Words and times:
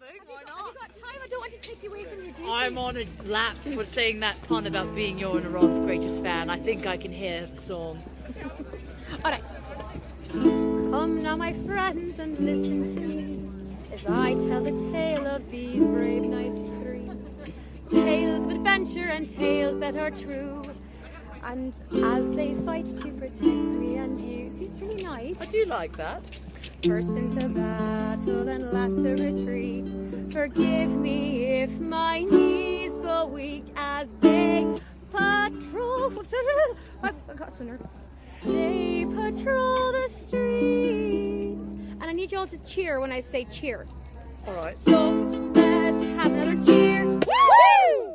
Why 0.00 0.42
not? 0.46 0.74
Time, 0.76 1.20
I 1.22 1.28
don't 1.28 1.40
want 1.40 1.52
to 1.52 1.60
take 1.60 1.82
you 1.82 1.90
away 1.90 2.04
from 2.04 2.24
your 2.24 2.32
duty. 2.32 2.48
I'm 2.48 2.78
on 2.78 2.96
a 2.96 3.04
lap 3.26 3.54
for 3.56 3.84
saying 3.84 4.20
that 4.20 4.40
pun 4.44 4.66
about 4.66 4.94
being 4.94 5.18
your 5.18 5.36
and 5.36 5.46
Ron's 5.48 5.78
greatest 5.80 6.22
fan. 6.22 6.48
I 6.48 6.58
think 6.58 6.86
I 6.86 6.96
can 6.96 7.12
hear 7.12 7.44
the 7.44 7.60
song. 7.60 8.02
All 9.22 9.30
right. 9.30 9.42
Come 10.32 11.22
now, 11.22 11.36
my 11.36 11.52
friends, 11.52 12.18
and 12.18 12.38
listen 12.38 12.94
to 12.94 13.00
me 13.02 13.92
as 13.92 14.06
I 14.06 14.32
tell 14.48 14.64
the 14.64 14.90
tale 14.90 15.26
of 15.26 15.50
these 15.50 15.82
brave 15.82 16.22
knights 16.22 16.58
three. 16.82 17.10
Tales 17.90 18.44
of 18.44 18.50
adventure 18.50 19.10
and 19.10 19.30
tales 19.36 19.80
that 19.80 19.96
are 19.96 20.10
true. 20.10 20.62
And 21.42 21.74
as 22.04 22.30
they 22.36 22.54
fight 22.64 22.86
to 22.86 23.12
protect 23.12 23.42
me 23.42 23.96
and 23.96 24.18
you, 24.18 24.48
see, 24.48 24.64
it's 24.64 24.80
really 24.80 25.02
nice. 25.04 25.36
I 25.42 25.44
do 25.44 25.66
like 25.66 25.94
that. 25.98 26.22
First 26.82 27.10
into 27.10 27.46
battle 27.50 28.48
and 28.48 28.72
last 28.72 28.94
to 29.02 29.10
retreat. 29.22 29.84
Forgive 30.32 30.90
me 30.90 31.44
if 31.44 31.78
my 31.78 32.22
knees 32.22 32.92
go 33.02 33.26
weak 33.26 33.66
as 33.76 34.08
they 34.22 34.66
patrol. 35.12 36.10
I 37.02 37.12
got 37.36 37.56
so 37.58 37.64
nervous. 37.64 37.90
They 38.44 39.04
patrol 39.04 39.92
the 39.92 40.08
streets. 40.08 41.60
And 42.00 42.04
I 42.04 42.12
need 42.12 42.32
you 42.32 42.38
all 42.38 42.46
to 42.46 42.58
cheer 42.64 42.98
when 42.98 43.12
I 43.12 43.20
say 43.20 43.44
cheer. 43.44 43.84
All 44.48 44.54
right. 44.54 44.78
So 44.78 45.10
let's 45.10 46.04
have 46.16 46.32
another 46.32 46.64
cheer. 46.64 47.04
Woo! 47.04 48.09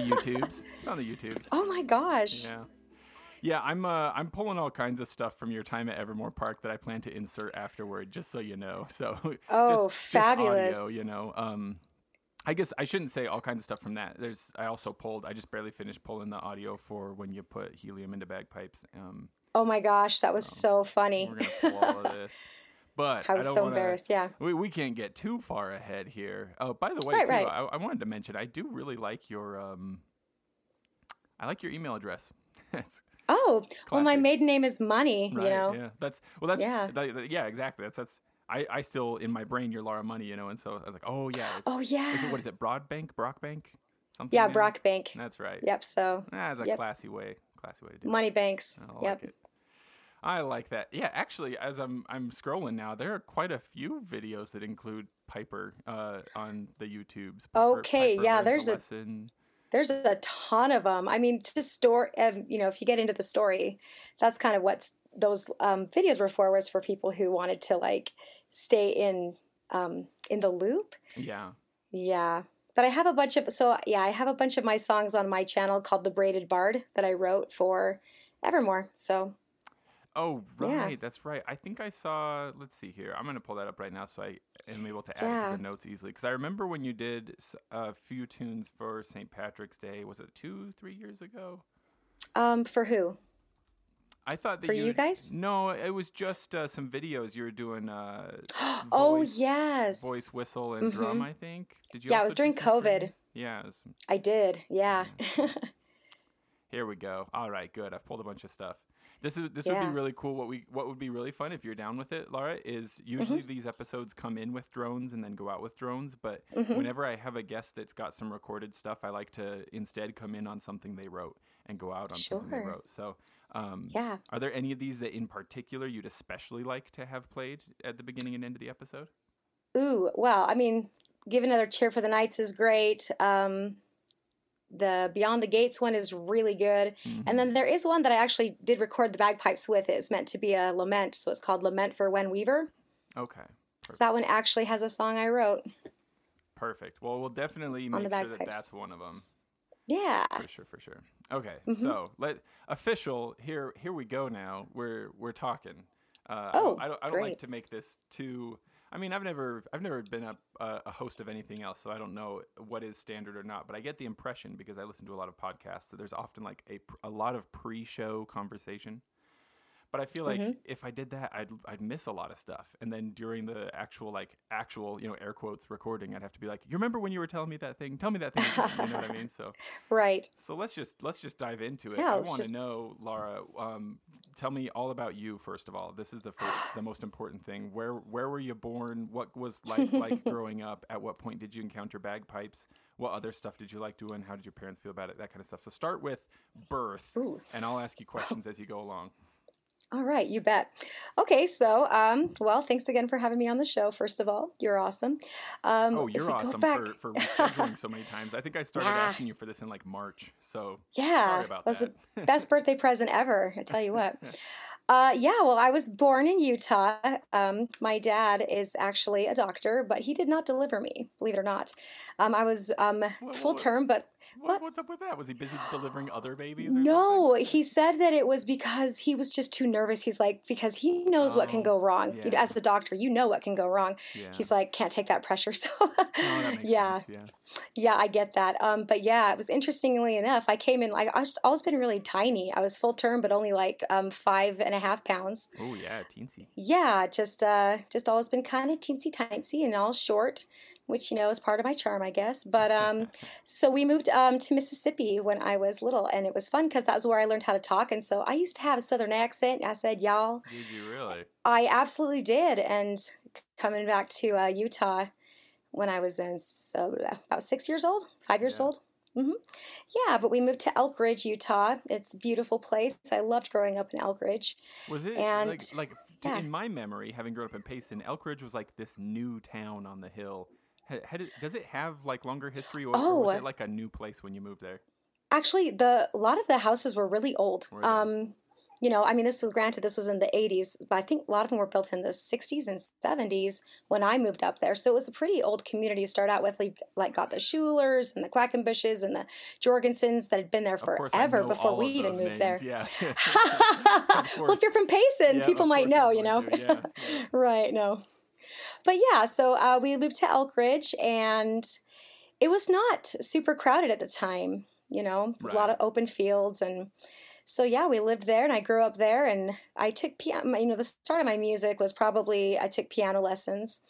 The 0.00 0.10
YouTubes. 0.10 0.62
It's 0.78 0.88
on 0.88 0.96
the 0.98 1.04
YouTubes. 1.16 1.48
Oh 1.52 1.64
my 1.66 1.82
gosh. 1.82 2.44
Yeah. 2.44 2.64
Yeah, 3.40 3.60
I'm 3.60 3.84
uh, 3.84 4.10
I'm 4.14 4.30
pulling 4.30 4.58
all 4.58 4.70
kinds 4.70 5.00
of 5.00 5.06
stuff 5.08 5.38
from 5.38 5.52
your 5.52 5.62
time 5.62 5.88
at 5.88 5.96
Evermore 5.96 6.32
Park 6.32 6.62
that 6.62 6.72
I 6.72 6.76
plan 6.76 7.00
to 7.02 7.16
insert 7.16 7.54
afterward, 7.54 8.10
just 8.10 8.30
so 8.32 8.40
you 8.40 8.56
know. 8.56 8.86
So 8.92 9.16
Oh, 9.48 9.88
just, 9.88 10.12
just 10.12 10.16
audio, 10.26 10.54
fabulous. 10.54 10.94
you 10.94 11.04
know. 11.04 11.32
Um, 11.36 11.76
I 12.46 12.54
guess 12.54 12.72
I 12.78 12.84
shouldn't 12.84 13.12
say 13.12 13.26
all 13.26 13.40
kinds 13.40 13.58
of 13.60 13.64
stuff 13.64 13.80
from 13.80 13.94
that. 13.94 14.16
There's 14.18 14.50
I 14.56 14.66
also 14.66 14.92
pulled. 14.92 15.24
I 15.24 15.34
just 15.34 15.50
barely 15.52 15.70
finished 15.70 16.02
pulling 16.02 16.30
the 16.30 16.38
audio 16.40 16.76
for 16.76 17.12
when 17.12 17.32
you 17.32 17.42
put 17.44 17.74
helium 17.76 18.12
into 18.12 18.26
bagpipes. 18.26 18.82
Um, 18.96 19.28
Oh 19.54 19.64
my 19.64 19.80
gosh, 19.80 20.20
that 20.20 20.34
was 20.34 20.44
so 20.46 20.82
funny. 20.84 21.30
we're 22.98 23.04
gonna 23.04 23.06
pull 23.06 23.06
all 23.06 23.16
of 23.16 23.18
this. 23.18 23.26
But 23.26 23.30
I 23.30 23.34
I 23.34 23.36
was 23.36 23.46
don't 23.46 23.54
so 23.54 23.62
wanna- 23.62 23.76
embarrassed. 23.76 24.06
Yeah. 24.10 24.28
We, 24.38 24.54
we 24.54 24.68
can't 24.68 24.94
get 24.96 25.14
too 25.14 25.38
far 25.40 25.72
ahead 25.72 26.08
here. 26.08 26.54
Oh, 26.60 26.74
by 26.74 26.88
the 26.90 27.06
way, 27.06 27.14
Right, 27.14 27.26
too, 27.26 27.30
right. 27.32 27.46
I, 27.46 27.60
I 27.72 27.76
wanted 27.76 28.00
to 28.00 28.06
mention 28.06 28.36
I 28.36 28.44
do 28.44 28.68
really 28.70 28.96
like 28.96 29.30
your 29.30 29.58
um, 29.60 30.00
I 31.40 31.46
like 31.46 31.62
your 31.62 31.72
email 31.72 31.94
address. 31.94 32.32
Oh, 33.30 33.66
well, 33.92 34.00
my 34.02 34.16
maiden 34.16 34.46
name 34.46 34.64
is 34.64 34.80
Money. 34.80 35.30
right, 35.34 35.44
You 35.44 35.50
know. 35.50 35.74
yeah, 35.74 35.88
that's 36.00 36.18
well, 36.40 36.48
that's 36.48 36.62
Yeah. 36.62 36.86
that- 36.94 37.30
yeah, 37.30 37.44
exactly. 37.44 37.84
That's 37.84 37.96
that's 37.96 38.20
I, 38.48 38.64
I 38.70 38.80
still 38.80 39.16
in 39.16 39.30
my 39.30 39.44
brain 39.44 39.70
you're 39.70 39.82
Laura 39.82 40.02
Money, 40.02 40.24
you 40.24 40.34
know, 40.34 40.48
and 40.48 40.58
so 40.58 40.70
I 40.82 40.84
was 40.86 40.94
like, 40.94 41.04
oh 41.06 41.28
yeah, 41.36 41.46
Oh 41.66 41.80
yeah. 41.80 42.14
is 42.14 42.24
it 42.24 42.30
what 42.30 42.40
is 42.40 42.46
it, 42.46 42.58
Broadbank, 42.58 43.10
Brockbank, 43.18 43.64
something? 44.16 44.30
yeah, 44.34 44.44
maybe? 44.44 44.52
Brock 44.54 44.82
Bank. 44.82 45.12
That's 45.14 45.38
right. 45.38 45.60
Yep. 45.62 45.84
So 45.84 46.24
That's 46.32 46.60
a 46.60 46.64
Yep. 46.68 46.78
classy 46.78 47.08
way, 47.10 47.34
classy 47.60 47.84
way 47.84 47.92
to 47.92 47.98
do 47.98 48.08
it. 48.08 48.10
Money 48.10 48.30
Banks. 48.30 48.78
I 48.80 49.02
Yep. 49.02 49.24
it. 49.24 49.34
I 50.22 50.40
like 50.40 50.70
that. 50.70 50.88
Yeah, 50.92 51.10
actually, 51.12 51.56
as 51.58 51.78
I'm 51.78 52.04
I'm 52.08 52.30
scrolling 52.30 52.74
now, 52.74 52.94
there 52.94 53.14
are 53.14 53.20
quite 53.20 53.52
a 53.52 53.60
few 53.74 54.02
videos 54.10 54.50
that 54.52 54.62
include 54.62 55.06
Piper 55.26 55.74
uh, 55.86 56.20
on 56.34 56.68
the 56.78 56.86
YouTubes. 56.86 57.44
Okay, 57.54 58.16
Piper 58.16 58.24
yeah, 58.24 58.42
there's 58.42 58.68
a- 58.68 58.72
lesson. 58.72 59.30
There's 59.70 59.90
a 59.90 60.16
ton 60.22 60.72
of 60.72 60.84
them. 60.84 61.10
I 61.10 61.18
mean, 61.18 61.42
just 61.42 61.74
story. 61.74 62.08
Um, 62.16 62.46
you 62.48 62.58
know, 62.58 62.68
if 62.68 62.80
you 62.80 62.86
get 62.86 62.98
into 62.98 63.12
the 63.12 63.22
story, 63.22 63.78
that's 64.18 64.38
kind 64.38 64.56
of 64.56 64.62
what 64.62 64.88
those 65.14 65.50
um, 65.60 65.86
videos 65.86 66.18
were 66.18 66.28
for. 66.28 66.50
Was 66.50 66.70
for 66.70 66.80
people 66.80 67.10
who 67.12 67.30
wanted 67.30 67.60
to 67.62 67.76
like 67.76 68.12
stay 68.50 68.88
in 68.88 69.36
um, 69.70 70.08
in 70.30 70.40
the 70.40 70.48
loop. 70.48 70.94
Yeah. 71.16 71.50
Yeah. 71.90 72.44
But 72.74 72.84
I 72.84 72.88
have 72.88 73.06
a 73.06 73.12
bunch 73.12 73.36
of 73.36 73.50
so 73.50 73.76
yeah, 73.86 74.00
I 74.00 74.08
have 74.08 74.28
a 74.28 74.34
bunch 74.34 74.56
of 74.56 74.64
my 74.64 74.76
songs 74.76 75.14
on 75.14 75.28
my 75.28 75.44
channel 75.44 75.80
called 75.80 76.04
The 76.04 76.10
Braided 76.10 76.48
Bard 76.48 76.84
that 76.94 77.04
I 77.04 77.12
wrote 77.12 77.52
for 77.52 78.00
Evermore. 78.42 78.88
So 78.94 79.34
Oh, 80.20 80.42
Yeah. 80.60 80.84
right. 80.84 81.00
That's 81.00 81.24
right. 81.24 81.42
I 81.46 81.54
think 81.54 81.78
I 81.80 81.90
saw. 81.90 82.50
Let's 82.58 82.76
see 82.76 82.90
here. 82.90 83.14
I'm 83.16 83.24
gonna 83.24 83.38
pull 83.40 83.54
that 83.56 83.68
up 83.68 83.78
right 83.78 83.92
now 83.92 84.04
so 84.06 84.22
I 84.22 84.38
am 84.66 84.84
able 84.86 85.02
to 85.02 85.16
add 85.16 85.22
it 85.24 85.26
Yeah. 85.28 85.50
to 85.52 85.56
the 85.56 85.62
notes 85.62 85.86
easily. 85.86 86.10
Because 86.10 86.24
I 86.24 86.30
remember 86.30 86.66
when 86.66 86.82
you 86.84 86.92
did 86.92 87.36
a 87.70 87.94
few 87.94 88.26
tunes 88.26 88.68
for 88.76 89.02
St. 89.04 89.30
Patrick's 89.30 89.78
Day. 89.78 90.04
Was 90.04 90.18
it 90.20 90.34
two, 90.34 90.72
three 90.80 90.94
years 90.94 91.22
ago? 91.22 91.62
um 92.34 92.64
for 92.64 92.84
who? 92.86 93.16
I 94.26 94.36
thought 94.36 94.60
that 94.60 94.66
For 94.66 94.74
you 94.74 94.92
guys? 94.92 95.30
No, 95.32 95.70
it 95.70 95.88
was 95.90 96.10
just 96.10 96.54
uh, 96.54 96.68
some 96.68 96.90
videos 96.90 97.34
you 97.34 97.44
were 97.44 97.50
doing. 97.50 97.88
Uh, 97.88 98.38
Oh 98.92 99.22
yes. 99.22 100.02
voice 100.02 100.26
whistle 100.34 100.74
and 100.74 100.92
drum. 100.92 101.22
I 101.22 101.32
think. 101.32 101.76
Did 101.92 102.04
you? 102.04 102.10
Yeah, 102.10 102.20
it 102.20 102.24
was 102.24 102.34
during 102.34 102.54
COVID. 102.54 102.96
strings? 102.96 103.18
Yeah. 103.32 103.60
It 103.60 103.66
was, 103.66 103.82
I 104.08 104.16
did. 104.18 104.62
Yeah. 104.68 105.06
here 106.70 106.84
we 106.86 106.96
go. 106.96 107.26
All 107.32 107.50
right, 107.50 107.72
good. 107.72 107.94
I've 107.94 108.04
pulled 108.04 108.20
a 108.20 108.24
bunch 108.24 108.44
of 108.44 108.50
stuff. 108.50 108.76
This 109.20 109.36
is 109.36 109.50
this 109.52 109.66
would 109.66 109.80
be 109.80 109.86
really 109.86 110.14
cool. 110.16 110.34
What 110.36 110.46
we 110.48 110.64
what 110.70 110.86
would 110.86 110.98
be 110.98 111.10
really 111.10 111.32
fun 111.32 111.50
if 111.52 111.64
you're 111.64 111.74
down 111.74 111.96
with 111.96 112.12
it, 112.12 112.30
Laura, 112.30 112.56
is 112.64 113.00
usually 113.04 113.42
these 113.42 113.66
episodes 113.66 114.14
come 114.14 114.38
in 114.38 114.52
with 114.52 114.70
drones 114.70 115.12
and 115.12 115.24
then 115.24 115.34
go 115.34 115.48
out 115.50 115.60
with 115.60 115.76
drones. 115.76 116.14
But 116.14 116.44
whenever 116.52 117.04
I 117.04 117.16
have 117.16 117.34
a 117.36 117.42
guest 117.42 117.74
that's 117.74 117.92
got 117.92 118.14
some 118.14 118.32
recorded 118.32 118.74
stuff, 118.74 118.98
I 119.02 119.08
like 119.08 119.30
to 119.32 119.64
instead 119.72 120.14
come 120.14 120.34
in 120.34 120.46
on 120.46 120.60
something 120.60 120.94
they 120.96 121.08
wrote 121.08 121.36
and 121.66 121.78
go 121.78 121.92
out 121.92 122.12
on 122.12 122.18
something 122.18 122.48
they 122.50 122.58
Sure. 122.58 122.66
wrote. 122.66 122.88
So. 122.88 123.16
Um, 123.52 123.88
yeah. 123.94 124.18
Are 124.28 124.38
there 124.38 124.52
any 124.52 124.72
of 124.72 124.78
these 124.78 124.98
that 124.98 125.16
in 125.16 125.26
particular 125.26 125.86
you'd 125.86 126.04
especially 126.04 126.62
like 126.64 126.90
to 126.90 127.06
have 127.06 127.30
played 127.30 127.60
at 127.82 127.96
the 127.96 128.02
beginning 128.02 128.34
and 128.34 128.44
end 128.44 128.54
of 128.56 128.60
the 128.60 128.68
episode? 128.68 129.08
Ooh, 129.74 130.10
well, 130.14 130.44
I 130.46 130.54
mean, 130.54 130.90
give 131.26 131.44
another 131.44 131.66
cheer 131.66 131.90
for 131.90 132.02
the 132.02 132.08
Knights 132.08 132.38
is 132.38 132.52
great. 132.52 133.10
Um, 133.18 133.76
the 134.70 135.10
Beyond 135.14 135.42
the 135.42 135.46
Gates 135.46 135.80
one 135.80 135.94
is 135.94 136.12
really 136.12 136.54
good. 136.54 136.94
Mm-hmm. 137.06 137.22
And 137.26 137.38
then 137.38 137.54
there 137.54 137.66
is 137.66 137.84
one 137.84 138.02
that 138.02 138.12
I 138.12 138.16
actually 138.16 138.56
did 138.62 138.80
record 138.80 139.12
the 139.12 139.18
bagpipes 139.18 139.68
with. 139.68 139.88
It's 139.88 140.10
meant 140.10 140.28
to 140.28 140.38
be 140.38 140.54
a 140.54 140.72
lament, 140.72 141.14
so 141.14 141.30
it's 141.30 141.40
called 141.40 141.62
Lament 141.62 141.96
for 141.96 142.10
Wen 142.10 142.30
Weaver. 142.30 142.72
Okay. 143.16 143.40
So 143.90 143.96
that 144.00 144.12
one 144.12 144.24
actually 144.24 144.66
has 144.66 144.82
a 144.82 144.88
song 144.88 145.18
I 145.18 145.28
wrote. 145.28 145.62
Perfect. 146.54 147.00
Well, 147.00 147.20
we'll 147.20 147.28
definitely 147.30 147.88
make 147.88 148.00
sure 148.02 148.08
that 148.08 148.38
that's 148.46 148.72
one 148.72 148.92
of 148.92 148.98
them. 148.98 149.22
Yeah. 149.86 150.26
For 150.36 150.48
sure, 150.48 150.64
for 150.66 150.80
sure. 150.80 151.02
Okay, 151.32 151.54
Mm-hmm. 151.66 151.80
so 151.82 152.10
let 152.18 152.38
official 152.68 153.34
here. 153.40 153.72
Here 153.80 153.92
we 153.92 154.04
go. 154.04 154.28
Now 154.28 154.66
we're 154.74 155.08
we're 155.18 155.32
talking. 155.32 155.84
Uh, 156.28 156.50
Oh, 156.54 156.58
I 156.58 156.60
don't, 156.60 156.80
I 156.80 156.88
don't, 156.88 156.98
I 157.04 157.08
don't 157.10 157.20
like 157.22 157.38
to 157.40 157.46
make 157.46 157.70
this 157.70 157.96
too. 158.10 158.58
I 158.90 158.98
mean, 158.98 159.12
I've 159.12 159.22
never 159.22 159.64
I've 159.72 159.82
never 159.82 160.02
been 160.02 160.24
a, 160.24 160.36
a 160.60 160.90
host 160.90 161.20
of 161.20 161.28
anything 161.28 161.62
else, 161.62 161.80
so 161.80 161.90
I 161.90 161.98
don't 161.98 162.14
know 162.14 162.42
what 162.56 162.82
is 162.82 162.96
standard 162.96 163.36
or 163.36 163.42
not. 163.42 163.66
But 163.66 163.76
I 163.76 163.80
get 163.80 163.98
the 163.98 164.06
impression 164.06 164.54
because 164.56 164.78
I 164.78 164.84
listen 164.84 165.06
to 165.06 165.14
a 165.14 165.16
lot 165.16 165.28
of 165.28 165.36
podcasts 165.36 165.90
that 165.90 165.96
there's 165.98 166.12
often 166.12 166.42
like 166.42 166.62
a 166.70 166.80
a 167.04 167.10
lot 167.10 167.34
of 167.34 167.50
pre-show 167.52 168.24
conversation. 168.26 169.02
But 169.90 170.02
I 170.02 170.04
feel 170.04 170.24
like 170.26 170.38
Mm-hmm. 170.40 170.50
if 170.66 170.84
I 170.84 170.90
did 170.90 171.10
that, 171.10 171.32
I'd 171.34 171.48
I'd 171.64 171.80
miss 171.80 172.06
a 172.06 172.12
lot 172.12 172.30
of 172.30 172.38
stuff. 172.38 172.66
And 172.82 172.92
then 172.92 173.12
during 173.14 173.46
the 173.46 173.70
actual 173.74 174.12
like 174.12 174.36
actual 174.50 175.00
you 175.00 175.08
know 175.08 175.16
air 175.20 175.32
quotes 175.32 175.70
recording, 175.70 176.14
I'd 176.14 176.22
have 176.22 176.32
to 176.34 176.40
be 176.40 176.46
like, 176.46 176.60
you 176.68 176.76
remember 176.76 176.98
when 176.98 177.10
you 177.12 177.20
were 177.20 177.26
telling 177.26 177.48
me 177.48 177.56
that 177.58 177.78
thing? 177.78 177.96
Tell 177.96 178.10
me 178.10 178.18
that 178.18 178.34
thing. 178.34 178.44
Again. 178.52 178.86
you 178.86 178.92
know 178.92 178.98
what 179.00 179.10
I 179.10 179.12
mean? 179.14 179.28
So 179.28 179.52
Right. 179.90 180.28
so 180.38 180.54
let's 180.54 180.74
just 180.74 181.02
let's 181.02 181.18
just 181.18 181.38
dive 181.38 181.62
into 181.62 181.90
it. 181.90 181.98
Yeah, 181.98 182.14
I 182.14 182.16
want 182.16 182.26
to 182.26 182.36
just- 182.42 182.50
know, 182.50 182.96
Laura. 183.00 183.40
Um, 183.58 183.98
tell 184.36 184.50
me 184.50 184.68
all 184.70 184.90
about 184.90 185.14
you 185.16 185.38
first 185.38 185.68
of 185.68 185.74
all. 185.74 185.92
This 185.96 186.12
is 186.12 186.22
the 186.22 186.32
first, 186.32 186.54
the 186.74 186.82
most 186.82 187.02
important 187.02 187.44
thing. 187.46 187.70
Where 187.72 187.94
where 187.94 188.28
were 188.28 188.40
you 188.40 188.54
born? 188.54 189.08
What 189.10 189.34
was 189.36 189.64
life 189.64 189.90
like 189.94 190.22
growing 190.28 190.60
up? 190.60 190.84
At 190.90 191.00
what 191.00 191.18
point 191.18 191.38
did 191.40 191.54
you 191.54 191.62
encounter 191.62 191.98
bagpipes? 191.98 192.66
What 192.98 193.12
other 193.12 193.32
stuff 193.32 193.56
did 193.56 193.72
you 193.72 193.78
like 193.78 193.96
doing? 193.96 194.22
How 194.22 194.36
did 194.36 194.44
your 194.44 194.52
parents 194.52 194.80
feel 194.82 194.90
about 194.90 195.08
it? 195.08 195.16
That 195.18 195.30
kind 195.30 195.40
of 195.40 195.46
stuff. 195.46 195.62
So 195.62 195.70
start 195.70 196.02
with 196.02 196.18
birth, 196.68 197.10
Ooh. 197.16 197.40
and 197.54 197.64
I'll 197.64 197.78
ask 197.78 197.98
you 198.00 198.06
questions 198.16 198.46
as 198.46 198.58
you 198.58 198.66
go 198.66 198.80
along. 198.80 199.10
All 199.90 200.02
right, 200.02 200.26
you 200.26 200.42
bet. 200.42 200.70
Okay, 201.16 201.46
so 201.46 201.86
um, 201.90 202.34
well, 202.40 202.60
thanks 202.60 202.88
again 202.90 203.08
for 203.08 203.16
having 203.16 203.38
me 203.38 203.48
on 203.48 203.56
the 203.56 203.64
show. 203.64 203.90
First 203.90 204.20
of 204.20 204.28
all, 204.28 204.50
you're 204.60 204.76
awesome. 204.76 205.16
Um, 205.64 205.96
Oh, 205.96 206.06
you're 206.06 206.30
awesome 206.30 206.60
back- 206.60 206.78
for, 206.78 206.92
for 207.00 207.12
rescheduling 207.14 207.76
so 207.78 207.88
many 207.88 208.02
times. 208.04 208.34
I 208.34 208.42
think 208.42 208.54
I 208.56 208.64
started 208.64 208.90
Yeah. 208.90 208.96
asking 209.08 209.28
you 209.28 209.34
for 209.34 209.46
this 209.46 209.60
in 209.62 209.68
like 209.70 209.86
March. 209.86 210.30
So 210.42 210.78
Yeah, 210.94 211.26
sorry 211.28 211.44
about 211.46 211.64
that 211.64 211.70
was 211.70 211.78
the 211.78 212.24
best 212.26 212.48
birthday 212.50 212.74
present 212.74 213.08
ever. 213.10 213.54
I 213.56 213.62
tell 213.62 213.80
you 213.80 213.94
what. 213.94 214.16
Uh, 214.88 215.14
yeah, 215.16 215.42
well, 215.42 215.58
I 215.58 215.70
was 215.70 215.88
born 215.88 216.26
in 216.26 216.40
Utah. 216.40 216.96
Um, 217.32 217.68
my 217.80 217.98
dad 217.98 218.42
is 218.48 218.74
actually 218.78 219.26
a 219.26 219.34
doctor, 219.34 219.84
but 219.86 220.00
he 220.00 220.14
did 220.14 220.28
not 220.28 220.46
deliver 220.46 220.80
me, 220.80 221.10
believe 221.18 221.34
it 221.34 221.38
or 221.38 221.42
not. 221.42 221.72
Um, 222.18 222.34
I 222.34 222.44
was 222.44 222.72
um, 222.78 223.04
full 223.34 223.54
term, 223.54 223.86
but 223.86 224.08
What, 224.40 224.62
what's 224.62 224.78
up 224.78 224.88
with 224.88 225.00
that? 225.00 225.18
Was 225.18 225.28
he 225.28 225.34
busy 225.34 225.56
delivering 225.70 226.10
other 226.10 226.34
babies? 226.34 226.68
Or 226.70 226.72
no, 226.72 227.28
something? 227.28 227.44
he 227.44 227.62
said 227.62 227.92
that 227.98 228.14
it 228.14 228.26
was 228.26 228.44
because 228.46 228.98
he 228.98 229.14
was 229.14 229.30
just 229.30 229.52
too 229.52 229.66
nervous. 229.66 230.02
He's 230.02 230.18
like, 230.18 230.42
because 230.48 230.76
he 230.76 231.04
knows 231.04 231.36
what 231.36 231.48
can 231.48 231.60
Oh, 231.60 231.64
go 231.64 231.78
wrong. 231.80 232.16
Yeah. 232.24 232.40
As 232.42 232.56
a 232.56 232.60
doctor, 232.60 232.94
you 232.94 233.10
know 233.10 233.28
what 233.28 233.42
can 233.42 233.54
go 233.54 233.68
wrong. 233.68 233.96
Yeah. 234.14 234.28
He's 234.32 234.50
like, 234.50 234.72
can't 234.72 234.92
take 234.92 235.08
that 235.08 235.22
pressure. 235.22 235.52
So, 235.58 235.70
No, 235.80 235.92
that 235.96 236.58
yeah. 236.64 237.00
Yeah. 237.08 237.18
Yeah, 237.74 237.94
I 237.94 238.08
get 238.08 238.34
that. 238.34 238.60
Um, 238.62 238.84
but 238.84 239.02
yeah, 239.02 239.32
it 239.32 239.36
was 239.36 239.48
interestingly 239.48 240.16
enough, 240.16 240.44
I 240.48 240.56
came 240.56 240.82
in 240.82 240.90
like 240.90 241.08
I 241.14 241.20
was 241.20 241.38
always 241.42 241.62
been 241.62 241.76
really 241.76 242.00
tiny. 242.00 242.52
I 242.52 242.60
was 242.60 242.76
full 242.76 242.92
term, 242.92 243.20
but 243.20 243.32
only 243.32 243.52
like 243.52 243.82
um, 243.90 244.10
five 244.10 244.60
and 244.60 244.74
a 244.74 244.77
half 244.78 245.04
pounds. 245.04 245.48
Oh 245.60 245.74
yeah, 245.74 246.02
teensy. 246.02 246.46
Yeah, 246.54 247.06
just 247.06 247.42
uh, 247.42 247.78
just 247.90 248.08
always 248.08 248.28
been 248.28 248.42
kind 248.42 248.70
of 248.70 248.80
teensy 248.80 249.12
tiny 249.12 249.64
and 249.64 249.74
all 249.74 249.92
short, 249.92 250.44
which 250.86 251.10
you 251.10 251.16
know 251.16 251.30
is 251.30 251.40
part 251.40 251.60
of 251.60 251.64
my 251.64 251.74
charm, 251.74 252.02
I 252.02 252.10
guess. 252.10 252.44
But 252.44 252.70
um, 252.70 253.08
so 253.44 253.70
we 253.70 253.84
moved 253.84 254.08
um 254.08 254.38
to 254.40 254.54
Mississippi 254.54 255.20
when 255.20 255.42
I 255.42 255.56
was 255.56 255.82
little, 255.82 256.06
and 256.12 256.26
it 256.26 256.34
was 256.34 256.48
fun 256.48 256.68
because 256.68 256.84
that 256.84 256.94
was 256.94 257.06
where 257.06 257.20
I 257.20 257.24
learned 257.24 257.44
how 257.44 257.52
to 257.52 257.58
talk. 257.58 257.92
And 257.92 258.02
so 258.04 258.22
I 258.26 258.34
used 258.34 258.56
to 258.56 258.62
have 258.62 258.78
a 258.78 258.82
southern 258.82 259.12
accent. 259.12 259.64
I 259.64 259.72
said 259.74 260.00
y'all. 260.00 260.42
Did 260.50 260.70
you 260.74 260.90
really? 260.90 261.24
I 261.44 261.68
absolutely 261.70 262.22
did. 262.22 262.58
And 262.58 262.98
coming 263.56 263.86
back 263.86 264.08
to 264.20 264.36
uh, 264.36 264.46
Utah 264.46 265.06
when 265.70 265.88
I 265.88 266.00
was 266.00 266.18
in 266.18 266.38
so 266.38 266.96
about 267.26 267.42
six 267.42 267.68
years 267.68 267.84
old, 267.84 268.04
five 268.20 268.40
years 268.40 268.58
Yeah. 268.58 268.64
old. 268.66 268.80
Hmm 269.14 269.32
Yeah, 270.06 270.18
but 270.18 270.30
we 270.30 270.40
moved 270.40 270.60
to 270.60 270.76
Elk 270.78 270.98
Ridge, 271.00 271.24
Utah. 271.24 271.76
It's 271.88 272.14
a 272.14 272.16
beautiful 272.16 272.58
place. 272.58 272.96
I 273.12 273.20
loved 273.20 273.50
growing 273.50 273.78
up 273.78 273.92
in 273.94 274.00
Elk 274.00 274.20
Ridge. 274.20 274.56
Was 274.88 275.04
it 275.06 275.16
And- 275.16 275.50
like 275.50 275.62
like 275.74 275.92
yeah. 276.24 276.38
in 276.38 276.50
my 276.50 276.68
memory, 276.68 277.12
having 277.12 277.34
grown 277.34 277.46
up 277.46 277.54
in 277.54 277.62
Payson, 277.62 278.02
Elk 278.02 278.26
Ridge 278.26 278.42
was 278.42 278.54
like 278.54 278.74
this 278.76 278.94
new 278.98 279.40
town 279.40 279.86
on 279.86 280.00
the 280.00 280.08
hill. 280.08 280.48
Ha- 280.88 281.00
Had 281.04 281.20
it, 281.22 281.30
does 281.40 281.54
it 281.54 281.64
have 281.66 282.04
like 282.04 282.24
longer 282.24 282.50
history, 282.50 282.84
or, 282.84 282.96
or 282.96 283.00
Oh. 283.02 283.14
was 283.20 283.36
it 283.38 283.42
like 283.44 283.60
a 283.60 283.66
new 283.68 283.88
place 283.88 284.22
when 284.22 284.34
you 284.34 284.40
moved 284.40 284.60
there? 284.62 284.80
Actually, 285.30 285.70
the 285.70 286.08
a 286.14 286.16
lot 286.18 286.38
of 286.40 286.46
the 286.46 286.58
houses 286.58 286.96
were 286.96 287.06
really 287.06 287.36
old. 287.36 287.68
Were? 287.70 287.84
Um, 287.84 288.34
you 288.80 288.90
know, 288.90 289.04
I 289.04 289.12
mean, 289.12 289.24
this 289.24 289.42
was 289.42 289.52
granted, 289.52 289.82
this 289.82 289.96
was 289.96 290.06
in 290.06 290.20
the 290.20 290.30
80s, 290.34 290.76
but 290.88 290.96
I 290.96 291.02
think 291.02 291.22
a 291.26 291.30
lot 291.30 291.44
of 291.44 291.50
them 291.50 291.58
were 291.58 291.66
built 291.66 291.92
in 291.92 292.02
the 292.02 292.10
60s 292.10 292.68
and 292.68 292.80
70s 293.04 293.60
when 293.88 294.02
I 294.02 294.18
moved 294.18 294.42
up 294.44 294.60
there. 294.60 294.74
So 294.74 294.90
it 294.92 294.94
was 294.94 295.08
a 295.08 295.12
pretty 295.12 295.42
old 295.42 295.64
community 295.64 296.02
to 296.02 296.08
start 296.08 296.30
out 296.30 296.42
with. 296.42 296.56
Like, 296.60 296.78
like 296.96 297.14
got 297.14 297.30
the 297.30 297.38
Schulers 297.38 298.14
and 298.14 298.24
the 298.24 298.28
Quackenbushes 298.28 299.02
and 299.02 299.16
the 299.16 299.26
Jorgensens 299.60 300.28
that 300.28 300.36
had 300.36 300.50
been 300.50 300.64
there 300.64 300.76
Of 300.76 300.82
course, 300.82 301.12
I 301.12 301.18
forever 301.18 301.44
before 301.44 301.76
we 301.76 301.86
even 301.86 302.16
moved 302.16 302.38
there. 302.40 302.60
Yeah. 302.62 302.86
well, 304.38 304.52
if 304.52 304.62
you're 304.62 304.72
from 304.72 304.86
Payson, 304.86 305.38
Yeah, 305.38 305.46
people 305.46 305.66
might 305.66 305.88
know, 305.88 306.10
you 306.10 306.22
know. 306.22 306.44
yeah, 306.56 306.80
right, 307.32 307.72
no. 307.72 308.02
But 308.84 308.96
yeah, 309.12 309.26
so 309.26 309.54
uh, 309.54 309.78
we 309.82 309.96
moved 309.96 310.18
to 310.20 310.30
Elk 310.30 310.56
Ridge 310.56 310.94
and 311.02 311.64
it 312.40 312.48
was 312.48 312.68
not 312.68 313.06
super 313.20 313.54
crowded 313.54 313.90
at 313.90 313.98
the 313.98 314.06
time, 314.06 314.66
you 314.88 315.02
know, 315.02 315.34
There's 315.40 315.52
a 315.52 315.56
lot 315.56 315.70
of 315.70 315.76
open 315.80 316.06
fields. 316.06 316.62
And 316.62 316.90
so, 317.50 317.62
yeah, 317.64 317.88
we 317.88 317.98
lived 317.98 318.26
there 318.26 318.44
and 318.44 318.52
I 318.52 318.60
grew 318.60 318.84
up 318.84 318.98
there 318.98 319.26
and 319.26 319.52
I 319.74 319.88
took 319.90 320.18
piano, 320.18 320.58
you 320.58 320.66
know, 320.66 320.76
the 320.76 320.84
start 320.84 321.20
of 321.20 321.26
my 321.26 321.38
music 321.38 321.80
was 321.80 321.94
probably 321.94 322.58
I 322.58 322.68
took 322.68 322.90
piano 322.90 323.20
lessons. 323.20 323.80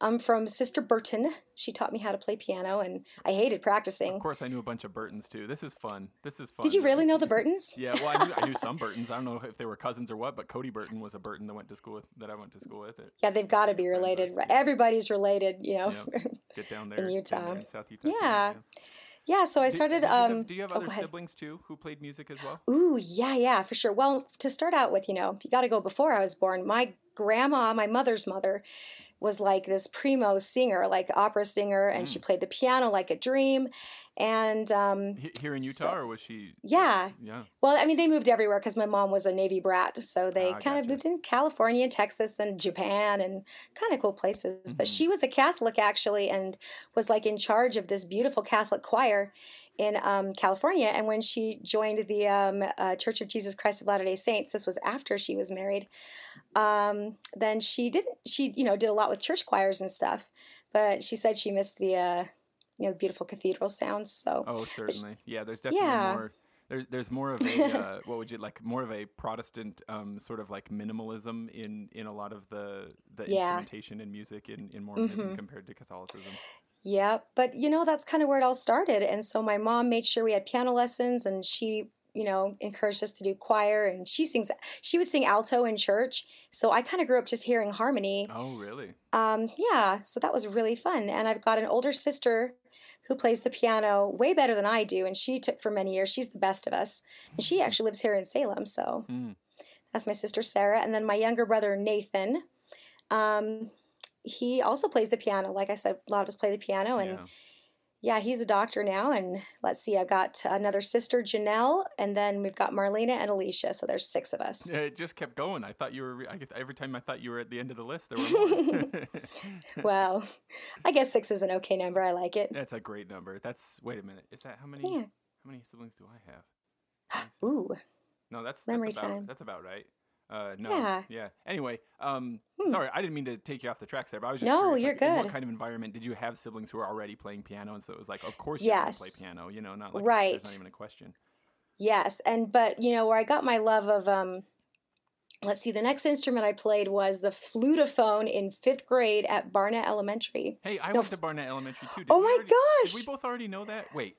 Um, 0.00 0.20
from 0.20 0.46
Sister 0.46 0.80
Burton. 0.80 1.32
She 1.56 1.72
taught 1.72 1.92
me 1.92 1.98
how 1.98 2.12
to 2.12 2.18
play 2.18 2.36
piano, 2.36 2.78
and 2.78 3.04
I 3.24 3.32
hated 3.32 3.62
practicing. 3.62 4.14
Of 4.14 4.20
course, 4.20 4.42
I 4.42 4.46
knew 4.46 4.60
a 4.60 4.62
bunch 4.62 4.84
of 4.84 4.94
Burtons 4.94 5.28
too. 5.28 5.48
This 5.48 5.64
is 5.64 5.74
fun. 5.74 6.10
This 6.22 6.38
is 6.38 6.52
fun. 6.52 6.62
Did 6.62 6.72
you 6.72 6.82
really 6.82 7.04
know 7.04 7.18
the 7.18 7.26
Burtons? 7.34 7.74
Yeah, 7.76 7.94
well, 7.94 8.16
I 8.16 8.24
knew, 8.24 8.32
I 8.36 8.46
knew 8.46 8.54
some 8.54 8.76
Burtons. 8.76 9.10
I 9.10 9.16
don't 9.16 9.24
know 9.24 9.40
if 9.42 9.58
they 9.58 9.64
were 9.64 9.74
cousins 9.74 10.12
or 10.12 10.16
what, 10.16 10.36
but 10.36 10.46
Cody 10.46 10.70
Burton 10.70 11.00
was 11.00 11.14
a 11.14 11.18
Burton 11.18 11.48
that 11.48 11.54
went 11.54 11.66
to 11.70 11.74
school 11.74 11.94
with 11.94 12.04
that 12.18 12.30
I 12.30 12.36
went 12.36 12.52
to 12.52 12.60
school 12.60 12.78
with. 12.82 13.00
It, 13.00 13.12
Yeah, 13.24 13.30
they've 13.30 13.48
got 13.48 13.66
to 13.66 13.74
be 13.74 13.88
related. 13.88 14.38
Everybody's 14.48 15.10
related, 15.10 15.56
you 15.62 15.78
know. 15.78 15.90
Yep. 15.90 16.32
get 16.54 16.70
down 16.70 16.88
there 16.90 17.04
In 17.04 17.10
Utah. 17.10 17.40
there 17.40 17.56
in 17.56 17.66
South 17.72 17.90
Utah. 17.90 18.08
Yeah. 18.22 18.54
Yeah, 19.28 19.44
so 19.44 19.60
I 19.60 19.66
Did- 19.68 19.74
started. 19.76 20.00
did 20.00 20.06
you 20.08 20.08
have- 20.16 20.30
um, 20.30 20.42
do 20.44 20.54
you 20.54 20.62
have 20.62 20.72
oh, 20.72 20.76
other 20.76 20.86
go 20.86 20.90
ahead. 20.90 21.04
siblings 21.04 21.34
too 21.34 21.60
who 21.66 21.76
played 21.76 22.00
music 22.00 22.30
as 22.30 22.38
well? 22.42 22.58
Ooh, 22.68 22.96
yeah, 23.00 23.34
yeah, 23.36 23.62
for 23.62 23.74
sure. 23.74 23.92
Well, 23.92 24.26
to 24.38 24.48
start 24.48 24.72
out 24.72 24.90
with, 24.90 25.06
you 25.06 25.14
know, 25.14 25.38
you 25.44 25.50
got 25.50 25.60
to 25.60 25.68
go 25.68 25.80
before 25.82 26.14
I 26.14 26.20
was 26.20 26.34
born. 26.34 26.66
My 26.66 26.94
grandma, 27.14 27.74
my 27.74 27.86
mother's 27.86 28.26
mother, 28.26 28.62
was 29.20 29.38
like 29.38 29.66
this 29.66 29.86
primo 29.86 30.38
singer, 30.38 30.88
like 30.88 31.10
opera 31.14 31.44
singer, 31.44 31.88
and 31.88 32.06
Mm. 32.06 32.12
she 32.12 32.18
played 32.18 32.40
the 32.40 32.46
piano 32.46 32.88
like 32.90 33.10
a 33.10 33.16
dream. 33.16 33.68
And 34.18 34.70
um, 34.72 35.16
Here 35.40 35.54
in 35.54 35.62
Utah, 35.62 35.92
So- 35.92 35.98
or 35.98 36.06
was 36.06 36.20
she? 36.20 36.54
yeah, 36.64 37.12
Yeah. 37.22 37.44
well, 37.62 37.76
I 37.80 37.84
mean, 37.84 37.96
they 37.96 38.08
moved 38.08 38.28
everywhere 38.28 38.58
because 38.58 38.76
my 38.76 38.84
mom 38.86 39.12
was 39.12 39.26
a 39.26 39.32
Navy 39.32 39.60
brat, 39.60 40.04
so 40.04 40.28
they 40.30 40.50
Ah, 40.54 40.58
kind 40.58 40.78
of 40.80 40.86
moved 40.86 41.04
in 41.04 41.20
California, 41.20 41.84
and 41.84 41.92
Texas, 41.92 42.38
and 42.40 42.58
Japan, 42.58 43.20
and 43.20 43.44
kind 43.76 43.94
of 43.94 44.00
cool 44.00 44.12
places. 44.12 44.72
But 44.72 44.86
Mhm. 44.86 44.96
she 44.96 45.06
was 45.08 45.22
a 45.22 45.28
Catholic 45.28 45.78
actually, 45.78 46.28
and 46.28 46.56
was 46.96 47.08
like 47.08 47.26
in 47.26 47.38
charge 47.38 47.76
of 47.76 47.86
this 47.86 48.04
beautiful 48.04 48.42
Catholic 48.42 48.82
choir 48.82 49.32
in 49.78 49.96
um, 50.02 50.32
California. 50.34 50.88
And 50.88 51.06
when 51.06 51.20
she 51.20 51.60
joined 51.62 52.08
the 52.08 52.26
um, 52.26 52.64
uh, 52.76 52.96
Church 52.96 53.20
of 53.20 53.28
Jesus 53.28 53.54
Christ 53.54 53.80
of 53.82 53.86
Latter 53.86 54.04
Day 54.04 54.16
Saints, 54.16 54.50
this 54.50 54.66
was 54.66 54.78
after 54.84 55.16
she 55.16 55.36
was 55.36 55.50
married. 55.52 55.88
Um, 56.56 57.18
then 57.36 57.60
she 57.60 57.88
didn't. 57.88 58.18
She 58.26 58.52
you 58.56 58.64
know 58.64 58.76
did 58.76 58.88
a 58.88 58.92
lot 58.92 59.10
with 59.10 59.20
church 59.20 59.46
choirs 59.46 59.80
and 59.80 59.90
stuff, 59.90 60.30
but 60.72 61.04
she 61.04 61.14
said 61.14 61.38
she 61.38 61.52
missed 61.52 61.78
the 61.78 61.94
uh, 61.96 62.24
you 62.78 62.88
know 62.88 62.94
beautiful 62.94 63.26
cathedral 63.26 63.68
sounds. 63.68 64.12
So 64.12 64.44
Oh, 64.46 64.64
certainly. 64.64 65.16
Yeah. 65.26 65.44
There's 65.44 65.60
definitely 65.60 65.86
Yeah. 65.88 66.12
more. 66.12 66.32
There's 66.68 66.86
there's 66.90 67.10
more 67.10 67.32
of 67.32 67.40
a 67.46 67.72
uh, 67.80 67.98
what 68.04 68.18
would 68.18 68.30
you 68.30 68.38
like 68.38 68.62
more 68.62 68.82
of 68.82 68.92
a 68.92 69.06
Protestant 69.06 69.80
um, 69.88 70.18
sort 70.18 70.38
of 70.40 70.50
like 70.50 70.68
minimalism 70.70 71.48
in 71.50 71.88
in 71.92 72.06
a 72.06 72.12
lot 72.12 72.32
of 72.32 72.48
the 72.50 72.90
the 73.16 73.24
Yeah. 73.24 73.34
instrumentation 73.36 74.00
and 74.00 74.12
music 74.12 74.48
in 74.48 74.70
in 74.74 74.84
Mormonism 74.84 75.30
Mhm. 75.30 75.36
compared 75.36 75.66
to 75.66 75.74
Catholicism. 75.74 76.38
Yeah, 76.82 77.18
but 77.34 77.54
you 77.54 77.68
know, 77.70 77.84
that's 77.84 78.04
kind 78.04 78.22
of 78.22 78.28
where 78.28 78.38
it 78.38 78.44
all 78.44 78.54
started. 78.54 79.02
And 79.02 79.24
so 79.24 79.42
my 79.42 79.58
mom 79.58 79.88
made 79.88 80.06
sure 80.06 80.22
we 80.24 80.32
had 80.32 80.46
piano 80.46 80.72
lessons 80.72 81.26
and 81.26 81.44
she, 81.44 81.90
you 82.14 82.24
know, 82.24 82.56
encouraged 82.60 83.02
us 83.02 83.12
to 83.12 83.24
do 83.24 83.34
choir 83.34 83.86
and 83.86 84.06
she 84.06 84.26
sings 84.26 84.50
she 84.80 84.96
would 84.98 85.08
sing 85.08 85.24
alto 85.24 85.64
in 85.64 85.76
church. 85.76 86.26
So 86.50 86.70
I 86.70 86.82
kind 86.82 87.00
of 87.00 87.08
grew 87.08 87.18
up 87.18 87.26
just 87.26 87.44
hearing 87.44 87.72
harmony. 87.72 88.28
Oh, 88.30 88.54
really? 88.56 88.94
Um, 89.12 89.50
yeah, 89.58 90.02
so 90.04 90.20
that 90.20 90.32
was 90.32 90.46
really 90.46 90.76
fun. 90.76 91.08
And 91.08 91.26
I've 91.28 91.42
got 91.42 91.58
an 91.58 91.66
older 91.66 91.92
sister 91.92 92.54
who 93.08 93.16
plays 93.16 93.40
the 93.40 93.50
piano 93.50 94.08
way 94.08 94.32
better 94.34 94.54
than 94.54 94.66
I 94.66 94.84
do 94.84 95.04
and 95.06 95.16
she 95.16 95.40
took 95.40 95.60
for 95.60 95.70
many 95.70 95.94
years. 95.94 96.08
She's 96.10 96.30
the 96.30 96.38
best 96.38 96.66
of 96.66 96.72
us. 96.72 97.02
And 97.32 97.42
she 97.42 97.60
actually 97.60 97.86
lives 97.86 98.02
here 98.02 98.14
in 98.14 98.24
Salem, 98.24 98.64
so 98.66 99.04
Mm. 99.10 99.34
that's 99.92 100.06
my 100.06 100.12
sister 100.12 100.42
Sarah 100.42 100.80
and 100.80 100.94
then 100.94 101.04
my 101.04 101.14
younger 101.14 101.44
brother 101.46 101.74
Nathan. 101.76 102.42
Um 103.10 103.70
he 104.22 104.60
also 104.60 104.88
plays 104.88 105.10
the 105.10 105.16
piano. 105.16 105.52
Like 105.52 105.70
I 105.70 105.74
said, 105.74 105.96
a 106.06 106.12
lot 106.12 106.22
of 106.22 106.28
us 106.28 106.36
play 106.36 106.50
the 106.50 106.58
piano 106.58 106.98
and 106.98 107.10
yeah. 107.12 107.24
Yeah, 108.00 108.20
he's 108.20 108.40
a 108.40 108.46
doctor 108.46 108.84
now. 108.84 109.10
And 109.10 109.42
let's 109.62 109.82
see, 109.82 109.96
I've 109.96 110.08
got 110.08 110.40
another 110.44 110.80
sister, 110.80 111.22
Janelle, 111.22 111.84
and 111.98 112.16
then 112.16 112.42
we've 112.42 112.54
got 112.54 112.72
Marlena 112.72 113.12
and 113.12 113.30
Alicia. 113.30 113.74
So 113.74 113.86
there's 113.86 114.06
six 114.06 114.32
of 114.32 114.40
us. 114.40 114.70
Yeah, 114.70 114.78
it 114.78 114.96
just 114.96 115.16
kept 115.16 115.36
going. 115.36 115.64
I 115.64 115.72
thought 115.72 115.92
you 115.92 116.02
were. 116.02 116.26
I 116.28 116.38
every 116.54 116.74
time 116.74 116.94
I 116.94 117.00
thought 117.00 117.20
you 117.20 117.30
were 117.30 117.40
at 117.40 117.50
the 117.50 117.58
end 117.58 117.70
of 117.70 117.76
the 117.76 117.84
list, 117.84 118.10
there 118.10 118.18
were 118.18 118.28
more. 118.30 119.08
well, 119.82 120.28
I 120.84 120.92
guess 120.92 121.12
six 121.12 121.30
is 121.30 121.42
an 121.42 121.50
okay 121.52 121.76
number. 121.76 122.00
I 122.00 122.12
like 122.12 122.36
it. 122.36 122.50
That's 122.52 122.72
a 122.72 122.80
great 122.80 123.10
number. 123.10 123.38
That's. 123.38 123.80
Wait 123.82 123.98
a 123.98 124.02
minute. 124.02 124.24
Is 124.30 124.42
that 124.42 124.58
how 124.60 124.66
many? 124.66 124.84
Yeah. 124.84 125.02
How 125.44 125.50
many 125.50 125.62
siblings 125.62 125.94
do 125.98 126.04
I 126.06 126.30
have? 126.30 126.42
Let 127.14 127.24
me 127.24 127.30
see. 127.40 127.46
Ooh, 127.46 127.76
No, 128.30 128.42
that's 128.42 128.66
Memory 128.66 128.88
that's 128.88 128.98
about, 128.98 129.08
time. 129.08 129.26
That's 129.26 129.40
about 129.40 129.64
right. 129.64 129.86
Uh, 130.30 130.54
no. 130.58 130.70
Yeah. 130.70 131.02
Yeah. 131.08 131.28
Anyway, 131.46 131.80
um, 132.00 132.40
Hmm. 132.60 132.70
sorry, 132.70 132.90
I 132.92 133.00
didn't 133.00 133.14
mean 133.14 133.24
to 133.26 133.36
take 133.38 133.62
you 133.62 133.70
off 133.70 133.78
the 133.78 133.86
tracks 133.86 134.10
there, 134.10 134.20
but 134.20 134.26
I 134.26 134.32
was 134.32 134.40
just 134.42 134.48
No, 134.48 134.60
curious, 134.76 134.82
you're 134.82 134.92
like, 134.92 135.02
in 135.02 135.16
what 135.24 135.28
kind 135.32 135.42
of 135.42 135.48
environment 135.48 135.94
did 135.94 136.04
you 136.04 136.12
have 136.14 136.38
siblings 136.38 136.70
who 136.70 136.78
were 136.78 136.86
already 136.86 137.16
playing 137.16 137.42
piano, 137.44 137.72
and 137.74 137.82
so 137.82 137.92
it 137.94 137.98
was 137.98 138.08
like, 138.08 138.22
of 138.24 138.36
course 138.36 138.60
you're 138.60 138.74
gonna 138.74 138.92
play 138.92 139.08
piano, 139.18 139.48
you 139.48 139.62
know, 139.62 139.74
not 139.74 139.94
like 139.94 140.04
Right. 140.04 140.32
there's 140.32 140.44
not 140.44 140.54
even 140.54 140.66
a 140.66 140.70
question. 140.70 141.14
yes. 141.78 142.20
And, 142.26 142.50
but, 142.52 142.82
you 142.82 142.94
know, 142.94 143.06
where 143.06 143.16
I 143.18 143.22
got 143.24 143.42
my 143.44 143.56
love 143.58 143.88
of, 143.88 144.06
um, 144.08 144.42
let's 145.42 145.60
see, 145.60 145.70
the 145.70 145.80
next 145.80 146.04
instrument 146.04 146.44
I 146.44 146.52
played 146.52 146.88
was 146.88 147.20
the 147.20 147.30
flutophone 147.30 148.28
in 148.30 148.50
fifth 148.50 148.84
grade 148.86 149.24
at 149.26 149.52
Barnett 149.52 149.86
Elementary. 149.86 150.58
Hey, 150.62 150.80
I 150.80 150.88
No, 150.92 151.00
went 151.00 151.10
to 151.10 151.16
Barnett 151.16 151.46
Elementary 151.48 151.88
too. 151.94 152.00
Did 152.02 152.08
Oh 152.10 152.20
my 152.20 152.30
already- 152.32 152.50
gosh! 152.50 152.92
Did 152.92 153.00
we 153.00 153.06
both 153.06 153.24
already 153.24 153.46
know 153.48 153.64
that? 153.64 153.94
Wait. 153.94 154.16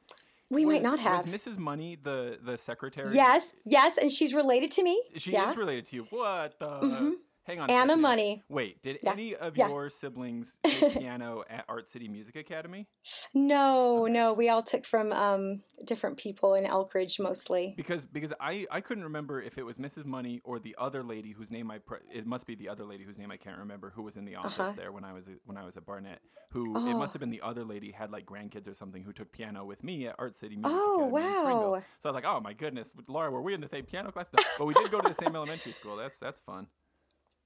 We 0.50 0.66
was, 0.66 0.74
might 0.74 0.84
not 0.84 1.00
have. 1.00 1.32
Was 1.32 1.34
Mrs. 1.34 1.58
Money 1.58 1.98
the 2.02 2.40
the 2.44 2.58
secretary? 2.58 3.14
Yes, 3.14 3.54
yes. 3.66 3.98
And 3.98 4.12
she's 4.12 4.34
related 4.34 4.72
to 4.72 4.84
me. 4.84 5.02
She 5.18 5.32
yeah. 5.32 5.52
is 5.52 5.58
related 5.58 5.88
to 5.88 5.96
you. 5.98 6.08
What 6.10 6.58
the? 6.60 6.66
Mhm. 6.66 7.14
Hang 7.50 7.60
on. 7.60 7.70
a 7.70 7.74
Anna. 7.74 7.98
Money. 7.98 8.44
Wait, 8.50 8.82
did 8.82 9.00
Yeah, 9.04 9.12
any 9.12 9.36
of 9.36 9.58
yeah. 9.58 9.68
your 9.68 9.90
siblings 9.90 10.58
take 10.66 10.94
piano 10.94 11.44
at 11.50 11.66
Art 11.68 11.90
City 11.90 12.08
Music 12.08 12.36
Academy? 12.36 12.88
No, 13.34 14.06
no, 14.06 14.34
we 14.34 14.50
all 14.50 14.64
took 14.64 14.86
from 14.86 15.12
um, 15.14 15.62
different 15.86 16.18
people 16.18 16.54
in 16.54 16.66
Elkridge 16.66 17.20
mostly. 17.20 17.74
Because 17.76 18.06
because 18.06 18.34
I 18.40 18.66
I 18.72 18.82
couldn't 18.82 19.04
remember 19.04 19.42
if 19.42 19.58
it 19.58 19.64
was 19.64 19.78
Mrs. 19.78 20.06
Money 20.06 20.42
or 20.44 20.60
the 20.60 20.76
other 20.80 21.04
lady 21.04 21.32
whose 21.32 21.52
name 21.52 21.70
I 21.72 21.80
pre- 21.80 22.00
it 22.14 22.26
must 22.26 22.46
be 22.46 22.56
the 22.56 22.70
other 22.70 22.86
lady 22.86 23.04
whose 23.04 23.18
name 23.18 23.32
I 23.32 23.38
can't 23.38 23.58
remember 23.58 23.92
who 23.96 24.04
was 24.04 24.16
in 24.18 24.26
the 24.26 24.36
office 24.36 24.60
Uh-huh. 24.60 24.74
there 24.76 24.92
when 24.92 25.04
I 25.04 25.14
was 25.14 25.28
a, 25.28 25.32
when 25.46 25.58
I 25.58 25.66
was 25.66 25.76
at 25.78 25.86
Barnett. 25.86 26.20
Who 26.52 26.76
it 26.76 26.94
Oh. 26.94 26.98
must 26.98 27.14
have 27.14 27.20
been 27.20 27.30
the 27.30 27.42
other 27.42 27.64
lady 27.64 27.92
had 27.92 28.12
like 28.12 28.26
grandkids 28.26 28.68
or 28.68 28.74
something 28.74 29.04
who 29.04 29.14
took 29.14 29.32
piano 29.32 29.66
with 29.66 29.84
me 29.84 30.08
at 30.08 30.16
Art 30.18 30.36
City 30.36 30.56
Music 30.56 30.72
Oh, 30.74 31.10
Academy 31.10 31.56
wow. 31.56 31.84
So 32.02 32.10
I 32.10 32.12
was 32.12 32.16
like, 32.16 32.26
oh 32.26 32.40
my 32.40 32.54
goodness, 32.54 32.92
Laura, 33.08 33.30
were 33.32 33.42
we 33.42 33.54
in 33.54 33.62
the 33.62 33.68
same 33.68 33.86
piano 33.86 34.12
class? 34.12 34.28
No, 34.36 34.44
but 34.58 34.66
we 34.66 34.74
did 34.74 34.90
go 34.92 35.00
to 35.00 35.08
the 35.08 35.14
same 35.14 35.36
elementary 35.40 35.74
school. 35.74 35.96
That's 35.98 36.18
that's 36.20 36.40
fun. 36.40 36.68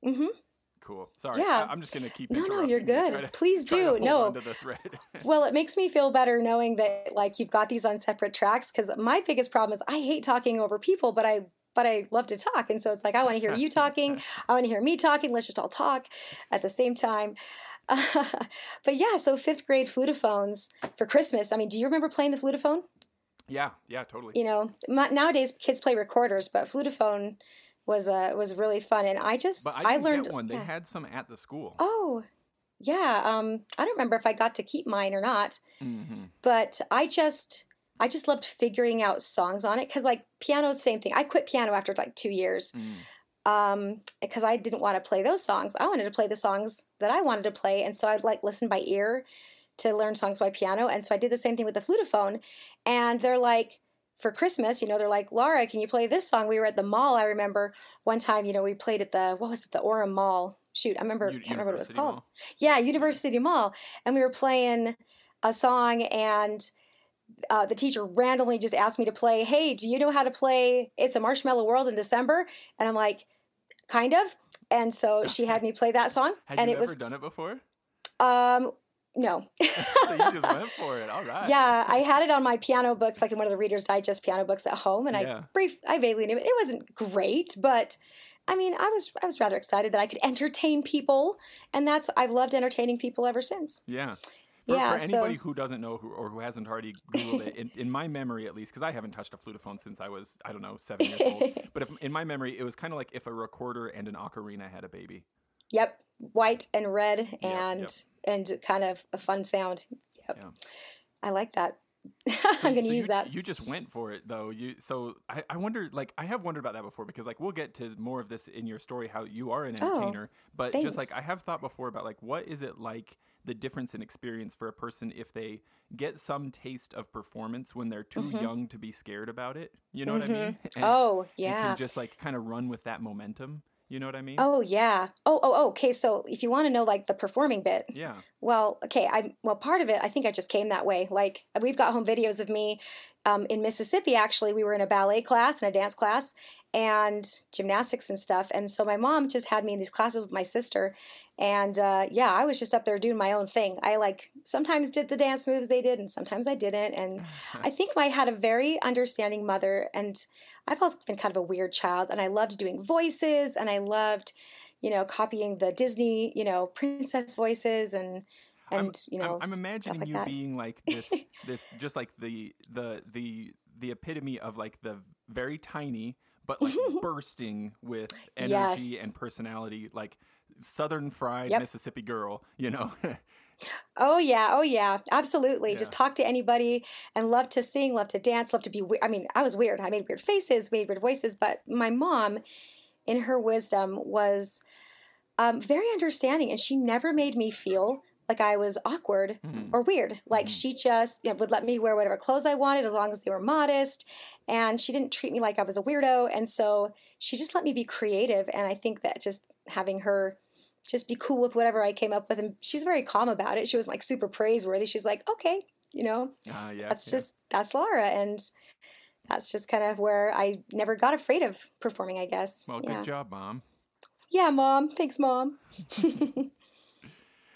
Hmm 0.04 0.28
Cool. 0.82 1.10
Sorry, 1.18 1.42
Yeah. 1.42 1.66
I, 1.70 1.72
am 1.72 1.80
just 1.80 1.94
gonna 1.94 2.10
keep. 2.10 2.30
No, 2.30 2.46
no, 2.46 2.62
you're 2.62 2.82
good. 2.82 3.12
To- 3.12 3.30
Please 3.30 3.64
do. 3.64 3.98
No. 4.02 4.36
Well, 5.24 5.46
it 5.46 5.54
makes 5.54 5.78
me 5.78 5.88
feel 5.88 6.12
better 6.12 6.42
knowing 6.42 6.76
that 6.76 7.14
like 7.14 7.40
you've 7.40 7.50
got 7.50 7.70
these 7.70 7.86
on 7.86 7.98
separate 7.98 8.34
tracks 8.34 8.70
because 8.70 8.92
my 8.98 9.22
biggest 9.26 9.52
problem 9.52 9.74
is 9.74 9.82
I 9.88 10.00
hate 10.00 10.24
talking 10.24 10.60
over 10.60 10.78
people, 10.78 11.14
but 11.14 11.26
I 11.26 11.46
but 11.74 11.86
I 11.88 12.08
love 12.12 12.28
to 12.28 12.38
talk, 12.38 12.70
and 12.70 12.82
so 12.82 12.92
it's 12.92 13.04
like 13.04 13.16
I 13.16 13.24
want 13.24 13.36
to 13.36 13.40
hear 13.40 13.54
you 13.54 13.70
talking, 13.82 14.22
I 14.50 14.54
want 14.54 14.66
to 14.66 14.70
hear 14.70 14.82
me 14.82 14.98
talking. 14.98 15.32
Let's 15.32 15.46
just 15.46 15.58
all 15.58 15.70
talk 15.70 16.08
at 16.52 16.62
the 16.62 16.70
same 16.70 16.96
time. 16.96 17.36
but 17.88 18.96
yeah, 18.96 19.18
so 19.18 19.38
fifth 19.38 19.66
grade 19.66 19.88
flutophones 19.88 20.68
for 20.98 21.06
Christmas. 21.06 21.52
I 21.54 21.58
mean, 21.58 21.70
do 21.70 21.78
you 21.78 21.86
remember 21.86 22.10
playing 22.10 22.32
the 22.32 22.38
flutophone? 22.38 22.82
yeah, 23.48 23.72
yeah, 23.88 24.04
totally. 24.04 24.34
You 24.36 24.44
know, 24.46 24.72
ma- 24.88 25.10
nowadays 25.10 25.54
kids 25.60 25.80
play 25.80 25.96
recorders, 25.96 26.48
but 26.48 26.66
flutophone 26.66 27.36
was 27.86 28.08
uh 28.08 28.32
was 28.36 28.56
really 28.56 28.80
fun, 28.80 29.06
and 29.06 29.20
I 29.20 29.38
just 29.38 29.64
But 29.64 29.76
I, 29.78 29.96
I, 29.96 29.98
learned 29.98 30.32
one. 30.32 30.48
They 30.48 30.56
yeah. 30.56 30.64
had 30.64 30.88
some 30.88 31.06
at 31.06 31.28
the 31.28 31.38
school. 31.38 31.76
Oh, 31.80 32.24
yeah. 32.80 33.22
Um, 33.26 33.62
I 33.78 33.86
don't 33.86 33.96
remember 33.96 34.16
if 34.16 34.26
I 34.26 34.34
got 34.34 34.56
to 34.56 34.64
keep 34.64 34.88
mine 34.88 35.14
or 35.14 35.22
not, 35.22 35.60
hmm 35.80 36.26
but 36.42 36.80
I 36.92 37.08
just 37.08 37.66
I 38.00 38.08
just 38.08 38.28
loved 38.28 38.46
figuring 38.46 39.02
out 39.02 39.22
songs 39.22 39.64
on 39.66 39.80
it 39.80 39.88
because 39.88 40.04
like 40.04 40.26
piano, 40.40 40.74
the 40.74 40.80
same 40.80 41.00
thing. 41.00 41.14
I 41.16 41.24
quit 41.24 41.46
piano 41.46 41.74
after 41.74 41.94
like 41.98 42.16
two 42.16 42.30
years 42.32 42.72
Mm. 42.72 43.52
um, 43.52 44.02
because 44.22 44.44
I 44.44 44.58
didn't 44.58 44.82
want 44.82 44.96
to 45.02 45.08
play 45.08 45.22
those 45.22 45.44
songs. 45.44 45.76
I 45.80 45.88
wanted 45.88 46.06
to 46.06 46.12
play 46.12 46.28
the 46.28 46.36
songs 46.36 46.84
that 47.00 47.12
I 47.12 47.22
wanted 47.22 47.44
to 47.44 47.52
play, 47.52 47.84
and 47.84 47.96
so 47.96 48.08
I'd 48.08 48.24
like 48.24 48.44
listen 48.44 48.68
by 48.68 48.82
ear 48.86 49.26
to 49.78 49.96
learn 49.96 50.16
songs 50.16 50.40
by 50.40 50.50
piano. 50.50 50.88
And 50.88 51.04
so 51.04 51.16
I 51.16 51.18
did 51.18 51.32
the 51.32 51.38
same 51.38 51.56
thing 51.58 51.66
with 51.66 51.74
the 51.74 51.80
flutophone. 51.82 52.42
And 52.86 53.22
they're 53.22 53.40
like, 53.40 53.80
for 54.24 54.32
Christmas, 54.32 54.82
you 54.82 54.88
know, 54.88 54.98
they're 54.98 55.08
like, 55.08 55.32
Laura, 55.32 55.68
can 55.68 55.80
you 55.80 55.88
play 55.88 56.08
this 56.08 56.28
song? 56.28 56.48
We 56.48 56.58
were 56.60 56.66
at 56.66 56.76
the 56.76 56.82
mall. 56.82 57.16
I 57.16 57.26
remember 57.26 57.74
one 58.06 58.18
time, 58.18 58.46
you 58.46 58.54
know, 58.54 58.64
we 58.64 58.74
played 58.74 59.02
at 59.02 59.12
the 59.12 59.36
what 59.38 59.52
was 59.52 59.66
it, 59.66 59.72
the 59.72 59.80
Orem 59.80 60.14
Mall. 60.14 60.58
Shoot, 60.72 60.98
I 60.98 61.02
remember, 61.04 61.30
U- 61.30 61.40
can't 61.40 61.52
remember 61.52 61.74
what 61.74 61.76
it 61.76 61.80
was 61.80 61.90
called. 61.90 62.16
Mall? 62.16 62.26
Yeah, 62.58 62.80
University 62.80 63.38
Mall, 63.38 63.76
and 64.06 64.16
we 64.16 64.22
were 64.22 64.32
playing 64.32 64.96
a 65.44 65.54
song 65.54 66.02
and. 66.04 66.72
Uh, 67.50 67.66
the 67.66 67.76
teacher 67.76 68.06
randomly 68.06 68.60
just 68.60 68.74
asked 68.74 69.00
me 69.00 69.06
to 69.06 69.12
play. 69.12 69.44
Hey, 69.44 69.74
do 69.74 69.88
you 69.88 69.98
know 69.98 70.12
how 70.12 70.24
to 70.24 70.30
play 70.32 70.92
"It's 70.98 71.16
a 71.16 71.20
Marshmallow 71.20 71.64
World" 71.66 71.88
in 71.88 71.96
December? 71.96 72.46
And 72.78 72.88
I'm 72.88 72.96
like, 72.96 73.26
kind 73.88 74.14
of. 74.14 74.36
And 74.70 74.94
so 74.94 75.26
she 75.28 75.46
had 75.46 75.64
me 75.64 75.72
play 75.72 75.92
that 75.92 76.12
song, 76.12 76.36
Had 76.46 76.60
and 76.60 76.70
you 76.70 76.76
it 76.76 76.82
ever 76.82 76.92
was 76.92 76.96
done 76.96 77.14
it 77.14 77.22
before? 77.22 77.60
um 78.20 78.72
no. 79.16 79.46
so 79.62 80.12
you 80.14 80.32
just 80.32 80.42
went 80.54 80.70
for 80.70 81.00
it. 81.00 81.10
All 81.10 81.24
right. 81.24 81.48
yeah, 81.50 81.86
I 81.88 81.98
had 81.98 82.24
it 82.24 82.32
on 82.32 82.44
my 82.44 82.58
piano 82.58 82.96
books, 82.96 83.22
like 83.22 83.32
in 83.32 83.38
one 83.38 83.48
of 83.48 83.52
the 83.52 83.58
Reader's 83.58 83.84
Digest 83.84 84.24
piano 84.24 84.44
books 84.46 84.66
at 84.68 84.80
home, 84.80 85.08
and 85.08 85.16
Yeah. 85.16 85.38
I 85.38 85.44
brief, 85.54 85.78
I 85.88 86.00
vaguely 86.00 86.26
knew 86.26 86.38
it. 86.38 86.44
It 86.46 86.54
wasn't 86.66 86.94
great, 86.96 87.56
but 87.60 87.98
I 88.48 88.56
mean, 88.56 88.74
I 88.74 88.90
was 88.90 89.12
I 89.22 89.26
was 89.26 89.40
rather 89.40 89.56
excited 89.56 89.94
that 89.94 90.02
I 90.02 90.08
could 90.08 90.20
entertain 90.24 90.84
people, 90.84 91.38
and 91.74 91.88
that's 91.88 92.10
I've 92.18 92.32
loved 92.32 92.54
entertaining 92.54 92.98
people 92.98 93.26
ever 93.26 93.42
since. 93.42 93.82
Yeah. 93.88 94.16
For, 94.66 94.76
Yeah, 94.76 94.98
for 94.98 95.04
anybody 95.04 95.36
so- 95.36 95.42
who 95.44 95.54
doesn't 95.54 95.82
know 95.82 95.98
who, 95.98 96.10
or 96.12 96.30
who 96.30 96.40
hasn't 96.40 96.68
already 96.70 96.94
Googled 97.14 97.48
it, 97.48 97.56
in, 97.58 97.72
in 97.76 97.92
my 97.92 98.08
memory 98.08 98.48
at 98.48 98.56
least, 98.56 98.72
because 98.72 98.82
I 98.82 98.92
haven't 98.94 99.12
touched 99.12 99.34
a 99.34 99.38
flutophone 99.38 99.78
since 99.80 100.00
I 100.00 100.08
was, 100.08 100.38
I 100.46 100.54
don't 100.54 100.62
know, 100.62 100.78
seven 100.80 101.08
years 101.08 101.22
old. 101.22 101.52
But 101.74 101.84
if, 101.84 101.90
in 102.02 102.12
my 102.12 102.24
memory, 102.24 102.58
it 102.58 102.64
was 102.64 102.74
kind 102.76 102.94
of 102.94 102.98
like 102.98 103.10
if 103.14 103.28
a 103.28 103.34
recorder 103.34 103.88
and 103.88 104.08
an 104.08 104.14
ocarina 104.16 104.72
had 104.72 104.84
a 104.84 104.90
baby. 104.90 105.24
Yep, 105.72 106.02
white 106.20 106.68
and 106.74 106.94
red, 106.94 107.20
Yep, 107.20 107.40
and 107.44 107.80
yep. 107.82 107.90
And 108.26 108.50
kind 108.66 108.84
of 108.84 109.04
a 109.14 109.18
fun 109.18 109.44
sound. 109.44 109.86
Yep, 110.28 110.38
Yeah. 110.42 110.50
I 111.22 111.30
like 111.32 111.54
that. 111.54 111.78
So- 112.28 112.34
I'm 112.68 112.74
going 112.74 112.84
to 112.84 112.90
so 112.90 112.94
use 112.94 113.04
you, 113.04 113.08
that. 113.08 113.34
You 113.34 113.42
just 113.42 113.62
went 113.62 113.90
for 113.92 114.12
it 114.12 114.28
though. 114.28 114.50
You 114.50 114.76
so 114.80 115.16
I, 115.30 115.44
I 115.50 115.56
wonder 115.58 115.90
like 115.94 116.14
I 116.18 116.26
have 116.26 116.44
wondered 116.44 116.60
about 116.60 116.74
that 116.74 116.84
before 116.84 117.06
because 117.06 117.26
like 117.26 117.40
we'll 117.40 117.52
get 117.54 117.76
to 117.76 117.94
more 117.98 118.20
of 118.20 118.28
this 118.30 118.48
in 118.50 118.68
your 118.68 118.80
story 118.80 119.08
how 119.08 119.24
you 119.24 119.52
are 119.52 119.64
an 119.66 119.76
Oh, 119.82 119.96
entertainer. 119.98 120.30
but 120.56 120.74
just 120.74 120.98
like 120.98 121.12
I 121.14 121.22
have 121.22 121.44
thought 121.44 121.62
before 121.62 121.88
about 121.88 122.04
like 122.04 122.22
what 122.22 122.46
is 122.48 122.62
it 122.62 122.78
like 122.78 123.18
the 123.46 123.54
difference 123.54 123.94
in 123.96 124.02
experience 124.02 124.54
for 124.56 124.68
a 124.68 124.74
person 124.74 125.14
if 125.16 125.34
they 125.34 125.62
get 125.96 126.20
some 126.20 126.50
taste 126.52 126.94
of 126.94 127.12
performance 127.12 127.74
when 127.76 127.88
they're 127.90 128.04
too 128.04 128.30
young 128.42 128.68
to 128.70 128.78
be 128.78 128.92
scared 128.92 129.30
about 129.30 129.56
it. 129.58 129.72
You 129.94 130.06
know 130.06 130.14
what 130.14 130.24
I 130.24 130.28
mean? 130.28 130.36
And, 130.64 130.72
Mm-hmm. 130.76 130.84
oh 130.84 131.22
and 131.22 131.30
yeah. 131.38 131.68
can 131.70 131.78
just 131.78 131.96
like 131.98 132.18
kind 132.18 132.36
of 132.36 132.46
run 132.46 132.68
with 132.68 132.84
that 132.86 133.02
momentum. 133.02 133.62
You 133.90 134.00
know 134.00 134.06
what 134.08 134.16
I 134.16 134.22
mean? 134.22 134.38
Oh 134.40 134.62
yeah. 134.62 135.10
Oh 135.26 135.40
oh 135.44 135.54
oh. 135.56 135.68
Okay. 135.70 135.94
So 135.94 136.24
if 136.28 136.42
you 136.42 136.50
want 136.50 136.66
to 136.66 136.70
know 136.70 136.84
like 136.84 137.08
the 137.08 137.14
performing 137.14 137.62
bit, 137.62 137.86
Yeah. 137.90 138.16
well, 138.42 138.80
okay. 138.86 139.08
I 139.12 139.36
well 139.44 139.56
part 139.56 139.82
of 139.82 139.90
it. 139.90 140.00
I 140.02 140.08
think 140.08 140.26
I 140.26 140.32
just 140.32 140.50
came 140.50 140.70
that 140.70 140.86
way. 140.86 141.08
Like 141.12 141.46
we've 141.62 141.78
got 141.78 141.94
home 141.94 142.06
videos 142.06 142.40
of 142.40 142.50
me 142.50 142.80
um, 143.26 143.46
in 143.50 143.62
Mississippi. 143.62 144.16
Actually, 144.16 144.54
we 144.54 144.64
were 144.64 144.74
in 144.74 144.82
a 144.82 144.88
ballet 144.88 145.22
class 145.22 145.62
and 145.62 145.70
a 145.70 145.80
dance 145.80 145.96
class 145.96 146.34
and 146.74 147.30
gymnastics 147.52 148.10
and 148.10 148.18
stuff. 148.18 148.48
And 148.52 148.72
so 148.72 148.84
my 148.84 148.98
mom 148.98 149.30
just 149.30 149.50
had 149.50 149.64
me 149.64 149.74
in 149.74 149.80
these 149.80 149.92
classes 149.92 150.24
with 150.24 150.32
my 150.34 150.44
sister. 150.44 150.96
And 151.40 151.80
uh, 151.80 152.06
yeah, 152.12 152.32
I 152.32 152.46
was 152.46 152.60
just 152.60 152.74
up 152.74 152.86
there 152.86 153.00
doing 153.00 153.18
my 153.18 153.32
own 153.32 153.48
thing. 153.48 153.78
I 153.82 153.96
like 153.96 154.30
sometimes 154.44 154.92
did 154.92 155.10
the 155.10 155.18
dance 155.18 155.48
moves 155.48 155.68
they 155.68 155.82
did, 155.82 155.98
and 156.00 156.10
sometimes 156.10 156.48
I 156.48 156.54
didn't. 156.56 156.94
And 156.94 157.22
I 157.64 157.70
think 157.72 157.92
I 157.98 158.06
had 158.06 158.28
a 158.28 158.32
very 158.32 158.80
understanding 158.84 159.46
mother, 159.46 159.90
and 159.94 160.16
I've 160.68 160.82
always 160.82 160.96
been 160.96 161.18
kind 161.18 161.32
of 161.32 161.38
a 161.38 161.42
weird 161.42 161.72
child, 161.74 162.10
and 162.12 162.22
I 162.22 162.28
loved 162.28 162.58
doing 162.58 162.84
voices, 162.84 163.56
and 163.56 163.70
I 163.70 163.80
loved, 163.80 164.34
you 164.82 164.92
know, 164.92 165.06
copying 165.06 165.58
the 165.58 165.72
Disney, 165.72 166.34
you 166.36 166.44
know, 166.44 166.68
princess 166.68 167.34
voices, 167.34 167.94
and 167.94 168.24
I'm- 168.72 168.86
and 168.88 169.02
you 169.10 169.18
know, 169.18 169.36
I'm, 169.42 169.52
I'm 169.52 169.60
imagining 169.60 170.00
like 170.02 170.08
you 170.08 170.14
that. 170.14 170.26
being 170.28 170.56
like 170.56 170.82
this, 170.86 171.12
this 171.48 171.68
just 171.80 171.96
like 171.96 172.10
the 172.20 172.54
the 172.72 173.02
the 173.12 173.52
the 173.80 173.92
epitome 173.92 174.40
of 174.40 174.58
like 174.58 174.80
the 174.82 174.98
very 175.30 175.58
tiny 175.58 176.16
but 176.46 176.62
like 176.62 176.76
bursting 177.02 177.72
with 177.82 178.14
energy 178.36 178.52
Yes. 178.90 179.04
and 179.04 179.16
personality, 179.16 179.90
like 179.94 180.18
Southern 180.60 181.10
fried 181.12 181.50
Yep. 181.52 181.62
Mississippi 181.62 182.02
girl. 182.02 182.44
You 182.58 182.72
know, 182.72 182.92
Oh 183.96 184.18
yeah, 184.18 184.50
oh 184.52 184.62
yeah, 184.64 184.98
absolutely. 185.12 185.76
Just 185.76 185.94
talk 185.94 186.16
to 186.16 186.26
anybody 186.28 186.84
and 187.16 187.30
love 187.30 187.48
to 187.50 187.64
sing, 187.64 187.94
love 187.94 188.08
to 188.10 188.20
dance, 188.20 188.52
love 188.52 188.64
to 188.64 188.70
be. 188.70 188.82
We- 188.82 189.00
I 189.02 189.08
mean, 189.08 189.28
I 189.36 189.44
was 189.44 189.56
weird. 189.56 189.80
I 189.80 189.90
made 189.90 190.06
weird 190.10 190.20
faces, 190.22 190.72
made 190.72 190.88
weird 190.90 191.00
voices, 191.02 191.36
but 191.36 191.62
my 191.68 191.90
mom, 191.90 192.40
in 193.06 193.22
her 193.22 193.40
wisdom, 193.40 194.00
was 194.04 194.62
um, 195.38 195.62
very 195.62 195.88
understanding, 195.94 196.50
and 196.52 196.60
she 196.60 196.76
never 196.76 197.14
made 197.14 197.36
me 197.36 197.52
feel 197.52 198.02
like 198.30 198.42
I 198.42 198.56
was 198.58 198.78
awkward 198.86 199.40
Mhm. 199.46 199.70
or 199.74 199.82
weird. 199.82 200.22
Like 200.28 200.48
Mhm. 200.48 200.62
she 200.62 200.74
just 200.74 201.24
you 201.24 201.30
know, 201.30 201.36
would 201.38 201.52
let 201.52 201.64
me 201.66 201.78
wear 201.80 201.96
whatever 201.96 202.18
clothes 202.18 202.46
I 202.46 202.56
wanted 202.56 202.86
as 202.86 202.94
long 202.94 203.12
as 203.12 203.22
they 203.22 203.32
were 203.32 203.40
modest, 203.40 204.04
and 204.48 204.82
she 204.82 204.92
didn't 204.92 205.12
treat 205.14 205.32
me 205.34 205.40
like 205.40 205.58
I 205.60 205.64
was 205.64 205.78
a 205.78 205.82
weirdo. 205.82 206.30
And 206.36 206.50
so 206.50 206.94
she 207.20 207.38
just 207.38 207.54
let 207.56 207.64
me 207.64 207.72
be 207.74 207.84
creative, 207.84 208.50
and 208.54 208.68
I 208.68 208.74
think 208.74 209.02
that 209.02 209.22
just 209.22 209.44
having 209.68 210.00
her 210.02 210.38
just 210.88 211.08
be 211.08 211.16
cool 211.16 211.42
with 211.42 211.56
whatever 211.56 211.82
I 211.84 211.94
came 211.94 212.14
up 212.14 212.30
with. 212.30 212.40
And 212.40 212.56
she's 212.62 212.84
very 212.84 213.04
calm 213.04 213.30
about 213.30 213.58
it. 213.58 213.68
She 213.68 213.78
was 213.78 213.88
like 213.88 214.02
super 214.04 214.28
praiseworthy. 214.28 214.86
She's 214.86 215.06
like, 215.06 215.28
okay, 215.30 215.62
you 215.94 216.04
know, 216.04 216.32
Ah, 216.52 216.72
yeah, 216.72 216.90
that's 216.90 217.08
yeah. 217.08 217.12
just, 217.18 217.36
that's 217.50 217.74
Laura. 217.74 218.06
And 218.06 218.40
that's 219.28 219.52
just 219.52 219.68
kind 219.68 219.84
of 219.84 220.00
where 220.00 220.34
I 220.34 220.58
never 220.72 220.96
got 220.96 221.14
afraid 221.14 221.42
of 221.42 221.70
performing, 221.80 222.20
I 222.20 222.26
guess. 222.26 222.66
well, 222.68 222.82
yeah. 222.84 222.98
good 222.98 223.06
job, 223.06 223.32
mom. 223.32 223.62
Yeah, 224.30 224.50
mom. 224.50 224.90
Thanks, 224.90 225.20
mom. 225.20 225.60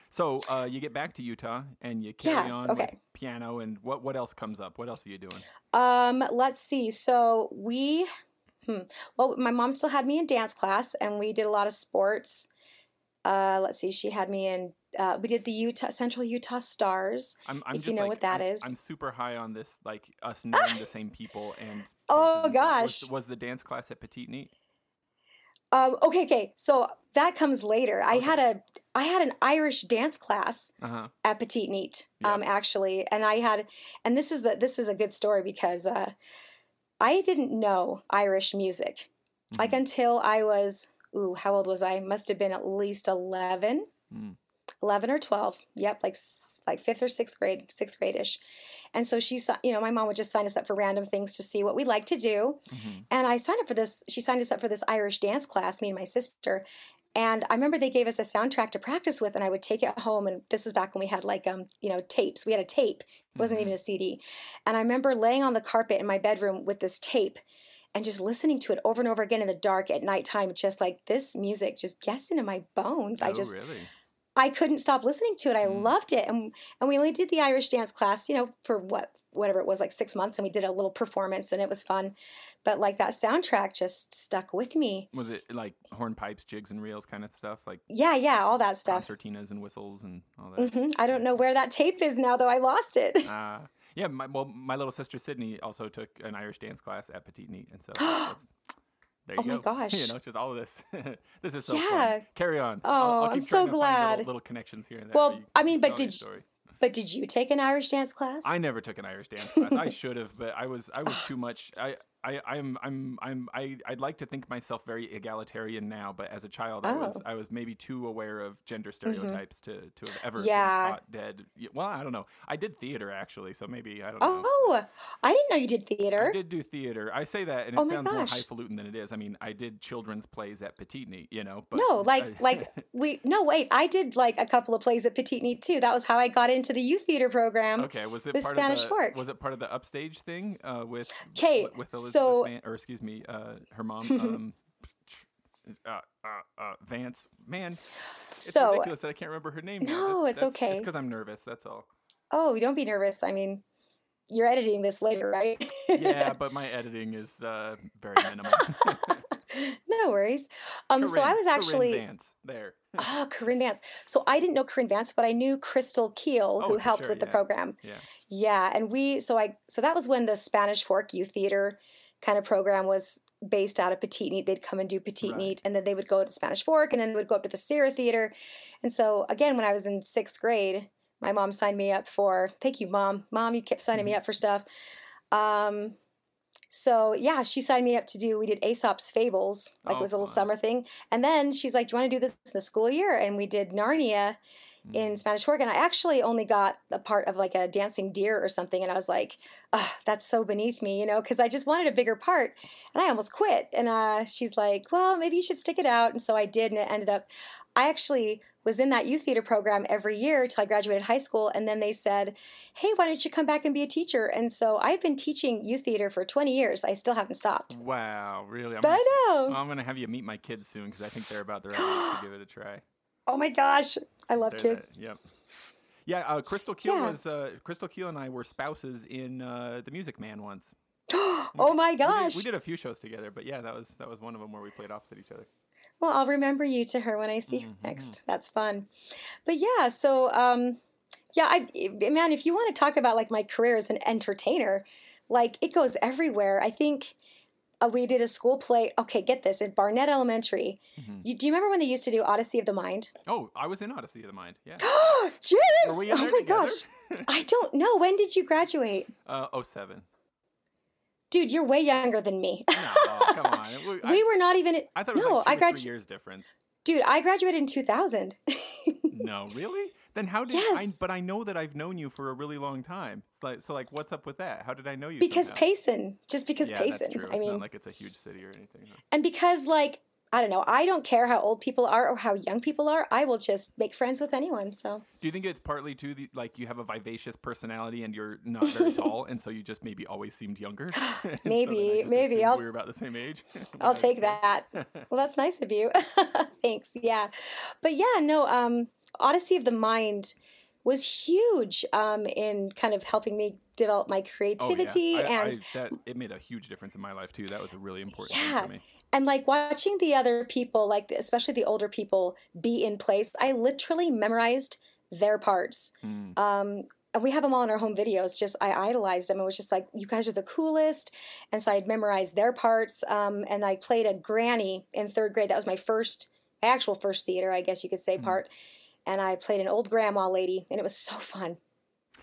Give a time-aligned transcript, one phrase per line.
[0.09, 4.03] So uh, you get back to Utah and you carry on with piano, and what
[4.03, 4.79] what else comes up?
[4.79, 5.43] What else are you doing?
[5.73, 6.89] Um, let's see.
[6.89, 8.07] So we,
[8.65, 8.79] hmm,
[9.15, 11.73] well, my mom still had me in dance class, and we did a lot of
[11.73, 12.47] sports.
[13.27, 13.91] Uh, let's see.
[13.91, 14.73] She had me in.
[14.97, 17.35] Uh, we did the Utah Central Utah Stars.
[17.47, 18.61] I'm, I'm If just you know like, what that I'm, is.
[18.63, 21.83] I'm super high on this, like us knowing the same people and.
[22.09, 22.81] Oh, and stuff.
[22.83, 23.11] Was- gosh.
[23.11, 24.49] Was, the dance class at Peteetneet?
[25.73, 26.53] Um, okay, okay.
[26.55, 28.01] So that comes later.
[28.01, 28.63] I had a
[28.95, 31.07] I had an Irish dance class Uh huh.
[31.25, 32.33] at Peteetneet, Yeah.
[32.33, 33.67] um, actually, and I had,
[34.05, 36.11] and this is the this is a good story because uh,
[37.01, 39.09] I didn't know Irish music
[39.57, 39.77] like Mhm.
[39.79, 40.87] until I was
[41.17, 41.99] ooh, how old was I?
[41.99, 43.87] Must have been at least 11.
[44.13, 44.35] Mm.
[44.83, 46.15] 11 or 12 yep like
[46.67, 48.37] like fifth or sixth grade sixth grade-ish
[48.93, 51.37] and so she you know my mom would just sign us up for random things
[51.37, 53.05] to see what we like to do Mhm.
[53.09, 55.81] and i signed up for this she signed us up for this irish dance class
[55.81, 56.65] me and my sister
[57.15, 59.81] and i remember they gave us a soundtrack to practice with and i would take
[59.83, 62.51] it home and this was back when we had like um you know tapes we
[62.51, 63.03] had a tape
[63.35, 63.61] it wasn't Mhm.
[63.63, 64.19] even a cd
[64.65, 67.39] and i remember laying on the carpet in my bedroom with this tape
[67.95, 70.79] and just listening to it over and over again in the dark at nighttime just
[70.81, 73.79] like this music just gets into my bones i Oh, just really.
[74.39, 75.55] I couldn't stop listening to it.
[75.55, 75.81] I Mm.
[75.81, 76.27] loved it.
[76.27, 79.65] And and we only did the Irish dance class, you know, for what whatever it
[79.65, 82.13] was, like six months, and we did a little performance and it was fun.
[82.63, 85.09] But like that soundtrack just stuck with me.
[85.11, 88.77] Was it like hornpipes, jigs, and reels kind of stuff, like Yeah, yeah, all that
[88.77, 89.07] stuff.
[89.07, 90.71] concertinas and whistles and all that?
[90.71, 92.47] hmm I don't know where that tape is now, though.
[92.49, 93.17] I lost it.
[93.27, 93.61] Uh,
[93.97, 97.71] yeah, my well, my little sister Sydney also took an Irish dance class at Peteetneet,
[97.73, 98.45] and so that's,
[99.25, 99.61] there you Oh my go.
[99.73, 99.93] gosh.
[99.93, 100.77] you know, just all of this.
[101.41, 101.89] this is so Yeah.
[102.19, 102.21] fun.
[102.35, 102.81] Carry on.
[102.85, 104.09] Oh, I'll I'm so trying to find glad.
[104.19, 105.15] Little, little connections here and there.
[105.15, 106.43] Well, you I mean, but did- story.
[106.79, 108.43] but did you take an Irish dance class?
[108.45, 109.73] I never took an Irish dance class.
[109.73, 111.71] I should have, but I was I was too much.
[111.77, 111.97] I.
[112.27, 116.43] I, I'm I'm I'm I I'd like to think myself very egalitarian now, but as
[116.43, 117.21] a child I was Oh.
[117.25, 120.83] I was maybe too aware of gender stereotypes to, to have ever Yeah.
[120.85, 121.45] been caught dead.
[121.73, 122.25] Well, I don't know.
[122.47, 124.43] I did theater actually, so maybe I don't know.
[124.45, 124.85] oh,
[125.23, 126.27] I didn't know you did theater.
[126.29, 127.09] I did do theater.
[127.13, 129.11] I say that, and it Oh sounds more highfalutin than it is.
[129.13, 131.63] I mean, I did children's plays at Peteetneet, you know.
[131.69, 135.05] But no, like I- like we no wait, I did like a couple of plays
[135.05, 135.79] at Peteetneet too.
[135.79, 137.85] That was how I got into the youth theater program.
[137.85, 139.15] okay, was it with part Spanish of the Fork.
[139.15, 141.09] was it part of the upstage thing uh, with
[141.63, 144.53] with- with Elizabeth so- Van, or excuse me, uh, her mom, um,
[145.85, 145.89] uh,
[146.23, 147.25] uh, uh, Vance.
[147.47, 147.77] Man,
[148.35, 149.83] it's So- ridiculous that I can't remember her name.
[149.83, 150.71] No, That's- it's that's- okay.
[150.73, 151.41] It's because I'm nervous.
[151.45, 151.85] That's all.
[152.31, 153.23] Oh, don't be nervous.
[153.23, 153.63] I mean,
[154.29, 155.57] you're editing this later, right?
[155.87, 158.51] Yeah, but my editing is uh, very minimal.
[159.89, 160.47] no worries.
[160.89, 162.73] Um, so I Corinne- was Corinne actually Vance there.
[162.99, 163.79] oh Corinne Vance.
[164.05, 167.11] So I didn't know Corinne Vance, but I knew Crystal Keel, Oh, who helped sure,
[167.13, 167.77] with the program.
[167.81, 167.93] Yeah.
[168.29, 171.79] Yeah, and we so I so that was when the Spanish Fork Youth Theater
[172.21, 174.45] kind of program was based out of Peteetneet.
[174.45, 175.37] They'd come and do Petite Right.
[175.37, 177.49] Neat, and then they would go to Spanish Fork, and then would go up to
[177.49, 178.33] the SCERA Theater.
[178.81, 180.89] And so again, when I was in sixth grade,
[181.21, 182.51] my mom signed me up for.
[182.61, 183.25] Thank you, mom.
[183.31, 184.17] Mom, you kept signing me Mm-hmm.
[184.17, 184.65] up for stuff.
[185.31, 185.93] Um,
[186.69, 188.37] so yeah, she signed me up to do.
[188.37, 190.33] We did Aesop's Fables, like Oh, it was a little fun.
[190.35, 190.85] summer thing.
[191.11, 193.37] And then she's like, "Do you want to do this in the school year?" And
[193.37, 194.37] we did Narnia
[194.93, 195.19] in Mm.
[195.19, 198.49] Spanish Fork, and I actually only got a part of like a dancing deer or
[198.49, 199.37] something, and I was like,
[199.73, 202.55] oh, "That's so beneath me," you know, because I just wanted a bigger part,
[202.93, 203.69] and I almost quit.
[203.73, 206.71] And uh, she's like, "Well, maybe you should stick it out," and so I did,
[206.71, 207.29] and it ended up.
[207.75, 211.51] I actually was in that youth theater program every year till I graduated high school,
[211.53, 212.35] and then they said,
[212.73, 215.63] "Hey, why don't you come back and be a teacher?" And so I've been teaching
[215.63, 216.83] youth theater for 20 years.
[216.83, 217.75] I still haven't stopped.
[217.75, 218.75] Wow, really?
[218.75, 219.53] I'm But gonna, I know.
[219.53, 221.79] I'm gonna have you meet my kids soon because I think they're about the right
[221.79, 222.81] age to give it a try.
[223.27, 223.97] Oh my gosh,
[224.29, 224.89] I love They're kids.
[224.89, 225.17] that- yep.
[226.05, 227.11] Yeah, uh, Crystal Keel Yeah.
[227.11, 230.63] was uh, Crystal Keel and I were spouses in uh, the Music Man once.
[231.13, 232.35] oh my We did- gosh.
[232.37, 234.51] we did, a few shows together, but yeah, that was that was one of them
[234.51, 235.45] where we played opposite each other.
[235.99, 237.83] Well, I'll remember you to her when I see her Mhm.
[237.83, 238.21] next.
[238.27, 238.87] That's fun.
[239.45, 240.79] But yeah, so um
[241.33, 241.67] yeah, I
[242.03, 244.85] I- man, if you want to talk about like my career as an entertainer,
[245.27, 246.61] like it goes everywhere.
[246.61, 247.15] I think
[247.81, 248.91] uh, we did a school play.
[248.97, 250.79] Okay, get this in Barnett Elementary.
[250.99, 251.21] Mhm.
[251.23, 253.11] You, do you remember when they used to do Odyssey of the Mind?
[253.27, 254.55] Oh, I was in Odyssey of the Mind.
[254.65, 254.77] Yeah.
[255.41, 255.61] James!
[255.89, 256.67] Were we in oh my together?
[256.67, 257.23] gosh.
[257.27, 257.97] I don't know.
[257.97, 259.07] When did you graduate?
[259.27, 260.01] uh, 07.
[261.29, 262.63] Dude, you're way younger than me.
[262.69, 262.75] No,
[263.33, 263.67] come on.
[263.87, 264.81] We, I, we were not even.
[264.95, 266.45] I thought it was no, like two I three years difference.
[266.85, 268.35] Dude, I graduated in 2000.
[269.19, 269.91] No, really?
[270.17, 270.87] Then how did I?
[270.99, 273.21] But I know that I've known you for a really long time.
[273.35, 274.63] It's like, so, like, what's up with that?
[274.65, 275.19] How did I know you?
[275.19, 275.51] because?
[275.51, 276.97] Payson, just because yeah, Payson.
[277.01, 277.25] that's true.
[277.31, 278.81] I It's mean, not like it's a huge city or anything.
[278.89, 278.95] huh?
[279.11, 279.99] and because like
[280.33, 283.07] I don't know, I don't care how old people are or how young people are.
[283.11, 284.73] I will just make friends with anyone.
[284.73, 288.13] So Do you think it's partly too the, like you have a vivacious personality and
[288.13, 290.89] you're not very tall, and so you just maybe always seemed younger?
[291.23, 292.43] And so Maybe, maybe.
[292.43, 293.45] I'll- we were about the same age.
[293.55, 294.65] I I'll take that.
[294.73, 295.91] Well, that's nice of you.
[296.61, 296.91] Thanks.
[296.95, 297.27] Yeah,
[297.83, 298.47] but yeah, no.
[298.47, 298.87] Um,
[299.19, 300.33] Odyssey of the Mind
[300.83, 304.31] was huge um, in kind of helping me develop my Oh, yeah.
[304.37, 307.45] creativity I- I- and that it made a huge difference in my life too.
[307.47, 308.59] That was a really important Yeah.
[308.61, 308.81] thing for me.
[309.13, 313.31] and like watching the other people, like especially the older people, be in place.
[313.39, 314.77] I literally memorized
[315.11, 315.91] their parts.
[316.03, 316.37] Mm.
[316.37, 318.37] um, and we have them all in our home videos.
[318.37, 319.39] Just I idolized them.
[319.39, 321.09] It was just like you guys are the coolest,
[321.51, 323.03] and so I'd memorized their parts.
[323.07, 325.49] Um, and I played a granny in third grade.
[325.49, 326.27] That was my first
[326.61, 328.23] actual first theater, I guess you could say, Mhm.
[328.23, 328.49] part.
[329.07, 331.57] And I played an old grandma lady, and it was so fun.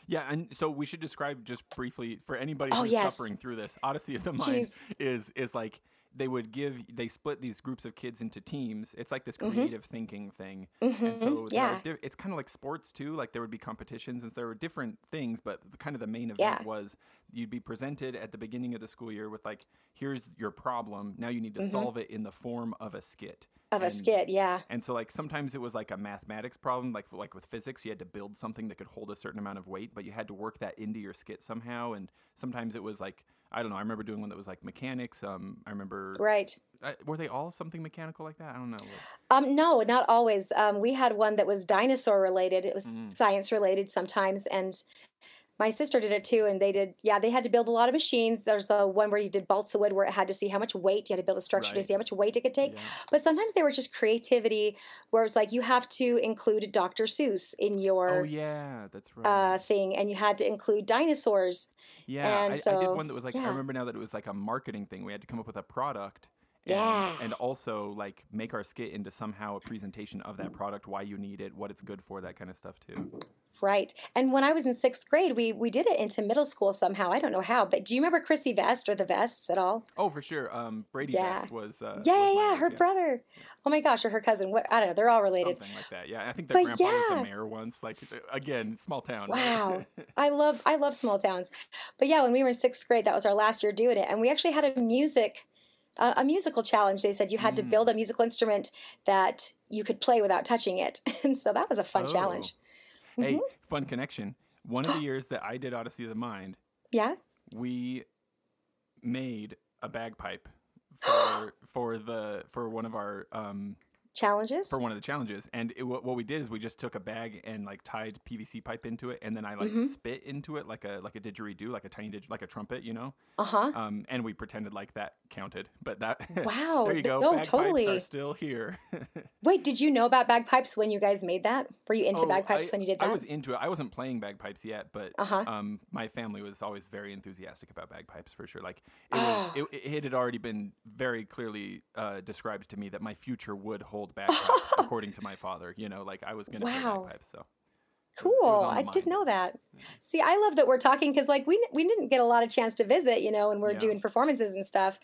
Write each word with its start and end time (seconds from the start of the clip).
Yeah, 0.07 0.27
and 0.29 0.49
so 0.55 0.69
we 0.69 0.85
should 0.85 1.01
describe 1.01 1.45
just 1.47 1.63
briefly 1.71 2.21
for 2.27 2.37
anybody 2.37 2.71
Oh, 2.75 2.83
who's 2.83 2.93
yes. 2.93 3.05
suffering 3.17 3.39
through 3.39 3.57
this. 3.57 3.77
Odyssey 3.83 4.15
of 4.15 4.23
the 4.23 4.35
Mind 4.35 4.43
Jeez. 4.67 4.77
is 4.99 5.31
is 5.35 5.55
like 5.55 5.81
they 6.17 6.29
would 6.29 6.53
give 6.53 6.75
they 6.95 7.09
split 7.09 7.41
these 7.41 7.61
groups 7.63 7.87
of 7.87 7.95
kids 7.95 8.21
into 8.21 8.39
teams. 8.41 8.95
It's 8.99 9.11
like 9.11 9.25
this 9.25 9.39
Mhm. 9.39 9.53
creative 9.53 9.85
thinking 9.87 10.31
thing, 10.31 10.69
Mhm. 10.83 11.01
and 11.13 11.21
so 11.21 11.49
yeah. 11.51 11.81
di- 11.83 11.97
it's 12.03 12.15
kind 12.15 12.33
of 12.33 12.37
like 12.37 12.51
sports 12.51 12.93
too. 12.93 13.17
Like 13.17 13.33
there 13.33 13.41
would 13.41 13.51
be 13.51 13.57
competitions, 13.59 14.23
and 14.23 14.31
so 14.31 14.35
there 14.41 14.47
were 14.47 14.55
different 14.55 14.99
things, 15.11 15.41
but 15.41 15.61
the, 15.71 15.79
kind 15.79 15.97
of 15.97 16.01
the 16.01 16.07
main 16.07 16.25
event 16.31 16.39
Yeah. 16.39 16.63
was 16.65 16.97
you'd 17.33 17.51
be 17.51 17.59
presented 17.59 18.15
at 18.15 18.31
the 18.31 18.39
beginning 18.39 18.75
of 18.75 18.81
the 18.83 18.89
school 18.89 19.11
year 19.11 19.31
with 19.31 19.45
like, 19.47 19.65
here's 19.95 20.29
your 20.37 20.51
problem. 20.51 21.15
Now 21.17 21.29
you 21.29 21.41
need 21.41 21.55
to 21.55 21.63
Mhm. 21.63 21.71
solve 21.71 21.97
it 21.97 22.11
in 22.11 22.25
the 22.25 22.31
form 22.33 22.75
of 22.79 22.95
a 22.95 23.01
skit. 23.01 23.47
Of 23.77 23.83
a 23.83 23.91
skit. 23.91 24.29
Yeah. 24.29 24.61
And 24.71 24.83
so 24.83 24.95
like 24.95 25.11
sometimes 25.11 25.55
it 25.55 25.61
was 25.61 25.75
like 25.75 25.91
a 25.91 25.97
mathematics 25.97 26.57
problem, 26.57 26.93
like 26.93 27.07
like 27.13 27.35
with 27.35 27.47
physics, 27.47 27.85
you 27.85 27.91
had 27.91 27.99
to 27.99 28.05
build 28.05 28.37
something 28.37 28.69
that 28.69 28.79
could 28.79 28.87
hold 28.89 29.11
a 29.11 29.17
certain 29.17 29.39
amount 29.39 29.59
of 29.59 29.67
weight, 29.69 29.91
but 29.95 30.05
you 30.05 30.13
had 30.13 30.29
to 30.29 30.35
work 30.35 30.59
that 30.59 30.79
into 30.79 30.99
your 31.01 31.15
skit 31.15 31.43
somehow. 31.43 31.93
And 31.93 32.11
sometimes 32.35 32.75
it 32.75 32.83
was 32.83 33.01
like 33.01 33.25
I 33.53 33.63
don't 33.63 33.71
know. 33.71 33.77
I 33.77 33.81
remember 33.81 34.03
doing 34.03 34.21
one 34.21 34.31
that 34.31 34.37
was 34.37 34.49
like 34.49 34.65
mechanics. 34.65 35.23
Um, 35.23 35.59
I 35.65 35.71
remember 35.71 36.17
Right. 36.19 36.57
uh, 36.83 36.93
were 37.07 37.17
they 37.17 37.29
all 37.29 37.53
something 37.53 37.83
mechanical 37.83 38.25
like 38.25 38.39
that? 38.39 38.51
I 38.55 38.59
don't 38.59 38.71
know. 38.73 38.79
Um, 39.31 39.55
no, 39.55 39.81
not 39.87 40.05
always. 40.09 40.51
Um, 40.53 40.81
we 40.81 40.95
had 40.95 41.17
one 41.17 41.37
that 41.37 41.47
was 41.47 41.65
dinosaur 41.65 42.21
related. 42.21 42.65
It 42.65 42.75
was 42.75 42.95
Mm. 42.95 43.09
science 43.09 43.53
related 43.53 43.93
sometimes, 43.93 44.47
and 44.47 44.83
my 45.59 45.71
sister 45.71 46.01
did 46.01 46.11
it 46.13 46.25
too. 46.25 46.47
And 46.47 46.61
they 46.61 46.73
did, 46.73 46.95
yeah, 47.03 47.19
they 47.19 47.31
had 47.31 47.45
to 47.45 47.51
build 47.51 47.69
a 47.69 47.71
lot 47.71 47.89
of 47.89 47.93
machines. 47.93 48.43
There's 48.43 48.71
a 48.71 48.87
one 48.87 49.11
where 49.11 49.21
you 49.21 49.29
did 49.29 49.47
balsa 49.47 49.79
wood, 49.79 49.93
where 49.93 50.07
it 50.07 50.13
had 50.13 50.27
to 50.29 50.35
see 50.35 50.49
how 50.49 50.59
much 50.59 50.75
weight 50.75 51.09
you 51.09 51.15
had 51.15 51.23
to 51.23 51.27
build 51.27 51.39
a 51.39 51.43
structure 51.43 51.75
to 51.75 51.83
see 51.83 51.93
how 51.93 51.99
much 51.99 52.11
weight 52.13 52.37
it 52.37 52.41
could 52.41 52.55
take. 52.55 52.73
Yeah. 52.73 52.81
But 53.11 53.21
sometimes 53.23 53.55
they 53.55 53.63
were 53.63 53.71
just 53.71 53.95
creativity, 53.95 54.77
where 55.11 55.25
it's 55.25 55.37
like 55.37 55.53
you 55.53 55.61
have 55.63 55.89
to 55.91 56.17
include 56.23 56.73
Dr. 56.73 57.05
Seuss 57.05 57.55
in 57.59 57.79
your 57.79 58.21
Oh 58.21 58.23
yeah, 58.25 58.89
that's 58.93 59.11
right. 59.17 59.27
uh, 59.55 59.59
thing, 59.59 59.97
and 59.97 60.11
you 60.11 60.17
had 60.17 60.39
to 60.39 60.47
include 60.47 60.87
dinosaurs. 60.87 61.69
yeah, 62.07 62.45
and 62.45 62.55
I, 62.55 62.77
I 62.77 62.81
did 62.81 62.97
one 62.97 63.07
that 63.07 63.15
was 63.15 63.25
like 63.25 63.37
I 63.37 63.47
remember 63.47 63.73
now 63.73 63.85
that 63.85 63.95
it 63.95 63.99
was 63.99 64.13
like 64.15 64.27
a 64.27 64.35
marketing 64.35 64.87
thing. 64.87 65.05
We 65.05 65.13
had 65.13 65.21
to 65.21 65.27
come 65.27 65.39
up 65.39 65.47
with 65.47 65.57
a 65.57 65.63
product. 65.63 66.29
And, 66.67 66.77
Yeah. 66.77 67.17
and 67.21 67.33
also 67.35 67.93
like 67.95 68.25
make 68.33 68.55
our 68.55 68.65
skit 68.65 68.93
into 68.93 69.11
somehow 69.11 69.57
a 69.57 69.61
presentation 69.61 70.23
of 70.23 70.39
that 70.39 70.55
product, 70.55 70.87
why 70.87 71.03
you 71.03 71.19
need 71.19 71.43
it, 71.43 71.55
what 71.55 71.71
it's 71.71 71.83
good 71.83 72.01
for, 72.03 72.23
that 72.23 72.37
kind 72.39 72.49
of 72.49 72.57
stuff 72.57 72.77
too. 72.81 73.11
Right. 73.65 73.95
And 74.15 74.31
when 74.31 74.45
I 74.45 74.53
was 74.53 74.67
in 74.67 74.75
sixth 74.75 75.09
grade, 75.09 75.33
we 75.37 75.51
we 75.53 75.71
did 75.71 75.87
it 75.87 75.99
into 75.99 76.21
middle 76.21 76.45
school 76.45 76.75
somehow. 76.75 77.11
I 77.11 77.19
don't 77.19 77.33
know 77.33 77.41
how, 77.41 77.65
but 77.65 77.83
do 77.85 77.95
you 77.95 78.01
remember 78.03 78.21
Chrissy 78.21 78.53
Vest 78.53 78.91
or 78.91 78.95
the 78.95 79.07
Vests 79.07 79.49
at 79.49 79.57
all? 79.57 79.87
Oh, 79.97 80.11
for 80.11 80.21
sure. 80.21 80.55
Um, 80.55 80.85
Brady 80.93 81.15
Yeah. 81.15 81.41
Vest 81.41 81.51
was. 81.51 81.81
Uh, 81.81 81.87
yeah, 81.87 81.97
was 81.97 82.07
yeah, 82.07 82.13
my- 82.13 82.33
yeah, 82.51 82.57
her 82.57 82.71
brother. 82.71 83.23
Oh 83.65 83.71
my 83.71 83.81
gosh, 83.81 84.05
or 84.05 84.11
her 84.11 84.21
cousin. 84.21 84.51
What 84.51 84.67
I 84.71 84.81
don't 84.81 84.89
know. 84.91 84.95
They're 84.95 85.09
all 85.09 85.23
related. 85.23 85.57
Something 85.59 85.77
like 85.77 85.89
that. 85.89 86.09
Yeah, 86.11 86.29
I 86.29 86.33
think 86.33 86.49
their 86.49 86.63
But 86.63 86.77
grandpa 86.77 86.85
was 86.85 87.19
the 87.19 87.23
mayor 87.25 87.47
once. 87.47 87.83
Like 87.83 87.97
again, 88.31 88.77
small 88.77 89.01
town. 89.01 89.29
Wow. 89.31 89.87
I 90.17 90.29
love 90.29 90.61
I 90.67 90.77
love 90.77 90.95
small 90.95 91.19
towns. 91.19 91.51
But 91.99 92.09
yeah, 92.09 92.23
when 92.23 92.33
we 92.33 92.43
were 92.43 92.51
in 92.51 92.55
sixth 92.55 92.87
grade, 92.87 93.07
that 93.07 93.15
was 93.15 93.25
our 93.25 93.35
last 93.35 93.63
year 93.63 93.73
doing 93.73 93.97
it, 93.97 94.07
and 94.11 94.21
we 94.21 94.31
actually 94.31 94.53
had 94.53 94.65
a 94.77 94.79
music. 94.79 95.47
Uh, 95.97 96.13
a 96.17 96.25
musical 96.25 96.65
challenge. 96.65 97.03
They 97.03 97.13
said 97.13 97.31
you 97.31 97.39
had 97.39 97.55
to 97.55 97.63
Mm. 97.63 97.71
build 97.71 97.89
a 97.89 97.95
musical 97.95 98.25
instrument 98.25 98.73
that 99.07 99.53
you 99.69 99.85
could 99.85 100.01
play 100.01 100.21
without 100.21 100.45
touching 100.45 100.77
it, 100.79 100.99
and 101.23 101.39
so 101.39 101.53
that 101.53 101.69
was 101.71 101.79
a 101.79 101.85
fun 101.85 102.03
Oh. 102.09 102.13
challenge. 102.13 102.55
Hey, 103.17 103.35
Mm-hmm. 103.35 103.41
fun 103.69 103.85
connection. 103.85 104.35
One 104.67 104.85
of 104.87 104.95
the 104.95 105.01
years 105.03 105.27
that 105.27 105.43
I 105.43 105.57
did 105.57 105.75
Odyssey 105.75 106.05
of 106.05 106.09
the 106.09 106.15
Mind, 106.15 106.57
Yeah. 106.93 107.15
we 107.55 108.05
made 109.03 109.57
a 109.83 109.89
bagpipe 109.89 110.49
for 111.03 111.55
for 111.73 111.99
the 111.99 112.45
for 112.53 112.69
one 112.69 112.87
of 112.87 112.95
our 112.95 113.27
um 113.33 113.77
Challenges. 114.15 114.69
for 114.69 114.79
one 114.79 114.93
of 114.93 114.97
the 114.97 115.01
challenges 115.03 115.49
and 115.53 115.73
it, 115.77 115.83
what 115.83 116.05
what 116.05 116.15
we 116.17 116.23
did 116.23 116.41
is 116.41 116.49
we 116.49 116.59
just 116.61 116.79
took 116.79 116.95
a 116.95 117.01
bag 117.01 117.41
and 117.45 117.65
like 117.67 117.81
tied 117.85 118.19
pvc 118.29 118.63
pipe 118.63 118.87
into 118.87 119.11
it 119.11 119.19
and 119.23 119.37
then 119.37 119.45
i 119.45 119.55
like 119.55 119.71
Mhm. 119.73 119.89
spit 119.89 120.23
into 120.25 120.57
it 120.57 120.67
like 120.69 120.85
a 120.85 121.01
like 121.03 121.17
a 121.17 121.21
didgeridoo 121.21 121.69
like 121.71 121.85
a 121.85 121.89
tiny 121.89 122.11
didger 122.11 122.31
like 122.31 122.43
a 122.43 122.47
trumpet 122.47 122.85
you 122.85 122.93
know 122.95 123.13
Uh 123.39 123.45
huh. 123.45 123.73
um 123.75 124.05
and 124.09 124.25
we 124.25 124.33
pretended 124.33 124.73
like 124.73 124.95
that 124.95 125.15
counted 125.31 125.69
but 125.83 125.99
that 126.01 126.21
Wow. 126.45 126.85
there 126.87 126.97
you 126.97 127.03
go 127.03 127.19
No, 127.19 127.33
bagpipes 127.33 127.49
totally. 127.49 127.89
are 127.89 128.01
still 128.01 128.33
here 128.35 128.79
Wait, 129.43 129.63
did 129.63 129.79
you 129.81 129.91
know 129.91 130.07
about 130.07 130.27
bagpipes 130.29 130.75
when 130.77 130.91
you 130.91 130.99
guys 130.99 131.23
made 131.23 131.43
that? 131.43 131.67
Were 131.87 131.95
you 131.95 132.07
into 132.07 132.23
Oh, 132.23 132.27
bagpipes 132.29 132.69
I- 132.69 132.71
when 132.73 132.81
you 132.81 132.87
did 132.87 133.01
that 133.01 133.11
I 133.11 133.13
was 133.13 133.25
into 133.25 133.53
it. 133.53 133.59
I 133.61 133.69
wasn't 133.69 133.93
playing 133.93 134.21
bagpipes 134.21 134.65
yet, 134.65 134.87
but 134.93 135.13
Uh-huh. 135.19 135.45
um, 135.47 135.81
my 135.93 136.09
family 136.09 136.41
was 136.41 136.63
always 136.63 136.87
very 136.87 137.13
enthusiastic 137.13 137.71
about 137.71 137.91
bagpipes 137.91 138.33
for 138.33 138.47
sure. 138.47 138.63
Like 138.63 138.79
it, 138.79 139.19
Oh. 139.19 139.53
was, 139.55 139.69
it, 139.73 139.81
it 139.95 140.05
had 140.05 140.15
already 140.15 140.39
been 140.39 140.73
very 140.87 141.25
clearly 141.27 141.83
uh, 141.95 142.21
described 142.23 142.71
to 142.71 142.79
me 142.79 142.89
that 142.91 143.03
my 143.03 143.13
future 143.15 143.55
would 143.55 143.83
hold 143.83 144.04
bagpipes, 144.15 144.73
according 144.79 145.13
to 145.15 145.23
my 145.23 145.37
father. 145.37 145.75
You 145.77 145.89
know, 145.89 146.03
like 146.03 146.23
I 146.27 146.35
was 146.35 146.49
going 146.49 146.61
to 146.61 146.67
play 146.67 146.75
Wow. 146.83 147.05
bagpipes. 147.05 147.29
So 147.31 147.47
Cool. 148.17 148.65
I 148.71 148.83
didn't 148.93 149.11
know 149.11 149.25
that. 149.25 149.59
See, 150.03 150.21
I 150.21 150.37
love 150.37 150.55
that 150.57 150.69
we're 150.69 150.79
talking 150.79 151.13
because 151.13 151.29
like 151.29 151.47
we 151.47 151.65
we 151.73 151.83
didn't 151.83 152.09
get 152.09 152.21
a 152.21 152.25
lot 152.25 152.43
of 152.45 152.51
chance 152.51 152.75
to 152.77 152.85
visit, 152.85 153.23
you 153.23 153.33
know, 153.33 153.51
and 153.51 153.61
we're 153.61 153.73
Yeah. 153.73 153.79
doing 153.79 154.01
performances 154.01 154.53
and 154.53 154.65
stuff, 154.65 155.01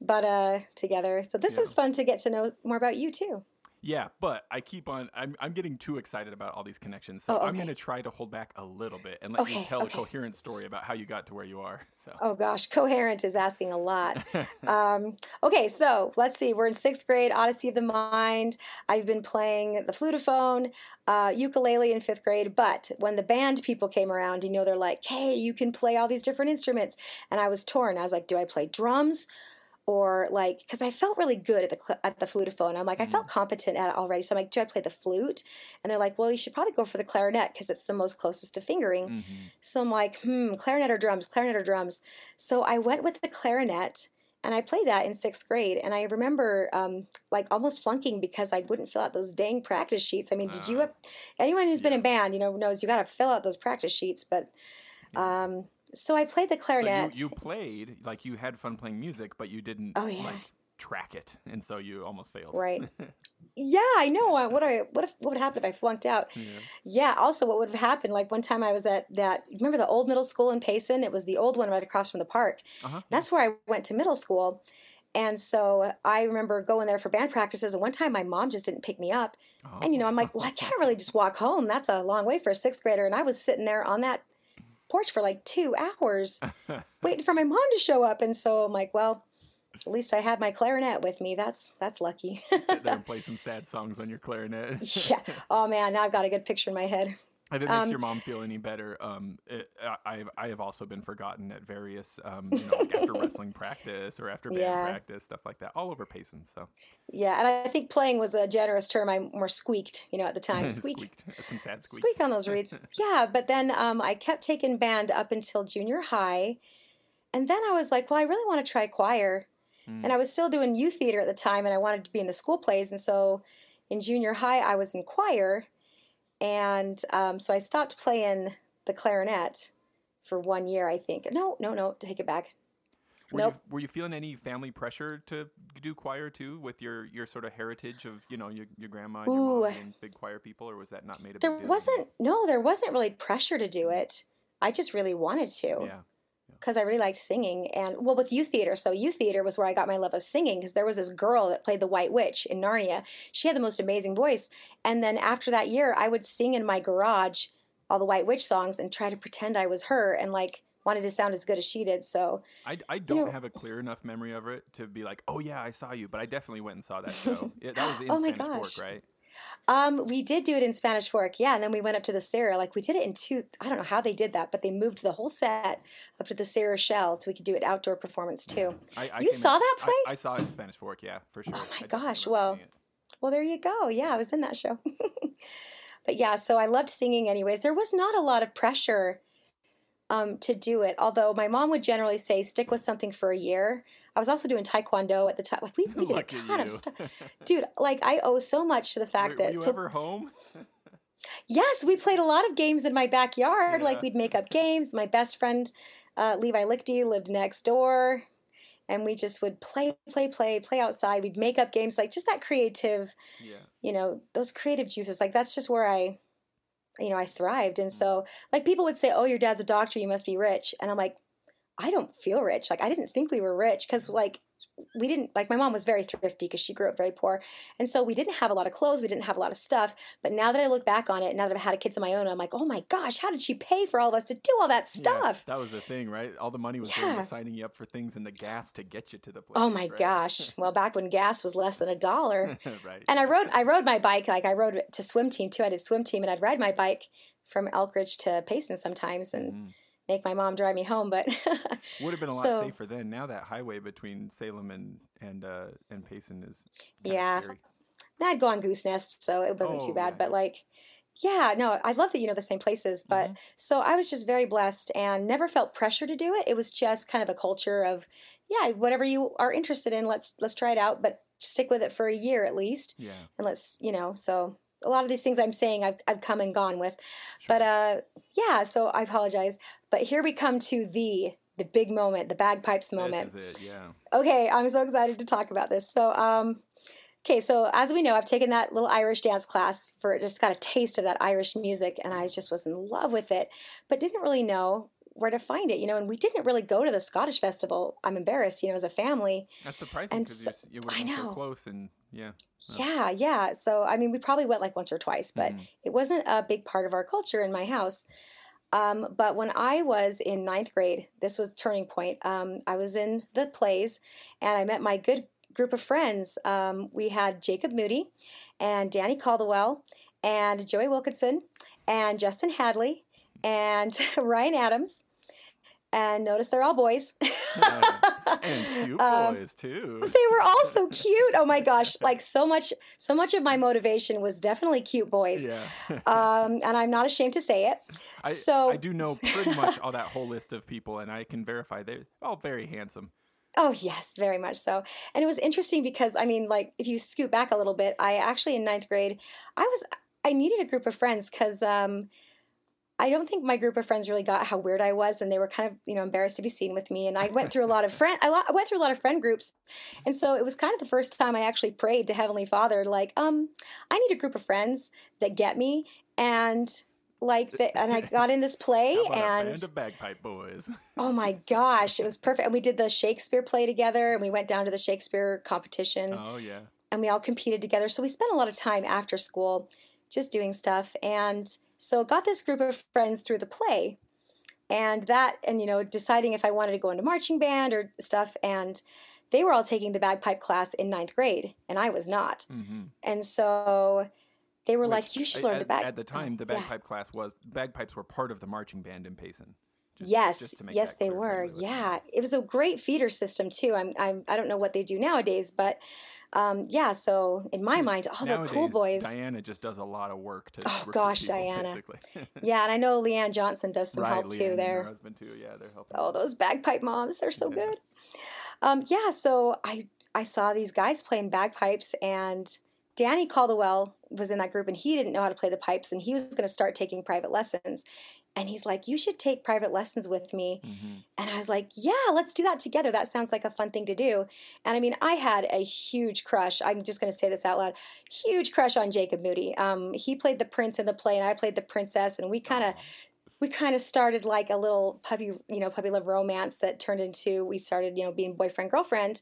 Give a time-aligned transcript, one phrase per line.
[0.00, 1.22] but uh together.
[1.28, 1.62] So this Yeah.
[1.64, 3.44] is fun to get to know more about you too.
[3.88, 5.08] Yeah, but I keep on.
[5.14, 8.02] I'm I'm getting too excited about all these connections, so Oh, I'm going to try
[8.02, 9.92] to hold back a little bit and let you tell okay.
[9.94, 11.86] a coherent story about how you got to where you are.
[12.04, 12.14] So.
[12.22, 14.24] Oh gosh, coherent is asking a lot.
[14.66, 16.54] um, okay, so let's see.
[16.54, 18.56] We're in sixth grade, Odyssey of the Mind.
[18.88, 20.70] I've been playing the flutophone,
[21.06, 22.56] uh, ukulele in fifth grade.
[22.56, 25.98] But when the band people came around, you know, they're like, "Hey, you can play
[25.98, 26.96] all these different instruments,"
[27.30, 27.98] and I was torn.
[27.98, 29.26] I was like, "Do I play drums?"
[29.88, 32.76] Or like, because I felt really good at the at the flutophone.
[32.76, 34.22] I'm like, I felt competent at it already.
[34.22, 35.42] So I'm like, do I play the flute?
[35.82, 38.18] And they're like, well, you should probably go for the clarinet because it's the most
[38.18, 39.08] closest to fingering.
[39.08, 39.50] Mhm.
[39.62, 42.02] So I'm like, hmm, clarinet or drums, clarinet or drums.
[42.36, 44.08] So I went with the clarinet
[44.44, 45.78] and I played that in sixth grade.
[45.82, 50.02] And I remember um, like almost flunking because I wouldn't fill out those dang practice
[50.02, 50.30] sheets.
[50.32, 50.80] I mean, did you Ah.
[50.82, 50.94] have
[51.38, 53.92] anyone who's been in band, you know, knows you got to fill out those practice
[53.92, 54.22] sheets.
[54.22, 54.50] But
[55.16, 57.14] um, so I played the clarinet.
[57.14, 60.22] So you, you played like you had fun playing music, but you didn't Oh, yeah.
[60.24, 62.54] like track it, and so you almost failed.
[62.54, 62.82] Right.
[63.56, 64.36] yeah, I know.
[64.36, 66.28] Uh, What I what if what would happen if I flunked out?
[66.36, 66.44] Yeah.
[66.84, 67.14] Yeah.
[67.18, 68.12] Also, what would have happened?
[68.12, 69.46] Like one time, I was at that.
[69.52, 71.02] Remember the old middle school in Payson?
[71.02, 72.60] It was the old one right across from the park.
[72.84, 73.00] Uh-huh.
[73.10, 74.62] That's where I went to middle school.
[75.14, 77.72] And so I remember going there for band practices.
[77.72, 79.36] And one time, my mom just didn't pick me up.
[79.64, 79.78] Oh.
[79.82, 81.66] And you know, I'm like, well, I can't really just walk home.
[81.66, 83.06] That's a long way for a sixth grader.
[83.06, 84.22] And I was sitting there on that
[84.88, 86.40] porch for like two hours,
[87.02, 88.22] waiting for my mom to show up.
[88.22, 89.24] And so I'm like, well,
[89.86, 91.34] at least I had my clarinet with me.
[91.34, 92.42] That's that's lucky.
[92.50, 95.08] sit there and play some sad songs on your clarinet.
[95.08, 95.20] yeah.
[95.50, 97.14] Oh man, now I've got a good picture in my head.
[97.50, 101.02] If it makes Um, your mom feel any better, um, it, I, I've also been
[101.02, 104.80] forgotten at various, um, you know, like after wrestling practice or after band Yeah.
[104.80, 106.44] practice, stuff like that, all over Payson.
[106.44, 106.68] So
[107.10, 109.08] Yeah, and I think playing was a generous term.
[109.08, 110.70] I more squeaked, you know, at the time.
[110.70, 110.98] Squeak.
[110.98, 111.24] Squeaked.
[111.44, 112.02] some sad squeaks.
[112.02, 112.74] Squeak on those reeds.
[112.98, 116.58] Yeah, but then um, I kept taking band up until junior high.
[117.32, 119.48] And then I was like, well, I really want to try choir.
[119.88, 120.04] Mm.
[120.04, 122.20] And I was still doing youth theater at the time, and I wanted to be
[122.20, 122.92] in the school plays.
[122.92, 123.42] And so
[123.90, 125.66] in junior high, I was in choir.
[126.40, 128.54] And um, so I stopped playing
[128.86, 129.70] the clarinet
[130.22, 131.26] for one year, I think.
[131.32, 132.54] No, no, no, take it back.
[133.30, 133.54] Were, Nope.
[133.56, 135.48] you, were you feeling any family pressure to
[135.82, 139.22] do choir too, with your, your sort of heritage of you know your, your grandma
[139.24, 141.60] and your mom being big choir people, or was that not made a There big
[141.60, 141.68] deal?
[141.68, 144.24] wasn't, no, there wasn't really pressure to do it.
[144.62, 145.68] I just really wanted to.
[145.68, 145.98] Yeah.
[146.60, 147.68] Because I really liked singing.
[147.74, 150.22] And well, with youth theater, so youth theater was where I got my love of
[150.22, 153.04] singing because there was this girl that played the White Witch in Narnia.
[153.32, 154.50] She had the most amazing voice.
[154.84, 157.46] And then after that year, I would sing in my garage
[157.90, 161.02] all the White Witch songs and try to pretend I was her and like wanted
[161.02, 162.02] to sound as good as she did.
[162.02, 165.22] So I, I don't know- have a clear enough memory of it to be like,
[165.28, 167.50] oh yeah, I saw you, but I definitely went and saw that show.
[167.60, 168.74] Yeah, that was oh in Oh Spanish.
[168.74, 169.04] Fork, right?
[169.66, 172.12] Um, we did do it in Spanish Fork, yeah, and then we went up to
[172.12, 172.56] the SCERA.
[172.56, 173.44] Like we did it in two.
[173.60, 175.82] I don't know how they did that, but they moved the whole set
[176.18, 178.76] up to the SCERA Shell so we could do it outdoor performance too.
[178.96, 180.12] I, I You saw in- that I- play?
[180.12, 181.52] I, saw it in Spanish Fork, yeah, for sure.
[181.54, 182.58] Oh my I gosh, well.
[183.20, 183.88] Well, there you go.
[183.88, 184.78] Yeah, I was in that show.
[186.06, 187.62] but yeah, so I loved singing anyways.
[187.62, 189.20] There was not a lot of pressure
[190.10, 193.36] um, to do it, although my mom would generally say stick with something for a
[193.36, 193.84] year.
[194.16, 195.60] I was also doing taekwondo at the time.
[195.62, 196.94] Like we, we did a Look at ton of stuff.
[197.44, 199.88] Dude, like I owe so much to the fact were, that were you to- ever
[199.90, 200.30] home?
[201.46, 203.80] Yes, we played a lot of games in my backyard.
[203.80, 203.84] Yeah.
[203.84, 204.92] Like we'd make up games.
[204.94, 205.70] My best friend,
[206.16, 208.22] uh, Levi Lichty, lived next door.
[208.88, 211.22] And we just would play, play, play, play outside.
[211.22, 213.56] We'd make up games, like just that creative, Yeah.
[213.82, 215.20] you know, those creative juices.
[215.20, 216.18] Like that's just where I,
[216.98, 217.78] you know, I thrived.
[217.78, 217.98] And mm-hmm.
[217.98, 219.98] so, like people would say, "Oh, your dad's a doctor.
[219.98, 221.16] You must be rich." And I'm like,
[221.78, 222.70] I don't feel rich.
[222.70, 224.40] Like I didn't think we were rich because like
[224.94, 227.40] we didn't like my mom was very thrifty because she grew up very poor
[227.78, 229.56] and so we didn't have a lot of clothes we didn't have a lot of
[229.56, 232.00] stuff but now that i look back on it now that i've had kids of
[232.00, 234.24] my own i'm like oh my gosh how did she pay for all of us
[234.26, 236.36] to do all that stuff Yeah, that was the thing, right?
[236.36, 237.20] All the money was going Yeah.
[237.22, 239.56] to signing you up for things and the gas to get you to the place.
[239.56, 239.96] oh my right?
[239.98, 243.02] gosh well back when gas was less than a dollar right.
[243.08, 245.68] and i rode i rode my bike like i rode to swim team too i
[245.68, 247.04] did swim team and i'd ride my bike
[247.48, 249.74] from elkridge to payson sometimes and Mhm.
[250.08, 251.26] Make my mom drive me home but
[252.00, 253.10] Would have been a lot so- safer then.
[253.10, 256.64] Now that highway between Salem and and uh, and Payson is
[257.04, 257.40] Yeah.
[257.40, 257.58] scary.
[258.20, 260.14] I'd go on Goose Nest, so it wasn't too Oh, bad.
[260.14, 260.64] yeah, But like,
[261.22, 263.04] yeah, no, I love that you know the same places.
[263.08, 263.36] But Mhm.
[263.56, 266.44] so I was just very blessed and never felt pressure to do it.
[266.48, 268.06] It was just kind of a culture of,
[268.48, 271.92] yeah, whatever you are interested in, let's let's try it out, but stick with it
[271.92, 273.12] for a year at least, Yeah.
[273.38, 274.14] and let's you know.
[274.14, 276.94] So a lot of these things I'm saying I've I've come and gone with,
[277.40, 277.58] Sure.
[277.58, 277.96] but uh,
[278.36, 278.64] yeah.
[278.64, 279.58] So I apologize.
[279.90, 283.32] But here we come to the the big moment, the bagpipes moment.
[283.32, 283.62] This is it.
[283.62, 283.88] Yeah.
[284.12, 285.90] Okay, I'm so excited to talk about this.
[285.90, 286.60] So, um,
[287.26, 290.52] okay, so as we know, I've taken that little Irish dance class for just got
[290.52, 293.48] a taste of that Irish music, and I just was in love with it,
[293.88, 295.96] but didn't really know where to find it, you know.
[295.96, 297.96] And we didn't really go to the Scottish festival.
[298.04, 299.48] I'm embarrassed, you know, as a family.
[299.64, 302.30] That's surprising And because so- you would I have been so close and yeah.
[302.76, 303.52] Yeah, yeah.
[303.52, 305.68] So, I mean, we probably went like once or twice, but Mhm.
[305.84, 308.04] it wasn't a big part of our culture in my house.
[308.72, 312.18] Um, but when I was in ninth grade, this was turning point.
[312.24, 314.00] Um, I was in the plays,
[314.42, 316.36] and I met my good group of friends.
[316.44, 318.10] Um, we had Jacob Moody,
[318.60, 319.84] and Danny Caldwell,
[320.22, 321.42] and Joey Wilkinson,
[321.86, 323.04] and Justin Hadley,
[323.42, 325.04] and Ryan Adams.
[325.92, 327.14] And notice they're all boys.
[327.22, 330.00] and cute Um, boys too.
[330.02, 331.34] they were all so cute.
[331.34, 331.96] Oh my gosh!
[332.02, 335.46] Like so much, so much of my motivation was definitely cute boys.
[335.46, 335.62] Yeah.
[336.06, 337.78] Um, and I'm not ashamed to say it.
[338.22, 341.24] I, so- I do know pretty much all that whole list of people, and I
[341.24, 343.10] can verify they're all very handsome.
[343.56, 344.82] Oh yes, very much so.
[345.14, 347.94] And it was interesting because I mean, like if you scoot back a little bit,
[347.98, 349.20] I actually in ninth grade,
[349.56, 349.84] I was
[350.24, 352.08] I needed a group of friends because um,
[353.00, 355.38] I don't think my group of friends really got how weird I was, and they
[355.38, 357.06] were kind of you know embarrassed to be seen with me.
[357.06, 358.90] And I went through a lot of friend I, lo- I went through a lot
[358.90, 359.52] of friend groups,
[360.04, 362.84] and so it was kind of the first time I actually prayed to Heavenly Father,
[362.84, 363.50] like, um,
[363.90, 366.68] I need a group of friends that get me and.
[367.20, 370.70] Like that, and I got in this play, and of bagpipe boys?
[370.96, 372.46] Oh my gosh, it was perfect.
[372.46, 376.14] And we did the Shakespeare play together and we went down to the Shakespeare competition
[376.16, 376.60] oh yeah.
[376.92, 377.88] and we all competed together.
[377.88, 379.68] So we spent a lot of time after school
[380.08, 380.94] just doing stuff.
[381.02, 383.98] And so got this group of friends through the play.
[384.70, 387.92] And that, and you know, deciding if I wanted to go into marching band or
[387.98, 388.36] stuff.
[388.42, 388.82] And
[389.30, 392.46] they were all taking the bagpipe class in ninth grade and I was not.
[392.50, 394.10] hmm And so
[394.66, 395.84] they were like, you should learn at, the bag.
[395.86, 396.60] At the time, the Oh, yeah.
[396.60, 399.54] bagpipe class was bagpipes were part of the marching band in Payson.
[399.98, 401.44] Just- yes, just to make yes, they were.
[401.44, 403.74] Yeah, it was a great feeder system too.
[403.74, 405.78] I'm, I'm, I don't know what they do nowadays, but
[406.32, 406.92] um, yeah.
[406.92, 409.02] So in my mind, all the cool boys.
[409.02, 410.62] Diana just does a lot of work to.
[410.66, 411.82] Oh, gosh, people, Diana.
[412.42, 414.82] Yeah, and I know Leanne Johnson does some right, help Leanne too and her there.
[414.84, 415.32] husband too.
[415.40, 415.96] Yeah, they're helping.
[415.98, 417.64] Oh, those bagpipe moms, they're so Yeah.
[417.66, 417.78] good.
[418.60, 422.56] Um, yeah, so I I saw these guys playing bagpipes, and
[422.96, 425.92] Danny Caldwell was in that group, and he didn't know how to play the pipes,
[425.92, 427.84] and he was going to start taking private lessons.
[428.38, 431.70] And he's like, "You should take private lessons with me." hmm And I was like,
[431.74, 432.92] yeah, let's do that together.
[432.92, 434.26] That sounds like a fun thing to do.
[434.64, 436.62] And I mean, I had a huge crush.
[436.62, 437.74] I'm just going to say this out loud.
[438.24, 439.52] Huge crush on Jacob Moody.
[439.56, 442.38] Um, he played the prince in the play, and I played the princess, and we
[442.38, 442.74] kind of
[443.40, 447.00] we kind of started like a little puppy, you know, puppy love romance that turned
[447.00, 449.20] into we started, you know, being boyfriend girlfriend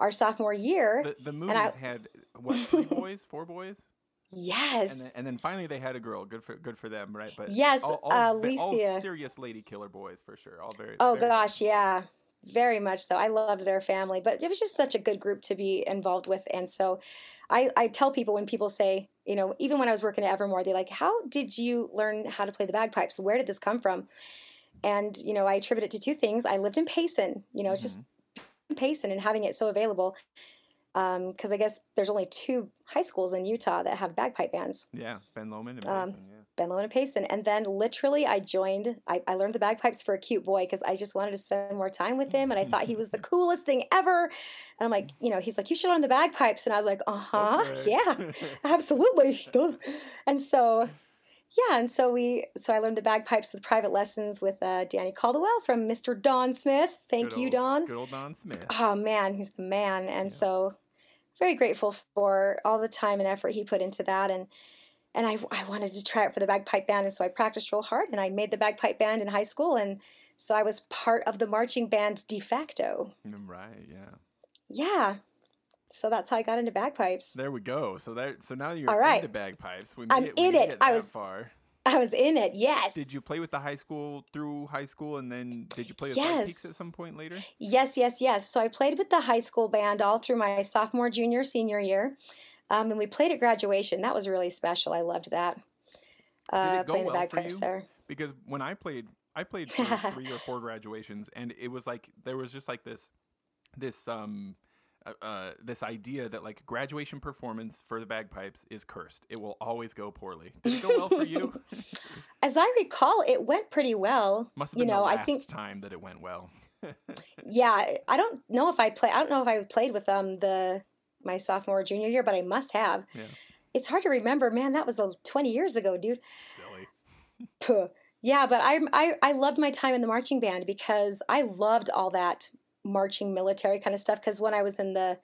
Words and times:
our 0.00 0.10
sophomore 0.10 0.52
year. 0.52 1.02
The, 1.04 1.16
the 1.30 1.32
movies 1.32 1.56
I- 1.56 1.78
had 1.78 2.08
what 2.34 2.58
three 2.58 2.84
boys, 2.84 3.24
four 3.28 3.44
boys, 3.44 3.82
yes. 4.30 4.92
and 4.92 5.00
then, 5.00 5.12
and 5.16 5.26
then 5.26 5.38
finally 5.38 5.66
they 5.66 5.78
had 5.78 5.96
a 5.96 6.00
girl. 6.00 6.24
Good 6.24 6.44
for 6.44 6.56
good 6.56 6.78
for 6.78 6.88
them, 6.88 7.14
right? 7.14 7.32
But 7.36 7.50
Yes, 7.50 7.82
all, 7.82 8.00
all, 8.02 8.12
uh, 8.12 8.38
ve- 8.38 8.58
all 8.58 8.70
Alicia. 8.70 9.00
serious 9.00 9.38
lady 9.38 9.62
killer 9.62 9.88
boys 9.88 10.18
for 10.24 10.36
sure. 10.36 10.60
All 10.62 10.72
very. 10.76 10.96
Oh 11.00 11.16
very 11.18 11.30
gosh, 11.30 11.60
yeah. 11.60 12.02
Very 12.44 12.78
much 12.78 13.00
so. 13.00 13.16
I 13.16 13.26
loved 13.26 13.64
their 13.64 13.80
family, 13.80 14.20
but 14.20 14.40
it 14.42 14.48
was 14.48 14.60
just 14.60 14.76
such 14.76 14.94
a 14.94 15.00
good 15.00 15.18
group 15.18 15.42
to 15.42 15.56
be 15.56 15.82
involved 15.86 16.28
with. 16.28 16.42
And 16.52 16.70
so 16.70 17.00
I, 17.50 17.70
I 17.76 17.88
tell 17.88 18.12
people 18.12 18.34
when 18.34 18.46
people 18.46 18.68
say, 18.68 19.08
you 19.24 19.34
know, 19.34 19.56
even 19.58 19.80
when 19.80 19.88
I 19.88 19.90
was 19.90 20.02
working 20.04 20.22
at 20.22 20.32
Evermore, 20.32 20.62
they're 20.62 20.72
like, 20.72 20.90
How 20.90 21.22
did 21.26 21.58
you 21.58 21.90
learn 21.92 22.26
how 22.26 22.44
to 22.44 22.52
play 22.52 22.66
the 22.66 22.72
bagpipes? 22.72 23.18
Where 23.18 23.36
did 23.36 23.46
this 23.46 23.58
come 23.58 23.80
from? 23.80 24.06
And, 24.84 25.16
you 25.24 25.32
know, 25.32 25.46
I 25.46 25.54
attribute 25.54 25.84
it 25.84 25.90
to 25.92 25.98
two 25.98 26.14
things. 26.14 26.46
I 26.46 26.58
lived 26.58 26.76
in 26.76 26.84
Payson, 26.84 27.42
you 27.52 27.64
know, 27.64 27.74
just 27.74 28.00
Payson 28.76 29.10
and 29.10 29.20
having 29.20 29.44
it 29.44 29.54
so 29.54 29.68
available. 29.68 30.16
Because 30.96 31.52
I 31.52 31.58
guess 31.58 31.80
there's 31.94 32.08
only 32.08 32.24
two 32.26 32.70
high 32.86 33.02
schools 33.02 33.34
in 33.34 33.44
Utah 33.44 33.82
that 33.82 33.98
have 33.98 34.16
bagpipe 34.16 34.50
bands. 34.52 34.86
Yeah, 34.94 35.18
Ben 35.34 35.50
Lomond 35.50 35.84
and 35.84 35.92
Um, 35.94 36.10
yeah. 36.10 36.36
Ben 36.56 36.70
Lomond 36.70 36.84
and 36.84 36.92
Payson. 36.92 37.24
And 37.26 37.44
then 37.44 37.64
literally 37.64 38.24
I 38.24 38.38
joined, 38.40 38.96
I, 39.06 39.20
I 39.28 39.34
learned 39.34 39.54
the 39.54 39.58
bagpipes 39.58 40.00
for 40.00 40.14
a 40.14 40.18
cute 40.18 40.42
boy 40.42 40.62
because 40.64 40.82
I 40.84 40.96
just 40.96 41.14
wanted 41.14 41.32
to 41.32 41.36
spend 41.36 41.76
more 41.76 41.90
time 41.90 42.16
with 42.16 42.32
him 42.32 42.50
and 42.50 42.58
I 42.58 42.64
thought 42.64 42.84
he 42.84 42.96
was 42.96 43.10
the 43.10 43.18
coolest 43.30 43.66
thing 43.66 43.84
ever. 43.92 44.24
And 44.24 44.32
I'm 44.86 44.90
like, 44.90 45.10
you 45.20 45.28
know, 45.28 45.38
he's 45.38 45.58
like, 45.58 45.68
you 45.68 45.76
should 45.76 45.90
learn 45.90 46.00
the 46.00 46.08
bagpipes. 46.08 46.64
And 46.64 46.72
I 46.72 46.78
was 46.78 46.86
like, 46.86 47.02
uh 47.06 47.12
huh, 47.30 47.58
Okay. 47.60 47.84
yeah, 47.90 48.30
absolutely. 48.64 49.38
And 50.26 50.40
so, 50.40 50.88
yeah, 51.68 51.78
and 51.78 51.90
so 51.90 52.10
we, 52.10 52.46
so 52.56 52.72
I 52.72 52.78
learned 52.78 52.96
the 52.96 53.02
bagpipes 53.02 53.52
with 53.52 53.62
private 53.62 53.92
lessons 53.92 54.40
with 54.40 54.62
uh, 54.62 54.84
Danny 54.86 55.12
Caldwell 55.12 55.60
from 55.64 55.80
Mr. 55.88 56.20
Don 56.20 56.54
Smith. 56.54 56.98
Thank 57.10 57.30
Good 57.30 57.38
you, 57.38 57.44
old- 57.46 57.52
Don. 57.52 57.86
Good 57.86 57.96
old 57.96 58.10
Don 58.10 58.34
Smith. 58.34 58.64
Oh 58.80 58.94
man, 58.96 59.34
he's 59.34 59.50
the 59.50 59.62
man. 59.62 60.08
And 60.08 60.32
so 60.32 60.74
very 61.38 61.54
grateful 61.54 61.92
for 62.14 62.58
all 62.64 62.78
the 62.80 62.88
time 62.88 63.20
and 63.20 63.28
effort 63.28 63.50
he 63.50 63.64
put 63.64 63.80
into 63.82 64.02
that 64.02 64.30
and 64.30 64.46
and 65.14 65.26
I, 65.26 65.38
I 65.50 65.64
wanted 65.64 65.94
to 65.94 66.04
try 66.04 66.24
it 66.26 66.34
for 66.34 66.40
the 66.40 66.46
bagpipe 66.46 66.86
band 66.86 67.04
and 67.06 67.12
so 67.14 67.24
I 67.24 67.28
practiced 67.28 67.72
real 67.72 67.82
hard 67.82 68.10
and 68.10 68.20
I 68.20 68.28
made 68.28 68.50
the 68.50 68.58
bagpipe 68.58 68.98
band 68.98 69.22
in 69.22 69.28
high 69.28 69.44
school 69.44 69.76
and 69.76 70.00
so 70.36 70.54
I 70.54 70.62
was 70.62 70.80
part 70.80 71.22
of 71.26 71.38
the 71.38 71.46
marching 71.46 71.88
band 71.88 72.26
de 72.28 72.38
facto. 72.38 73.14
Mm, 73.26 73.48
Right, 73.48 73.86
yeah. 73.90 74.10
Yeah. 74.68 75.14
So 75.88 76.10
that's 76.10 76.28
how 76.30 76.36
I 76.36 76.42
got 76.42 76.58
into 76.58 76.72
bagpipes. 76.72 77.32
There 77.32 77.50
we 77.50 77.60
go. 77.60 77.96
So 77.96 78.12
that 78.14 78.42
so 78.42 78.54
now 78.54 78.72
you're 78.72 78.90
All 78.90 78.98
right. 78.98 79.16
into 79.22 79.28
bagpipes. 79.28 79.96
We 79.96 80.06
I'm 80.10 80.24
we 80.24 80.32
in 80.36 80.52
made 80.52 80.54
it. 80.72 80.76
I 80.80 80.92
was- 80.92 81.08
far. 81.08 81.52
I 81.94 81.98
was 81.98 82.12
in 82.12 82.36
it. 82.36 82.52
Yes. 82.54 82.94
Did 82.94 83.12
you 83.12 83.20
play 83.20 83.38
with 83.38 83.52
the 83.52 83.60
high 83.60 83.76
school 83.76 84.24
through 84.32 84.66
high 84.66 84.86
school, 84.86 85.18
and 85.18 85.30
then 85.30 85.66
did 85.74 85.88
you 85.88 85.94
play 85.94 86.08
with 86.08 86.16
Yes. 86.16 86.48
Peaks 86.48 86.64
at 86.64 86.74
some 86.74 86.90
point 86.90 87.16
later? 87.16 87.36
Yes, 87.58 87.96
yes, 87.96 88.20
yes. 88.20 88.50
So 88.50 88.60
I 88.60 88.68
played 88.68 88.98
with 88.98 89.08
the 89.08 89.20
high 89.20 89.38
school 89.38 89.68
band 89.68 90.02
all 90.02 90.18
through 90.18 90.36
my 90.36 90.62
sophomore, 90.62 91.10
junior, 91.10 91.44
senior 91.44 91.78
year. 91.78 92.16
Um, 92.70 92.90
and 92.90 92.98
we 92.98 93.06
played 93.06 93.30
at 93.30 93.38
graduation. 93.38 94.02
That 94.02 94.14
was 94.14 94.26
really 94.26 94.50
special. 94.50 94.92
I 94.92 95.02
loved 95.02 95.30
that. 95.30 95.60
Uh, 96.52 96.82
playing 96.82 97.06
the 97.06 97.12
well 97.12 97.14
for 97.14 97.20
bagpipes 97.20 97.54
you? 97.54 97.60
there. 97.60 97.84
Because 98.08 98.30
when 98.46 98.62
I 98.62 98.74
played, 98.74 99.06
I 99.36 99.44
played 99.44 99.70
for 99.70 99.84
three 100.12 100.26
or 100.26 100.38
four 100.38 100.58
graduations, 100.60 101.30
and 101.34 101.54
it 101.58 101.68
was 101.68 101.86
like 101.86 102.08
there 102.24 102.36
was 102.36 102.52
just 102.52 102.66
like 102.66 102.82
this, 102.82 103.10
this 103.76 104.08
um, 104.08 104.56
uh, 105.06 105.24
uh, 105.24 105.50
this 105.62 105.82
idea 105.82 106.28
that 106.28 106.42
like 106.42 106.64
graduation 106.66 107.20
performance 107.20 107.82
for 107.88 108.00
the 108.00 108.06
bagpipes 108.06 108.64
is 108.70 108.84
cursed. 108.84 109.26
It 109.28 109.40
will 109.40 109.56
always 109.60 109.94
go 109.94 110.10
poorly. 110.10 110.52
Did 110.64 110.74
it 110.74 110.82
go 110.82 110.88
well 110.88 111.08
for 111.08 111.24
you? 111.24 111.60
As 112.42 112.56
I 112.56 112.72
recall, 112.78 113.22
it 113.26 113.44
went 113.44 113.70
pretty 113.70 113.94
well. 113.94 114.50
Must 114.56 114.74
have 114.74 114.78
you 114.78 114.86
know, 114.86 115.04
the 115.04 115.10
I 115.10 115.14
last 115.16 115.26
think 115.26 115.46
time 115.46 115.80
that 115.82 115.92
it 115.92 116.00
went 116.00 116.20
well. 116.20 116.50
yeah, 117.48 117.84
I 118.08 118.16
don't 118.16 118.42
know 118.48 118.68
if 118.68 118.78
I 118.80 118.90
play. 118.90 119.10
I 119.10 119.18
don't 119.18 119.30
know 119.30 119.42
if 119.42 119.48
I 119.48 119.64
played 119.64 119.92
with 119.92 120.08
um 120.08 120.36
the 120.36 120.82
my 121.22 121.38
sophomore 121.38 121.80
or 121.80 121.84
junior 121.84 122.08
year, 122.08 122.22
but 122.22 122.34
I 122.34 122.42
must 122.42 122.72
have. 122.72 123.04
Yeah. 123.14 123.22
It's 123.74 123.88
hard 123.88 124.02
to 124.04 124.08
remember, 124.08 124.50
man. 124.50 124.72
That 124.72 124.86
was 124.86 124.98
uh, 124.98 125.12
twenty 125.24 125.52
years 125.52 125.76
ago, 125.76 125.96
dude. 125.96 126.20
Silly. 126.56 127.88
Yeah, 128.22 128.46
but 128.46 128.60
I, 128.60 128.80
I 128.92 129.12
I 129.22 129.32
loved 129.32 129.58
my 129.58 129.70
time 129.70 129.94
in 129.94 130.00
the 130.00 130.06
marching 130.06 130.40
band 130.40 130.66
because 130.66 131.22
I 131.28 131.42
loved 131.42 131.90
all 131.90 132.10
that 132.10 132.50
marching 132.86 133.34
military 133.34 133.78
kind 133.78 133.94
of 133.94 134.00
stuff. 134.00 134.20
Because 134.20 134.40
when 134.40 134.54
I 134.54 134.62
was 134.62 134.78
in 134.78 134.94
the 134.94 135.18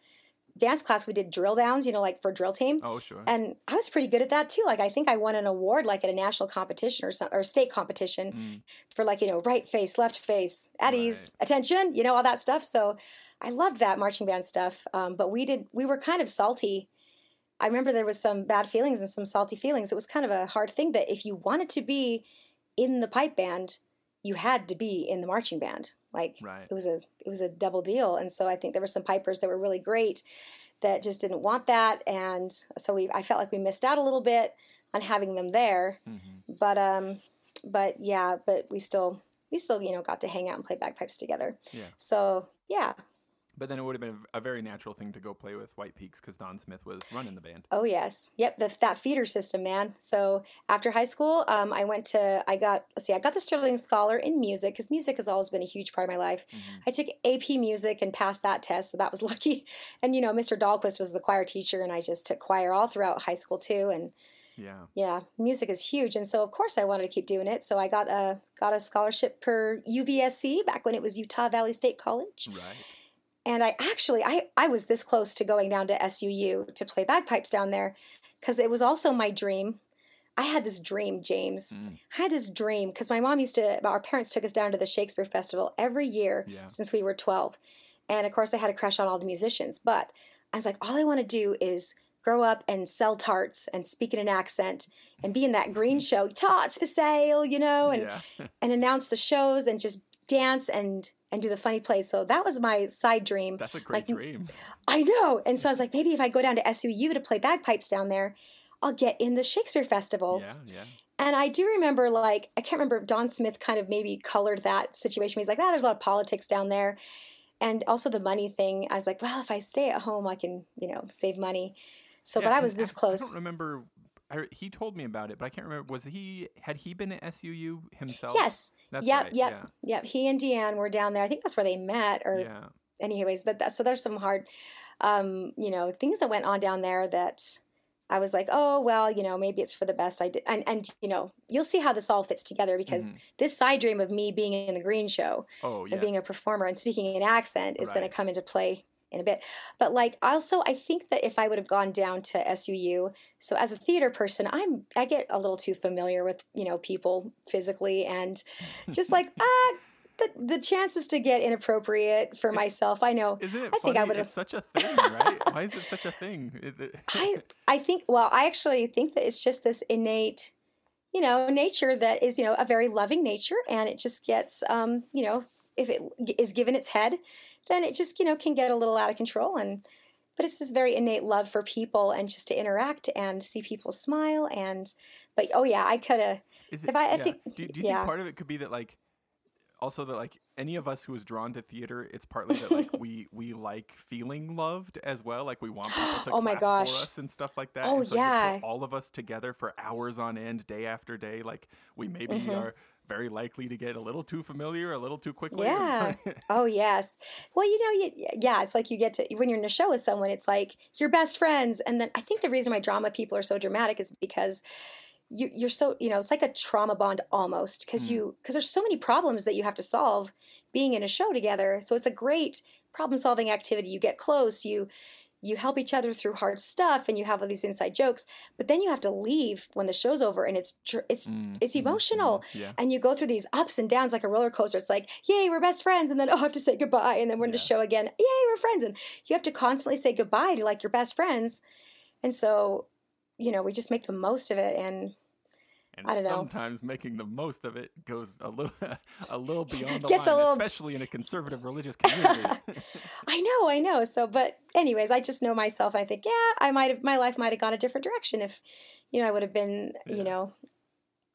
dance 0.59 0.83
class, 0.83 1.07
we 1.07 1.15
did 1.15 1.31
drill 1.31 1.55
downs, 1.55 1.87
you 1.87 1.93
know, 1.93 2.01
like 2.03 2.21
for 2.21 2.31
drill 2.31 2.53
team. 2.53 2.81
Oh 2.83 2.99
sure. 2.99 3.23
And 3.27 3.55
I 3.67 3.75
was 3.75 3.89
pretty 3.89 4.07
good 4.09 4.21
at 4.21 4.29
that 4.29 4.51
too. 4.51 4.63
Like 4.67 4.81
I 4.81 4.91
think 4.91 5.09
I 5.09 5.17
won 5.17 5.35
an 5.35 5.47
award 5.47 5.87
like 5.87 6.05
at 6.05 6.11
a 6.11 6.15
national 6.15 6.49
competition 6.49 7.07
or 7.07 7.11
some 7.11 7.29
or 7.33 7.43
state 7.43 7.71
competition 7.71 8.33
Mm. 8.33 8.63
for 8.95 9.03
like, 9.05 9.23
you 9.23 9.27
know, 9.29 9.41
right 9.43 9.67
face, 9.67 9.97
left 9.97 10.19
face, 10.19 10.69
at 10.79 10.93
ease, 10.93 11.31
attention, 11.41 11.95
you 11.95 12.03
know, 12.03 12.15
all 12.15 12.23
that 12.23 12.39
stuff. 12.41 12.63
So 12.63 12.99
I 13.41 13.49
loved 13.49 13.79
that 13.79 13.99
marching 13.99 14.27
band 14.27 14.45
stuff. 14.45 14.87
Um, 14.93 15.17
but 15.17 15.31
we 15.31 15.47
did 15.47 15.69
we 15.73 15.87
were 15.87 15.97
kind 15.97 16.21
of 16.21 16.29
salty. 16.29 16.89
I 17.59 17.67
remember 17.67 17.91
there 17.93 18.05
was 18.05 18.21
some 18.21 18.45
bad 18.45 18.69
feelings 18.69 19.01
and 19.01 19.09
some 19.09 19.25
salty 19.25 19.57
feelings. 19.57 19.91
It 19.91 19.95
was 19.95 20.07
kind 20.07 20.25
of 20.27 20.31
a 20.31 20.47
hard 20.47 20.71
thing 20.71 20.93
that 20.93 21.11
if 21.11 21.25
you 21.25 21.37
wanted 21.37 21.69
to 21.71 21.81
be 21.81 22.25
in 22.77 23.01
the 23.01 23.09
pipe 23.09 23.37
band, 23.37 23.79
you 24.23 24.35
had 24.35 24.69
to 24.69 24.75
be 24.75 25.07
in 25.09 25.21
the 25.21 25.27
marching 25.27 25.59
band. 25.59 25.93
Like 26.13 26.37
Right. 26.43 26.67
it 26.71 26.75
was 26.75 26.87
a 26.87 27.01
it 27.21 27.29
was 27.29 27.41
a 27.41 27.49
double 27.49 27.83
deal. 27.83 28.17
And 28.17 28.31
so 28.31 28.47
I 28.49 28.57
think 28.57 28.73
there 28.75 28.83
were 28.83 28.87
some 28.87 29.03
pipers 29.03 29.41
that 29.41 29.49
were 29.49 29.59
really 29.59 29.79
great 29.79 30.23
that 30.81 31.03
just 31.03 31.21
didn't 31.21 31.41
want 31.43 31.67
that 31.69 32.03
and 32.07 32.53
so 32.77 32.95
we 32.95 33.09
I 33.13 33.23
felt 33.23 33.39
like 33.41 33.53
we 33.53 33.59
missed 33.59 33.85
out 33.85 33.99
a 33.99 34.03
little 34.03 34.21
bit 34.21 34.55
on 34.93 35.01
having 35.03 35.35
them 35.35 35.49
there. 35.49 35.99
Mhm. 36.09 36.43
But 36.49 36.77
um 36.79 37.21
but 37.65 38.01
yeah, 38.01 38.37
but 38.45 38.67
we 38.71 38.79
still 38.79 39.23
we 39.51 39.59
still, 39.59 39.81
you 39.83 39.93
know, 39.93 40.03
got 40.03 40.21
to 40.23 40.29
hang 40.29 40.49
out 40.49 40.57
and 40.57 40.65
play 40.65 40.77
bagpipes 40.77 41.17
together. 41.17 41.57
Yeah. 41.73 41.85
So 41.97 42.49
yeah. 42.69 42.95
But 43.63 43.69
then 43.69 43.79
it 43.79 43.83
would 43.85 43.95
have 43.95 44.01
been 44.01 44.19
a, 44.35 44.41
very 44.41 44.61
natural 44.61 44.93
thing 44.93 45.13
to 45.13 45.21
go 45.21 45.35
play 45.35 45.55
with 45.55 45.71
White 45.77 45.95
Peaks 45.95 46.21
because 46.21 46.37
Don 46.37 46.59
Smith 46.59 46.85
was 46.85 46.99
running 47.15 47.37
the 47.37 47.41
band. 47.41 47.63
Oh 47.71 47.85
yes, 47.85 48.29
yep. 48.37 48.57
The, 48.57 48.77
that 48.81 48.99
feeder 48.99 49.25
system, 49.25 49.63
man. 49.63 49.95
So 50.01 50.43
after 50.69 50.91
high 50.91 51.05
school, 51.05 51.45
um, 51.47 51.73
I 51.73 51.85
went 51.85 52.05
to. 52.07 52.43
I 52.49 52.57
got. 52.57 52.87
Let's 52.97 53.07
see. 53.07 53.13
I 53.13 53.21
got 53.21 53.35
the 53.35 53.41
Sterling 53.41 53.79
Scholar 53.79 54.17
in 54.17 54.41
music 54.41 54.75
because 54.75 54.91
music 54.91 55.15
has 55.17 55.29
always 55.29 55.49
been 55.49 55.63
a 55.63 55.65
huge 55.65 55.93
part 55.93 56.09
of 56.09 56.13
my 56.13 56.19
life. 56.19 56.45
Mhm. 56.53 56.81
I 56.89 56.91
took 56.91 57.07
AP 57.25 57.57
music 57.57 58.03
and 58.03 58.13
passed 58.13 58.43
that 58.43 58.65
test, 58.65 58.91
so 58.91 58.99
that 58.99 59.13
was 59.13 59.23
lucky. 59.31 59.65
And 60.03 60.17
you 60.17 60.21
know, 60.21 60.35
Mr. 60.35 60.59
Dahlquist 60.59 60.99
was 60.99 61.13
the 61.13 61.21
choir 61.21 61.45
teacher, 61.45 61.83
and 61.83 61.93
I 61.93 62.01
just 62.01 62.27
took 62.27 62.41
choir 62.41 62.73
all 62.73 62.89
throughout 62.89 63.23
high 63.23 63.37
school 63.37 63.59
too. 63.59 63.91
And 63.95 64.11
Yeah. 64.57 64.87
yeah, 64.97 65.21
music 65.39 65.71
is 65.71 65.91
huge, 65.91 66.17
and 66.17 66.27
so 66.27 66.43
of 66.43 66.51
course 66.51 66.77
I 66.79 66.83
wanted 66.83 67.05
to 67.05 67.15
keep 67.15 67.29
doing 67.29 67.47
it. 67.47 67.63
So 67.63 67.79
I 67.79 67.87
got 67.87 68.11
a 68.11 68.41
got 68.59 68.75
a 68.75 68.81
scholarship 68.81 69.41
per 69.41 69.81
UVSC 69.89 70.67
back 70.67 70.85
when 70.85 70.97
it 70.97 71.03
was 71.03 71.17
Utah 71.17 71.49
Valley 71.49 71.73
State 71.73 71.97
College. 71.97 72.49
Right. 72.51 72.85
And 73.45 73.63
I 73.65 73.75
actually 73.81 74.23
I 74.25 74.43
I 74.57 74.69
was 74.69 74.87
this 74.87 75.03
close 75.03 75.35
to 75.37 75.45
going 75.45 75.69
down 75.69 75.87
to 75.89 75.99
SUU 75.99 76.73
to 76.75 76.85
play 76.85 77.05
bagpipes 77.05 77.51
down 77.51 77.71
there 77.71 77.95
cuz 78.41 78.59
it 78.59 78.71
was 78.71 78.83
also 78.83 79.13
my 79.13 79.31
dream. 79.31 79.81
I 80.37 80.43
had 80.43 80.65
this 80.65 80.79
dream, 80.81 81.23
James. 81.23 81.73
Mm. 81.73 81.99
I 82.19 82.23
had 82.23 82.31
this 82.31 82.49
dream 82.49 82.89
because 82.89 83.11
my 83.11 83.21
mom 83.21 83.41
used 83.41 83.55
to 83.57 83.85
our 83.87 84.01
parents 84.01 84.31
took 84.31 84.45
us 84.45 84.53
down 84.53 84.73
to 84.73 84.79
the 84.79 84.87
Shakespeare 84.87 85.25
Festival 85.27 85.75
every 85.77 86.07
year 86.07 86.45
Yeah. 86.49 86.69
since 86.69 86.93
we 86.93 87.03
were 87.03 87.15
12. 87.15 87.59
And 88.09 88.27
of 88.27 88.33
course 88.33 88.55
I 88.55 88.59
had 88.59 88.71
a 88.71 88.75
crush 88.75 88.99
on 88.99 89.09
all 89.09 89.19
the 89.19 89.27
musicians, 89.27 89.79
but 89.79 90.13
I 90.53 90.57
was 90.59 90.65
like 90.67 90.77
all 90.81 90.97
I 90.97 91.05
want 91.05 91.21
to 91.21 91.27
do 91.27 91.57
is 91.61 91.95
grow 92.23 92.45
up 92.45 92.63
and 92.69 92.89
sell 92.89 93.17
tarts 93.17 93.69
and 93.75 93.85
speak 93.85 94.15
in 94.15 94.21
an 94.21 94.29
accent 94.29 94.87
and 95.25 95.35
be 95.35 95.45
in 95.45 95.51
that 95.53 95.73
green 95.73 95.99
show, 96.11 96.29
tarts 96.29 96.79
for 96.79 96.87
sale, 96.87 97.45
you 97.45 97.59
know, 97.59 97.91
and 97.91 98.03
yeah. 98.03 98.21
and 98.63 98.71
announce 98.73 99.09
the 99.09 99.17
shows 99.17 99.67
and 99.67 99.81
just 99.81 100.01
dance 100.29 100.69
and 100.69 101.11
and 101.33 101.41
do 101.41 101.49
the 101.49 101.57
funny 101.57 101.81
plays. 101.81 102.09
So 102.09 102.25
that 102.27 102.45
was 102.45 102.61
my 102.61 102.87
side 102.87 103.25
dream. 103.25 103.57
That's 103.57 103.75
a 103.75 103.81
great 103.81 104.09
like, 104.09 104.17
dream. 104.17 104.47
I 104.87 105.03
know. 105.03 105.41
And 105.47 105.59
so 105.59 105.71
I 105.71 105.73
was 105.73 105.81
like, 105.81 105.95
maybe 105.95 106.11
if 106.11 106.21
I 106.21 106.29
go 106.29 106.43
down 106.43 106.57
to 106.57 106.63
SUU 106.63 107.15
to 107.15 107.21
play 107.21 107.39
bagpipes 107.39 107.89
down 107.89 108.11
there, 108.11 108.37
I'll 108.83 108.93
get 108.93 109.17
in 109.19 109.35
the 109.35 109.43
Shakespeare 109.43 109.85
Festival. 109.85 110.43
Yeah. 110.45 110.55
Yeah. 110.67 110.85
And 111.19 111.35
I 111.37 111.49
do 111.49 111.67
remember, 111.67 112.11
like, 112.11 112.51
I 112.57 112.61
can't 112.61 112.81
remember, 112.81 113.01
Don 113.01 113.31
Smith 113.31 113.61
kind 113.61 113.79
of 113.79 113.89
maybe 113.89 114.21
colored 114.23 114.65
that 114.65 114.97
situation. 114.97 115.41
He's 115.41 115.49
like, 115.49 115.59
ah, 115.61 115.71
there's 115.71 115.83
a 115.83 115.87
lot 115.87 115.97
of 115.97 116.01
politics 116.01 116.47
down 116.49 116.69
there. 116.69 116.99
And 117.61 117.85
also 117.87 118.11
the 118.11 118.19
money 118.21 118.49
thing. 118.49 118.89
I 118.91 118.97
was 118.97 119.07
like, 119.07 119.23
well, 119.23 119.41
if 119.41 119.51
I 119.51 119.61
stay 119.61 119.91
at 119.91 120.03
home, 120.03 120.27
I 120.27 120.35
can, 120.35 120.65
you 120.77 120.89
know, 120.89 121.07
save 121.11 121.39
money. 121.39 121.75
So, 122.25 122.41
Yeah, 122.41 122.49
but 122.49 122.55
I 122.55 122.61
was 122.61 122.75
this 122.75 122.91
I 122.91 122.95
close. 122.95 123.21
don't 123.21 123.35
remember. 123.35 123.85
I, 124.33 124.47
he 124.51 124.71
told 124.71 124.97
me 124.97 125.05
about 125.05 125.31
it, 125.31 125.39
but 125.39 125.45
I 125.45 125.51
can't 125.51 125.67
remember. 125.67 125.93
Was 125.93 126.05
he 126.05 126.49
had 126.61 126.77
he 126.79 126.95
been 126.95 127.13
at 127.13 127.23
SUU 127.23 127.81
himself? 127.97 128.35
Yes. 128.35 128.73
That's 128.91 129.07
yep. 129.07 129.25
right. 129.25 129.33
Yep. 129.35 129.71
Yep. 129.85 130.05
He 130.07 130.27
and 130.27 130.41
Deanne 130.41 130.77
were 130.77 130.89
down 130.89 131.13
there. 131.13 131.23
I 131.23 131.29
think 131.29 131.43
that's 131.43 131.57
where 131.57 131.65
they 131.65 131.77
met, 131.77 132.23
or 132.25 132.41
Yeah. 132.41 132.47
yeah. 132.47 132.69
anyways 133.01 133.43
but 133.43 133.59
that 133.59 133.73
so 133.73 133.83
there's 133.83 134.03
some 134.03 134.17
hard 134.17 134.47
um 135.01 135.53
you 135.57 135.71
know 135.71 135.91
things 135.91 136.21
that 136.21 136.31
went 136.31 136.45
on 136.45 136.61
down 136.61 136.83
there 136.83 137.09
that 137.09 137.59
i 138.09 138.19
was 138.21 138.33
like 138.33 138.49
oh 138.53 138.81
well 138.81 139.11
you 139.11 139.25
know 139.25 139.37
maybe 139.37 139.61
it's 139.61 139.75
for 139.75 139.87
the 139.87 139.93
best 139.95 140.23
i 140.23 140.29
did 140.29 140.43
and 140.47 140.63
and 140.69 140.91
you 141.01 141.09
know 141.09 141.33
you'll 141.49 141.65
see 141.65 141.81
how 141.81 141.93
this 141.93 142.09
all 142.09 142.23
fits 142.23 142.45
together 142.45 142.79
because 142.79 143.13
Mhm. 143.13 143.19
this 143.39 143.57
side 143.57 143.81
dream 143.81 144.01
of 144.01 144.11
me 144.11 144.31
being 144.31 144.53
in 144.53 144.75
the 144.75 144.83
green 144.83 145.09
show 145.09 145.47
Oh 145.65 145.85
yeah. 145.87 145.95
and 145.95 146.01
being 146.01 146.17
a 146.17 146.23
performer 146.23 146.67
and 146.67 146.79
speaking 146.79 147.17
an 147.17 147.23
accent 147.25 147.79
is 147.81 147.89
going 147.89 148.09
to 148.09 148.15
come 148.17 148.29
into 148.29 148.43
play 148.43 148.85
in 149.13 149.21
a 149.21 149.25
bit. 149.25 149.43
But 149.79 149.93
like 149.93 150.17
also 150.23 150.63
I 150.67 150.75
think 150.75 151.11
that 151.11 151.25
if 151.25 151.39
I 151.39 151.49
would 151.49 151.59
have 151.59 151.69
gone 151.69 151.93
down 151.93 152.23
to 152.23 152.39
SUU, 152.39 153.13
so 153.39 153.57
as 153.57 153.73
a 153.73 153.77
theater 153.77 154.11
person, 154.11 154.49
I'm 154.51 154.87
I 154.97 155.05
get 155.05 155.27
a 155.31 155.39
little 155.39 155.57
too 155.57 155.75
familiar 155.75 156.25
with, 156.25 156.43
you 156.55 156.65
know, 156.65 156.79
people 156.79 157.33
physically 157.49 158.05
and 158.05 158.43
just 158.91 159.13
like 159.13 159.31
ah 159.41 159.73
the, 160.19 160.57
the 160.57 160.59
chances 160.59 161.07
to 161.09 161.19
get 161.19 161.43
inappropriate 161.43 162.37
for 162.37 162.53
myself, 162.53 163.03
I 163.03 163.13
know. 163.13 163.39
Isn't 163.41 163.63
it 163.65 163.75
I 163.75 163.79
think 163.79 163.97
I 163.97 164.01
funny? 164.01 164.09
would 164.09 164.17
have 164.19 164.29
such 164.29 164.55
a 164.55 164.61
thing, 164.61 164.97
right? 164.97 165.39
Why 165.53 165.63
is 165.63 165.75
it 165.75 165.81
such 165.81 166.05
a 166.05 166.11
thing? 166.11 166.75
I 167.09 167.43
I 167.69 167.79
think 167.79 168.05
well, 168.09 168.29
I 168.33 168.47
actually 168.47 168.87
think 168.87 169.15
that 169.15 169.27
it's 169.27 169.43
just 169.43 169.65
this 169.65 169.83
innate, 169.89 170.53
you 171.13 171.21
know, 171.21 171.49
nature 171.49 171.97
that 171.97 172.23
is 172.23 172.39
you 172.39 172.45
know 172.45 172.55
a 172.59 172.65
very 172.65 172.89
loving 172.89 173.23
nature, 173.23 173.57
and 173.69 173.89
it 173.89 173.99
just 173.99 174.27
gets 174.27 174.63
um, 174.69 175.05
you 175.13 175.25
know 175.25 175.45
if 175.77 175.89
it 175.89 176.03
is 176.39 176.53
given 176.53 176.75
its 176.77 176.89
head, 176.89 177.15
then 177.69 177.85
it 177.85 177.95
just 177.95 178.19
you 178.19 178.25
know 178.25 178.37
can 178.37 178.55
get 178.55 178.71
a 178.71 178.77
little 178.77 178.97
out 178.97 179.11
of 179.11 179.17
control 179.17 179.57
and. 179.57 179.87
But 180.35 180.47
it's 180.47 180.59
this 180.59 180.71
very 180.71 180.97
innate 180.97 181.25
love 181.25 181.47
for 181.51 181.63
people 181.63 182.11
and 182.11 182.27
just 182.27 182.49
to 182.49 182.59
interact 182.59 183.11
and 183.15 183.45
see 183.45 183.61
people 183.61 183.93
smile 183.93 184.49
and, 184.51 184.87
but 185.37 185.49
oh 185.53 185.63
yeah, 185.63 185.85
I 185.87 185.99
could 185.99 186.21
have. 186.21 186.41
If 186.71 186.97
I- 186.97 187.11
I 187.11 187.17
yeah. 187.17 187.23
think- 187.23 187.37
do, 187.55 187.69
do 187.69 187.81
you 187.83 187.87
yeah. 187.87 187.97
think 187.97 188.07
part 188.07 188.19
of 188.21 188.27
it 188.27 188.37
could 188.37 188.47
be 188.47 188.57
that 188.57 188.71
like 188.71 188.97
also 189.79 190.07
that 190.07 190.17
like 190.17 190.39
any 190.57 190.77
of 190.77 190.89
us 190.89 191.03
who 191.03 191.15
is 191.15 191.23
drawn 191.23 191.53
to 191.53 191.61
theater, 191.61 192.09
it's 192.15 192.25
partly 192.25 192.57
that 192.57 192.71
like 192.71 192.89
we 192.99 193.27
we 193.31 193.53
like 193.53 193.93
feeling 194.09 194.57
loved 194.57 194.99
as 195.05 195.23
well. 195.23 195.45
Like 195.45 195.61
we 195.61 195.69
want 195.69 195.93
people 195.93 196.21
to 196.25 196.31
Oh 196.33 196.41
my 196.41 196.55
gosh. 196.55 196.91
for 196.91 197.03
us 197.03 197.19
and 197.19 197.31
stuff 197.31 197.51
like 197.59 197.75
that. 197.75 197.85
Oh, 197.87 198.03
so 198.03 198.17
yeah. 198.17 198.59
all 198.63 198.85
of 198.85 198.95
us 198.95 199.11
together 199.11 199.53
for 199.53 199.75
hours 199.77 200.19
on 200.19 200.39
end, 200.39 200.67
day 200.67 200.87
after 200.87 201.19
day. 201.19 201.43
Like 201.43 201.69
we 201.95 202.09
maybe 202.09 202.41
Mhm. 202.41 202.57
are 202.57 202.75
very 203.09 203.29
likely 203.29 203.69
to 203.69 203.77
get 203.77 203.97
a 203.97 204.01
little 204.01 204.25
too 204.25 204.43
familiar, 204.43 204.93
a 204.93 204.99
little 204.99 205.19
too 205.19 205.33
quickly. 205.35 205.77
Yeah. 205.91 206.17
Oh 206.49 206.65
yes. 206.65 207.19
Well, 207.55 207.67
you 207.67 207.79
know, 207.79 208.05
you, 208.07 208.27
yeah, 208.41 208.63
it's 208.63 208.75
like 208.75 208.91
you 208.91 208.99
get 208.99 209.15
to 209.15 209.27
when 209.37 209.49
you're 209.49 209.59
in 209.59 209.65
a 209.65 209.69
show 209.69 209.91
with 209.91 210.03
someone, 210.03 210.31
it's 210.31 210.49
like 210.49 210.77
you're 210.99 211.09
best 211.09 211.39
friends, 211.39 211.81
and 211.81 212.01
then 212.01 212.11
I 212.15 212.21
think 212.21 212.41
the 212.41 212.51
reason 212.51 212.73
why 212.73 212.79
drama 212.81 213.11
people 213.11 213.37
are 213.39 213.43
so 213.43 213.59
dramatic 213.59 214.01
is 214.01 214.15
because 214.21 214.63
you, 215.31 215.51
you're 215.55 215.69
so 215.71 215.97
you 216.01 216.09
know 216.11 216.19
it's 216.19 216.31
like 216.31 216.43
a 216.43 216.53
trauma 216.53 216.95
bond 216.97 217.21
almost 217.33 217.87
because 217.87 218.09
Mm. 218.09 218.11
you 218.11 218.37
because 218.43 218.55
there's 218.55 218.71
so 218.71 218.83
many 218.83 218.97
problems 218.99 219.45
that 219.45 219.55
you 219.55 219.63
have 219.65 219.75
to 219.75 219.83
solve 219.83 220.33
being 220.73 220.95
in 220.95 221.03
a 221.03 221.09
show 221.09 221.33
together. 221.33 221.81
So 221.85 221.97
it's 221.97 222.07
a 222.07 222.11
great 222.13 222.63
problem 222.95 223.19
solving 223.21 223.51
activity. 223.51 223.89
You 223.89 224.01
get 224.01 224.19
close. 224.19 224.65
You 224.65 224.89
you 225.45 225.57
help 225.57 225.77
each 225.77 225.93
other 225.93 226.15
through 226.15 226.35
hard 226.35 226.61
stuff, 226.61 227.09
and 227.09 227.19
you 227.19 227.25
have 227.25 227.43
all 227.43 227.49
these 227.49 227.65
inside 227.65 227.95
jokes. 227.95 228.25
But 228.57 228.69
then 228.69 228.81
you 228.81 228.89
have 228.91 229.01
to 229.01 229.11
leave 229.11 229.67
when 229.75 229.89
the 229.89 229.93
show's 229.93 230.23
over, 230.23 230.45
and 230.45 230.57
it's 230.57 230.75
dr- 230.87 231.05
it's 231.09 231.29
Mm, 231.29 231.57
it's 231.61 231.75
mm, 231.75 231.81
emotional 231.81 232.45
mm, 232.53 232.61
Yeah. 232.61 232.73
and 232.79 232.93
you 232.93 232.99
go 233.01 233.15
through 233.15 233.27
these 233.27 233.47
ups 233.53 233.77
and 233.79 233.91
downs 233.91 234.13
like 234.13 234.23
a 234.25 234.29
roller 234.29 234.51
coaster. 234.51 234.79
It's 234.79 234.89
like, 234.89 235.11
yay, 235.29 235.49
we're 235.51 235.61
best 235.61 235.83
friends, 235.83 236.11
and 236.13 236.19
then 236.21 236.31
oh, 236.31 236.37
I 236.37 236.39
have 236.39 236.53
to 236.53 236.61
say 236.61 236.77
goodbye, 236.77 237.17
and 237.17 237.29
then 237.29 237.39
we're 237.39 237.47
in 237.47 237.53
the 237.53 237.59
show 237.59 237.81
again. 237.81 238.07
Yay, 238.19 238.47
we're 238.49 238.57
friends, 238.57 238.85
and 238.85 238.97
you 239.27 239.35
have 239.35 239.43
to 239.43 239.51
constantly 239.51 239.97
say 240.01 240.13
goodbye 240.13 240.55
to 240.55 240.65
like 240.65 240.83
your 240.85 240.91
best 240.91 241.17
friends, 241.17 241.61
and 242.23 242.33
so, 242.35 242.87
you 243.37 243.51
know, 243.51 243.63
we 243.63 243.73
just 243.73 243.91
make 243.91 244.07
the 244.07 244.13
most 244.13 244.51
of 244.53 244.59
it, 244.59 244.77
and 244.79 245.15
And 245.99 246.07
I 246.09 246.15
don't 246.15 246.25
know. 246.25 246.31
sometimes 246.31 246.83
making 246.83 247.19
the 247.19 247.27
most 247.27 247.65
of 247.67 247.77
it 247.77 247.91
goes 248.07 248.37
a 248.41 248.49
little 248.49 248.73
a 249.29 249.37
little 249.39 249.65
beyond 249.67 250.03
the 250.03 250.09
Gets 250.09 250.27
line, 250.27 250.37
little- 250.37 250.53
especially 250.53 250.95
in 250.95 251.03
a 251.03 251.07
conservative 251.07 251.65
religious 251.65 251.97
community. 252.03 252.49
I 253.29 253.41
know, 253.41 253.69
I 253.69 253.79
know. 253.79 254.05
So, 254.05 254.27
but 254.27 254.59
anyways, 254.75 255.11
I 255.11 255.21
just 255.21 255.43
know 255.43 255.55
myself. 255.55 255.95
I 255.95 256.05
think, 256.05 256.25
yeah, 256.25 256.53
I 256.67 256.71
might 256.71 256.91
have 256.91 257.03
my 257.05 257.19
life 257.19 257.37
might 257.37 257.53
have 257.53 257.61
gone 257.61 257.75
a 257.75 257.79
different 257.79 258.05
direction 258.05 258.41
if, 258.41 258.59
you 259.11 259.21
know, 259.21 259.29
I 259.29 259.31
would 259.33 259.43
have 259.43 259.53
been, 259.53 259.93
Yeah. 260.07 260.17
you 260.17 260.25
know, 260.25 260.55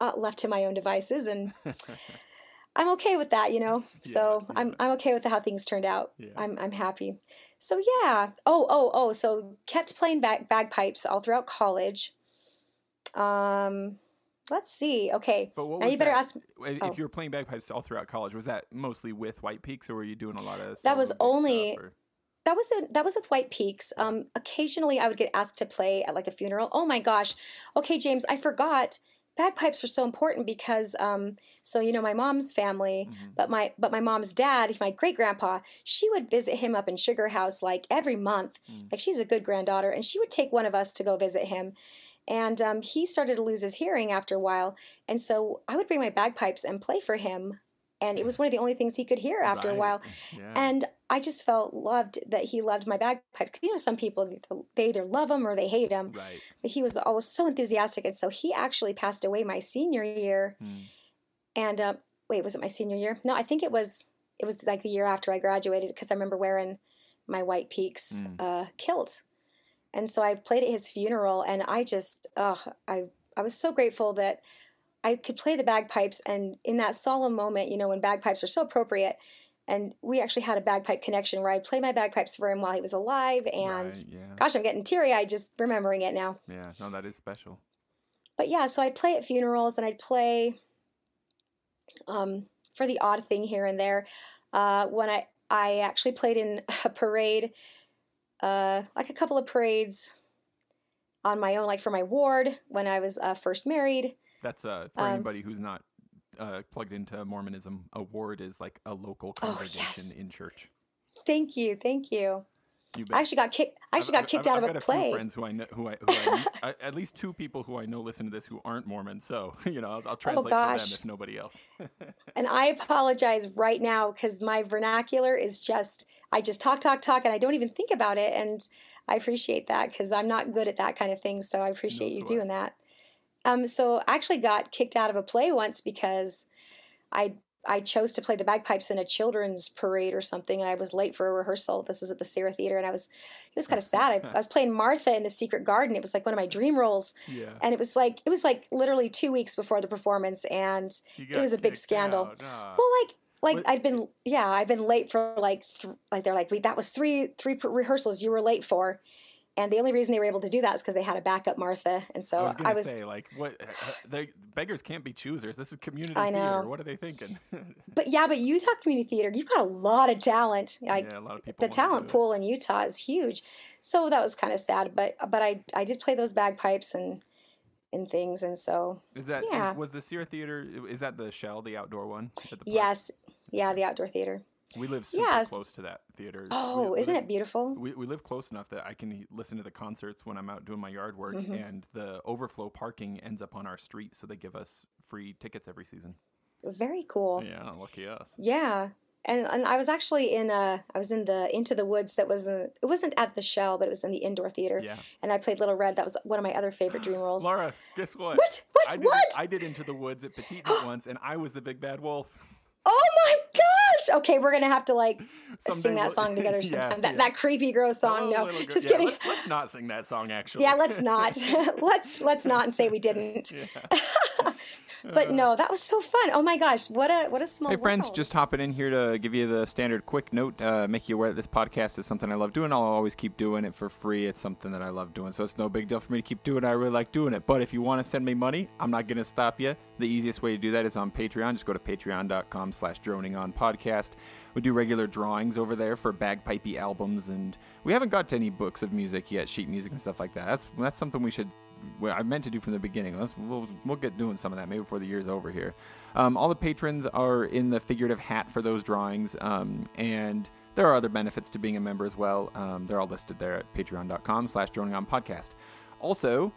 uh, 0.02 0.14
left 0.18 0.40
to 0.40 0.48
my 0.48 0.66
own 0.66 0.74
devices, 0.74 1.28
and 1.28 1.54
I'm 2.76 2.90
okay 2.94 3.16
with 3.16 3.30
that, 3.32 3.54
you 3.54 3.60
know. 3.60 3.84
So 4.02 4.46
Yeah, 4.50 4.54
I'm. 4.60 4.76
I'm 4.80 4.92
okay 4.94 5.14
with 5.14 5.24
how 5.24 5.40
things 5.40 5.66
turned 5.66 5.86
out. 5.86 6.14
Yeah. 6.18 6.30
I'm 6.36 6.58
I'm 6.60 6.72
happy. 6.72 7.18
So 7.60 7.78
yeah. 7.78 8.32
Oh 8.46 8.66
oh 8.70 8.92
oh. 8.94 9.14
So 9.14 9.58
kept 9.68 9.96
playing 9.98 10.22
bag, 10.22 10.48
bagpipes 10.50 11.06
all 11.06 11.20
throughout 11.20 11.46
college. 11.48 12.14
Um, 13.16 13.98
let's 14.50 14.72
see. 14.72 15.12
Okay. 15.14 15.52
But 15.56 15.66
what 15.68 15.80
Now 15.82 15.88
you 15.88 15.98
better 15.98 16.12
that- 16.12 16.18
ask. 16.20 16.36
If 16.36 16.78
oh. 16.82 16.94
you 16.98 17.04
were 17.04 17.10
playing 17.10 17.32
bagpipes 17.32 17.70
all 17.72 17.82
throughout 17.82 18.08
college, 18.08 18.34
was 18.34 18.46
that 18.46 18.66
mostly 18.72 19.12
with 19.14 19.42
White 19.44 19.62
Peaks, 19.62 19.90
or 19.90 19.96
were 19.96 20.04
you 20.04 20.16
doing 20.16 20.38
a 20.38 20.42
lot 20.42 20.60
of? 20.60 20.82
That 20.84 20.98
was 20.98 21.12
only- 21.20 21.78
That 22.46 22.56
was 22.56 22.70
a, 22.82 22.94
that 22.94 23.04
was 23.04 23.16
with 23.16 23.26
White 23.30 23.52
Peaks. 23.52 23.92
Um, 23.98 24.24
occasionally 24.34 25.00
I 25.00 25.10
would 25.10 25.18
get 25.18 25.30
asked 25.34 25.58
to 25.58 25.66
play 25.66 26.04
at 26.04 26.16
like 26.16 26.28
a 26.28 26.32
funeral. 26.32 26.70
Oh 26.72 26.86
my 26.86 27.00
gosh. 27.00 27.36
Okay, 27.76 27.98
James, 28.00 28.24
I 28.30 28.38
forgot. 28.38 29.00
Bagpipes 29.36 29.84
are 29.84 29.88
so 29.88 30.04
important 30.06 30.48
because 30.48 30.96
um, 31.00 31.36
so 31.62 31.80
you 31.80 31.92
know 31.92 32.02
my 32.02 32.14
mom's 32.14 32.54
family, 32.54 33.08
Mhm. 33.12 33.36
but 33.36 33.50
my 33.52 33.74
but 33.78 33.92
my 33.92 34.00
mom's 34.00 34.32
dad, 34.34 34.76
my 34.80 34.90
great 34.92 35.16
grandpa, 35.18 35.60
she 35.84 36.10
would 36.10 36.32
visit 36.32 36.56
him 36.56 36.74
up 36.74 36.88
in 36.90 36.96
Sugar 36.98 37.28
House 37.28 37.62
like 37.62 37.86
every 37.92 38.16
month. 38.16 38.60
Mm. 38.72 38.92
Like 38.92 39.00
she's 39.02 39.20
a 39.20 39.26
good 39.26 39.44
granddaughter, 39.44 39.92
and 39.92 40.04
she 40.04 40.18
would 40.18 40.32
take 40.32 40.52
one 40.52 40.66
of 40.66 40.74
us 40.74 40.92
to 40.94 41.04
go 41.04 41.18
visit 41.18 41.44
him. 41.50 41.74
And 42.28 42.62
um, 42.62 42.82
he 42.82 43.06
started 43.06 43.36
to 43.38 43.42
lose 43.44 43.62
his 43.62 43.76
hearing 43.76 44.12
after 44.12 44.36
a 44.36 44.40
while, 44.40 44.76
and 45.08 45.22
so 45.22 45.62
I 45.68 45.76
would 45.78 45.88
bring 45.88 46.02
my 46.02 46.10
bagpipes 46.10 46.64
and 46.66 46.82
play 46.82 47.00
for 47.00 47.16
him, 47.16 47.60
and 48.02 48.20
it 48.20 48.26
was 48.26 48.38
one 48.38 48.48
of 48.48 48.52
the 48.52 48.58
only 48.58 48.74
things 48.74 48.96
he 48.96 49.06
could 49.06 49.20
hear 49.20 49.40
after 49.42 49.70
a 49.70 49.76
while. 49.76 50.02
Yeah. 50.38 50.54
And 50.56 50.86
I 51.10 51.20
just 51.22 51.44
felt 51.44 51.74
loved 51.74 52.20
that 52.28 52.46
he 52.46 52.62
loved 52.62 52.86
my 52.86 52.98
bagpipes. 52.98 53.52
'Cause, 53.52 53.60
You 53.64 53.72
know, 53.72 53.78
some 53.78 53.96
people 53.96 54.28
they 54.76 54.90
either 54.90 55.06
love 55.06 55.30
them 55.30 55.48
or 55.48 55.56
they 55.56 55.70
hate 55.70 55.90
them. 55.90 56.12
right. 56.12 56.42
But 56.62 56.72
he 56.72 56.84
was 56.84 56.98
always 56.98 57.26
so 57.26 57.48
enthusiastic, 57.48 58.04
and 58.04 58.16
so 58.16 58.28
he 58.30 58.54
actually 58.54 58.94
passed 58.94 59.24
away 59.24 59.44
my 59.46 59.60
senior 59.62 60.04
year. 60.04 60.58
Mm. 60.62 60.82
And 61.56 61.82
uh, 61.82 61.94
wait, 62.30 62.44
was 62.44 62.56
it 62.56 62.62
my 62.62 62.68
senior 62.68 62.98
year? 62.98 63.20
No, 63.24 63.34
I 63.36 63.44
think 63.44 63.64
it 63.64 63.72
was. 63.72 64.06
It 64.38 64.46
was 64.46 64.62
like 64.64 64.84
the 64.84 64.90
year 64.90 65.06
after 65.06 65.32
I 65.32 65.40
graduated 65.40 65.88
because 65.90 66.12
I 66.12 66.14
remember 66.14 66.38
wearing 66.38 66.78
my 67.26 67.42
White 67.42 67.70
Peaks 67.70 68.22
Mm. 68.22 68.36
uh, 68.40 68.66
kilt, 68.78 69.24
and 69.94 70.10
so 70.10 70.22
I 70.22 70.36
played 70.36 70.64
at 70.64 70.70
his 70.70 70.88
funeral, 70.88 71.42
and 71.42 71.64
I 71.64 71.84
just, 71.84 72.28
oh, 72.36 72.62
I, 72.88 73.06
I 73.36 73.42
was 73.42 73.56
so 73.56 73.72
grateful 73.72 74.14
that 74.14 74.42
I 75.04 75.16
could 75.16 75.38
play 75.38 75.56
the 75.56 75.64
bagpipes, 75.64 76.22
and 76.26 76.58
in 76.64 76.78
that 76.78 76.96
solemn 76.96 77.36
moment, 77.36 77.70
you 77.70 77.78
know, 77.78 77.90
when 77.90 78.02
bagpipes 78.02 78.44
are 78.44 78.48
so 78.48 78.62
appropriate. 78.62 79.18
And 79.70 79.96
we 80.02 80.22
actually 80.22 80.44
had 80.44 80.58
a 80.58 80.62
bagpipe 80.62 81.02
connection 81.02 81.42
where 81.42 81.52
I 81.52 81.60
played 81.60 81.82
my 81.82 81.92
bagpipes 81.92 82.38
for 82.38 82.50
him 82.50 82.62
while 82.62 82.72
he 82.72 82.80
was 82.80 82.94
alive. 82.94 83.42
And 83.54 83.88
right, 83.88 84.06
yeah. 84.10 84.20
gosh, 84.38 84.56
I'm 84.56 84.64
getting 84.64 84.86
teary 84.86 85.12
eyed 85.12 85.28
just 85.28 85.52
remembering 85.60 86.04
it 86.04 86.14
now. 86.14 86.40
Yeah. 86.48 86.72
No, 86.80 86.90
that 86.90 87.06
is 87.06 87.18
special. 87.18 87.60
But 88.38 88.48
yeah, 88.48 88.68
so 88.68 88.82
I'd 88.82 88.96
play 88.96 89.18
at 89.18 89.26
funerals 89.26 89.78
and 89.78 89.86
I'd 89.86 90.00
play 90.00 90.62
um, 92.08 92.46
for 92.76 92.88
the 92.88 93.00
odd 93.00 93.26
thing 93.26 93.44
here 93.44 93.66
and 93.66 93.80
there. 93.80 94.06
Uh, 94.54 94.88
when 94.88 95.10
I 95.10 95.28
I 95.50 95.80
actually 95.80 96.12
played 96.14 96.38
in 96.38 96.62
a 96.86 96.90
parade, 96.90 97.52
uh, 98.42 98.84
like 98.96 99.10
a 99.10 99.14
couple 99.14 99.38
of 99.38 99.46
parades 99.48 100.12
on 101.24 101.40
my 101.40 101.56
own, 101.58 101.66
like 101.68 101.80
for 101.80 101.90
my 101.90 102.04
ward 102.04 102.58
when 102.68 102.88
I 102.88 103.00
was 103.00 103.18
uh, 103.18 103.34
first 103.34 103.66
married. 103.66 104.16
That's 104.44 104.64
uh 104.66 104.88
for 104.96 105.02
Um, 105.02 105.14
anybody 105.16 105.42
who's 105.42 105.60
not 105.60 105.82
uh, 106.40 106.62
plugged 106.72 106.94
into 106.94 107.24
Mormonism. 107.26 107.86
A 107.94 108.04
ward 108.04 108.40
is 108.42 108.60
like 108.60 108.80
a 108.86 108.94
local 108.94 109.34
Oh, 109.42 109.48
congregation 109.48 110.06
yes. 110.08 110.12
in 110.12 110.30
church. 110.30 110.70
Thank 111.26 111.58
you, 111.58 111.76
thank 111.76 112.12
you. 112.12 112.46
You 112.96 113.06
I 113.12 113.20
actually 113.20 113.38
got 113.38 113.52
kicked. 113.52 113.78
I 113.92 113.98
actually 113.98 114.14
got 114.14 114.28
kicked 114.28 114.48
out 114.48 114.58
of 114.58 114.64
I've 114.64 114.70
a 114.72 114.74
got 114.74 114.84
play. 114.84 115.12
friends 115.12 115.34
who 115.34 115.46
I 115.46 115.52
know, 115.52 115.66
who 115.74 115.90
I, 115.90 115.98
who 116.00 116.06
I 116.64 116.74
at 116.82 116.96
least 116.96 117.16
two 117.16 117.34
people 117.34 117.64
who 117.64 117.78
I 117.78 117.86
know 117.86 118.02
listen 118.02 118.26
to 118.26 118.32
this 118.32 118.46
who 118.46 118.62
aren't 118.66 118.88
Mormon. 118.88 119.20
So 119.20 119.56
you 119.66 119.82
know, 119.82 119.90
I'll, 119.90 120.04
I'll 120.08 120.18
translate 120.18 120.54
for 120.54 120.56
them 120.56 120.80
Oh, 120.80 120.94
if 120.94 121.06
nobody 121.06 121.38
else. 121.38 121.56
And 122.36 122.46
I 122.46 122.66
apologize 122.68 123.48
right 123.56 123.82
now 123.82 124.12
because 124.12 124.42
my 124.42 124.62
vernacular 124.62 125.36
is 125.36 125.60
just, 125.60 126.06
I 126.32 126.40
just 126.40 126.62
talk, 126.62 126.80
talk, 126.80 127.02
talk, 127.02 127.26
and 127.26 127.34
I 127.34 127.40
don't 127.40 127.56
even 127.56 127.70
think 127.70 127.90
about 127.92 128.20
it. 128.20 128.32
And 128.36 128.62
I 129.08 129.16
appreciate 129.16 129.66
that 129.68 129.90
because 129.90 130.12
I'm 130.12 130.28
not 130.28 130.54
good 130.54 130.68
at 130.68 130.78
that 130.78 130.96
kind 130.96 131.12
of 131.12 131.20
thing. 131.20 131.42
So 131.42 131.62
I 131.62 131.70
appreciate 131.70 132.12
you 132.12 132.20
sweat. 132.20 132.28
doing 132.28 132.48
that. 132.50 132.76
Um, 133.44 133.66
so 133.66 134.04
I 134.08 134.14
actually 134.14 134.38
got 134.38 134.72
kicked 134.72 134.96
out 134.96 135.10
of 135.10 135.16
a 135.16 135.24
play 135.24 135.52
once 135.52 135.82
because 135.82 136.46
I 137.12 137.36
I 137.66 137.80
chose 137.82 138.14
to 138.14 138.22
play 138.22 138.36
the 138.36 138.44
bagpipes 138.44 138.90
in 138.92 138.98
a 138.98 139.06
children's 139.06 139.70
parade 139.70 140.14
or 140.14 140.22
something, 140.22 140.62
and 140.62 140.70
I 140.70 140.76
was 140.76 140.94
late 140.94 141.16
for 141.16 141.28
a 141.28 141.34
rehearsal. 141.34 141.84
This 141.84 142.02
was 142.02 142.12
at 142.12 142.20
the 142.20 142.26
SCERA 142.26 142.54
Theater, 142.56 142.78
and 142.78 142.86
I 142.86 142.92
was 142.92 143.06
it 143.08 143.56
was 143.56 143.68
kind 143.68 143.80
of 143.80 143.84
sad. 143.86 144.12
I, 144.24 144.28
I 144.28 144.38
was 144.38 144.48
playing 144.48 144.74
Martha 144.74 145.16
in 145.16 145.24
the 145.24 145.30
Secret 145.30 145.64
Garden. 145.64 145.96
It 145.96 146.02
was 146.02 146.14
like 146.14 146.26
one 146.26 146.34
of 146.34 146.38
my 146.40 146.48
dream 146.48 146.78
roles, 146.78 147.14
Yeah, 147.28 147.50
and 147.62 147.74
it 147.74 147.80
was 147.80 147.96
like 147.96 148.20
it 148.26 148.30
was 148.30 148.44
like 148.44 148.68
literally 148.72 149.10
two 149.10 149.32
weeks 149.32 149.56
before 149.56 149.82
the 149.82 149.88
performance, 149.88 150.46
and 150.46 150.92
it 151.18 151.40
was 151.42 151.54
a 151.54 151.58
big 151.58 151.76
scandal. 151.76 152.26
well, 152.78 152.88
like 153.04 153.16
like 153.44 153.56
What- 153.58 153.70
I'd 153.70 153.84
been 153.84 154.08
yeah 154.26 154.48
I've 154.48 154.68
been 154.68 154.84
late 154.88 155.12
for 155.12 155.34
like 155.38 155.64
th- 155.80 155.94
like 156.12 156.24
they're 156.24 156.34
like 156.34 156.50
wait 156.50 156.64
that 156.64 156.76
was 156.78 156.90
three 156.90 157.28
three 157.38 157.58
rehearsals 157.64 158.24
you 158.24 158.32
were 158.32 158.42
late 158.42 158.64
for, 158.64 159.00
and 159.58 159.72
the 159.72 159.80
only 159.80 159.92
reason 159.92 160.14
they 160.14 160.20
were 160.20 160.26
able 160.26 160.42
to 160.42 160.50
do 160.50 160.62
that 160.62 160.76
is 160.76 160.82
because 160.82 160.94
they 160.94 161.02
had 161.04 161.18
a 161.18 161.22
backup 161.22 161.58
Martha, 161.58 162.04
and 162.14 162.26
so 162.26 162.40
I 162.40 162.42
was 162.44 162.56
I 162.66 162.74
was 162.74 162.86
say 162.86 163.04
like 163.04 163.26
what 163.36 163.56
uh, 163.60 163.66
uh, 163.66 163.92
they, 164.08 164.30
beggars 164.56 164.82
can't 164.82 165.04
be 165.04 165.12
choosers. 165.12 165.56
This 165.56 165.72
is 165.72 165.78
community 165.80 166.20
I 166.20 166.30
know. 166.30 166.40
theater. 166.40 166.68
What 166.68 166.80
are 166.80 166.84
they 166.84 166.96
thinking? 166.96 167.38
but 167.94 168.10
yeah 168.10 168.28
but 168.28 168.38
Utah 168.38 168.72
Community 168.82 169.10
Theater 169.10 169.36
you've 169.36 169.50
got 169.50 169.62
a 169.62 169.70
lot 169.70 170.10
of 170.10 170.20
talent 170.20 170.78
like 170.82 171.06
yeah, 171.10 171.20
a 171.20 171.22
lot 171.22 171.38
of 171.38 171.44
people. 171.44 171.68
the 171.68 171.74
talent 171.74 172.08
pool 172.08 172.32
in 172.34 172.44
Utah 172.44 172.82
is 172.84 172.98
huge, 172.98 173.42
so 173.82 174.10
that 174.10 174.22
was 174.22 174.36
kind 174.36 174.54
of 174.54 174.60
sad 174.60 174.92
but 174.96 175.16
but 175.30 175.42
I 175.42 175.62
I 175.76 175.84
did 175.84 176.00
play 176.00 176.16
those 176.16 176.34
bagpipes 176.34 176.94
and 176.94 177.22
and 177.92 178.10
things 178.10 178.44
and 178.44 178.58
so 178.60 179.02
Is 179.16 179.26
that 179.26 179.44
Yeah. 179.50 179.74
was 179.74 179.92
the 179.92 180.00
SCERA 180.02 180.28
Theater? 180.28 180.68
Is 180.90 181.00
that 181.00 181.18
the 181.18 181.32
shell, 181.32 181.62
the 181.62 181.78
outdoor 181.78 182.08
one? 182.08 182.32
at 182.52 182.60
the 182.60 182.66
yes 182.66 183.12
yeah 183.50 183.74
the 183.74 183.84
outdoor 183.84 184.08
theater 184.08 184.44
We 184.76 184.88
live 184.88 185.06
super 185.06 185.24
Yes. 185.24 185.50
close 185.50 185.72
to 185.74 185.82
that 185.84 186.02
theater. 186.16 186.48
Oh, 186.52 186.92
we 186.94 187.00
isn't 187.00 187.14
live- 187.14 187.24
it 187.24 187.28
beautiful? 187.28 187.74
We, 187.76 187.94
we 187.94 188.06
live 188.06 188.24
close 188.24 188.52
enough 188.52 188.70
that 188.70 188.86
I 188.86 188.94
can 188.94 189.26
listen 189.32 189.58
to 189.58 189.64
the 189.64 189.72
concerts 189.72 190.26
when 190.26 190.38
I'm 190.38 190.50
out 190.50 190.66
doing 190.66 190.80
my 190.80 190.90
yard 190.90 191.18
work, 191.18 191.36
Mm-hmm. 191.36 191.54
and 191.54 191.88
the 191.94 192.22
overflow 192.26 192.70
parking 192.70 193.20
ends 193.22 193.42
up 193.42 193.56
on 193.56 193.66
our 193.68 193.78
street, 193.78 194.16
so 194.16 194.28
they 194.28 194.36
give 194.36 194.56
us 194.56 194.86
free 195.08 195.34
tickets 195.40 195.68
every 195.68 195.86
season. 195.86 196.16
Very 196.64 197.06
cool. 197.08 197.44
Yeah, 197.46 197.64
lucky 197.78 198.08
us. 198.08 198.34
Yeah. 198.38 198.90
And 199.26 199.46
and 199.48 199.66
I 199.66 199.76
was 199.78 199.90
actually 199.90 200.34
in 200.34 200.50
a 200.50 200.84
I 200.94 200.98
was 200.98 201.12
in 201.12 201.26
the 201.26 201.54
Into 201.54 201.76
the 201.76 201.86
Woods 201.86 202.16
that 202.16 202.28
was 202.30 202.48
uh 202.48 202.68
it 202.82 202.86
wasn't 202.86 203.14
at 203.18 203.36
the 203.36 203.42
Shell, 203.42 203.78
but 203.78 203.86
it 203.88 203.90
was 203.90 204.04
in 204.04 204.12
the 204.12 204.20
indoor 204.20 204.50
theater. 204.50 204.80
Yeah. 204.84 204.96
And 205.22 205.34
I 205.34 205.38
played 205.38 205.60
Little 205.60 205.76
Red. 205.76 205.98
That 205.98 206.06
was 206.06 206.16
one 206.24 206.40
of 206.40 206.44
my 206.44 206.54
other 206.54 206.72
favorite 206.72 207.04
dream 207.04 207.20
roles. 207.28 207.44
Laura, 207.44 207.74
guess 207.98 208.16
what? 208.16 208.38
What? 208.38 208.64
What? 208.72 208.90
I 208.90 208.96
did, 208.98 209.06
What? 209.06 209.26
I 209.38 209.46
did 209.46 209.64
Into 209.64 209.84
the 209.84 209.94
Woods 209.94 210.24
at 210.24 210.34
Peteetneet 210.36 210.86
once, 210.86 211.08
and 211.08 211.18
I 211.22 211.36
was 211.38 211.52
the 211.54 211.62
big 211.62 211.82
bad 211.82 212.00
wolf. 212.00 212.28
Oh 214.00 214.14
gosh! 214.14 214.18
Okay, 214.18 214.40
we're 214.40 214.52
gonna 214.52 214.68
have 214.68 214.86
to 214.86 214.94
like 214.94 215.20
Someday 215.60 215.82
sing 215.82 215.96
that 215.96 216.06
we'll- 216.06 216.14
song 216.14 216.36
together 216.36 216.60
Yeah, 216.62 216.82
sometime. 216.82 217.02
that 217.02 217.12
yeah. 217.12 217.18
that 217.18 217.34
creepy 217.36 217.72
gross 217.72 217.98
oh, 218.04 218.08
song. 218.08 218.32
Hello, 218.34 218.46
no, 218.46 218.52
girl. 218.52 218.62
just 218.66 218.86
Yeah, 218.86 218.92
kidding. 218.92 219.08
Let's, 219.08 219.26
let's 219.28 219.48
not 219.48 219.72
sing 219.72 219.88
that 219.88 220.06
song, 220.06 220.32
actually. 220.40 220.64
Yeah, 220.64 220.76
let's 220.76 221.02
not. 221.02 221.38
let's 221.82 222.22
let's 222.22 222.46
not 222.46 222.66
and 222.66 222.74
say 222.74 222.90
we 222.90 223.00
didn't. 223.00 223.52
But 225.04 225.32
no, 225.32 225.56
that 225.56 225.70
was 225.70 225.82
so 225.82 226.02
fun. 226.02 226.32
Oh 226.34 226.42
my 226.42 226.58
gosh, 226.58 226.90
what 226.90 227.10
a 227.10 227.30
what 227.30 227.42
a 227.42 227.48
small. 227.48 227.72
Hey 227.72 227.78
friends, 227.78 228.06
world. 228.06 228.16
just 228.16 228.34
hopping 228.34 228.60
in 228.60 228.72
here 228.72 228.90
to 228.90 229.18
give 229.20 229.34
you 229.34 229.48
the 229.48 229.66
standard 229.66 230.06
quick 230.06 230.34
note, 230.34 230.60
uh, 230.62 230.88
make 230.88 231.08
you 231.08 231.16
aware 231.16 231.30
that 231.30 231.36
this 231.36 231.48
podcast 231.48 232.00
is 232.00 232.06
something 232.06 232.32
I 232.32 232.36
love 232.36 232.54
doing. 232.54 232.72
I'll 232.72 232.82
always 232.82 233.16
keep 233.16 233.38
doing 233.38 233.66
it 233.66 233.76
for 233.76 233.90
free. 233.90 234.26
It's 234.26 234.40
something 234.40 234.72
that 234.72 234.82
I 234.82 234.90
love 234.90 235.14
doing, 235.14 235.32
so 235.32 235.44
it's 235.44 235.58
no 235.58 235.70
big 235.70 235.88
deal 235.88 236.00
for 236.00 236.12
me 236.12 236.20
to 236.20 236.28
keep 236.28 236.44
doing 236.44 236.64
it. 236.64 236.68
I 236.68 236.72
really 236.72 236.92
like 236.92 237.12
doing 237.12 237.34
it. 237.34 237.46
But 237.46 237.62
if 237.62 237.74
you 237.74 237.82
want 237.82 238.04
to 238.04 238.10
send 238.10 238.26
me 238.26 238.34
money, 238.34 238.70
I'm 238.80 238.92
not 238.92 239.08
going 239.08 239.18
to 239.18 239.26
stop 239.26 239.60
you. 239.60 239.76
The 240.00 240.08
easiest 240.08 240.42
way 240.42 240.52
to 240.52 240.58
do 240.58 240.72
that 240.72 240.86
is 240.86 240.96
on 240.96 241.12
Patreon. 241.12 241.54
Just 241.54 241.66
go 241.66 241.74
to 241.74 241.80
patreon.com 241.80 242.72
slash 242.72 243.00
droning 243.00 243.36
on 243.36 243.54
podcast. 243.54 244.12
We 244.54 244.62
do 244.62 244.74
regular 244.74 245.06
drawings 245.08 245.58
over 245.58 245.76
there 245.76 245.96
for 245.96 246.12
bagpipey 246.12 246.78
albums, 246.78 247.30
and 247.30 247.58
we 247.84 247.94
haven't 247.94 248.10
got 248.10 248.28
to 248.30 248.36
any 248.36 248.50
books 248.50 248.82
of 248.82 248.92
music 248.92 249.32
yet, 249.32 249.48
sheet 249.48 249.70
music 249.70 249.92
and 249.92 250.02
stuff 250.02 250.20
like 250.20 250.34
that. 250.34 250.46
That's 250.48 250.68
that's 250.80 250.98
something 250.98 251.22
we 251.22 251.30
should 251.32 251.50
well, 252.00 252.16
I 252.18 252.24
meant 252.24 252.44
to 252.46 252.50
do 252.50 252.60
from 252.60 252.74
the 252.74 252.80
beginning. 252.80 253.20
Let's 253.20 253.36
we'll, 253.38 253.68
we'll 253.86 253.98
get 253.98 254.18
doing 254.18 254.38
some 254.38 254.52
of 254.52 254.58
that 254.58 254.70
maybe 254.70 254.82
before 254.82 255.00
the 255.00 255.06
year's 255.06 255.28
over 255.28 255.52
here. 255.52 255.74
Um, 256.16 256.38
all 256.38 256.50
the 256.50 256.56
patrons 256.56 257.06
are 257.08 257.46
in 257.46 257.70
the 257.70 257.80
figurative 257.80 258.20
hat 258.20 258.52
for 258.52 258.62
those 258.62 258.84
drawings, 258.84 259.36
um, 259.42 259.86
and 259.96 260.50
there 260.76 260.88
are 260.88 260.96
other 260.96 261.10
benefits 261.10 261.50
to 261.52 261.60
being 261.60 261.78
a 261.78 261.80
member 261.80 262.06
as 262.06 262.16
well. 262.16 262.52
Um, 262.56 262.86
they're 262.86 263.00
all 263.00 263.08
listed 263.08 263.40
there 263.40 263.56
at 263.58 263.74
patreon.com/slash 263.74 264.70
droning 264.72 264.94
on 264.94 265.06
podcast. 265.06 265.50
Also, 266.00 266.52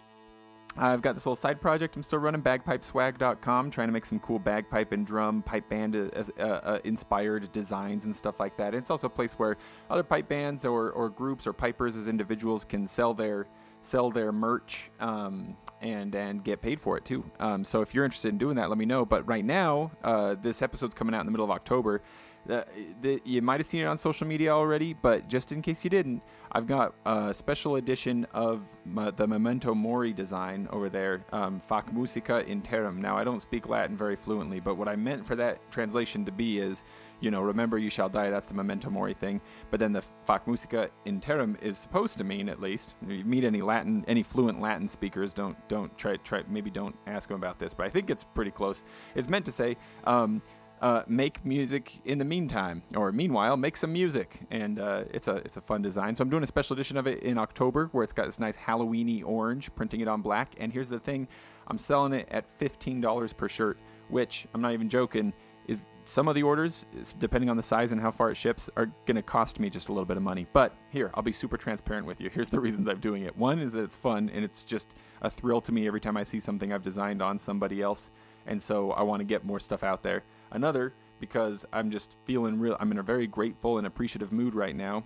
I've 0.77 1.03
got 1.03 1.15
this 1.15 1.27
little 1.27 1.37
side 1.37 1.61
project 1.61 1.97
I'm 1.97 2.03
still 2.03 2.21
running, 2.21 2.43
bagpipeswag.com, 2.43 3.71
trying 3.71 3.89
to 3.89 3.93
make 3.93 4.07
some 4.07 4.21
cool 4.21 4.39
bagpipe 4.39 4.93
and 4.93 5.07
drum 5.07 5.43
pipe 5.43 5.69
band 5.69 5.97
uh, 5.97 6.09
uh, 6.39 6.43
uh, 6.43 6.79
inspired 6.85 7.51
designs 7.53 8.05
and 8.05 8.15
stuff 8.15 8.39
like 8.39 8.57
that. 8.57 8.75
It's 8.75 8.91
also 8.91 9.09
a 9.09 9.11
place 9.11 9.33
where 9.33 9.57
other 9.91 10.03
pipe 10.03 10.29
bands 10.29 10.65
or, 10.65 10.91
or 10.91 11.09
groups 11.09 11.47
or 11.47 11.53
pipers 11.53 11.97
as 11.97 12.07
individuals 12.07 12.65
can 12.65 12.87
sell 12.87 13.15
their 13.15 13.47
sell 13.83 14.11
their 14.11 14.33
merch 14.33 14.91
um, 15.01 15.57
and 15.81 16.15
and 16.15 16.45
get 16.45 16.61
paid 16.61 16.81
for 16.81 16.97
it 16.99 17.05
too. 17.05 17.25
Um, 17.39 17.65
so 17.65 17.81
if 17.81 17.95
you're 17.95 18.05
interested 18.05 18.29
in 18.29 18.39
doing 18.39 18.57
that, 18.57 18.69
let 18.69 18.79
me 18.79 18.87
know. 18.87 19.05
But 19.05 19.27
right 19.27 19.45
now, 19.45 19.91
uh, 20.05 20.37
this 20.43 20.63
episode's 20.63 20.95
coming 20.95 21.15
out 21.15 21.21
in 21.21 21.27
the 21.27 21.33
middle 21.33 21.45
of 21.45 21.51
October. 21.51 22.03
Uh, 22.49 22.63
the, 23.03 23.21
you 23.25 23.43
might 23.43 23.61
have 23.61 23.67
seen 23.67 23.83
it 23.83 23.85
on 23.85 23.99
social 23.99 24.27
media 24.27 24.51
already, 24.51 24.95
but 24.95 25.29
just 25.29 25.53
in 25.53 25.61
case 25.61 25.85
you 25.85 25.91
didn't, 25.91 26.23
I've 26.53 26.67
got 26.67 26.95
a 27.05 27.35
special 27.35 27.77
edition 27.77 28.27
of 28.33 28.63
my, 28.87 29.11
the 29.11 29.27
Memento 29.27 29.75
Mori 29.75 30.15
design 30.15 30.67
over 30.73 30.89
there, 30.89 31.23
um, 31.33 31.61
Fac 31.61 31.93
Musica 31.93 32.45
Interim. 32.47 33.01
Now, 33.01 33.17
I 33.17 33.25
don't 33.25 33.43
speak 33.43 33.69
Latin 33.69 33.95
very 33.95 34.17
fluently, 34.17 34.59
but 34.59 34.77
what 34.77 34.89
I 34.89 34.97
meant 34.97 35.27
for 35.27 35.37
that 35.37 35.59
translation 35.71 36.25
to 36.25 36.33
be 36.33 36.59
is, 36.59 36.83
you 37.21 37.31
know, 37.31 37.43
remember 37.43 37.79
you 37.79 37.91
shall 37.91 38.09
die, 38.09 38.31
that's 38.31 38.47
the 38.47 38.55
Memento 38.55 38.91
Mori 38.91 39.15
thing. 39.15 39.41
But 39.71 39.81
then 39.81 39.93
the 39.93 40.03
Fac 40.27 40.47
Musica 40.47 40.91
Interim 41.05 41.57
is 41.61 41.79
supposed 41.79 42.19
to 42.19 42.25
mean, 42.25 42.49
at 42.49 42.61
least, 42.61 42.95
if 43.03 43.11
you 43.11 43.25
meet 43.25 43.45
any 43.45 43.63
Latin, 43.63 44.05
any 44.09 44.23
fluent 44.23 44.61
Latin 44.61 44.89
speakers, 44.89 45.33
don't, 45.35 45.57
don't 45.69 45.97
try, 45.99 46.17
try, 46.17 46.43
maybe 46.49 46.71
don't 46.71 46.97
ask 47.07 47.29
them 47.29 47.37
about 47.37 47.59
this, 47.59 47.75
but 47.75 47.87
I 47.87 47.91
think 47.91 48.11
it's 48.11 48.25
pretty 48.25 48.51
close. 48.51 48.83
It's 49.15 49.29
meant 49.29 49.45
to 49.47 49.53
say, 49.53 49.77
um, 50.05 50.43
uh, 50.81 51.03
make 51.07 51.45
music 51.45 52.01
in 52.07 52.17
the 52.17 52.25
meantime, 52.25 52.83
or 52.97 53.13
meanwhile, 53.13 53.57
make 53.57 53.77
some 53.77 53.93
music, 53.93 54.41
and 54.51 54.79
uh, 54.79 55.05
it's 55.13 55.29
a 55.29 55.37
it's 55.37 55.59
a 55.59 55.61
fun 55.61 55.83
design. 55.83 56.17
So 56.17 56.23
I'm 56.23 56.31
doing 56.31 56.43
a 56.43 56.47
special 56.47 56.73
edition 56.73 56.97
of 56.97 57.07
it 57.07 57.23
in 57.23 57.37
October, 57.37 57.91
where 57.93 58.03
it's 58.03 58.15
got 58.15 58.25
this 58.25 58.39
nice 58.39 58.57
Halloweeny 58.57 59.23
orange, 59.23 59.71
printing 59.75 60.01
it 60.01 60.09
on 60.09 60.23
black. 60.23 60.55
And 60.59 60.73
here's 60.73 60.89
the 60.89 60.99
thing, 60.99 61.29
I'm 61.67 61.77
selling 61.77 62.15
it 62.15 62.27
at 62.31 62.47
fifteen 62.59 62.99
dollars 63.03 63.35
per 63.35 63.47
shirt, 63.47 63.77
which 64.09 64.47
I'm 64.55 64.63
not 64.63 64.73
even 64.73 64.89
joking. 64.89 65.35
Is 65.69 65.85
some 66.11 66.29
of 66.29 66.35
the 66.35 66.43
orders, 66.43 66.85
depending 67.19 67.49
on 67.49 67.57
the 67.57 67.63
size 67.63 67.93
and 67.93 68.01
how 68.01 68.11
far 68.11 68.31
it 68.31 68.37
ships, 68.37 68.69
are 68.77 68.91
going 69.07 69.17
to 69.17 69.23
cost 69.23 69.61
me 69.61 69.71
just 69.71 69.89
a 69.89 69.93
little 69.93 70.05
bit 70.05 70.17
of 70.17 70.23
money. 70.23 70.47
But 70.53 70.75
here, 70.91 71.11
I'll 71.15 71.23
be 71.23 71.33
super 71.33 71.57
transparent 71.57 72.07
with 72.07 72.21
you. 72.21 72.31
Here's 72.31 72.51
the 72.51 72.61
reasons 72.67 72.89
I'm 72.89 73.01
doing 73.01 73.23
it. 73.23 73.37
One 73.37 73.59
is 73.59 73.73
that 73.73 73.83
it's 73.83 73.97
fun, 73.97 74.31
and 74.35 74.45
it's 74.45 74.65
just 74.65 74.89
a 75.23 75.31
thrill 75.31 75.61
to 75.63 75.73
me 75.73 75.87
every 75.87 76.01
time 76.01 76.17
I 76.17 76.25
see 76.25 76.41
something 76.41 76.73
I've 76.73 76.83
designed 76.83 77.23
on 77.23 77.39
somebody 77.39 77.81
else 77.81 78.11
and 78.47 78.63
so 78.63 78.93
I 78.93 79.03
want 79.03 79.21
to 79.21 79.25
get 79.25 79.45
more 79.45 79.61
stuff 79.61 79.85
out 79.85 80.03
there. 80.03 80.23
Another 80.51 80.93
because 81.21 81.67
I'm 81.73 81.91
just 81.91 82.17
feeling 82.25 82.59
real. 82.59 82.77
I'm 82.81 82.91
in 82.93 82.99
a 82.99 83.03
very 83.03 83.27
grateful 83.27 83.79
and 83.79 83.87
appreciative 83.87 84.33
mood 84.33 84.55
right 84.55 84.75
now, 84.75 85.05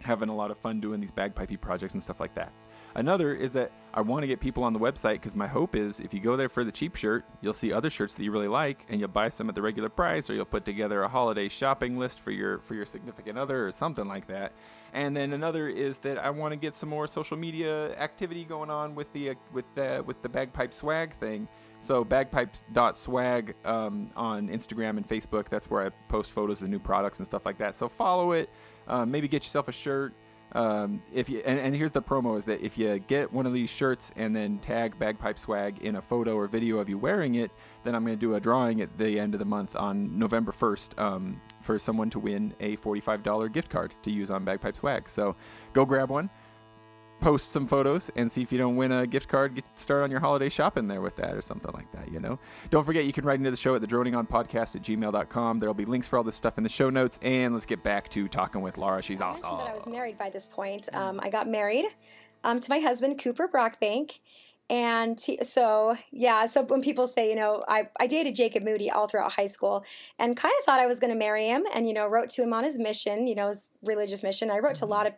having 0.00 0.28
a 0.28 0.36
lot 0.36 0.50
of 0.50 0.58
fun 0.58 0.78
doing 0.80 1.00
these 1.00 1.10
bagpipey 1.10 1.60
projects 1.60 1.94
and 1.94 2.02
stuff 2.02 2.20
like 2.20 2.34
that. 2.34 2.52
Another 2.94 3.34
is 3.34 3.52
that 3.52 3.70
I 3.94 4.00
want 4.00 4.22
to 4.22 4.26
get 4.26 4.40
people 4.40 4.64
on 4.64 4.72
the 4.72 4.78
website 4.78 5.14
because 5.14 5.34
my 5.34 5.46
hope 5.46 5.74
is 5.74 6.00
if 6.00 6.12
you 6.12 6.20
go 6.20 6.36
there 6.36 6.48
for 6.48 6.64
the 6.64 6.72
cheap 6.72 6.94
shirt, 6.94 7.24
you'll 7.40 7.52
see 7.52 7.72
other 7.72 7.90
shirts 7.90 8.14
that 8.14 8.22
you 8.22 8.30
really 8.30 8.48
like, 8.48 8.86
and 8.88 9.00
you'll 9.00 9.08
buy 9.08 9.28
some 9.28 9.48
at 9.48 9.54
the 9.54 9.62
regular 9.62 9.88
price, 9.88 10.28
or 10.28 10.34
you'll 10.34 10.44
put 10.44 10.64
together 10.64 11.02
a 11.02 11.08
holiday 11.08 11.48
shopping 11.48 11.98
list 11.98 12.20
for 12.20 12.30
your 12.30 12.58
for 12.60 12.74
your 12.74 12.86
significant 12.86 13.38
other 13.38 13.66
or 13.66 13.72
something 13.72 14.06
like 14.06 14.26
that. 14.28 14.52
And 14.92 15.16
then 15.16 15.32
another 15.32 15.68
is 15.68 15.98
that 15.98 16.18
I 16.18 16.30
want 16.30 16.52
to 16.52 16.56
get 16.56 16.74
some 16.74 16.88
more 16.88 17.06
social 17.06 17.36
media 17.36 17.94
activity 17.96 18.44
going 18.44 18.70
on 18.70 18.94
with 18.94 19.12
the 19.12 19.30
uh, 19.30 19.34
with 19.52 19.64
the 19.74 20.02
with 20.06 20.20
the 20.22 20.28
bagpipe 20.28 20.74
swag 20.74 21.14
thing. 21.14 21.48
So 21.80 22.04
bagpipes.swag 22.04 23.54
um, 23.64 24.10
on 24.16 24.48
Instagram 24.48 24.96
and 24.96 25.08
Facebook. 25.08 25.48
That's 25.48 25.70
where 25.70 25.86
I 25.86 25.90
post 26.08 26.32
photos 26.32 26.60
of 26.60 26.66
the 26.66 26.70
new 26.70 26.80
products 26.80 27.18
and 27.18 27.26
stuff 27.26 27.46
like 27.46 27.58
that. 27.58 27.74
So 27.74 27.88
follow 27.88 28.32
it. 28.32 28.50
Um, 28.88 29.10
maybe 29.10 29.28
get 29.28 29.44
yourself 29.44 29.68
a 29.68 29.72
shirt. 29.72 30.14
Um, 30.52 31.02
if 31.12 31.28
you 31.28 31.42
and, 31.44 31.58
and 31.58 31.74
here's 31.74 31.92
the 31.92 32.00
promo 32.00 32.38
is 32.38 32.44
that 32.44 32.62
if 32.62 32.78
you 32.78 32.98
get 33.00 33.32
one 33.32 33.46
of 33.46 33.52
these 33.52 33.68
shirts 33.68 34.12
and 34.16 34.34
then 34.34 34.58
tag 34.58 34.98
bagpipe 34.98 35.38
swag 35.38 35.78
in 35.82 35.96
a 35.96 36.02
photo 36.02 36.34
or 36.36 36.46
video 36.46 36.78
of 36.78 36.88
you 36.88 36.96
wearing 36.96 37.34
it, 37.34 37.50
then 37.84 37.94
I'm 37.94 38.04
going 38.04 38.16
to 38.16 38.20
do 38.20 38.34
a 38.34 38.40
drawing 38.40 38.80
at 38.80 38.96
the 38.96 39.20
end 39.20 39.34
of 39.34 39.40
the 39.40 39.44
month 39.44 39.76
on 39.76 40.18
November 40.18 40.52
1st 40.52 40.98
um, 40.98 41.40
for 41.60 41.78
someone 41.78 42.08
to 42.10 42.18
win 42.18 42.54
a 42.60 42.76
$45 42.78 43.52
gift 43.52 43.68
card 43.68 43.94
to 44.02 44.10
use 44.10 44.30
on 44.30 44.44
bagpipe 44.44 44.76
swag. 44.76 45.10
So 45.10 45.36
go 45.72 45.84
grab 45.84 46.08
one 46.08 46.30
post 47.20 47.52
some 47.52 47.66
photos 47.66 48.10
and 48.16 48.30
see 48.30 48.42
if 48.42 48.52
you 48.52 48.58
don't 48.58 48.76
win 48.76 48.92
a 48.92 49.06
gift 49.06 49.28
card 49.28 49.54
get 49.54 49.64
start 49.76 50.02
on 50.02 50.10
your 50.10 50.20
holiday 50.20 50.48
shopping 50.48 50.88
there 50.88 51.00
with 51.00 51.16
that 51.16 51.34
or 51.34 51.42
something 51.42 51.72
like 51.72 51.90
that 51.92 52.10
you 52.12 52.20
know? 52.20 52.38
Don't 52.70 52.84
forget 52.84 53.04
you 53.04 53.12
can 53.12 53.24
write 53.24 53.38
into 53.38 53.50
the 53.50 53.56
show 53.56 53.74
at 53.74 53.80
the 53.80 53.86
droning 53.86 54.14
on 54.14 54.26
podcast 54.26 54.76
at 54.76 54.82
gmail.com 54.82 55.58
there'll 55.58 55.74
be 55.74 55.84
links 55.84 56.08
for 56.08 56.16
all 56.16 56.24
this 56.24 56.36
stuff 56.36 56.58
in 56.58 56.64
the 56.64 56.70
show 56.70 56.90
notes. 56.90 57.18
And 57.22 57.52
let's 57.52 57.66
get 57.66 57.82
back 57.82 58.08
to 58.10 58.28
talking 58.28 58.60
with 58.60 58.78
laura. 58.78 59.02
She's 59.02 59.20
I 59.20 59.28
awesome. 59.28 59.54
I 59.54 59.74
was 59.74 59.86
married 59.86 60.18
by 60.18 60.30
this 60.30 60.46
point. 60.46 60.88
Um, 60.94 61.20
I 61.22 61.30
got 61.30 61.48
married 61.48 61.86
um, 62.44 62.60
to 62.60 62.70
my 62.70 62.78
husband, 62.78 63.20
Cooper 63.22 63.48
Brockbank. 63.48 64.20
And 64.70 65.18
he, 65.18 65.38
so, 65.44 65.96
yeah, 66.10 66.46
so 66.46 66.62
when 66.62 66.82
people 66.82 67.06
say, 67.06 67.30
you 67.30 67.36
know, 67.36 67.62
I, 67.66 67.88
I 67.98 68.06
dated 68.06 68.36
Jacob 68.36 68.62
Moody 68.62 68.90
all 68.90 69.08
throughout 69.08 69.32
high 69.32 69.46
school 69.46 69.84
and 70.18 70.36
kind 70.36 70.52
of 70.58 70.64
thought 70.64 70.78
I 70.78 70.86
was 70.86 71.00
going 71.00 71.12
to 71.12 71.18
marry 71.18 71.46
him 71.46 71.64
and, 71.74 71.88
you 71.88 71.94
know, 71.94 72.06
wrote 72.06 72.28
to 72.30 72.42
him 72.42 72.52
on 72.52 72.64
his 72.64 72.78
mission, 72.78 73.26
you 73.26 73.34
know, 73.34 73.48
his 73.48 73.70
religious 73.82 74.22
mission. 74.22 74.50
I 74.50 74.58
wrote 74.58 74.74
to 74.76 74.84
a 74.84 74.86
lot 74.86 75.06
of, 75.06 75.14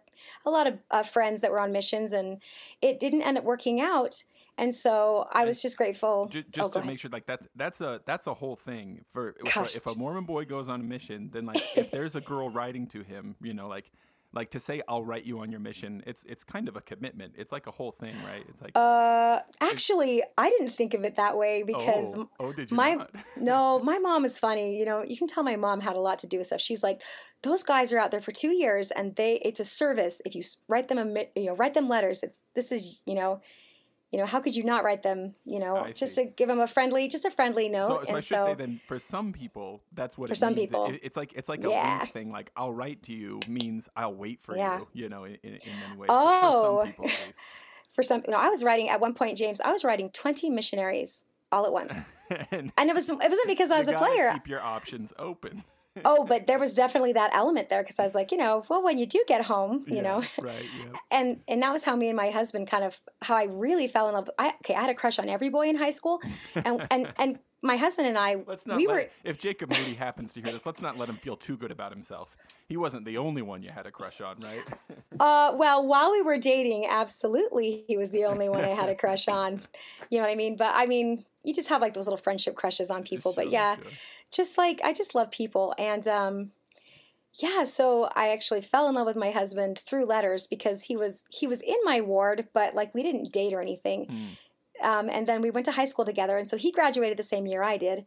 a 0.47 0.51
lot 0.51 0.69
of 0.69 0.79
uh, 0.91 1.03
friends 1.03 1.41
that 1.41 1.51
were 1.51 1.59
on 1.59 1.73
missions 1.73 2.13
and 2.13 2.41
it 2.81 3.01
didn't 3.01 3.23
end 3.23 3.39
up 3.39 3.45
working 3.45 3.81
out. 3.81 4.23
And 4.57 4.75
so 4.75 5.27
I 5.33 5.47
was 5.47 5.63
just 5.63 5.77
grateful. 5.79 6.29
Ju- 6.29 6.45
oh, 6.47 6.51
just 6.53 6.57
go 6.57 6.69
to 6.69 6.79
ahead. 6.81 6.91
make 6.91 6.99
sure 7.01 7.11
like 7.11 7.27
that's 7.27 7.47
that's 7.57 7.81
a 7.81 8.01
that's 8.05 8.27
a 8.27 8.35
whole 8.35 8.57
thing 8.57 9.05
for 9.11 9.35
Gosh. 9.55 9.75
if 9.75 9.87
a 9.87 9.95
mormon 9.97 10.25
boy 10.25 10.45
goes 10.45 10.69
on 10.69 10.81
a 10.81 10.85
mission 10.85 11.31
then 11.33 11.47
like 11.47 11.63
if 11.77 11.91
there's 11.93 12.15
a 12.15 12.21
girl 12.21 12.51
writing 12.51 12.87
to 12.89 13.03
him 13.03 13.37
you 13.41 13.55
know 13.55 13.69
like 13.69 13.91
like 14.33 14.51
to 14.51 14.61
say 14.61 14.81
i'll 14.89 15.03
write 15.03 15.25
you 15.25 15.41
on 15.41 15.51
your 15.51 15.61
mission 15.61 16.03
it's 16.07 16.25
it's 16.25 16.45
kind 16.45 16.69
of 16.69 16.77
a 16.77 16.81
commitment 16.81 17.35
it's 17.37 17.53
like 17.53 17.67
a 17.67 17.71
whole 17.71 17.91
thing 17.91 18.15
right 18.27 18.45
it's 18.49 18.63
like 18.63 18.77
Uh, 18.77 19.41
actually, 19.61 20.23
I 20.37 20.51
didn't 20.51 20.71
think 20.71 20.95
of 20.95 21.05
it 21.05 21.17
that 21.17 21.37
way 21.37 21.63
because 21.63 22.17
oh, 22.17 22.29
oh 22.39 22.53
did 22.53 22.71
you 22.71 22.77
my 22.77 23.07
no, 23.37 23.79
my 23.81 23.99
mom 23.99 24.25
is 24.25 24.39
funny. 24.39 24.79
You 24.79 24.85
know, 24.85 25.05
you 25.05 25.17
can 25.17 25.29
tell 25.29 25.43
my 25.43 25.57
mom 25.57 25.81
had 25.81 25.97
a 25.97 26.01
lot 26.01 26.19
to 26.21 26.27
do 26.27 26.39
with 26.39 26.47
stuff. 26.47 26.61
She's 26.61 26.83
like, 26.83 27.03
those 27.43 27.63
guys 27.63 27.93
are 27.93 27.99
out 27.99 28.11
there 28.11 28.21
for 28.21 28.33
two 28.33 28.51
years, 28.51 28.91
and 28.91 29.17
they 29.17 29.35
it's 29.37 29.61
a 29.61 29.65
service. 29.65 30.21
If 30.25 30.35
you 30.35 30.43
write 30.69 30.89
them 30.89 30.99
a 30.99 31.27
you 31.35 31.47
know 31.47 31.57
write 31.57 31.75
them 31.75 31.89
letters, 31.89 32.23
it's 32.23 32.41
this 32.55 32.73
is 32.73 33.03
you 33.07 33.15
know. 33.15 33.41
You 34.13 34.19
know, 34.19 34.27
how 34.27 34.41
could 34.41 34.57
you 34.57 34.65
not 34.65 34.83
write 34.83 35.05
them? 35.05 35.37
You 35.45 35.61
know, 35.61 35.77
I 35.77 35.93
just 35.93 36.17
see. 36.17 36.25
to 36.25 36.31
give 36.31 36.49
them 36.49 36.59
a 36.59 36.67
friendly, 36.67 37.07
just 37.07 37.25
a 37.25 37.31
friendly 37.31 37.69
note. 37.69 37.89
so 37.89 37.97
I 37.97 37.99
and 38.01 38.25
should 38.25 38.37
so, 38.37 38.47
say 38.47 38.55
then 38.55 38.81
for 38.89 38.99
some 38.99 39.33
people 39.33 39.83
that's 39.93 40.19
what 40.19 40.29
For 40.29 40.33
it 40.33 40.37
some 40.37 40.55
means. 40.55 40.71
People. 40.71 40.87
it- 40.87 41.01
it's 41.05 41.17
like 41.17 41.33
it's 41.37 41.49
like 41.49 41.63
a 41.65 41.69
Yeah. 41.69 41.99
wink 42.01 42.13
thing 42.13 42.33
like 42.33 42.51
I'll 42.57 42.73
write 42.73 43.05
to 43.05 43.13
you 43.13 43.39
means 43.47 43.89
I'll 43.97 44.15
wait 44.15 44.43
for 44.43 44.57
Yeah. 44.57 44.79
you 44.81 44.87
you 45.05 45.09
know 45.09 45.25
in, 45.25 45.37
in, 45.45 45.55
in 45.55 45.61
many 45.87 45.97
ways 45.97 46.09
Oh. 46.13 46.85
for 46.87 46.87
some 46.87 47.05
oh. 47.05 47.07
people 47.07 47.11
for 47.95 48.03
some, 48.03 48.23
you 48.27 48.33
know, 48.33 48.39
I 48.39 48.49
was 48.49 48.63
writing 48.65 48.89
at 48.89 49.01
one 49.01 49.15
point, 49.15 49.37
James. 49.37 49.61
I 49.61 49.71
was 49.73 49.85
writing 49.85 50.11
twenty 50.11 50.49
missionaries 50.51 51.25
all 51.53 51.65
at 51.67 51.73
once, 51.73 52.03
and 52.51 52.73
and 52.77 52.91
it 52.91 52.95
was 52.95 53.09
it 53.09 53.17
wasn't 53.19 53.47
because 53.49 53.71
I 53.71 53.79
was 53.79 53.89
a 53.89 53.95
player. 53.95 54.33
keep 54.33 54.49
your 54.49 54.61
options 54.63 55.13
open 55.19 55.65
oh, 56.05 56.25
but 56.25 56.47
there 56.47 56.59
was 56.59 56.75
definitely 56.77 57.13
that 57.15 57.35
element 57.35 57.69
there 57.69 57.83
because 57.83 57.99
I 57.99 58.05
was 58.05 58.15
like, 58.15 58.31
you 58.33 58.39
know, 58.39 58.65
well, 58.69 58.83
when 58.83 58.99
you 58.99 59.07
do 59.07 59.23
get 59.27 59.45
home, 59.47 59.87
you 59.91 59.97
Yeah, 59.97 60.03
know, 60.03 60.23
right? 60.39 60.71
Yeah. 60.73 60.93
and 61.11 61.41
and 61.49 61.63
that 61.63 61.73
was 61.73 61.85
how 61.85 61.97
me 61.97 62.09
and 62.09 62.17
my 62.17 62.31
husband 62.31 62.69
kind 62.69 62.85
of 62.85 62.99
how 63.23 63.37
I 63.37 63.45
really 63.45 63.89
fell 63.89 64.09
in 64.09 64.15
love. 64.15 64.31
I, 64.39 64.55
okay, 64.65 64.75
I 64.75 64.81
had 64.83 64.91
a 64.91 64.95
crush 64.95 65.19
on 65.19 65.29
every 65.29 65.49
boy 65.49 65.69
in 65.69 65.77
high 65.77 65.91
school, 65.91 66.21
and 66.65 66.83
and 66.91 67.13
and 67.19 67.39
my 67.63 67.77
husband 67.77 68.09
and 68.09 68.17
I, 68.17 68.37
Let's 68.47 68.67
not 68.67 68.77
we 68.77 68.87
let, 68.87 68.95
were. 68.95 69.11
if 69.25 69.39
Jacob 69.39 69.71
Moody 69.71 69.95
happens 69.95 70.33
to 70.33 70.41
hear 70.41 70.53
this, 70.53 70.65
let's 70.65 70.81
not 70.81 70.97
let 70.97 71.09
him 71.09 71.17
feel 71.17 71.37
too 71.37 71.57
good 71.57 71.71
about 71.71 71.93
himself. 71.93 72.35
He 72.69 72.77
wasn't 72.77 73.05
the 73.05 73.19
only 73.19 73.43
one 73.43 73.63
you 73.63 73.71
had 73.71 73.87
a 73.87 73.91
crush 73.91 74.21
on, 74.21 74.37
right? 74.41 74.63
Uh, 75.19 75.53
well, 75.55 75.87
while 75.87 76.11
we 76.13 76.23
were 76.23 76.39
dating, 76.39 76.87
absolutely, 76.89 77.85
he 77.87 77.99
was 77.99 78.09
the 78.09 78.25
only 78.25 78.49
one 78.49 78.65
I 78.65 78.69
had 78.69 78.89
a 78.89 78.95
crush 78.95 79.29
on. 79.29 79.61
You 80.09 80.19
know 80.19 80.25
what 80.25 80.31
I 80.31 80.35
mean? 80.35 80.57
But 80.57 80.73
I 80.75 80.87
mean, 80.87 81.27
you 81.45 81.53
just 81.53 81.69
have 81.69 81.83
like 81.83 81.93
those 81.93 82.07
little 82.07 82.17
friendship 82.17 82.55
crushes 82.55 82.91
on 82.91 83.03
people. 83.03 83.35
but 83.35 83.51
yeah, 83.51 83.77
sure. 83.77 83.85
just 84.31 84.57
like 84.57 84.81
I 84.83 84.95
just 84.95 85.15
love 85.15 85.31
people, 85.31 85.75
and 85.79 86.09
um, 86.09 86.53
yeah. 87.35 87.65
So 87.65 88.09
I 88.17 88.29
actually 88.31 88.63
fell 88.63 88.89
in 88.89 88.95
love 88.95 89.05
with 89.05 89.17
my 89.17 89.31
husband 89.31 89.79
through 89.79 90.07
letters 90.07 90.47
because 90.47 90.85
he 90.85 90.97
was 90.97 91.25
he 91.29 91.47
was 91.47 91.61
in 91.61 91.77
my 91.85 92.01
ward, 92.01 92.49
but 92.55 92.75
like 92.75 92.95
we 92.95 93.03
didn't 93.03 93.31
date 93.31 93.53
or 93.53 93.61
anything. 93.61 94.07
Mm. 94.07 94.37
Um, 94.83 95.09
and 95.11 95.27
then 95.27 95.43
we 95.43 95.51
went 95.51 95.67
to 95.67 95.73
high 95.73 95.85
school 95.85 96.05
together, 96.05 96.39
and 96.39 96.49
so 96.49 96.57
he 96.57 96.73
graduated 96.73 97.19
the 97.19 97.23
same 97.23 97.47
year 97.47 97.63
I 97.63 97.77
did. 97.77 98.07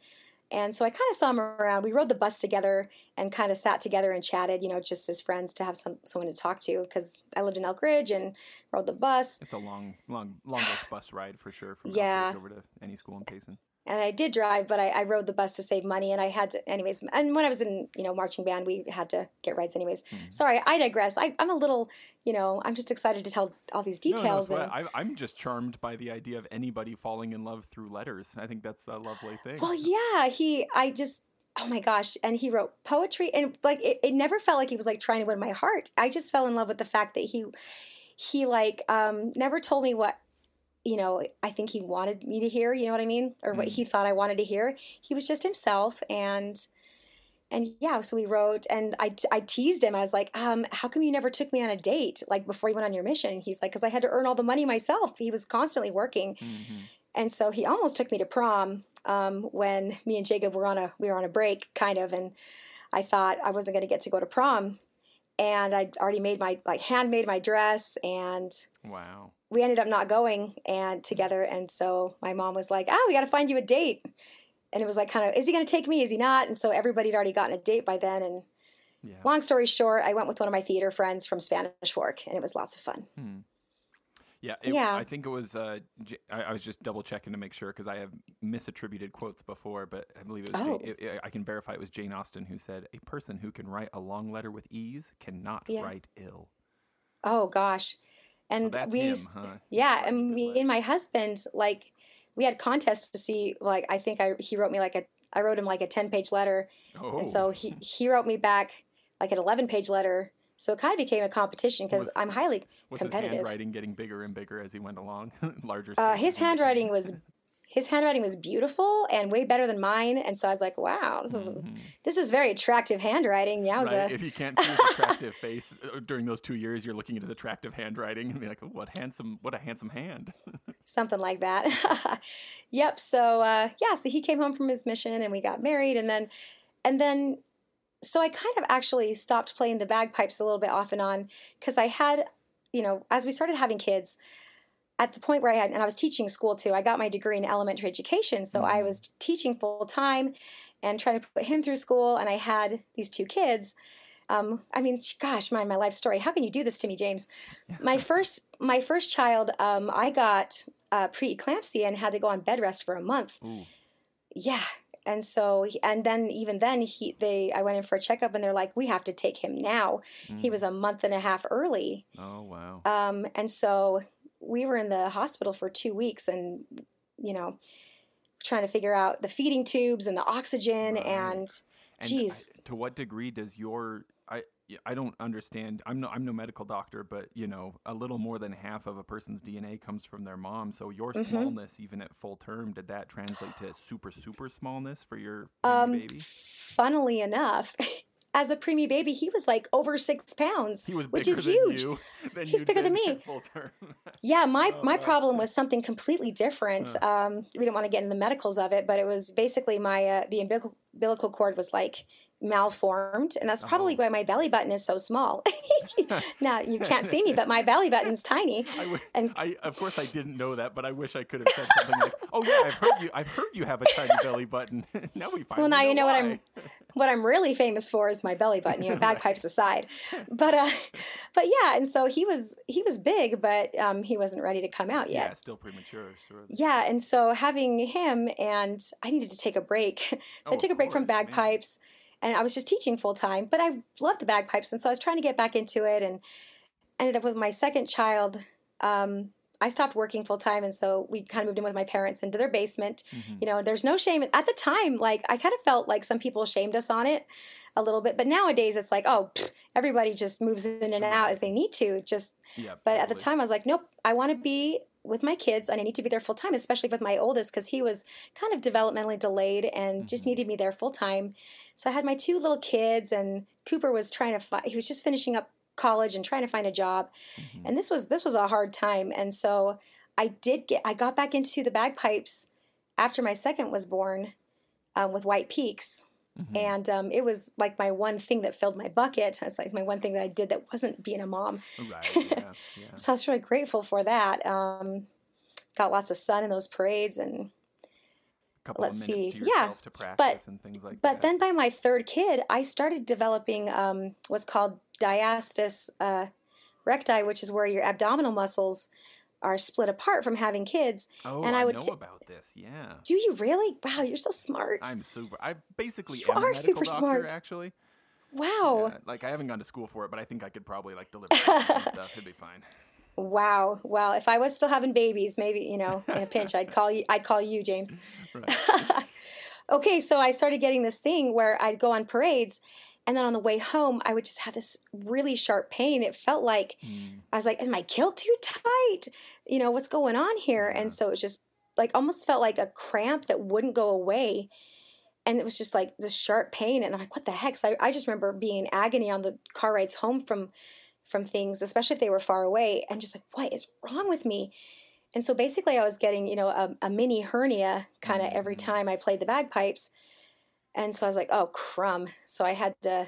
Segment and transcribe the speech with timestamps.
[0.52, 1.84] And so I kind of saw him around.
[1.84, 5.10] We rode the bus together and kind of sat together and chatted, you know, just
[5.10, 8.12] as friends to have some someone to talk to because I lived in Elk Ridge
[8.12, 8.36] and
[8.72, 9.40] rode the bus.
[9.42, 10.62] It's a long, long, long
[10.92, 12.26] bus ride for sure from Yeah.
[12.28, 13.58] Elk Ridge over to any school in Payson.
[13.86, 16.28] And I did drive, but I, I rode the bus to save money, and I
[16.28, 17.04] had to, anyways.
[17.12, 20.04] And when I was in, you know, marching band, we had to get rides, anyways.
[20.04, 20.30] Mm-hmm.
[20.30, 21.18] Sorry, I digress.
[21.18, 21.90] I, I'm a little,
[22.24, 24.50] you know, I'm just excited to tell all these No, no, details.
[24.50, 28.34] and- I, I'm just charmed by the idea of anybody falling in love through letters.
[28.38, 29.60] I think that's a lovely thing.
[29.62, 31.24] Well, yeah, he, I just,
[31.60, 32.16] oh my gosh.
[32.24, 35.20] And he wrote poetry and like, it, it never felt like he was like trying
[35.20, 35.90] to win my heart.
[35.98, 37.46] I just fell in love with the fact that he,
[38.16, 40.18] he like, um, never told me what,
[40.86, 43.36] you know, I think he wanted me to hear, you know what I mean?
[43.42, 43.72] Or what Mm.
[43.72, 44.76] he thought I wanted to hear.
[45.02, 46.04] He was just himself.
[46.10, 46.58] And,
[47.50, 49.96] and yeah, so we wrote and I, I teased him.
[49.96, 52.22] I was like, um, how come you never took me on a date?
[52.28, 53.40] Like before you went on your mission?
[53.42, 55.18] He's like, cause I had to earn all the money myself.
[55.18, 56.36] He was constantly working.
[56.36, 56.90] Mhm.
[57.16, 60.78] And so he almost took me to prom um, when me and Jacob were on
[60.78, 62.32] a we were on a break, kind of, and
[62.92, 64.80] I thought I wasn't going to get to go to prom,
[65.40, 68.52] and I'd already made my like handmade my dress, and
[68.84, 69.34] Wow.
[69.50, 71.44] we ended up not going and together.
[71.44, 74.06] And so my mom was like, "Oh, we got to find you a date,"
[74.74, 76.04] and it was like kind of, "Is he going to take me?
[76.04, 78.24] Is he not?" And so everybody had already gotten a date by then.
[78.24, 78.44] And
[79.04, 79.26] Yeah.
[79.26, 82.36] long story short, I went with one of my theater friends from Spanish Fork, and
[82.38, 83.08] it was lots of fun.
[83.18, 83.44] Hmm.
[84.44, 84.94] Yeah, it, Yeah.
[84.94, 85.56] I think it was.
[85.56, 88.10] Uh, J- I, I was just double checking to make sure because I have
[88.44, 90.62] misattributed quotes before, but I believe it was.
[90.62, 90.78] Oh.
[90.80, 93.54] Jane, it, it- I can verify it was Jane Austen who said, "A person who
[93.54, 95.84] can write a long letter with ease cannot Yeah.
[95.84, 96.50] write ill."
[97.24, 97.98] Oh gosh, So
[98.50, 99.46] and that's we him, huh?
[99.70, 101.94] Yeah, and me and my husband, like,
[102.36, 103.56] we had contests to see.
[103.62, 106.10] Like, I think I he wrote me like a I wrote him like a ten
[106.10, 106.68] page letter,
[107.02, 108.84] Oh, and so he he wrote me back
[109.22, 110.34] like an eleven page letter.
[110.58, 114.24] So it kind of became a competition because I'm highly was his handwriting getting bigger
[114.24, 115.32] and bigger as he went along?
[115.64, 115.94] Larger.
[115.98, 117.14] Uh, his handwriting was
[117.66, 121.22] his handwriting was beautiful and way better than mine, and so I was like, wow,
[121.24, 121.78] this is Mhm.
[122.04, 123.64] this is very attractive handwriting.
[123.64, 123.86] Yowza.
[123.86, 124.12] Right.
[124.12, 127.24] If you can't see his attractive face uh, during those two years, you're looking at
[127.24, 129.40] his attractive handwriting and be like, "What handsome!
[129.42, 130.34] What a handsome hand!"
[130.86, 132.22] something like that.
[132.70, 133.00] yep.
[133.00, 136.08] So uh, yeah, so he came home from his mission, and we got married, and
[136.08, 136.30] then,
[136.86, 137.40] and then,
[138.04, 141.30] so I kind of actually stopped playing the bagpipes a little bit off and on
[141.60, 142.26] because I had,
[142.72, 144.18] you know, as we started having kids.
[145.00, 147.10] At the point where I had, and I was teaching school too, I got my
[147.10, 148.46] degree in elementary education.
[148.46, 148.86] So I Mhm.
[148.86, 150.36] was teaching full time
[150.84, 152.16] and trying to put him through school.
[152.16, 153.74] And I had these two kids.
[154.30, 156.20] Um, I mean, gosh, my my life story.
[156.20, 157.28] How can you do this to me, James?
[157.80, 162.42] My first my first child, um, I got uh, preeclampsia and had to go on
[162.42, 163.40] bed rest for a month.
[163.44, 163.66] Ooh.
[164.36, 164.64] Yeah,
[165.06, 168.44] and so and then even then he they I went in for a checkup and
[168.44, 170.02] they're like, we have to take him now.
[170.28, 170.52] He Mm.
[170.52, 172.82] was a month and a half early, Oh wow.
[172.86, 174.02] um, and so
[174.40, 176.66] we were in the hospital for two weeks and
[177.18, 177.58] you know
[178.44, 181.06] trying to figure out the feeding tubes and the oxygen Right.
[181.06, 181.50] and
[182.00, 182.50] And Jeez.
[182.50, 184.06] I- to what degree does your
[184.86, 185.82] I don't understand.
[185.86, 188.98] I'm no I'm no medical doctor, but you know, a little more than half of
[188.98, 190.72] a person's DNA comes from their mom.
[190.72, 191.26] So your Mhm.
[191.28, 195.76] smallness, even at full term, did that translate to super super smallness for your baby?
[195.76, 196.20] um, baby?
[196.20, 197.76] funnily enough.
[198.36, 200.86] As a preemie baby, he was like over six pounds.
[200.86, 201.82] He was which is than huge.
[201.82, 202.00] you.
[202.44, 203.10] He's bigger than me.
[203.10, 203.72] at Full term.
[204.26, 206.88] Yeah, my Oh, my problem was something completely different.
[207.04, 209.78] Um, we didn't want to get in the medicals of it, but it was basically
[209.80, 212.06] my uh, the umbilical cord was like
[212.44, 213.98] malformed, and that's probably Oh.
[214.04, 215.44] why my belly button is so small.
[216.42, 218.66] now you can't see me, but my belly button's tiny.
[218.74, 221.40] I, w- And- I of course I didn't know that, but I wish I could
[221.42, 223.10] have said something like, "Oh yeah, I've heard you.
[223.14, 224.86] I've heard you have a tiny belly button."
[225.16, 226.16] now we finally Well, now you know what.
[226.16, 226.40] I'm
[226.96, 228.84] what I'm really famous for is my belly button.
[228.84, 229.88] You know, bagpipes aside,
[230.30, 230.70] but uh,
[231.34, 234.68] but yeah, and so he was he was big, but um, he wasn't ready to
[234.68, 235.30] come out yet.
[235.30, 236.10] Yeah, still premature.
[236.28, 236.44] Sure.
[236.50, 240.00] Yeah, and so having him and I needed to take a break.
[240.10, 240.18] so
[240.48, 241.78] Oh, I took a break from bagpipes.
[241.82, 241.90] man.
[242.24, 244.92] And I was just teaching full time, but I loved the bagpipes and so I
[244.94, 246.20] was trying to get back into it and
[247.00, 248.40] ended up with my second child.
[248.82, 249.30] Um,
[249.62, 252.22] I stopped working full time, and so we kind of moved in with my parents
[252.22, 253.04] into their basement.
[253.16, 253.40] Mhm.
[253.42, 254.98] You know, there's no shame at the time.
[254.98, 257.26] Like I kind of felt like some people shamed us on it
[257.78, 261.30] a little bit, but nowadays it's like, oh, pfft, everybody just moves in and out
[261.30, 262.02] as they need to.
[262.02, 262.76] Just, Yeah.
[262.84, 265.68] but at the time I was like, nope, I want to be with my kids
[265.70, 268.06] and I need to be there full time, especially with my oldest because he was
[268.40, 270.28] kind of developmentally delayed and just Mhm.
[270.28, 271.36] needed me there full time.
[271.76, 274.66] So I had my two little kids, and Cooper was trying to find.
[274.66, 277.62] He was just finishing up college and trying to find a job, Mhm.
[277.66, 279.12] and this was this was a hard time.
[279.16, 279.80] And so
[280.18, 280.82] I did get.
[280.86, 282.48] I got back into the bagpipes
[282.98, 284.34] after my second was born
[284.96, 286.06] um, with White Peaks.
[286.40, 286.58] Mhm.
[286.58, 289.40] And um, it was like my one thing that filled my bucket.
[289.42, 291.62] It's like my one thing that I did that wasn't being a mom.
[291.80, 292.16] Right.
[292.16, 292.54] Yeah.
[292.76, 292.96] Yeah.
[292.96, 294.44] So I was really grateful for that.
[294.46, 295.08] Um,
[295.78, 297.52] got lots of sun in those parades and
[298.64, 299.40] couple let's of minutes see.
[299.40, 301.22] Yeah, yourself to practice and things like But that.
[301.22, 306.28] then by my third kid, I started developing um, what's called diastasis uh,
[306.86, 308.90] recti, which is where your abdominal muscles
[309.44, 311.08] are split apart from having kids.
[311.26, 312.52] oh, and I, I would know t- about this.
[312.56, 312.94] Yeah.
[313.04, 313.78] Do you really?
[313.84, 314.80] Wow, you're so smart.
[314.84, 315.38] I'm super.
[315.42, 317.32] I basically You am a are medical super doctor, smart.
[317.32, 317.74] actually.
[318.32, 318.90] wow.
[318.92, 320.96] Yeah, like I haven't gone to school for it, but I think I could probably
[320.96, 322.12] like deliver stuff.
[322.14, 322.62] It'd be fine.
[323.16, 323.80] Wow.
[323.84, 326.90] Well, if I was still having babies, maybe, you know, in a pinch, I'd call
[326.92, 327.96] you I'd call you, James.
[329.72, 332.60] Okay, so I started getting this thing where I'd go on parades
[333.08, 336.04] and then on the way home I would just have this really sharp pain.
[336.04, 339.08] It felt like Mm, I was like, is my kilt too tight?
[339.46, 340.70] You know, what's going on here?
[340.70, 341.42] And so it was just
[341.78, 344.50] like almost felt like a cramp that wouldn't go away.
[345.26, 346.84] And it was just like this sharp pain.
[346.84, 347.58] And I'm like, what the heck?
[347.58, 350.50] So I, I just remember being in agony on the car rides home from
[351.08, 354.26] from things, especially if they were far away, and just like, what is wrong with
[354.26, 354.54] me?
[355.16, 358.56] And so basically I was getting, you know, a, a mini hernia kind of every
[358.56, 358.66] Mhm.
[358.66, 359.92] time I played the bagpipes.
[360.76, 362.08] And so I was like, oh crumb.
[362.26, 363.08] So I had to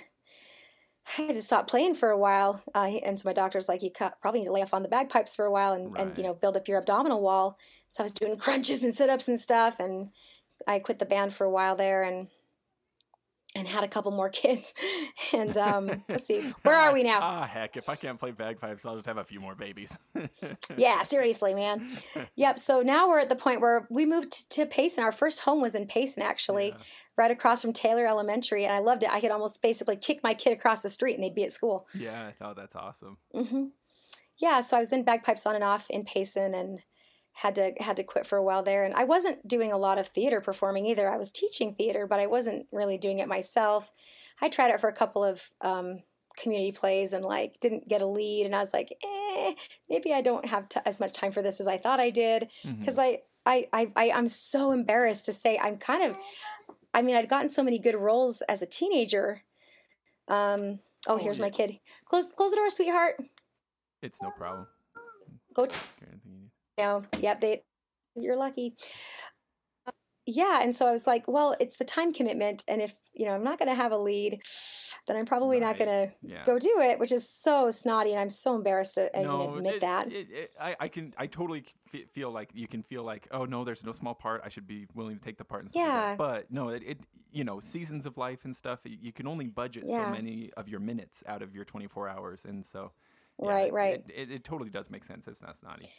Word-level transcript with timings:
I 1.17 1.21
had 1.21 1.35
to 1.35 1.41
stop 1.41 1.67
playing 1.67 1.95
for 1.95 2.09
a 2.09 2.17
while. 2.17 2.63
Uh, 2.73 2.91
and 3.05 3.19
so 3.19 3.29
my 3.29 3.33
doctor's 3.33 3.69
like, 3.69 3.83
you 3.83 3.91
probably 4.21 4.39
need 4.39 4.47
to 4.47 4.53
lay 4.53 4.63
off 4.63 4.73
on 4.73 4.83
the 4.83 4.89
bagpipes 4.89 5.35
for 5.35 5.45
a 5.45 5.51
while 5.51 5.73
and, 5.73 5.95
and 5.97 6.17
you 6.17 6.23
know 6.23 6.33
build 6.33 6.57
up 6.57 6.67
your 6.67 6.79
abdominal 6.79 7.21
wall. 7.21 7.57
So 7.89 8.03
I 8.03 8.05
was 8.05 8.11
doing 8.11 8.37
crunches 8.37 8.83
and 8.83 8.93
sit 8.93 9.09
ups 9.09 9.27
and 9.27 9.39
stuff. 9.39 9.79
And 9.79 10.09
I 10.67 10.79
quit 10.79 10.99
the 10.99 11.05
band 11.05 11.33
for 11.33 11.45
a 11.45 11.51
while 11.51 11.75
there 11.75 12.03
and 12.03 12.27
and 13.55 13.67
had 13.67 13.83
a 13.83 13.87
couple 13.87 14.11
more 14.11 14.29
kids. 14.43 14.73
And 15.33 15.57
um, 15.57 16.01
let's 16.09 16.25
see, 16.27 16.41
where 16.63 16.75
are 16.75 16.93
we 16.93 17.03
now? 17.03 17.19
Ah, 17.21 17.45
heck! 17.45 17.77
If 17.77 17.87
I 17.89 17.95
can't 17.95 18.19
play 18.19 18.31
bagpipes, 18.31 18.85
I'll 18.85 18.95
just 18.95 19.07
have 19.07 19.17
a 19.17 19.23
few 19.23 19.39
more 19.39 19.55
babies. 19.55 19.97
Yeah, 20.77 21.03
seriously, 21.03 21.53
man. 21.53 21.89
Yep. 22.35 22.59
So 22.59 22.81
now 22.81 23.07
we're 23.07 23.19
at 23.19 23.29
the 23.29 23.35
point 23.35 23.61
where 23.61 23.87
we 23.89 24.05
moved 24.05 24.49
to 24.51 24.65
Payson. 24.65 25.03
Our 25.03 25.11
first 25.11 25.41
home 25.41 25.61
was 25.61 25.73
in 25.73 25.87
Payson, 25.87 26.21
actually, 26.21 26.69
Yeah. 26.69 26.75
right 27.17 27.31
across 27.31 27.61
from 27.61 27.71
Taylor 27.71 28.05
Elementary, 28.05 28.65
and 28.65 28.73
I 28.73 28.79
loved 28.79 29.03
it. 29.03 29.09
I 29.09 29.21
could 29.21 29.31
almost 29.31 29.61
basically 29.61 29.95
kick 29.95 30.21
my 30.23 30.33
kid 30.33 30.51
across 30.53 30.81
the 30.81 30.89
street, 30.89 31.15
and 31.15 31.23
they'd 31.23 31.33
be 31.35 31.43
at 31.45 31.51
school. 31.53 31.87
Yeah. 31.97 32.31
Oh, 32.41 32.53
that's 32.53 32.75
awesome. 32.75 33.17
hmm 33.33 33.67
Yeah. 34.37 34.61
So 34.61 34.75
I 34.77 34.79
was 34.81 34.91
in 34.91 35.03
bagpipes 35.03 35.45
on 35.45 35.55
and 35.55 35.63
off 35.63 35.89
in 35.89 36.03
Payson, 36.03 36.53
and 36.53 36.79
had 37.39 37.55
to 37.55 37.73
had 37.79 37.97
to 37.97 38.03
quit 38.03 38.25
for 38.25 38.37
a 38.37 38.43
while 38.43 38.63
there. 38.63 38.83
And 38.85 38.93
I 38.93 39.03
wasn't 39.03 39.45
doing 39.47 39.71
a 39.71 39.77
lot 39.77 39.97
of 39.99 40.07
theater 40.07 40.39
performing 40.41 40.85
either. 40.85 41.09
I 41.09 41.17
was 41.17 41.31
teaching 41.31 41.75
theater, 41.75 42.07
but 42.07 42.19
I 42.19 42.27
wasn't 42.27 42.65
really 42.71 42.97
doing 42.97 43.19
it 43.19 43.27
myself. 43.27 43.91
I 44.41 44.47
tried 44.49 44.71
it 44.71 44.79
for 44.81 44.89
a 44.89 44.93
couple 44.93 45.23
of 45.23 45.49
um, 45.61 46.03
community 46.37 46.71
plays 46.71 47.11
and 47.13 47.25
like 47.25 47.59
didn't 47.59 47.87
get 47.89 48.01
a 48.01 48.05
lead, 48.07 48.45
and 48.45 48.55
I 48.55 48.59
was 48.61 48.73
like, 48.73 48.89
eh, 49.03 49.53
maybe 49.89 50.13
I 50.13 50.21
don't 50.21 50.45
have 50.45 50.69
t- 50.69 50.79
as 50.85 50.99
much 50.99 51.13
time 51.13 51.31
for 51.33 51.41
this 51.41 51.59
as 51.59 51.67
I 51.67 51.77
thought 51.77 51.99
I 51.99 52.09
did 52.09 52.49
Mhm. 52.63 52.79
because 52.79 52.97
I, 52.97 53.19
I, 53.45 53.67
I, 53.73 53.91
I, 53.95 54.11
I'm 54.11 54.27
so 54.29 54.71
embarrassed 54.71 55.25
to 55.25 55.33
say 55.33 55.57
I'm 55.61 55.77
kind 55.77 56.03
of, 56.03 56.17
I 56.93 57.01
mean, 57.01 57.15
I'd 57.15 57.29
gotten 57.29 57.49
so 57.49 57.63
many 57.63 57.79
good 57.79 57.95
roles 57.95 58.41
as 58.43 58.61
a 58.61 58.65
teenager. 58.65 59.43
Um, 60.27 60.79
oh, 61.07 61.13
Oh, 61.13 61.17
here's 61.17 61.39
my 61.39 61.49
kid. 61.51 61.79
Close, 62.05 62.31
close 62.33 62.49
the 62.51 62.55
door, 62.57 62.69
sweetheart. 62.69 63.15
It's 64.01 64.21
no 64.21 64.31
problem. 64.31 64.67
Go 65.53 65.65
t- 65.67 65.75
Anything 66.77 67.05
yep, 67.21 67.41
they 67.41 67.63
you're 68.15 68.35
lucky. 68.37 68.75
Um, 69.87 69.93
yeah, 70.25 70.61
and 70.63 70.75
so 70.75 70.87
I 70.87 70.91
was 70.91 71.05
like, 71.05 71.27
well, 71.27 71.55
it's 71.59 71.77
the 71.77 71.85
time 71.85 72.13
commitment, 72.13 72.63
and 72.67 72.81
if 72.81 72.95
you 73.13 73.25
know 73.25 73.33
I'm 73.33 73.43
not 73.43 73.59
going 73.59 73.69
to 73.69 73.75
have 73.75 73.91
a 73.91 73.97
lead, 73.97 74.39
then 75.07 75.17
I'm 75.17 75.25
probably 75.25 75.59
not 75.59 75.77
going 75.77 75.89
to 75.89 76.11
Yeah. 76.21 76.43
go 76.45 76.57
do 76.59 76.79
it, 76.79 76.99
which 76.99 77.11
is 77.11 77.29
so 77.29 77.69
snotty, 77.71 78.11
and 78.11 78.19
I'm 78.19 78.29
so 78.29 78.55
embarrassed 78.55 78.95
to 78.95 79.09
no, 79.15 79.55
admit 79.57 79.75
it, 79.75 79.81
that. 79.81 80.11
It, 80.11 80.27
it, 80.31 80.51
I, 80.59 80.75
I 80.79 80.87
can, 80.87 81.13
I 81.17 81.27
totally 81.27 81.65
feel 82.13 82.31
like 82.31 82.49
you 82.53 82.67
can 82.67 82.83
feel 82.83 83.03
like, 83.03 83.27
oh 83.31 83.45
no, 83.45 83.63
there's 83.63 83.83
no 83.85 83.91
small 83.93 84.15
part. 84.15 84.41
I 84.43 84.49
should 84.49 84.67
be 84.67 84.87
willing 84.95 85.17
to 85.17 85.23
take 85.23 85.37
the 85.37 85.45
part. 85.45 85.63
And 85.63 85.71
stuff 85.71 85.81
like. 85.83 85.93
Yeah. 85.93 86.15
But 86.17 86.51
no, 86.51 86.69
it, 86.69 86.83
it, 86.85 86.99
you 87.31 87.43
know, 87.43 87.59
seasons 87.59 88.05
of 88.05 88.17
life 88.17 88.45
and 88.45 88.55
stuff. 88.55 88.79
You 88.83 89.11
can 89.13 89.27
only 89.27 89.47
budget 89.47 89.83
Yeah. 89.87 90.05
so 90.05 90.11
many 90.11 90.51
of 90.57 90.67
your 90.67 90.79
minutes 90.79 91.23
out 91.27 91.41
of 91.41 91.53
your 91.55 91.65
24 91.65 92.09
hours, 92.09 92.45
and 92.45 92.65
so. 92.65 92.91
yeah, 93.41 93.49
Right, 93.49 93.71
right. 93.73 93.93
It, 94.07 94.29
it, 94.29 94.31
it 94.31 94.43
totally 94.43 94.69
does 94.69 94.89
make 94.89 95.03
sense. 95.03 95.27
It's 95.27 95.41
not 95.41 95.57
snotty. 95.59 95.89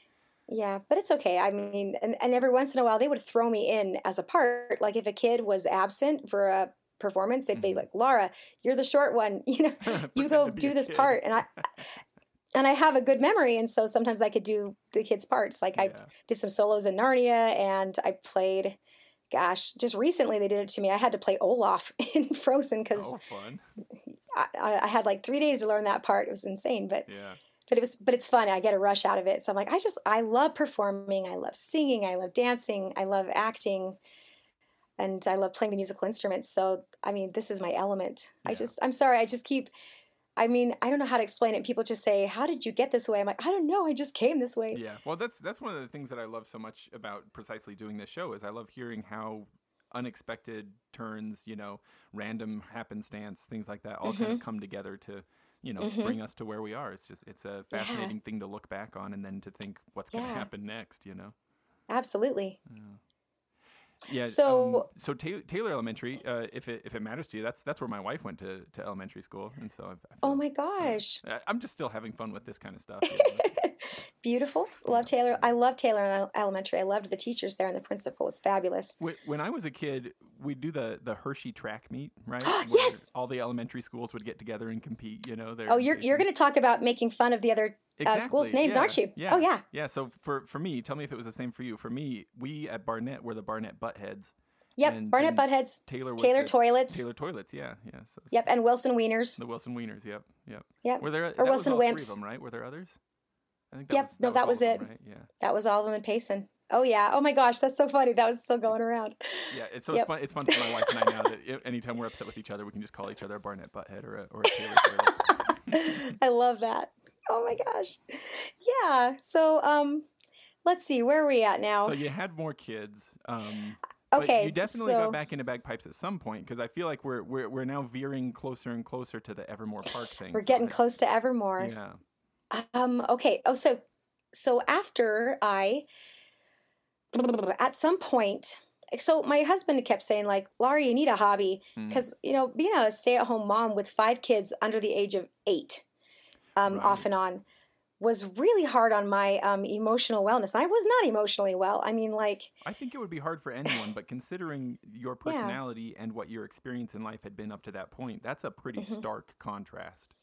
Yeah, 0.49 0.79
but 0.89 0.99
it's 0.99 1.11
okay. 1.11 1.39
I 1.39 1.51
mean, 1.51 1.97
and, 2.03 2.17
and 2.23 2.33
every 2.33 2.51
once 2.51 2.75
in 2.75 2.81
a 2.81 2.85
while 2.85 2.99
they 2.99 3.09
would 3.09 3.23
throw 3.23 3.51
me 3.51 3.69
in 3.71 3.99
as 4.05 4.19
a 4.19 4.23
part. 4.23 4.81
Like 4.81 4.95
if 4.97 5.07
a 5.07 5.13
kid 5.13 5.41
was 5.41 5.67
absent 5.67 6.31
for 6.31 6.49
a 6.49 6.73
performance, 7.01 7.47
they'd 7.47 7.61
be 7.61 7.73
Mhm. 7.73 7.77
like, 7.77 7.91
"Laura, 7.95 8.31
you're 8.63 8.77
the 8.77 8.85
short 8.85 9.15
one. 9.15 9.43
You 9.47 9.63
know, 9.65 9.77
you 10.15 10.29
go 10.29 10.51
do 10.51 10.73
this 10.73 10.87
kid. 10.87 10.97
part." 10.97 11.25
And 11.25 11.35
I 11.35 11.45
and 12.55 12.67
I 12.67 12.73
have 12.73 12.97
a 12.97 13.03
good 13.03 13.21
memory, 13.21 13.57
and 13.57 13.69
so 13.69 13.87
sometimes 13.87 14.23
I 14.23 14.31
could 14.31 14.45
do 14.45 14.77
the 14.93 15.03
kids' 15.03 15.25
parts. 15.25 15.61
Like 15.61 15.79
I 15.79 15.93
did 16.29 16.39
some 16.39 16.51
solos 16.51 16.87
in 16.87 16.97
Narnia, 16.97 17.55
and 17.57 17.97
I 18.05 18.13
played. 18.25 18.79
Gosh, 19.33 19.73
just 19.73 19.97
recently 19.97 20.39
they 20.39 20.47
did 20.47 20.61
it 20.61 20.69
to 20.69 20.81
me. 20.81 20.89
I 20.93 20.99
had 20.99 21.11
to 21.11 21.19
play 21.19 21.37
Olaf 21.41 21.93
in 22.15 22.33
Frozen 22.33 22.85
because 22.85 23.13
Oh. 23.13 23.19
I 24.37 24.81
I 24.85 24.87
had 24.87 25.05
like 25.07 25.25
three 25.25 25.41
days 25.41 25.59
to 25.61 25.67
learn 25.67 25.83
that 25.85 26.05
part. 26.05 26.29
It 26.29 26.31
was 26.31 26.45
insane, 26.45 26.87
but 26.89 27.07
Yeah. 27.09 27.35
But 27.69 27.79
it 27.79 27.81
was 27.81 27.97
but 27.97 28.15
it's 28.15 28.27
fun. 28.27 28.49
I 28.49 28.61
get 28.61 28.75
a 28.75 28.79
rush 28.79 29.05
out 29.05 29.19
of 29.19 29.27
it. 29.27 29.43
So 29.43 29.53
i'm 29.53 29.57
like 29.57 29.71
i 29.71 29.79
just 29.79 29.99
i 30.07 30.21
love 30.21 30.55
performing. 30.55 31.27
I 31.27 31.37
love 31.37 31.57
singing. 31.57 32.05
I 32.05 32.15
love 32.15 32.33
dancing. 32.33 32.93
I 32.97 33.05
love 33.05 33.27
acting. 33.33 33.97
And 34.99 35.23
i 35.27 35.35
love 35.35 35.53
playing 35.53 35.71
the 35.71 35.77
musical 35.77 36.07
instruments. 36.07 36.49
So 36.49 36.85
i 37.03 37.13
mean 37.13 37.33
this 37.35 37.51
is 37.51 37.61
my 37.61 37.73
element. 37.73 38.31
I 38.45 38.55
just 38.55 38.79
i'm 38.83 38.93
sorry. 38.93 39.19
I 39.19 39.27
just 39.27 39.45
keep 39.45 39.71
i 40.37 40.47
mean 40.47 40.75
i 40.83 40.91
don't 40.91 40.99
know 40.99 41.07
how 41.07 41.17
to 41.17 41.23
explain 41.23 41.55
it. 41.55 41.65
People 41.65 41.85
just 41.85 42.05
say 42.05 42.27
how 42.27 42.47
did 42.47 42.65
you 42.65 42.73
get 42.73 42.91
this 42.91 43.09
way? 43.09 43.21
I'm 43.21 43.27
like 43.27 43.45
i 43.45 43.51
don't 43.51 43.67
know. 43.67 43.87
I 43.87 43.93
just 43.93 44.15
came 44.15 44.39
this 44.39 44.57
way. 44.57 44.77
Yeah. 44.79 44.97
Well, 45.05 45.17
that's 45.17 45.39
that's 45.39 45.61
one 45.61 45.75
of 45.75 45.81
the 45.81 45.89
things 45.89 46.11
that 46.11 46.19
I 46.19 46.25
love 46.25 46.47
so 46.47 46.59
much 46.59 46.89
about 46.93 47.25
precisely 47.33 47.75
doing 47.75 47.97
this 47.97 48.11
show 48.11 48.33
is 48.33 48.45
I 48.45 48.51
love 48.51 48.71
hearing 48.71 49.05
how 49.09 49.47
unexpected 49.95 50.71
turns, 50.93 51.43
you 51.47 51.57
know, 51.57 51.81
random 52.13 52.63
happenstance, 52.73 53.43
things 53.49 53.69
like 53.69 53.83
that, 53.83 53.97
all 53.97 54.13
kind 54.13 54.25
of 54.25 54.29
mm-hmm. 54.33 54.45
come 54.45 54.61
together 54.61 54.97
to, 54.97 55.23
you 55.67 55.73
know, 55.75 55.83
Mhm. 55.83 56.05
bring 56.05 56.21
us 56.23 56.33
to 56.35 56.45
where 56.45 56.63
we 56.63 56.73
are. 56.75 56.93
It's 56.93 57.09
just 57.09 57.23
it's 57.27 57.45
a 57.45 57.65
Yeah. 57.73 57.79
fascinating 57.79 58.21
thing 58.21 58.41
to 58.41 58.47
look 58.47 58.69
back 58.69 58.97
on 58.97 59.13
and 59.13 59.25
then 59.25 59.41
to 59.43 59.51
think 59.51 59.79
what's 59.95 60.11
going 60.11 60.25
to 60.27 60.35
happen 60.35 60.65
next. 60.65 61.05
You 61.07 61.15
know. 61.15 61.33
absolutely 61.89 62.61
Yeah. 64.11 64.25
So- 64.25 64.81
um, 64.83 64.83
so 64.99 65.15
Taylor, 65.15 65.41
Taylor 65.41 65.71
Elementary, 65.73 66.23
uh, 66.25 66.47
if 66.53 66.69
it 66.69 66.83
if 66.85 66.95
it 66.95 67.01
matters 67.01 67.27
to 67.29 67.39
you, 67.39 67.43
that's 67.43 67.63
that's 67.63 67.81
where 67.81 67.89
my 67.89 68.01
wife 68.01 68.23
went 68.25 68.39
to, 68.41 68.67
to 68.73 68.83
elementary 68.85 69.23
school, 69.23 69.53
and 69.61 69.73
so 69.73 69.85
I've, 69.91 70.05
I 70.11 70.15
oh 70.23 70.35
my 70.35 70.51
gosh 70.51 71.23
I- 71.27 71.41
I'm 71.47 71.59
just 71.61 71.73
still 71.73 71.89
having 71.89 72.13
fun 72.13 72.31
with 72.33 72.45
this 72.45 72.59
kind 72.59 72.75
of 72.77 72.83
stuff. 72.83 73.01
you 73.03 73.09
know. 73.19 73.51
beautiful 74.23 74.67
love 74.87 75.05
taylor 75.05 75.39
i 75.43 75.53
love 75.53 75.77
taylor 75.77 76.29
elementary 76.35 76.79
i 76.81 76.83
loved 76.83 77.11
the 77.11 77.17
teachers 77.17 77.57
there 77.57 77.69
and 77.69 77.77
the 77.77 77.81
principal 77.81 78.27
was 78.27 78.39
fabulous 78.39 78.97
when 79.27 79.41
I 79.41 79.51
was 79.51 79.65
a 79.65 79.71
kid, 79.71 80.13
we'd 80.43 80.61
do 80.61 80.71
the 80.73 80.99
the 81.03 81.15
Hershey 81.15 81.53
track 81.53 81.91
meet, 81.91 82.11
right? 82.27 82.43
Yes! 82.69 83.11
Where 83.13 83.21
All 83.21 83.27
the 83.27 83.41
elementary 83.41 83.83
schools 83.83 84.13
would 84.13 84.25
get 84.25 84.39
together 84.39 84.71
and 84.71 84.83
compete. 84.83 85.27
You 85.27 85.37
know. 85.37 85.55
their- 85.55 85.71
Oh, 85.73 85.77
you're 85.77 85.99
you're 85.99 86.19
going 86.19 86.33
to 86.33 86.37
talk 86.37 86.57
about 86.57 86.83
making 86.83 87.11
fun 87.11 87.33
of 87.33 87.41
the 87.43 87.53
other 87.53 87.77
uh, 88.05 88.19
schools' 88.19 88.53
names, 88.53 88.75
yeah, 88.75 88.81
aren't 88.81 88.97
you? 88.97 89.13
Yeah. 89.17 89.35
Oh 89.35 89.39
yeah. 89.39 89.61
Yeah. 89.73 89.87
So 89.87 90.11
for 90.23 90.45
for 90.47 90.59
me, 90.59 90.83
tell 90.83 90.97
me 90.97 91.05
if 91.05 91.13
it 91.13 91.17
was 91.17 91.27
the 91.27 91.33
same 91.33 91.53
for 91.53 91.63
you. 91.63 91.77
For 91.77 91.91
me, 91.91 92.27
we 92.39 92.69
at 92.69 92.85
Barnett 92.87 93.23
were 93.23 93.35
the 93.35 93.43
Barnett 93.43 93.79
Buttheads. 93.81 94.33
Yep. 94.77 94.93
And 94.95 95.11
Barnett 95.11 95.37
then 95.37 95.49
Buttheads, 95.51 95.85
Taylor 95.87 96.15
Taylor 96.17 96.43
the- 96.43 96.49
Toilets. 96.49 96.97
Taylor 96.97 97.13
Toilets. 97.13 97.53
Yeah. 97.55 97.75
Yeah. 97.85 98.01
So 98.05 98.23
Yep, 98.31 98.45
and 98.49 98.65
Wilson 98.65 98.93
Wieners. 98.97 99.37
The 99.37 99.47
Wilson 99.47 99.75
Wieners. 99.75 100.05
Yep. 100.05 100.23
Yep. 100.49 100.65
Yep. 100.85 101.03
Were 101.03 101.11
there 101.11 101.35
Or 101.39 101.45
Wilson 101.45 101.75
Wimps. 101.75 102.03
of 102.03 102.09
them, 102.09 102.25
right? 102.25 102.41
Were 102.41 102.51
there 102.51 102.65
others? 102.65 102.89
Think 103.75 103.93
Yep, 103.93 104.11
no, 104.21 104.31
that 104.31 104.43
all 104.43 104.47
was 104.47 104.63
of 104.63 104.69
them, 104.69 104.83
it. 104.83 104.89
right? 104.91 105.01
Yeah. 105.07 105.15
That 105.41 105.55
was 105.55 105.67
all 105.67 105.81
of 105.81 105.87
them 105.87 105.95
in 105.95 106.03
Payson. 106.03 106.49
Oh 106.71 106.83
yeah. 106.83 107.11
Oh 107.13 107.21
my 107.21 107.33
gosh, 107.33 107.59
that's 107.59 107.77
so 107.77 107.89
funny. 107.89 108.13
That 108.13 108.29
was 108.29 108.43
still 108.43 108.59
going 108.59 108.81
around. 108.81 109.15
Yeah, 109.57 109.65
it's 109.73 109.87
so 109.87 109.95
Yep. 109.95 110.03
it's 110.03 110.09
fun. 110.09 110.19
It's 110.23 110.33
fun 110.33 110.47
for 110.47 110.61
my 110.61 110.73
wife 110.73 110.85
and 110.91 110.99
I 110.99 111.13
now 111.13 111.23
that 111.23 111.63
anytime 111.67 111.97
we're 111.97 112.07
upset 112.07 112.27
with 112.27 112.39
each 112.39 112.51
other, 112.51 112.65
we 112.65 112.73
can 112.73 112.81
just 112.81 112.93
call 112.93 113.11
each 113.11 113.23
other 113.23 113.37
a 113.37 113.41
Barnett 113.41 113.73
butthead 113.73 114.05
or 114.05 114.17
a, 114.17 114.27
or 114.33 114.43
a. 114.43 116.17
I 116.23 116.29
love 116.29 116.61
that. 116.61 116.93
Oh 117.31 117.45
my 117.45 117.57
gosh. 117.73 117.99
Yeah. 118.83 119.15
So 119.21 119.63
um 119.63 120.05
let's 120.65 120.85
see, 120.85 121.03
where 121.03 121.23
are 121.23 121.27
we 121.27 121.45
at 121.45 121.61
now? 121.61 121.87
So 121.87 121.93
you 121.93 122.09
had 122.09 122.37
more 122.37 122.53
kids. 122.53 123.13
Um, 123.29 123.77
but 124.11 124.25
okay. 124.25 124.45
you 124.45 124.51
definitely 124.53 124.93
so, 124.93 125.05
got 125.05 125.13
back 125.13 125.33
into 125.33 125.45
bagpipes 125.45 125.87
at 125.87 125.95
some 125.95 126.19
point 126.19 126.45
because 126.45 126.61
I 126.61 126.69
feel 126.69 126.87
like 126.87 127.05
we're, 127.05 127.23
we're 127.23 127.49
we're 127.49 127.65
now 127.65 127.83
veering 127.83 128.33
closer 128.33 128.71
and 128.71 128.85
closer 128.85 129.21
to 129.21 129.35
the 129.35 129.49
Evermore 129.51 129.83
Park 129.83 130.09
thing. 130.09 130.33
We're 130.33 130.43
getting 130.43 130.69
close 130.69 130.99
to 130.99 131.11
Evermore. 131.11 131.69
Yeah. 131.71 131.93
Um, 132.75 133.05
okay. 133.09 133.43
Oh, 133.45 133.55
so 133.55 133.83
so 134.35 134.61
after 134.69 135.39
I 135.43 135.87
at 137.59 137.75
some 137.77 137.99
point 137.99 138.61
so 138.99 139.23
my 139.23 139.43
husband 139.43 139.85
kept 139.85 140.03
saying 140.03 140.27
like 140.27 140.49
laurie 140.61 140.87
you 140.87 140.95
need 140.95 141.09
a 141.09 141.17
hobby 141.17 141.61
because 141.89 142.15
you 142.23 142.33
know 142.33 142.49
being 142.49 142.73
a 142.77 142.91
stay-at-home 142.91 143.47
mom 143.47 143.75
with 143.75 143.89
five 143.89 144.21
kids 144.21 144.53
under 144.63 144.79
the 144.81 144.93
age 144.95 145.15
of 145.15 145.29
eight 145.47 145.85
um, 146.57 146.79
Right. 146.79 146.83
off 146.83 147.07
and 147.07 147.15
on 147.15 147.45
was 148.01 148.39
really 148.39 148.65
hard 148.67 148.93
on 148.93 149.09
my 149.09 149.39
um, 149.39 149.65
emotional 149.65 150.25
wellness 150.25 150.55
i 150.55 150.67
was 150.67 150.87
not 150.87 151.11
emotionally 151.11 151.55
well 151.57 151.81
i 151.85 151.93
mean 151.93 152.13
like 152.13 152.53
I 152.65 152.73
think 152.73 152.95
it 152.95 152.99
would 152.99 153.11
be 153.11 153.19
hard 153.21 153.43
for 153.43 153.53
anyone, 153.53 153.93
but 153.93 154.09
considering 154.09 154.79
your 154.93 155.15
Yeah. 155.25 155.57
personality 155.57 155.97
and 155.97 156.13
what 156.13 156.29
your 156.31 156.45
experience 156.45 156.95
in 156.95 157.03
life 157.03 157.23
had 157.23 157.37
been 157.37 157.53
up 157.53 157.63
to 157.63 157.73
that 157.73 157.91
point, 157.91 158.23
that's 158.23 158.45
a 158.45 158.51
pretty 158.51 158.83
Mhm. 158.83 159.07
stark 159.07 159.35
contrast. 159.39 160.16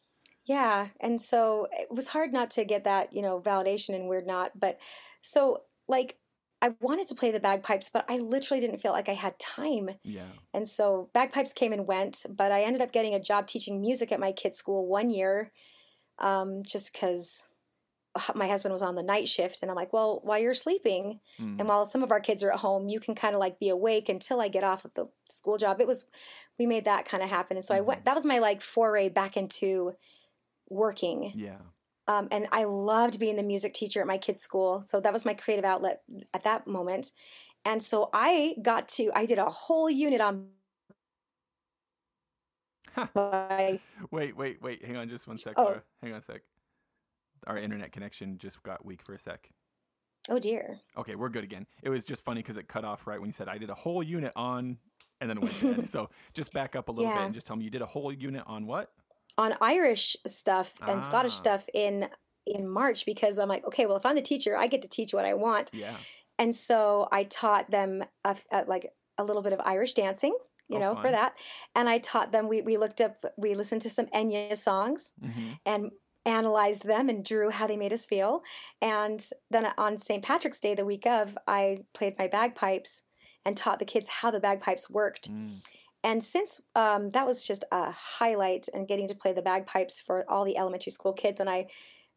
Yeah, 0.46 0.88
and 1.00 1.22
so 1.22 1.68
it 1.72 1.88
was 1.89 2.10
hard 2.10 2.34
not 2.34 2.52
to 2.52 2.66
get 2.66 2.84
that, 2.84 3.14
you 3.14 3.22
know, 3.22 3.39
validation 3.39 3.96
and 3.96 4.08
weird 4.08 4.28
not. 4.28 4.60
But 4.60 4.78
so 5.22 5.64
like 5.88 6.18
I 6.62 6.76
wanted 6.80 7.08
to 7.10 7.16
play 7.16 7.32
the 7.32 7.39
bagpipes, 7.41 7.89
but 7.89 8.06
I 8.10 8.18
literally 8.18 8.62
didn't 8.62 8.80
feel 8.80 8.94
like 8.94 9.10
I 9.10 9.14
had 9.14 9.38
time. 9.38 9.91
Yeah. 10.04 10.32
And 10.54 10.68
so 10.68 11.10
bagpipes 11.14 11.52
came 11.54 11.74
and 11.74 11.86
went, 11.86 12.26
but 12.30 12.52
I 12.54 12.64
ended 12.64 12.82
up 12.82 12.94
getting 12.94 13.14
a 13.14 13.20
job 13.20 13.48
teaching 13.48 13.82
music 13.82 14.12
at 14.14 14.20
my 14.20 14.32
kids' 14.32 14.58
school 14.58 14.88
one 14.88 15.10
year, 15.12 15.52
um, 16.20 16.62
just 16.66 16.94
because 16.94 17.48
my 18.36 18.48
husband 18.48 18.72
was 18.72 18.84
on 18.84 18.96
the 18.96 19.04
night 19.04 19.28
shift, 19.28 19.60
and 19.62 19.72
I'm 19.72 19.76
like, 19.76 19.91
well, 19.91 20.22
while 20.24 20.39
you're 20.39 20.54
sleeping, 20.54 21.20
Mm. 21.39 21.60
and 21.60 21.68
while 21.68 21.86
some 21.86 22.04
of 22.04 22.12
our 22.12 22.20
kids 22.20 22.44
are 22.44 22.54
at 22.54 22.60
home, 22.60 22.88
you 22.88 23.00
can 23.00 23.16
kind 23.16 23.34
of 23.34 23.39
like 23.41 23.60
be 23.60 23.70
awake 23.70 24.08
until 24.08 24.39
I 24.39 24.50
get 24.50 24.64
off 24.64 24.86
of 24.86 24.94
the 24.94 25.08
school 25.30 25.58
job. 25.58 25.82
It 25.82 25.88
was, 25.88 26.06
we 26.60 26.66
made 26.68 26.86
that 26.86 27.06
kind 27.06 27.24
of 27.24 27.30
happen, 27.30 27.58
and 27.58 27.66
so 27.66 27.74
I 27.74 27.82
went. 27.82 28.06
That 28.06 28.16
was 28.16 28.26
my 28.26 28.38
like 28.39 28.62
foray 28.62 29.10
back 29.10 29.36
into 29.36 29.94
working. 30.70 31.32
Yeah. 31.36 31.57
Um, 32.07 32.28
and 32.32 32.47
I 32.51 32.66
loved 32.66 33.20
being 33.20 33.38
the 33.38 33.43
music 33.43 33.74
teacher 33.74 34.01
at 34.01 34.07
my 34.07 34.18
kids' 34.18 34.41
school. 34.41 34.84
So 34.86 34.99
that 34.99 35.14
was 35.14 35.26
my 35.26 35.34
creative 35.34 35.64
outlet 35.66 36.01
at 36.34 36.43
that 36.43 36.68
moment. 36.68 37.11
And 37.66 37.82
so 37.82 38.09
I 38.14 38.55
got 38.61 38.89
to, 38.89 39.09
I 39.16 39.26
did 39.26 39.39
a 39.39 39.49
whole 39.49 39.89
unit 39.89 40.20
on 40.20 40.47
my, 43.16 43.80
Wait, 44.11 44.38
wait, 44.38 44.61
wait. 44.61 44.86
Hang 44.86 44.97
on 44.97 45.09
just 45.09 45.28
one 45.28 45.38
sec. 45.38 45.53
Oh. 45.57 45.64
Laura. 45.64 45.84
Hang 46.01 46.14
on 46.14 46.20
a 46.20 46.22
sec. 46.22 46.41
Our 47.47 47.57
internet 47.57 47.91
connection 47.91 48.38
just 48.38 48.61
got 48.64 48.86
weak 48.86 49.01
for 49.05 49.14
a 49.16 49.20
sec. 49.20 49.49
oh 50.30 50.39
dear. 50.39 50.80
Okay, 50.97 51.16
we're 51.16 51.30
good 51.30 51.43
again. 51.43 51.66
It 51.82 51.89
was 51.89 52.05
just 52.05 52.24
funny 52.24 52.41
because 52.41 52.57
it 52.57 52.68
cut 52.68 52.86
off 52.86 53.07
right 53.07 53.20
when 53.20 53.28
you 53.30 53.34
said 53.34 53.47
I 53.49 53.57
did 53.57 53.70
a 53.70 53.74
whole 53.76 54.03
unit 54.03 54.32
on, 54.36 54.78
and 55.20 55.30
then 55.30 55.38
it 55.38 55.43
went 55.43 55.61
dead. 55.78 55.89
so 55.89 56.09
just 56.34 56.53
back 56.53 56.76
up 56.76 56.88
a 56.89 56.91
little 56.91 57.09
Yeah. 57.11 57.18
bit 57.20 57.26
and 57.26 57.34
just 57.34 57.47
tell 57.47 57.55
me 57.55 57.64
you 57.66 57.70
did 57.72 57.82
a 57.82 57.86
whole 57.86 58.11
unit 58.14 58.43
on 58.45 58.66
what? 58.68 58.91
On 59.38 59.55
Irish 59.61 60.15
stuff 60.28 60.74
and 60.88 61.03
Scottish 61.03 61.34
Ah. 61.34 61.43
stuff 61.43 61.69
in 61.74 62.09
in 62.45 62.67
March 62.69 63.05
because 63.05 63.39
I'm 63.39 63.47
like, 63.49 63.65
okay, 63.65 63.86
well, 63.86 63.95
if 63.97 64.05
I'm 64.05 64.15
the 64.15 64.21
teacher, 64.21 64.57
I 64.57 64.67
get 64.67 64.82
to 64.82 64.89
teach 64.89 65.13
what 65.13 65.24
I 65.26 65.34
want. 65.34 65.71
Yeah. 65.74 65.95
And 66.38 66.53
so 66.55 67.07
I 67.11 67.24
taught 67.24 67.71
them 67.71 68.03
a, 68.26 68.36
a- 68.51 68.65
like 68.67 68.91
a 69.17 69.24
little 69.24 69.41
bit 69.41 69.53
of 69.53 69.61
Irish 69.61 69.93
dancing, 69.93 70.36
you 70.67 70.76
Oh, 70.78 70.80
know, 70.80 70.95
for 71.01 71.09
that. 71.09 71.36
And 71.74 71.88
I 71.88 71.99
taught 71.99 72.32
them, 72.34 72.49
we, 72.49 72.61
we 72.61 72.76
looked 72.76 72.99
up, 72.99 73.15
we 73.38 73.55
listened 73.55 73.82
to 73.84 73.89
some 73.89 74.07
Enya 74.07 74.57
songs 74.57 75.13
hmm 75.21 75.53
and 75.65 75.91
analyzed 76.26 76.86
them 76.86 77.09
and 77.09 77.24
drew 77.24 77.49
how 77.49 77.65
they 77.67 77.78
made 77.78 77.93
us 77.93 78.05
feel. 78.05 78.41
And 78.82 79.26
then 79.49 79.67
on 79.78 79.97
St. 79.97 80.24
Patrick's 80.24 80.59
Day, 80.61 80.74
the 80.76 80.86
week 80.86 81.05
of, 81.05 81.38
I 81.47 81.80
played 81.93 82.17
my 82.17 82.28
bagpipes 82.28 83.03
and 83.45 83.55
taught 83.57 83.80
the 83.80 83.86
kids 83.86 84.07
how 84.09 84.32
the 84.32 84.39
bagpipes 84.39 84.89
worked. 84.89 85.30
Mm. 85.32 85.59
And 86.04 86.24
since 86.24 86.62
um, 86.76 87.10
that 87.12 87.26
was 87.26 87.45
just 87.47 87.64
a 87.72 87.91
highlight 87.91 88.68
and 88.74 88.88
getting 88.88 89.08
to 89.08 89.16
play 89.16 89.32
the 89.34 89.41
bagpipes 89.41 90.01
for 90.01 90.30
all 90.30 90.43
the 90.43 90.58
elementary 90.58 90.91
school 90.91 91.14
kids, 91.14 91.39
and 91.39 91.49
I 91.49 91.68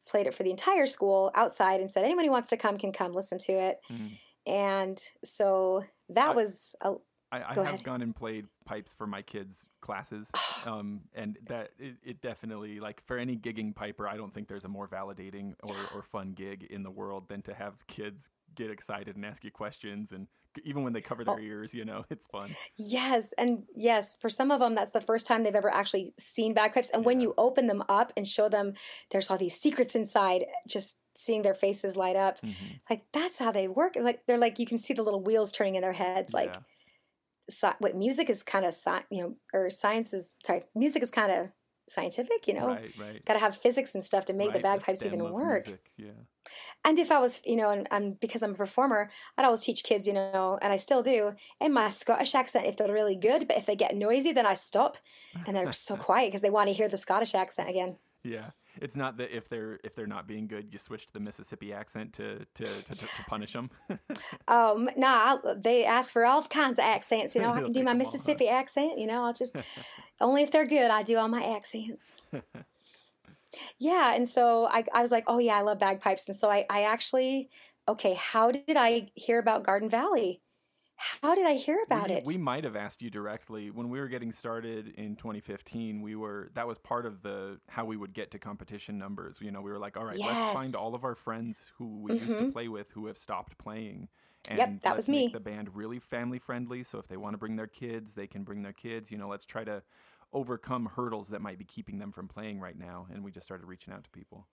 played 0.08 0.26
it 0.26 0.34
for 0.34 0.42
the 0.42 0.50
entire 0.50 0.86
school 0.86 1.30
outside 1.34 1.80
and 1.80 1.90
said, 1.90 2.04
anyone 2.04 2.24
who 2.24 2.30
wants 2.30 2.48
to 2.50 2.56
come 2.56 2.78
can 2.78 2.92
come 2.92 3.12
listen 3.12 3.38
to 3.38 3.52
it. 3.52 3.80
Mhm. 3.90 4.18
And 4.46 5.04
so 5.24 5.84
that 6.10 6.30
I- 6.30 6.34
was 6.34 6.74
a, 6.80 6.94
I, 7.32 7.42
I 7.50 7.54
Go 7.54 7.62
have 7.64 7.74
ahead. 7.74 7.84
gone 7.84 8.02
and 8.02 8.14
played 8.14 8.46
pipes 8.64 8.92
for 8.94 9.06
my 9.06 9.20
kids' 9.22 9.62
classes, 9.80 10.30
um, 10.66 11.00
and 11.12 11.36
that 11.48 11.70
it, 11.78 11.96
it 12.04 12.20
definitely 12.20 12.78
like 12.78 13.02
for 13.04 13.18
any 13.18 13.36
gigging 13.36 13.74
piper, 13.74 14.06
I 14.08 14.16
don't 14.16 14.32
think 14.32 14.46
there's 14.46 14.64
a 14.64 14.68
more 14.68 14.86
validating 14.86 15.54
or, 15.64 15.74
or 15.94 16.02
fun 16.02 16.32
gig 16.34 16.64
in 16.70 16.84
the 16.84 16.90
world 16.90 17.28
than 17.28 17.42
to 17.42 17.54
have 17.54 17.84
kids 17.88 18.30
get 18.54 18.70
excited 18.70 19.16
and 19.16 19.24
ask 19.24 19.42
you 19.44 19.50
questions, 19.50 20.12
and 20.12 20.28
even 20.64 20.82
when 20.84 20.92
they 20.92 21.00
cover 21.00 21.24
their 21.24 21.34
Oh. 21.36 21.38
ears, 21.40 21.74
you 21.74 21.84
know, 21.84 22.04
it's 22.10 22.24
fun. 22.26 22.50
Yes, 22.76 23.32
and 23.38 23.64
yes, 23.74 24.16
for 24.20 24.28
some 24.28 24.50
of 24.50 24.60
them, 24.60 24.74
that's 24.74 24.92
the 24.92 25.00
first 25.00 25.26
time 25.26 25.44
they've 25.44 25.54
ever 25.54 25.72
actually 25.72 26.14
seen 26.18 26.54
bagpipes. 26.54 26.90
And 26.90 27.04
when 27.04 27.20
you 27.20 27.34
open 27.38 27.66
them 27.66 27.82
up 27.88 28.12
and 28.16 28.26
show 28.26 28.48
them 28.48 28.74
there's 29.10 29.30
all 29.30 29.38
these 29.38 29.56
secrets 29.58 29.94
inside, 29.94 30.44
just 30.68 30.98
seeing 31.16 31.42
their 31.42 31.54
faces 31.54 31.96
light 31.96 32.16
up, 32.16 32.40
Mhm. 32.42 32.80
like 32.90 33.06
that's 33.12 33.38
how 33.38 33.50
they 33.52 33.68
work. 33.68 33.96
Like 33.96 34.26
they're 34.26 34.36
like 34.38 34.58
you 34.58 34.66
can 34.66 34.78
see 34.78 34.94
the 34.94 35.02
little 35.02 35.22
wheels 35.22 35.50
turning 35.52 35.74
in 35.76 35.82
their 35.82 35.92
heads. 35.94 36.34
Like 36.34 36.54
Yeah. 36.54 36.60
sci- 37.48 37.76
what 37.78 37.94
music 37.96 38.28
is 38.28 38.42
kind 38.42 38.64
of 38.64 38.74
sci- 38.74 39.04
you 39.10 39.22
know, 39.22 39.36
or 39.54 39.70
science 39.70 40.12
is 40.12 40.34
sorry, 40.44 40.64
music 40.74 41.02
is 41.02 41.10
kind 41.10 41.32
of 41.32 41.48
scientific. 41.88 42.46
You 42.46 42.54
know, 42.54 42.66
right, 42.66 42.92
right. 42.98 43.24
got 43.24 43.34
to 43.34 43.40
have 43.40 43.56
physics 43.56 43.94
and 43.94 44.02
stuff 44.04 44.24
to 44.26 44.32
make 44.32 44.52
the 44.52 44.58
Right, 44.58 44.62
bagpipes 44.62 45.00
stem 45.00 45.14
even 45.14 45.32
work. 45.32 45.66
music, 45.66 45.90
Yeah. 45.96 46.10
And 46.84 46.98
if 46.98 47.10
I 47.10 47.18
was, 47.18 47.40
you 47.44 47.56
know, 47.56 47.70
and, 47.70 47.88
and 47.90 48.20
because 48.20 48.42
I'm 48.42 48.52
a 48.52 48.54
performer, 48.54 49.10
I'd 49.36 49.44
always 49.44 49.62
teach 49.62 49.82
kids, 49.82 50.06
you 50.06 50.12
know, 50.12 50.58
and 50.62 50.72
I 50.72 50.76
still 50.76 51.02
do, 51.02 51.34
in 51.60 51.72
my 51.72 51.90
Scottish 51.90 52.34
accent 52.34 52.66
if 52.66 52.76
they're 52.76 52.92
really 52.92 53.16
good. 53.16 53.48
But 53.48 53.56
if 53.56 53.66
they 53.66 53.74
get 53.76 53.96
noisy, 53.96 54.32
then 54.32 54.46
I 54.46 54.54
stop, 54.54 54.98
and 55.46 55.56
they're 55.56 55.72
so 55.72 55.96
quiet 56.08 56.28
because 56.28 56.42
they 56.42 56.50
want 56.50 56.68
to 56.68 56.74
hear 56.74 56.88
the 56.88 56.96
Scottish 56.98 57.34
accent 57.34 57.68
again. 57.68 57.96
Yeah, 58.22 58.50
it's 58.80 58.96
not 58.96 59.16
that 59.18 59.34
if 59.34 59.48
they're 59.48 59.78
if 59.84 59.94
they're 59.94 60.06
not 60.06 60.26
being 60.26 60.46
good, 60.46 60.72
you 60.72 60.78
switch 60.78 61.06
to 61.06 61.12
the 61.12 61.20
Mississippi 61.20 61.72
accent 61.72 62.12
to 62.14 62.44
to 62.54 62.64
to, 62.64 62.94
to, 62.94 63.24
punish 63.28 63.52
them. 63.52 63.70
Um, 64.48 64.88
I, 64.96 65.38
they 65.56 65.84
ask 65.84 66.12
for 66.12 66.24
all 66.24 66.42
kinds 66.44 66.78
of 66.78 66.84
accents. 66.84 67.34
You 67.34 67.42
know, 67.42 67.52
I 67.52 67.62
can 67.62 67.72
do 67.72 67.80
my 67.80 67.86
my 67.86 67.90
'em 67.92 68.00
all, 68.00 68.06
huh? 68.06 68.12
Mississippi 68.12 68.48
accent. 68.48 68.98
You 68.98 69.06
know, 69.06 69.24
I'll 69.24 69.32
just 69.32 69.56
only 70.20 70.42
if 70.42 70.50
they're 70.50 70.66
good, 70.66 70.90
I 70.90 71.02
do 71.02 71.18
all 71.18 71.28
my 71.28 71.42
accents. 71.42 72.14
yeah, 73.78 74.14
and 74.14 74.28
so 74.28 74.68
I, 74.70 74.84
I 74.94 75.02
was 75.02 75.10
like, 75.10 75.24
oh 75.26 75.38
yeah, 75.38 75.56
I 75.56 75.62
love 75.62 75.78
bagpipes, 75.78 76.28
and 76.28 76.36
so 76.36 76.50
I, 76.50 76.64
I 76.70 76.82
actually, 76.82 77.48
okay, 77.88 78.14
how 78.14 78.50
did 78.50 78.76
I 78.76 79.10
hear 79.14 79.38
about 79.38 79.64
Garden 79.64 79.88
Valley? 79.88 80.40
How 80.98 81.34
did 81.34 81.46
I 81.46 81.54
hear 81.54 81.82
about 81.82 82.10
we, 82.10 82.10
it? 82.10 82.24
We 82.24 82.36
might 82.36 82.64
have 82.64 82.74
asked 82.74 83.00
you 83.00 83.10
directly 83.10 83.70
when 83.70 83.88
we 83.90 84.00
were 84.00 84.08
getting 84.08 84.32
started 84.32 84.88
in 84.88 85.14
2015. 85.16 86.02
We 86.02 86.16
were 86.16 86.50
that 86.54 86.66
was 86.66 86.78
part 86.78 87.06
of 87.06 87.22
the 87.22 87.60
how 87.68 87.84
we 87.84 87.96
would 87.96 88.12
get 88.12 88.30
to 88.32 88.38
competition 88.38 88.98
numbers. 88.98 89.40
You 89.40 89.50
know, 89.52 89.60
we 89.62 89.70
were 89.70 89.78
like, 89.78 89.96
all 89.96 90.04
right, 90.04 90.20
let's 90.20 90.44
find 90.44 90.74
all 90.74 90.94
of 90.94 91.04
our 91.04 91.14
friends 91.14 91.70
who 91.76 92.00
we 92.00 92.12
used 92.12 92.38
to 92.38 92.44
Mhm. 92.44 92.52
play 92.52 92.68
with 92.68 92.90
who 92.92 93.06
have 93.06 93.18
stopped 93.18 93.56
playing. 93.58 94.08
And 94.48 94.80
Yep, 94.80 94.82
that 94.82 94.94
let's 94.94 95.08
was 95.08 95.08
make 95.08 95.30
me. 95.30 95.32
the 95.32 95.40
band 95.40 95.74
really 95.76 95.98
family 96.00 96.38
friendly. 96.38 96.82
So 96.82 96.98
if 96.98 97.06
they 97.08 97.16
want 97.16 97.34
to 97.34 97.38
bring 97.38 97.56
their 97.56 97.66
kids, 97.66 98.14
they 98.14 98.26
can 98.26 98.42
bring 98.44 98.62
their 98.62 98.72
kids. 98.72 99.10
You 99.10 99.18
know, 99.18 99.28
let's 99.28 99.46
try 99.46 99.64
to 99.64 99.82
overcome 100.32 100.86
hurdles 100.86 101.28
that 101.28 101.40
might 101.40 101.58
be 101.58 101.64
keeping 101.64 101.98
them 101.98 102.12
from 102.12 102.28
playing 102.28 102.60
right 102.60 102.76
now. 102.76 103.06
And 103.12 103.22
we 103.24 103.30
just 103.30 103.44
started 103.46 103.66
reaching 103.66 103.92
out 103.92 104.04
to 104.04 104.10
people. 104.10 104.48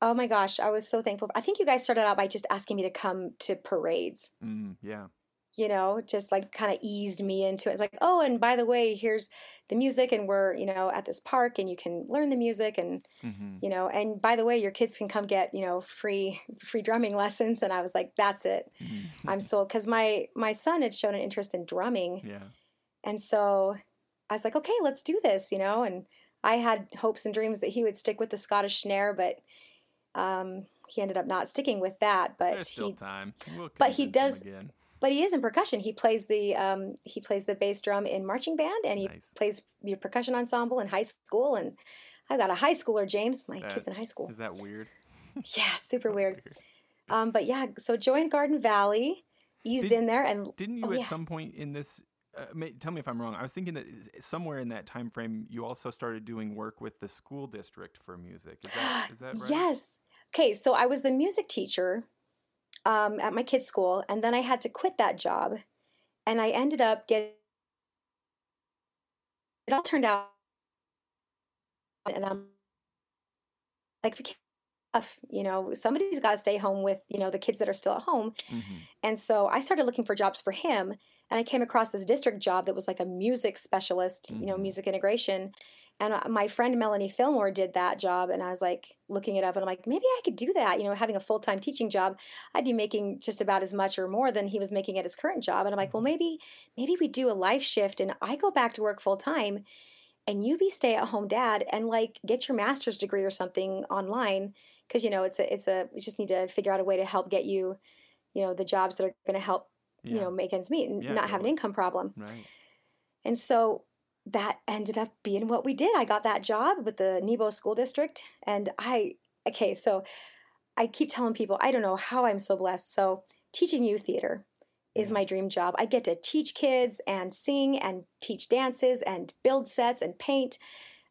Oh 0.00 0.14
my 0.14 0.26
gosh, 0.26 0.60
I 0.60 0.70
was 0.70 0.88
so 0.88 1.02
thankful. 1.02 1.28
I 1.34 1.40
think 1.40 1.58
you 1.58 1.66
guys 1.66 1.82
started 1.84 2.02
out 2.04 2.16
by 2.16 2.26
just 2.28 2.46
asking 2.50 2.76
me 2.76 2.82
to 2.84 2.90
come 2.90 3.34
to 3.40 3.56
parades, 3.56 4.30
Mm, 4.42 4.76
yeah. 4.82 5.08
You 5.58 5.66
know, 5.68 6.00
just 6.06 6.30
like 6.30 6.52
kind 6.52 6.72
of 6.72 6.78
eased 6.82 7.20
me 7.22 7.44
into 7.44 7.68
it. 7.68 7.72
It's 7.72 7.80
like, 7.80 7.98
oh, 8.00 8.20
and 8.20 8.38
by 8.40 8.54
the 8.54 8.64
way, 8.64 8.94
here's 8.94 9.28
the 9.68 9.74
music, 9.74 10.12
and 10.12 10.28
we're, 10.28 10.54
you 10.54 10.64
know, 10.66 10.90
at 10.94 11.04
this 11.04 11.18
park, 11.20 11.58
and 11.58 11.68
you 11.68 11.74
can 11.76 12.06
learn 12.08 12.30
the 12.30 12.36
music, 12.36 12.78
and 12.78 13.04
hmm 13.20 13.56
you 13.60 13.68
know, 13.68 13.88
and 13.88 14.22
by 14.22 14.36
the 14.36 14.44
way, 14.44 14.56
your 14.56 14.70
kids 14.70 14.96
can 14.96 15.08
come 15.08 15.26
get, 15.26 15.52
you 15.52 15.62
know, 15.66 15.80
free 15.80 16.40
free 16.64 16.80
drumming 16.82 17.16
lessons. 17.24 17.62
And 17.62 17.72
I 17.72 17.82
was 17.82 17.92
like, 17.94 18.12
that's 18.16 18.44
it, 18.46 18.70
I'm 19.26 19.40
sold, 19.50 19.68
because 19.68 19.86
my 19.86 20.26
my 20.36 20.52
son 20.52 20.82
had 20.82 20.94
shown 20.94 21.14
an 21.14 21.20
interest 21.20 21.54
in 21.54 21.64
drumming, 21.66 22.22
yeah. 22.24 22.44
And 23.04 23.20
so 23.20 23.76
I 24.30 24.34
was 24.34 24.44
like, 24.44 24.54
okay, 24.56 24.78
let's 24.82 25.02
do 25.02 25.18
this, 25.24 25.50
you 25.50 25.58
know. 25.58 25.82
And 25.82 26.04
I 26.44 26.56
had 26.56 26.86
hopes 26.98 27.24
and 27.24 27.34
dreams 27.34 27.58
that 27.60 27.70
he 27.70 27.82
would 27.82 27.96
stick 27.96 28.20
with 28.20 28.30
the 28.30 28.36
Scottish 28.36 28.80
snare, 28.80 29.12
but 29.12 29.40
um, 30.14 30.66
he 30.88 31.00
ended 31.02 31.16
up 31.16 31.26
not 31.26 31.48
sticking 31.48 31.80
with 31.80 31.98
that. 32.00 32.36
But 32.38 32.52
There's 32.52 32.68
he. 32.68 32.82
We'll 33.56 33.70
but 33.78 33.92
he 33.92 34.06
does- 34.06 34.42
Again. 34.42 34.70
But 35.00 35.12
he 35.12 35.22
is 35.22 35.32
in 35.32 35.40
percussion. 35.40 35.80
He 35.80 35.92
plays 35.92 36.26
the 36.26 36.54
um, 36.56 36.94
he 37.04 37.20
plays 37.20 37.44
the 37.46 37.54
bass 37.54 37.80
drum 37.82 38.06
in 38.06 38.26
marching 38.26 38.56
band, 38.56 38.84
and 38.84 38.98
he 38.98 39.06
Nice. 39.08 39.30
plays 39.36 39.62
your 39.82 39.96
percussion 39.98 40.34
ensemble 40.34 40.80
in 40.80 40.88
high 40.88 41.02
school. 41.04 41.54
And 41.56 41.76
I 42.30 42.36
got 42.36 42.50
a 42.50 42.54
high 42.56 42.74
schooler, 42.74 43.08
James. 43.08 43.46
My 43.48 43.60
That- 43.60 43.72
kid's 43.74 43.86
in 43.86 43.94
high 43.94 44.04
school. 44.04 44.28
Is 44.30 44.38
that 44.38 44.54
weird? 44.56 44.88
Yeah, 45.56 45.70
super 45.82 46.08
So 46.10 46.14
weird. 46.16 46.42
Um, 47.08 47.30
but 47.30 47.44
yeah, 47.46 47.66
so 47.78 47.96
joined 47.96 48.30
Garden 48.32 48.60
Valley, 48.60 49.24
eased 49.64 49.90
Did- 49.90 49.98
in 50.00 50.06
there, 50.06 50.24
and 50.24 50.54
Didn't 50.56 50.78
you 50.78 50.84
Oh, 50.86 50.92
at 50.92 50.98
yeah. 51.00 51.06
some 51.08 51.26
point 51.26 51.54
in 51.54 51.72
this? 51.72 52.00
Uh, 52.36 52.44
may, 52.54 52.72
tell 52.72 52.92
me 52.92 52.98
if 53.00 53.08
I'm 53.08 53.20
wrong. 53.22 53.34
I 53.34 53.42
was 53.42 53.52
thinking 53.52 53.74
that 53.74 53.86
somewhere 54.20 54.58
in 54.58 54.68
that 54.68 54.86
time 54.86 55.10
frame, 55.10 55.46
you 55.48 55.64
also 55.64 55.90
started 55.90 56.24
doing 56.24 56.54
work 56.54 56.80
with 56.80 57.00
the 57.00 57.08
school 57.08 57.46
district 57.46 57.98
for 58.04 58.16
music. 58.18 58.58
Is 58.64 58.70
that 58.74 59.10
is 59.12 59.18
that 59.18 59.34
right? 59.34 59.50
Yes. 59.50 59.98
Okay, 60.34 60.52
so 60.52 60.74
I 60.74 60.86
was 60.86 61.02
the 61.02 61.10
music 61.10 61.48
teacher 61.48 62.04
um, 62.84 63.20
at 63.20 63.34
my 63.34 63.42
kids' 63.42 63.66
school, 63.66 64.04
and 64.08 64.22
then 64.24 64.34
I 64.34 64.40
had 64.40 64.60
to 64.62 64.68
quit 64.68 64.98
that 64.98 65.18
job, 65.18 65.58
and 66.26 66.40
I 66.40 66.50
ended 66.50 66.80
up 66.82 67.08
getting. 67.08 67.34
It 69.68 69.72
all 69.72 69.82
turned 69.84 70.04
out, 70.04 70.32
and 72.06 72.24
I'm 72.24 72.48
like, 74.02 74.16
for 74.16 74.22
kids, 74.22 74.38
tough, 74.94 75.18
you 75.30 75.42
know, 75.44 75.74
somebody's 75.74 76.20
got 76.20 76.32
to 76.32 76.38
stay 76.38 76.58
home 76.58 76.82
with 76.84 77.00
you 77.08 77.18
know 77.20 77.30
the 77.30 77.38
kids 77.38 77.58
that 77.60 77.70
are 77.70 77.74
still 77.74 77.94
at 77.94 78.02
home, 78.04 78.34
hmm 78.48 78.88
and 79.02 79.18
so 79.18 79.48
I 79.48 79.60
started 79.62 79.84
looking 79.86 80.04
for 80.06 80.16
jobs 80.16 80.40
for 80.42 80.52
him, 80.52 80.90
and 81.30 81.40
I 81.40 81.44
came 81.44 81.62
across 81.62 81.90
this 81.90 82.06
district 82.06 82.40
job 82.42 82.66
that 82.66 82.76
was 82.76 82.88
like 82.88 83.00
a 83.00 83.06
music 83.06 83.58
specialist, 83.58 84.32
you 84.40 84.46
know, 84.48 84.56
Mhm. 84.56 84.58
music 84.58 84.86
integration. 84.88 85.52
And 86.00 86.14
uh, 86.14 86.22
my 86.28 86.46
friend 86.46 86.78
Melanie 86.78 87.08
Fillmore 87.08 87.50
did 87.50 87.74
that 87.74 87.98
job, 87.98 88.30
and 88.30 88.40
I 88.42 88.50
was 88.50 88.62
like 88.62 88.96
looking 89.08 89.34
it 89.36 89.42
up, 89.44 89.56
and 89.56 89.64
I'm 89.64 89.66
like, 89.68 89.86
maybe 89.86 90.04
I 90.04 90.20
could 90.24 90.36
do 90.36 90.52
that. 90.54 90.78
You 90.78 90.84
know, 90.84 90.94
having 90.94 91.16
a 91.16 91.20
full 91.20 91.40
time 91.40 91.58
teaching 91.58 91.90
job, 91.90 92.18
I'd 92.54 92.64
be 92.64 92.72
making 92.72 93.20
just 93.20 93.40
about 93.40 93.62
as 93.64 93.74
much 93.74 93.98
or 93.98 94.06
more 94.06 94.30
than 94.30 94.48
he 94.48 94.58
was 94.60 94.70
making 94.70 94.96
at 94.98 95.04
his 95.04 95.16
current 95.16 95.42
job. 95.42 95.66
And 95.66 95.74
I'm 95.74 95.76
like, 95.78 95.92
well, 95.92 96.02
maybe 96.02 96.38
maybe 96.76 96.96
we 97.00 97.08
do 97.08 97.30
a 97.30 97.32
life 97.32 97.62
shift, 97.62 97.98
and 98.00 98.12
I 98.22 98.36
go 98.36 98.50
back 98.50 98.74
to 98.74 98.82
work 98.82 99.00
full 99.00 99.16
time, 99.16 99.64
and 100.26 100.46
you 100.46 100.56
be 100.56 100.70
stay 100.70 100.94
at 100.94 101.08
home 101.08 101.26
dad, 101.26 101.64
and 101.72 101.86
like 101.88 102.20
get 102.24 102.48
your 102.48 102.56
master's 102.56 102.96
degree 102.98 103.24
or 103.24 103.30
something 103.30 103.84
online, 103.90 104.54
because 104.86 105.02
you 105.02 105.10
know 105.10 105.24
it's 105.24 105.40
a 105.40 105.52
it's 105.52 105.66
a 105.66 105.88
we 105.92 106.00
just 106.00 106.18
need 106.20 106.28
to 106.28 106.46
figure 106.46 106.72
out 106.72 106.80
a 106.80 106.84
way 106.84 106.96
to 106.96 107.04
help 107.04 107.28
get 107.28 107.44
you, 107.44 107.76
you 108.34 108.42
know, 108.42 108.54
the 108.54 108.64
jobs 108.64 108.96
that 108.96 109.04
are 109.04 109.14
going 109.26 109.38
to 109.38 109.44
help 109.44 109.68
Yeah. 110.04 110.14
you 110.14 110.20
know 110.20 110.30
make 110.30 110.52
ends 110.52 110.70
meet 110.70 110.88
and 110.88 111.02
Yeah, 111.02 111.14
not 111.14 111.30
have 111.30 111.40
an 111.40 111.46
income 111.46 111.72
problem. 111.72 112.14
Right. 112.16 112.46
And 113.24 113.36
so 113.36 113.82
that 114.32 114.58
ended 114.66 114.98
up 114.98 115.12
being 115.22 115.48
what 115.48 115.64
we 115.64 115.74
did. 115.74 115.90
I 115.96 116.04
got 116.04 116.22
that 116.22 116.42
job 116.42 116.78
with 116.84 116.96
the 116.96 117.20
Nebo 117.22 117.50
School 117.50 117.74
District. 117.74 118.22
And 118.46 118.70
I, 118.78 119.14
okay, 119.46 119.74
so 119.74 120.04
I 120.76 120.86
keep 120.86 121.10
telling 121.10 121.34
people, 121.34 121.58
I 121.60 121.70
don't 121.70 121.82
know 121.82 121.96
how 121.96 122.26
I'm 122.26 122.38
so 122.38 122.56
blessed. 122.56 122.92
So 122.94 123.24
teaching 123.52 123.84
youth 123.84 124.02
theater 124.02 124.44
is 124.94 125.10
my 125.10 125.24
dream 125.24 125.48
job. 125.48 125.74
I 125.78 125.86
get 125.86 126.04
to 126.04 126.16
teach 126.16 126.54
kids 126.54 127.00
and 127.06 127.34
sing 127.34 127.78
and 127.78 128.04
teach 128.20 128.48
dances 128.48 129.02
and 129.02 129.32
build 129.42 129.68
sets 129.68 130.02
and 130.02 130.18
paint. 130.18 130.58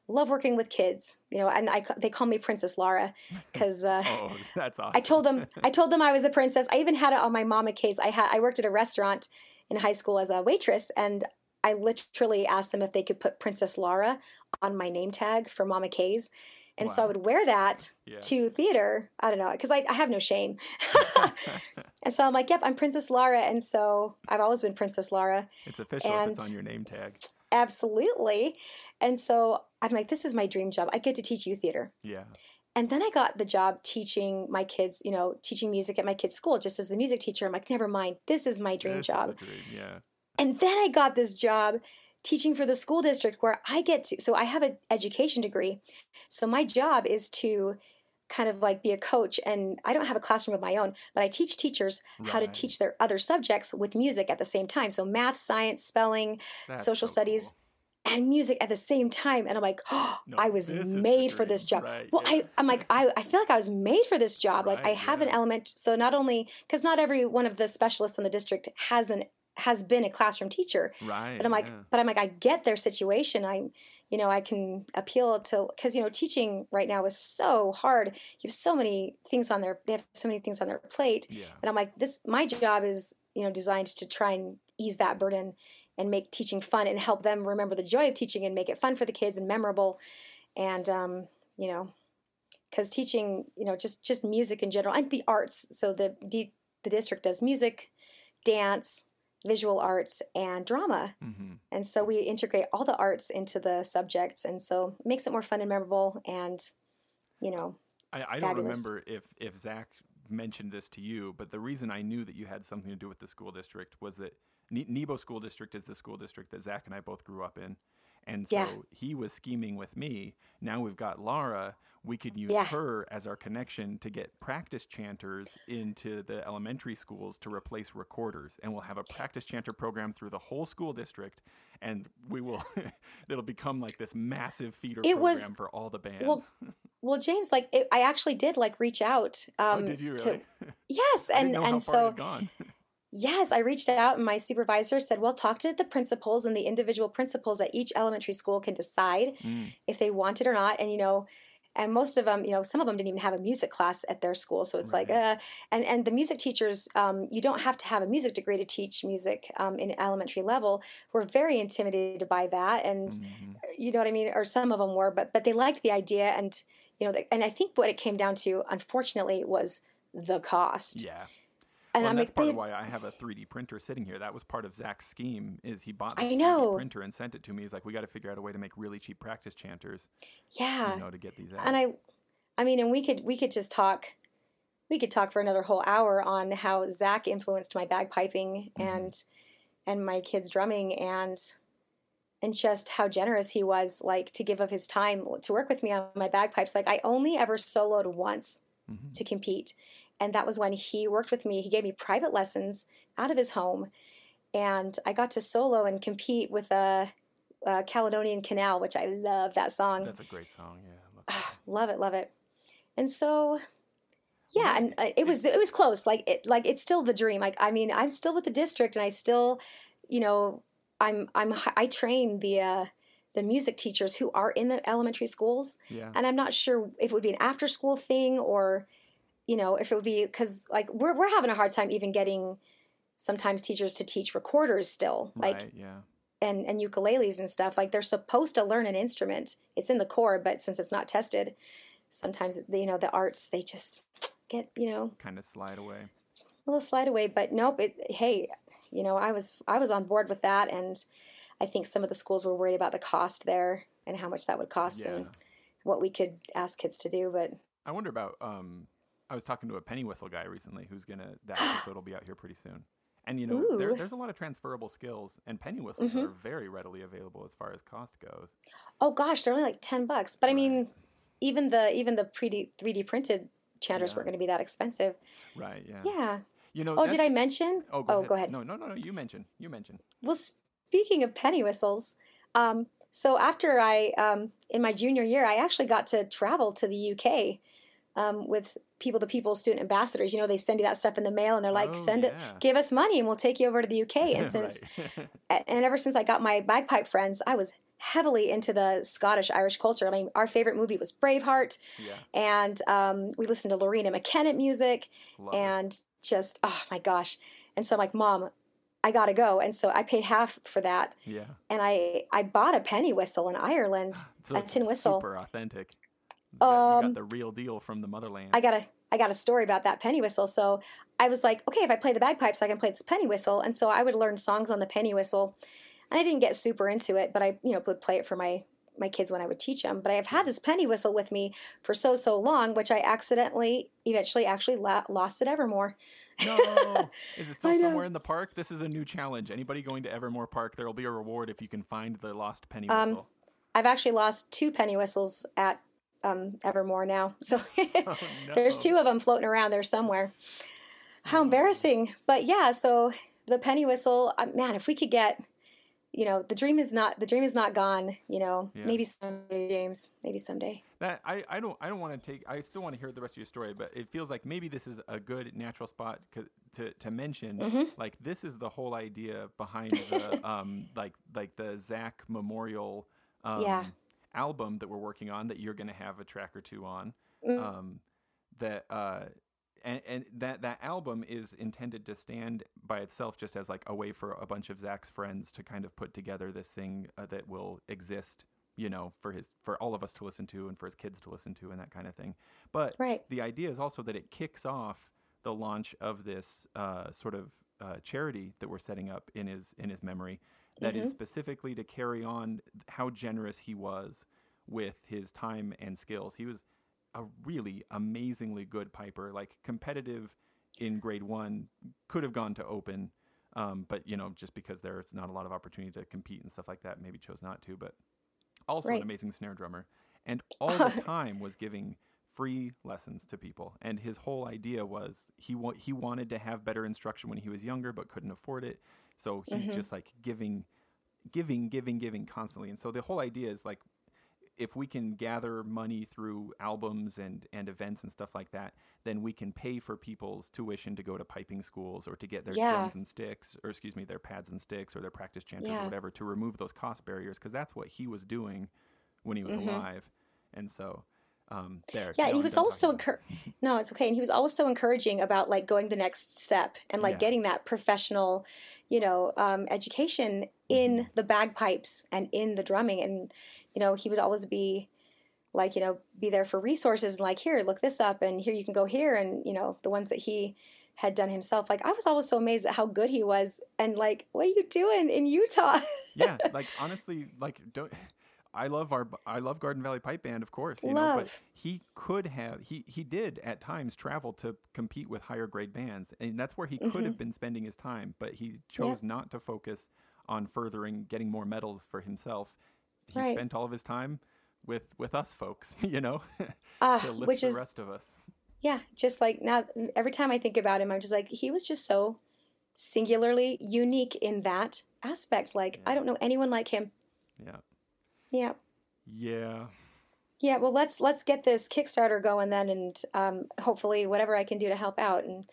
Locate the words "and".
1.50-1.70, 10.96-11.26, 16.80-16.92, 22.04-22.14, 23.40-23.64, 29.02-29.20, 32.76-32.92, 40.38-40.60, 49.46-49.80, 58.16-58.28, 59.48-59.56, 81.62-81.70, 84.32-84.58, 85.98-86.12, 86.88-87.00, 88.46-88.54, 89.38-89.48, 90.56-90.88, 94.94-95.10, 100.36-100.66, 101.72-101.86, 104.46-104.62, 105.62-105.70, 106.26-106.60, 116.86-116.94, 118.26-118.48, 128.64-128.72, 131.82-132.08, 141.40-141.56, 141.58-141.84, 144.18-144.26, 146.46-146.56, 150.82-150.92, 151.78-151.94, 155.72-155.86, 155.86-156.04, 162.84-163.12, 166.30-166.60, 167.32-167.44, 171.98-172.04, 177.02-177.14, 181.66-181.76, 182.80-182.90, 188.96-189.24, 189.86-190.06, 191.00-191.38, 192.42-192.54, 200.20-200.34, 204.54-204.98, 205.86-206.02, 212.96-213.10, 214.78-214.94, 218.96-219.04, 226.16-226.26, 236.42-236.66, 236.68-236.80, 237.40-237.50, 250.72-251.04, 254.06-254.18, 255.12-255.26, 263.26-263.40, 265.48-265.60, 291.56-291.64, 293.20-293.28, 294.38-294.48, 295.50-295.86, 302.34-302.80, 305.58-305.98, 307.78-307.86, 309.62-309.74, 311.70-311.80, 323.62-323.76, 326.10-326.20, 379.86-380.02, 380.08-380.26, 390.68-390.78, 391.72-391.80, 405.80-405.98, 416.44-416.52, 420.26-420.44, 423.82-424.00, 432.70-432.80, 437.20-437.46, 437.54-437.70, 438.04-438.12, 442.96-443.08, 444.50-444.60, 450.54-450.72, 452.28-452.36, 454.08-454.16, 456.90-457.02, 462.12-462.28, 463.02-463.34, 467.14-467.22, 468.22-468.42, 469.16-469.44, 473.80-473.96, 486.20-486.40, 512.70-512.96, 515.24-515.46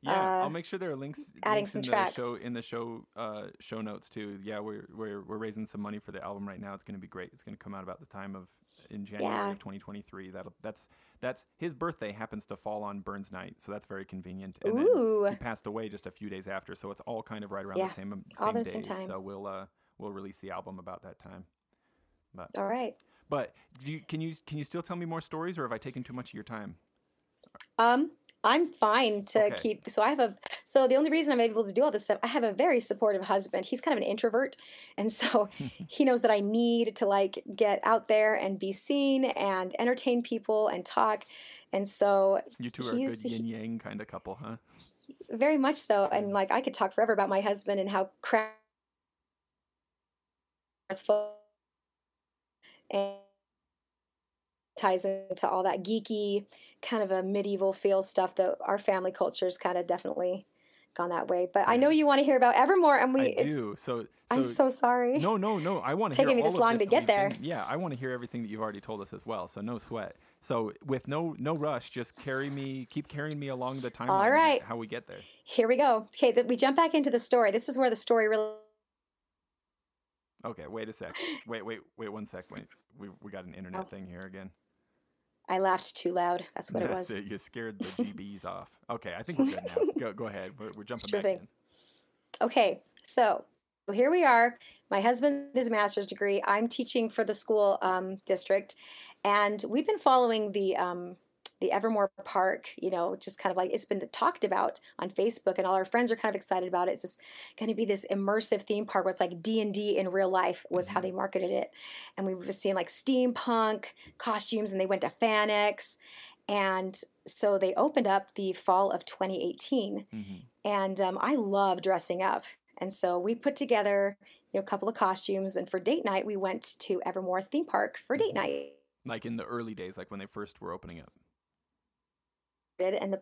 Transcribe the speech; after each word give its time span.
Yeah, 0.00 0.38
I'll 0.38 0.46
Uh, 0.46 0.50
make 0.50 0.64
sure 0.64 0.78
there 0.78 0.90
are 0.92 0.96
links, 0.96 1.30
adding 1.42 1.56
links 1.58 1.72
some 1.72 1.80
in 1.80 1.84
tracks. 1.88 2.14
the 2.16 2.22
show 2.22 2.34
in 2.36 2.52
the 2.54 2.62
show 2.62 3.06
uh, 3.16 3.48
show 3.60 3.80
notes 3.82 4.08
too. 4.08 4.38
Yeah, 4.42 4.60
we're 4.60 4.86
we're 4.94 5.22
we're 5.22 5.36
raising 5.38 5.66
some 5.66 5.80
money 5.82 5.98
for 5.98 6.10
the 6.12 6.22
album 6.24 6.48
right 6.48 6.60
now. 6.60 6.72
It's 6.74 6.82
going 6.84 6.94
to 6.94 7.00
be 7.00 7.06
great. 7.06 7.30
It's 7.34 7.42
going 7.44 7.56
to 7.56 7.62
come 7.62 7.74
out 7.74 7.82
about 7.82 8.00
the 8.00 8.06
time 8.06 8.34
of 8.34 8.48
in 8.90 9.04
January 9.04 9.34
Yeah. 9.36 9.50
of 9.50 9.58
2023. 9.58 10.30
That'll 10.30 10.54
that's 10.62 10.86
that's 11.20 11.44
his 11.58 11.74
birthday 11.74 12.10
happens 12.12 12.46
to 12.46 12.56
fall 12.56 12.82
on 12.82 13.00
Burns 13.00 13.30
Night, 13.30 13.56
so 13.58 13.70
that's 13.70 13.84
very 13.86 14.06
convenient. 14.06 14.56
And 14.64 14.78
then 14.78 14.86
Ooh. 14.86 15.24
he 15.28 15.36
passed 15.36 15.66
away 15.66 15.88
just 15.90 16.06
a 16.06 16.10
few 16.10 16.30
days 16.30 16.48
after, 16.48 16.74
so 16.74 16.90
it's 16.90 17.02
all 17.02 17.22
kind 17.22 17.44
of 17.44 17.50
right 17.52 17.64
around 17.66 17.76
Yeah, 17.78 17.88
the 17.88 17.94
same 17.94 18.24
all 18.40 18.46
same 18.46 18.54
the 18.54 18.64
days. 18.64 18.72
same 18.72 18.82
time. 18.82 19.06
So 19.06 19.20
we'll 19.20 19.46
uh 19.46 19.66
we'll 19.98 20.12
release 20.12 20.38
the 20.38 20.50
album 20.50 20.78
about 20.78 21.02
that 21.02 21.18
time. 21.20 21.44
But 22.34 22.50
all 22.56 22.66
right. 22.66 22.96
but 23.28 23.54
do 23.84 23.92
you, 23.92 24.00
can 24.02 24.20
you 24.20 24.34
can 24.46 24.58
you 24.58 24.64
still 24.64 24.82
tell 24.82 24.96
me 24.96 25.06
more 25.06 25.20
stories, 25.22 25.58
or 25.58 25.62
have 25.64 25.72
I 25.72 25.78
taken 25.78 26.04
too 26.04 26.14
much 26.14 26.30
of 26.30 26.34
your 26.34 26.44
time? 26.44 26.78
Um, 27.78 28.12
I'm 28.44 28.72
fine 28.72 29.24
to 29.26 29.52
Okay. 29.52 29.56
keep. 29.56 29.88
So 29.88 30.02
I 30.02 30.10
have 30.10 30.18
a. 30.20 30.36
So 30.64 30.88
the 30.88 30.96
only 30.96 31.10
reason 31.10 31.32
I'm 31.32 31.40
able 31.40 31.64
to 31.64 31.72
do 31.72 31.82
all 31.84 31.90
this 31.90 32.04
stuff, 32.04 32.18
I 32.22 32.26
have 32.26 32.42
a 32.42 32.52
very 32.52 32.80
supportive 32.80 33.22
husband. 33.24 33.66
He's 33.66 33.80
kind 33.80 33.96
of 33.96 34.02
an 34.02 34.08
introvert, 34.08 34.56
and 34.96 35.12
so 35.12 35.48
he 35.86 36.04
knows 36.04 36.22
that 36.22 36.30
I 36.30 36.40
need 36.40 36.96
to 36.96 37.06
like 37.06 37.42
get 37.54 37.80
out 37.84 38.08
there 38.08 38.34
and 38.34 38.58
be 38.58 38.72
seen 38.72 39.24
and 39.26 39.74
entertain 39.80 40.22
people 40.22 40.68
and 40.68 40.84
talk. 40.84 41.24
And 41.72 41.88
so 41.88 42.40
You 42.58 42.70
two 42.70 42.86
are 42.86 42.94
a 42.96 43.00
good 43.00 43.22
yin 43.22 43.44
yang 43.44 43.78
kind 43.78 44.00
of 44.00 44.06
couple, 44.06 44.36
huh? 44.36 44.56
very 45.30 45.58
much 45.58 45.76
so. 45.76 46.06
And 46.06 46.32
like 46.32 46.50
I 46.50 46.60
could 46.60 46.74
talk 46.74 46.92
forever 46.92 47.12
about 47.12 47.28
my 47.28 47.40
husband 47.40 47.80
and 47.80 47.88
how 47.90 48.10
crap 48.20 48.58
and 52.92 53.14
ties 54.78 55.04
into 55.04 55.48
all 55.48 55.62
that 55.62 55.82
geeky 55.84 56.46
kind 56.80 57.02
of 57.02 57.10
a 57.10 57.22
medieval 57.22 57.72
feel 57.72 58.02
stuff 58.02 58.34
that 58.36 58.56
our 58.60 58.78
family 58.78 59.12
culture's 59.12 59.56
kind 59.58 59.76
of 59.78 59.86
definitely 59.86 60.46
gone 60.96 61.10
that 61.10 61.28
way. 61.28 61.48
But 61.52 61.68
I 61.68 61.76
know 61.76 61.90
you 61.90 62.06
want 62.06 62.18
to 62.20 62.24
hear 62.24 62.36
about 62.36 62.54
Evermore, 62.56 62.96
and 62.98 63.14
we. 63.14 63.36
I 63.38 63.42
do. 63.42 63.74
So, 63.78 64.02
so, 64.02 64.06
I'm 64.30 64.42
so 64.42 64.68
sorry. 64.68 65.18
No, 65.18 65.36
no, 65.36 65.58
no. 65.58 65.78
I 65.78 65.94
want 65.94 66.14
to 66.14 66.16
taking 66.16 66.36
me 66.36 66.42
this 66.42 66.54
long 66.54 66.78
to 66.78 66.86
get 66.86 67.06
there. 67.06 67.30
been- 67.30 67.44
yeah, 67.44 67.64
I 67.64 67.76
want 67.76 67.92
to 67.94 68.00
hear 68.00 68.10
everything 68.10 68.42
that 68.42 68.48
you've 68.48 68.60
already 68.62 68.80
told 68.80 69.00
us 69.00 69.12
as 69.12 69.26
well. 69.26 69.46
So 69.48 69.60
no 69.60 69.78
sweat. 69.78 70.16
So 70.40 70.72
with 70.84 71.06
no 71.06 71.36
no 71.38 71.54
rush, 71.54 71.90
just 71.90 72.16
carry 72.16 72.50
me, 72.50 72.86
keep 72.90 73.08
carrying 73.08 73.38
me 73.38 73.48
along 73.48 73.80
the 73.80 73.90
timeline. 73.90 74.08
All 74.10 74.30
right. 74.30 74.62
How 74.62 74.76
we 74.76 74.86
get 74.86 75.06
there. 75.06 75.20
Here 75.44 75.68
we 75.68 75.76
go. 75.76 76.08
Okay, 76.14 76.32
th- 76.32 76.46
we 76.46 76.56
jump 76.56 76.76
back 76.76 76.94
into 76.94 77.10
the 77.10 77.18
story. 77.18 77.50
This 77.52 77.68
is 77.68 77.78
where 77.78 77.90
the 77.90 77.96
story 77.96 78.26
really. 78.28 78.52
Okay. 80.44 80.66
Wait 80.66 80.88
a 80.88 80.92
sec. 80.92 81.14
Wait, 81.46 81.64
wait, 81.64 81.80
wait. 81.96 82.08
One 82.08 82.26
sec. 82.26 82.44
Wait. 82.50 82.66
We 82.98 83.08
we 83.22 83.30
got 83.30 83.44
an 83.44 83.54
internet 83.54 83.82
Oh. 83.82 83.84
thing 83.84 84.06
here 84.06 84.20
again. 84.20 84.50
I 85.48 85.58
laughed 85.58 85.96
too 85.96 86.12
loud. 86.12 86.44
That's 86.54 86.70
what 86.72 86.80
That's 86.82 87.10
it 87.10 87.14
was. 87.14 87.24
it. 87.26 87.30
You 87.30 87.38
scared 87.38 87.78
the 87.78 87.84
GBs 88.04 88.44
off. 88.44 88.68
Okay. 88.90 89.14
I 89.18 89.22
think 89.22 89.38
we're 89.38 89.46
good 89.46 89.60
now. 89.64 89.82
Go 89.98 90.12
go 90.12 90.26
ahead. 90.26 90.52
We're, 90.58 90.70
we're 90.76 90.84
jumping 90.84 91.08
Sure 91.08 91.18
back 91.18 91.24
thing. 91.24 91.38
in. 91.40 91.48
Okay, 92.46 92.82
so 93.04 93.44
here 93.92 94.10
we 94.10 94.24
are. 94.24 94.56
My 94.90 95.00
husband 95.00 95.48
has 95.54 95.66
a 95.66 95.70
master's 95.70 96.06
degree. 96.06 96.42
I'm 96.46 96.66
teaching 96.66 97.08
for 97.08 97.24
the 97.24 97.34
school 97.34 97.78
um, 97.82 98.16
district, 98.26 98.74
and 99.22 99.62
we've 99.68 99.86
been 99.86 99.98
following 99.98 100.52
the 100.52 100.76
um, 100.76 101.16
the 101.62 101.72
Evermore 101.72 102.10
Park. 102.24 102.70
You 102.76 102.90
know, 102.90 103.16
just 103.16 103.38
kind 103.38 103.50
of 103.50 103.56
like 103.56 103.70
it's 103.72 103.84
been 103.84 104.06
talked 104.12 104.44
about 104.44 104.80
on 104.98 105.10
Facebook, 105.10 105.58
and 105.58 105.66
all 105.66 105.74
our 105.74 105.84
friends 105.84 106.12
are 106.12 106.16
kind 106.16 106.34
of 106.34 106.36
excited 106.36 106.68
about 106.68 106.88
it. 106.88 106.92
It's 106.92 107.02
just 107.02 107.20
going 107.58 107.70
to 107.70 107.74
be 107.74 107.84
this 107.84 108.04
immersive 108.10 108.62
theme 108.62 108.86
park 108.86 109.04
where 109.04 109.12
it's 109.12 109.20
like 109.20 109.42
D 109.42 109.60
and 109.60 109.72
D 109.72 109.96
in 109.96 110.10
real 110.10 110.30
life 110.30 110.66
was 110.70 110.88
how 110.88 111.00
they 111.00 111.12
marketed 111.12 111.50
it, 111.50 111.70
and 112.16 112.26
we 112.26 112.34
were 112.34 112.52
seeing 112.52 112.74
like 112.74 112.88
steampunk 112.88 113.86
costumes, 114.18 114.72
and 114.72 114.80
they 114.80 114.86
went 114.86 115.02
to 115.02 115.12
FanX. 115.20 115.96
And 116.48 117.00
so 117.24 117.56
they 117.56 117.72
opened 117.74 118.08
up 118.08 118.34
the 118.34 118.52
fall 118.52 118.90
of 118.90 119.04
2018 119.04 120.06
hmm 120.10 120.22
and 120.64 121.00
um, 121.00 121.18
I 121.20 121.34
love 121.34 121.82
dressing 121.82 122.22
up. 122.22 122.44
And 122.78 122.92
so 122.92 123.18
we 123.18 123.34
put 123.34 123.56
together 123.56 124.16
you 124.52 124.58
know, 124.58 124.62
a 124.62 124.66
couple 124.66 124.88
of 124.88 124.94
costumes, 124.94 125.56
and 125.56 125.68
for 125.68 125.80
date 125.80 126.04
night, 126.04 126.26
we 126.26 126.36
went 126.36 126.76
to 126.80 127.00
Evermore 127.04 127.42
theme 127.42 127.66
park 127.66 128.00
for 128.06 128.16
date 128.16 128.34
night. 128.34 128.72
Like 129.04 129.24
in 129.24 129.36
the 129.36 129.44
early 129.44 129.74
days, 129.74 129.96
like 129.96 130.10
when 130.10 130.20
they 130.20 130.26
first 130.26 130.60
were 130.60 130.72
opening 130.72 131.00
up. 131.00 131.12
And 132.82 133.12
the 133.12 133.20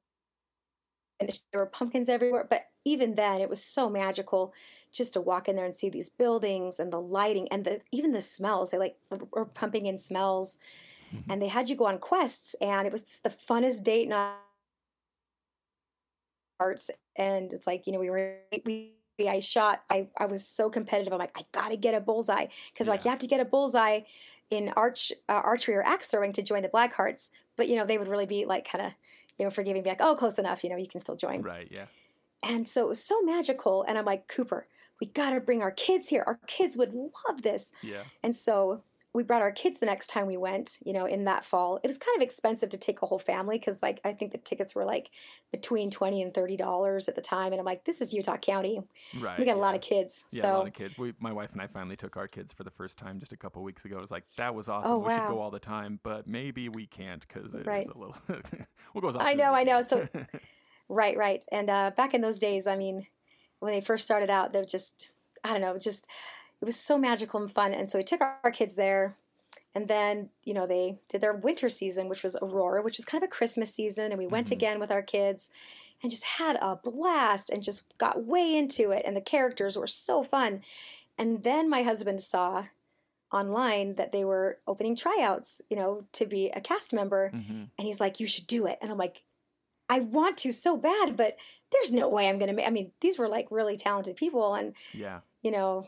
and 1.20 1.28
there 1.52 1.60
were 1.60 1.66
pumpkins 1.66 2.08
everywhere, 2.08 2.46
but 2.48 2.68
even 2.84 3.14
then, 3.14 3.42
it 3.42 3.50
was 3.50 3.62
so 3.62 3.90
magical 3.90 4.54
just 4.90 5.12
to 5.12 5.20
walk 5.20 5.48
in 5.48 5.56
there 5.56 5.66
and 5.66 5.74
see 5.74 5.90
these 5.90 6.08
buildings 6.08 6.80
and 6.80 6.90
the 6.90 7.00
lighting 7.00 7.46
and 7.50 7.64
the 7.64 7.80
even 7.92 8.12
the 8.12 8.22
smells. 8.22 8.70
They 8.70 8.78
like 8.78 8.96
were 9.10 9.44
pumping 9.44 9.86
in 9.86 9.98
smells, 9.98 10.56
and 11.28 11.42
they 11.42 11.48
had 11.48 11.68
you 11.68 11.76
go 11.76 11.86
on 11.86 11.98
quests, 11.98 12.54
and 12.60 12.86
it 12.86 12.92
was 12.92 13.20
the 13.22 13.30
funnest 13.30 13.84
date 13.84 14.08
night. 14.08 14.36
Arts 16.58 16.90
and 17.16 17.52
it's 17.54 17.66
like 17.66 17.86
you 17.86 17.92
know 17.92 18.00
we 18.00 18.10
were 18.10 18.36
we 18.66 18.92
I 19.26 19.40
shot 19.40 19.82
I 19.88 20.08
I 20.18 20.26
was 20.26 20.46
so 20.46 20.68
competitive 20.68 21.12
I'm 21.12 21.18
like 21.18 21.36
I 21.36 21.42
gotta 21.52 21.76
get 21.76 21.94
a 21.94 22.00
bullseye 22.00 22.46
because 22.72 22.86
like 22.86 23.04
you 23.04 23.10
have 23.10 23.20
to 23.20 23.26
get 23.26 23.40
a 23.40 23.46
bullseye 23.46 24.00
in 24.50 24.68
arch 24.76 25.10
uh, 25.28 25.32
archery 25.32 25.74
or 25.74 25.82
axe 25.82 26.08
throwing 26.08 26.34
to 26.34 26.42
join 26.42 26.62
the 26.62 26.68
Black 26.68 26.92
Hearts 26.92 27.30
but 27.56 27.68
you 27.68 27.76
know 27.76 27.86
they 27.86 27.96
would 27.96 28.08
really 28.08 28.26
be 28.26 28.44
like 28.44 28.68
kind 28.70 28.84
of 28.84 28.92
you 29.40 29.44
know 29.46 29.50
forgiving 29.50 29.82
be 29.82 29.88
like 29.88 30.00
oh 30.00 30.14
close 30.14 30.38
enough 30.38 30.62
you 30.62 30.70
know 30.70 30.76
you 30.76 30.86
can 30.86 31.00
still 31.00 31.16
join 31.16 31.42
Right. 31.42 31.66
Yeah. 31.70 31.86
and 32.44 32.68
so 32.68 32.82
it 32.84 32.88
was 32.88 33.02
so 33.02 33.20
magical 33.22 33.82
and 33.88 33.98
I'm 33.98 34.04
like 34.04 34.28
Cooper 34.28 34.68
we 35.00 35.06
gotta 35.08 35.40
bring 35.40 35.62
our 35.62 35.70
kids 35.72 36.08
here 36.08 36.22
our 36.26 36.38
kids 36.46 36.76
would 36.76 36.92
love 36.94 37.42
this 37.42 37.72
Yeah. 37.82 38.02
and 38.22 38.36
so 38.36 38.82
we 39.12 39.24
brought 39.24 39.42
our 39.42 39.50
kids 39.50 39.80
the 39.80 39.86
next 39.86 40.06
time 40.06 40.26
we 40.26 40.36
went, 40.36 40.78
you 40.84 40.92
know, 40.92 41.04
in 41.04 41.24
that 41.24 41.44
fall. 41.44 41.80
It 41.82 41.88
was 41.88 41.98
kind 41.98 42.14
of 42.16 42.22
expensive 42.22 42.68
to 42.70 42.76
take 42.78 43.02
a 43.02 43.06
whole 43.06 43.18
family 43.18 43.58
because, 43.58 43.82
like, 43.82 44.00
I 44.04 44.12
think 44.12 44.30
the 44.30 44.38
tickets 44.38 44.72
were 44.74 44.84
like 44.84 45.10
between 45.50 45.90
twenty 45.90 46.22
and 46.22 46.32
thirty 46.32 46.56
dollars 46.56 47.08
at 47.08 47.16
the 47.16 47.20
time. 47.20 47.52
And 47.52 47.58
I'm 47.58 47.64
like, 47.66 47.84
this 47.84 48.00
is 48.00 48.14
Utah 48.14 48.36
County. 48.36 48.80
Right. 49.18 49.36
We 49.38 49.44
got 49.44 49.56
a 49.56 49.60
lot 49.60 49.74
of 49.74 49.80
kids, 49.80 50.24
Yeah, 50.30 50.42
so 50.42 50.48
a 50.48 50.58
lot 50.58 50.66
of 50.68 50.74
kids. 50.74 50.96
We, 50.96 51.12
my 51.18 51.32
wife 51.32 51.50
and 51.52 51.60
I 51.60 51.66
finally 51.66 51.96
took 51.96 52.16
our 52.16 52.28
kids 52.28 52.52
for 52.52 52.62
the 52.62 52.70
first 52.70 52.98
time 52.98 53.18
just 53.18 53.32
a 53.32 53.36
couple 53.36 53.62
weeks 53.64 53.84
ago. 53.84 53.98
It 53.98 54.02
was 54.02 54.12
like 54.12 54.24
that 54.36 54.54
was 54.54 54.68
awesome. 54.68 54.92
Oh, 54.92 54.98
we 54.98 55.10
should 55.10 55.26
go 55.28 55.40
all 55.40 55.50
the 55.50 55.58
time, 55.58 55.98
but 56.04 56.28
maybe 56.28 56.68
we 56.68 56.86
can't 56.86 57.26
because 57.26 57.52
it 57.54 57.62
is 57.62 57.66
Right. 57.66 57.86
a 57.86 57.98
little. 57.98 58.16
we'll 58.94 59.02
go 59.02 59.08
as 59.08 59.16
I 59.18 59.34
know, 59.34 59.52
I 59.54 59.64
know. 59.64 59.82
So- 59.82 60.06
right, 60.88 61.16
right. 61.16 61.42
And 61.50 61.68
uh, 61.68 61.90
back 61.96 62.14
in 62.14 62.20
those 62.20 62.38
days, 62.38 62.66
I 62.68 62.76
mean, 62.76 63.06
when 63.58 63.72
they 63.72 63.80
first 63.80 64.04
started 64.04 64.30
out, 64.30 64.52
they 64.52 64.60
were 64.60 64.64
just, 64.64 65.10
I 65.44 65.48
don't 65.50 65.60
know, 65.60 65.76
just 65.78 66.06
it 66.60 66.64
was 66.64 66.76
so 66.76 66.98
magical 66.98 67.40
and 67.40 67.50
fun. 67.50 67.72
And 67.72 67.88
so 67.90 67.98
we 67.98 68.04
took 68.04 68.20
our, 68.20 68.38
our 68.44 68.50
kids 68.50 68.76
there. 68.76 69.16
And 69.74 69.86
then, 69.88 70.30
you 70.44 70.52
know, 70.52 70.66
they 70.66 70.98
did 71.08 71.20
their 71.20 71.32
winter 71.32 71.68
season, 71.68 72.08
which 72.08 72.22
was 72.24 72.36
Aurora, 72.42 72.82
which 72.82 72.96
was 72.98 73.04
kind 73.04 73.22
of 73.22 73.28
a 73.28 73.30
Christmas 73.30 73.72
season. 73.72 74.06
And 74.10 74.18
we 74.18 74.26
went 74.26 74.48
Mhm. 74.48 74.52
again 74.52 74.80
with 74.80 74.90
our 74.90 75.02
kids 75.02 75.50
and 76.02 76.10
just 76.10 76.24
had 76.24 76.56
a 76.56 76.76
blast 76.76 77.50
and 77.50 77.62
just 77.62 77.96
got 77.96 78.24
way 78.24 78.56
into 78.56 78.90
it. 78.90 79.02
And 79.06 79.16
the 79.16 79.20
characters 79.20 79.76
were 79.78 79.86
so 79.86 80.22
fun. 80.22 80.62
And 81.16 81.44
then 81.44 81.70
my 81.70 81.82
husband 81.84 82.20
saw 82.20 82.66
online 83.32 83.94
that 83.94 84.10
they 84.10 84.24
were 84.24 84.58
opening 84.66 84.96
tryouts, 84.96 85.62
you 85.70 85.76
know, 85.76 86.04
to 86.12 86.26
be 86.26 86.48
a 86.50 86.60
cast 86.60 86.92
member. 86.92 87.30
Mhm. 87.32 87.68
And 87.78 87.86
he's 87.86 88.00
like, 88.00 88.18
you 88.18 88.26
should 88.26 88.46
do 88.48 88.66
it. 88.66 88.78
And 88.82 88.90
I'm 88.90 88.98
like, 88.98 89.22
I 89.88 90.00
want 90.00 90.36
to 90.38 90.52
so 90.52 90.76
bad, 90.76 91.16
but 91.16 91.36
there's 91.70 91.92
no 91.92 92.08
way 92.08 92.28
I'm 92.28 92.38
going 92.38 92.48
to 92.48 92.54
make, 92.54 92.66
I 92.66 92.70
mean, 92.70 92.92
these 93.00 93.18
were 93.18 93.28
like 93.28 93.46
really 93.50 93.76
talented 93.76 94.16
people 94.16 94.54
and, 94.54 94.74
Yeah. 94.92 95.20
you 95.42 95.50
know, 95.52 95.86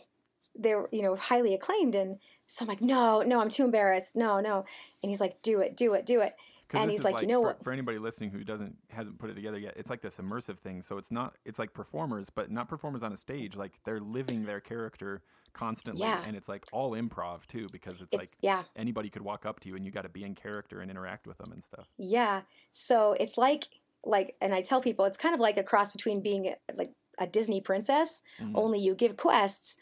they 0.58 0.74
were, 0.74 0.88
you 0.92 1.02
know, 1.02 1.16
highly 1.16 1.54
acclaimed. 1.54 1.94
And 1.94 2.18
so 2.46 2.64
I'm 2.64 2.68
like, 2.68 2.80
no, 2.80 3.22
no, 3.22 3.40
I'm 3.40 3.48
too 3.48 3.64
embarrassed. 3.64 4.16
No, 4.16 4.40
no. 4.40 4.64
And 5.02 5.10
he's 5.10 5.20
like, 5.20 5.40
do 5.42 5.60
it, 5.60 5.76
do 5.76 5.94
it, 5.94 6.04
do 6.06 6.20
it 6.20 6.34
And 6.74 6.90
he's 6.90 7.00
is 7.00 7.04
like, 7.04 7.20
you 7.20 7.26
know 7.26 7.40
for, 7.40 7.48
what? 7.48 7.64
For 7.64 7.72
anybody 7.72 7.98
listening 7.98 8.30
who 8.30 8.44
doesn't 8.44 8.76
hasn't 8.88 9.18
put 9.18 9.30
it 9.30 9.34
together 9.34 9.58
yet, 9.58 9.74
it's 9.76 9.90
like 9.90 10.00
this 10.02 10.16
immersive 10.16 10.58
thing. 10.58 10.82
So 10.82 10.98
it's 10.98 11.10
not. 11.10 11.36
It's 11.44 11.58
like 11.58 11.72
performers, 11.74 12.28
but 12.30 12.50
not 12.50 12.68
performers 12.68 13.02
on 13.02 13.12
a 13.12 13.16
stage. 13.16 13.56
Like 13.56 13.72
they're 13.84 14.00
living 14.00 14.44
their 14.44 14.60
character 14.60 15.22
constantly, 15.54 16.00
Yeah. 16.06 16.22
and 16.26 16.34
it's 16.34 16.48
like 16.48 16.64
all 16.72 16.92
improv 16.92 17.46
too, 17.46 17.68
because 17.70 18.00
it's, 18.00 18.08
It's, 18.12 18.14
like 18.32 18.38
yeah, 18.40 18.62
anybody 18.74 19.10
could 19.10 19.20
walk 19.20 19.44
up 19.44 19.60
to 19.60 19.68
you 19.68 19.76
and 19.76 19.84
you 19.84 19.90
got 19.90 20.02
to 20.02 20.08
be 20.08 20.24
in 20.24 20.34
character 20.34 20.80
and 20.80 20.90
interact 20.90 21.26
with 21.26 21.36
them 21.36 21.52
and 21.52 21.62
stuff. 21.62 21.88
yeah. 21.98 22.42
So 22.70 23.14
it's 23.20 23.36
like, 23.36 23.64
like, 24.04 24.34
and 24.40 24.54
I 24.54 24.62
tell 24.62 24.80
people, 24.80 25.04
it's 25.04 25.18
kind 25.18 25.34
of 25.34 25.40
like 25.40 25.58
a 25.58 25.62
cross 25.62 25.92
between 25.92 26.22
being 26.22 26.54
like 26.74 26.92
a 27.18 27.26
Disney 27.26 27.60
princess, 27.60 28.22
Mhm. 28.40 28.52
only 28.54 28.80
you 28.80 28.94
give 28.94 29.18
quests 29.18 29.76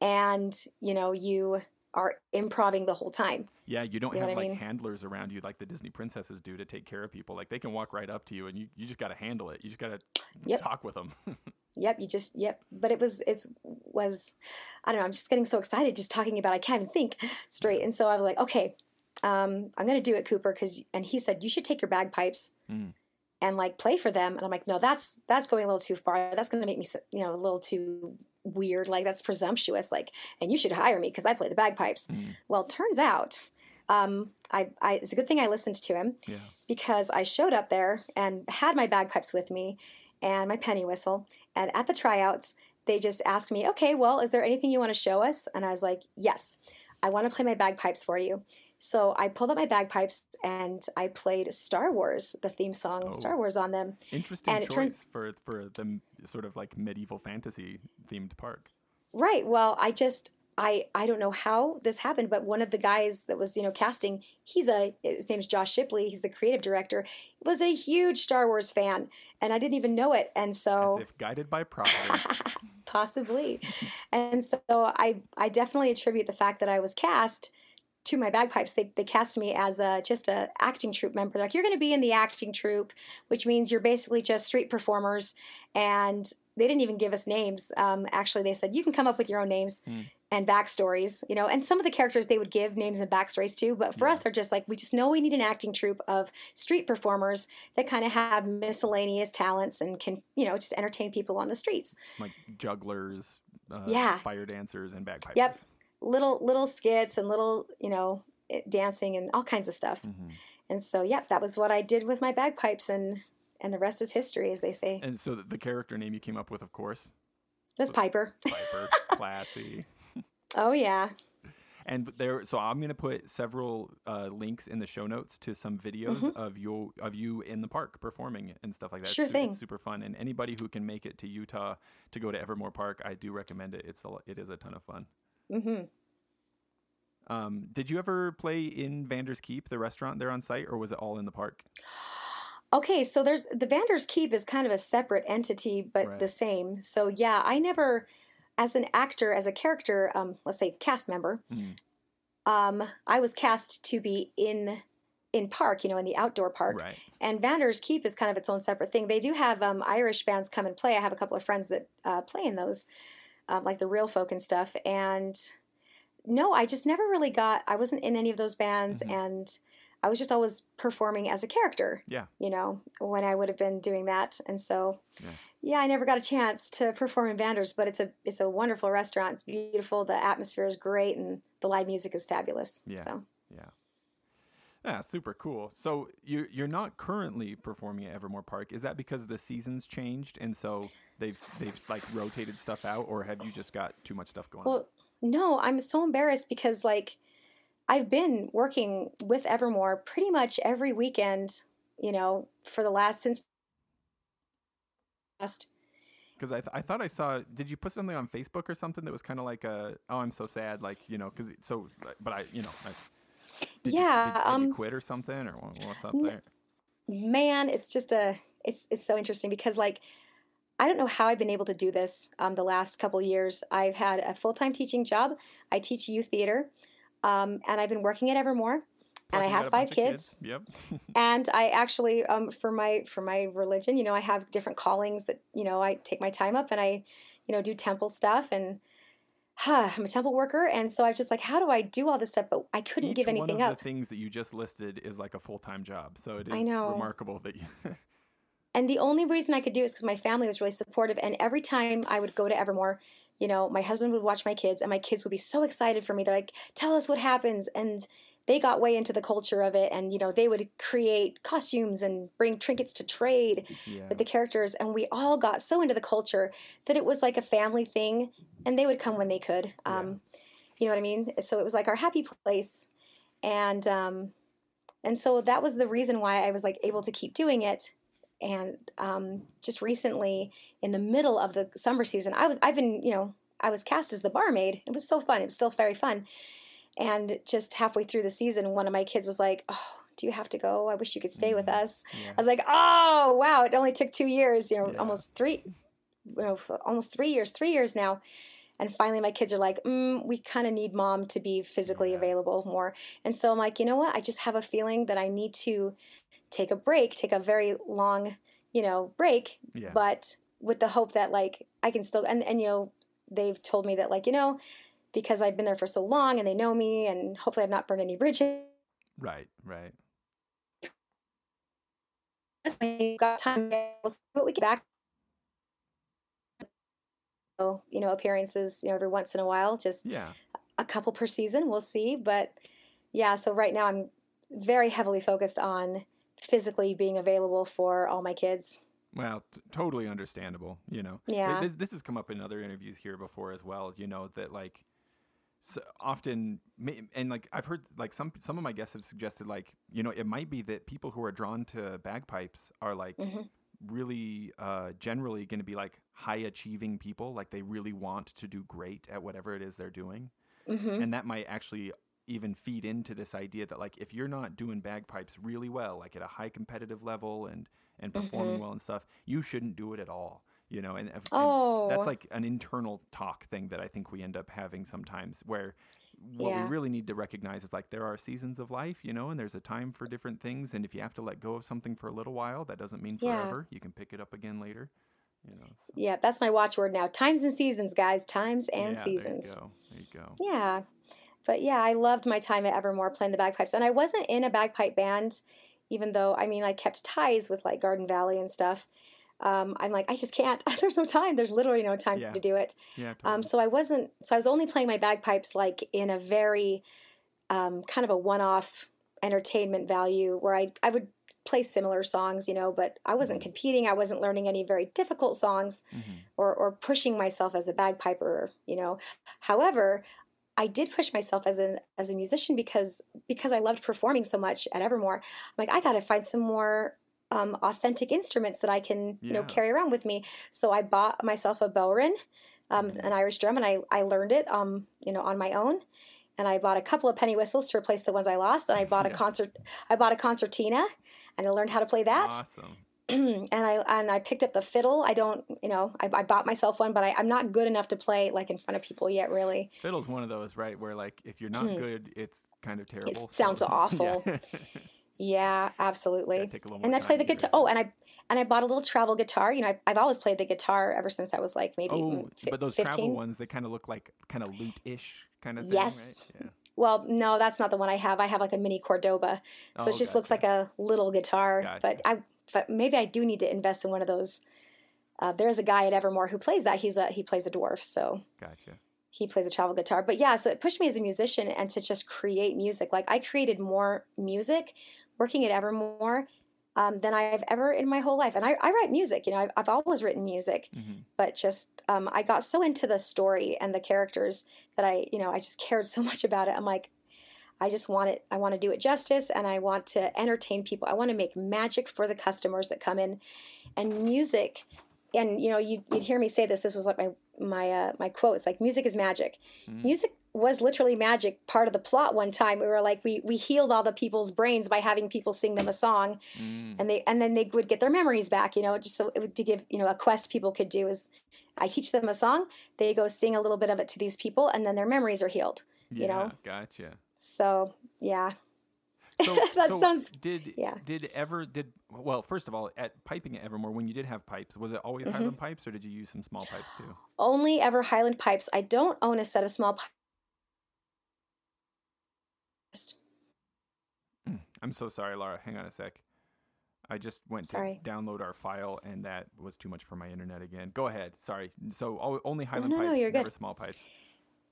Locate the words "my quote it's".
507.98-508.46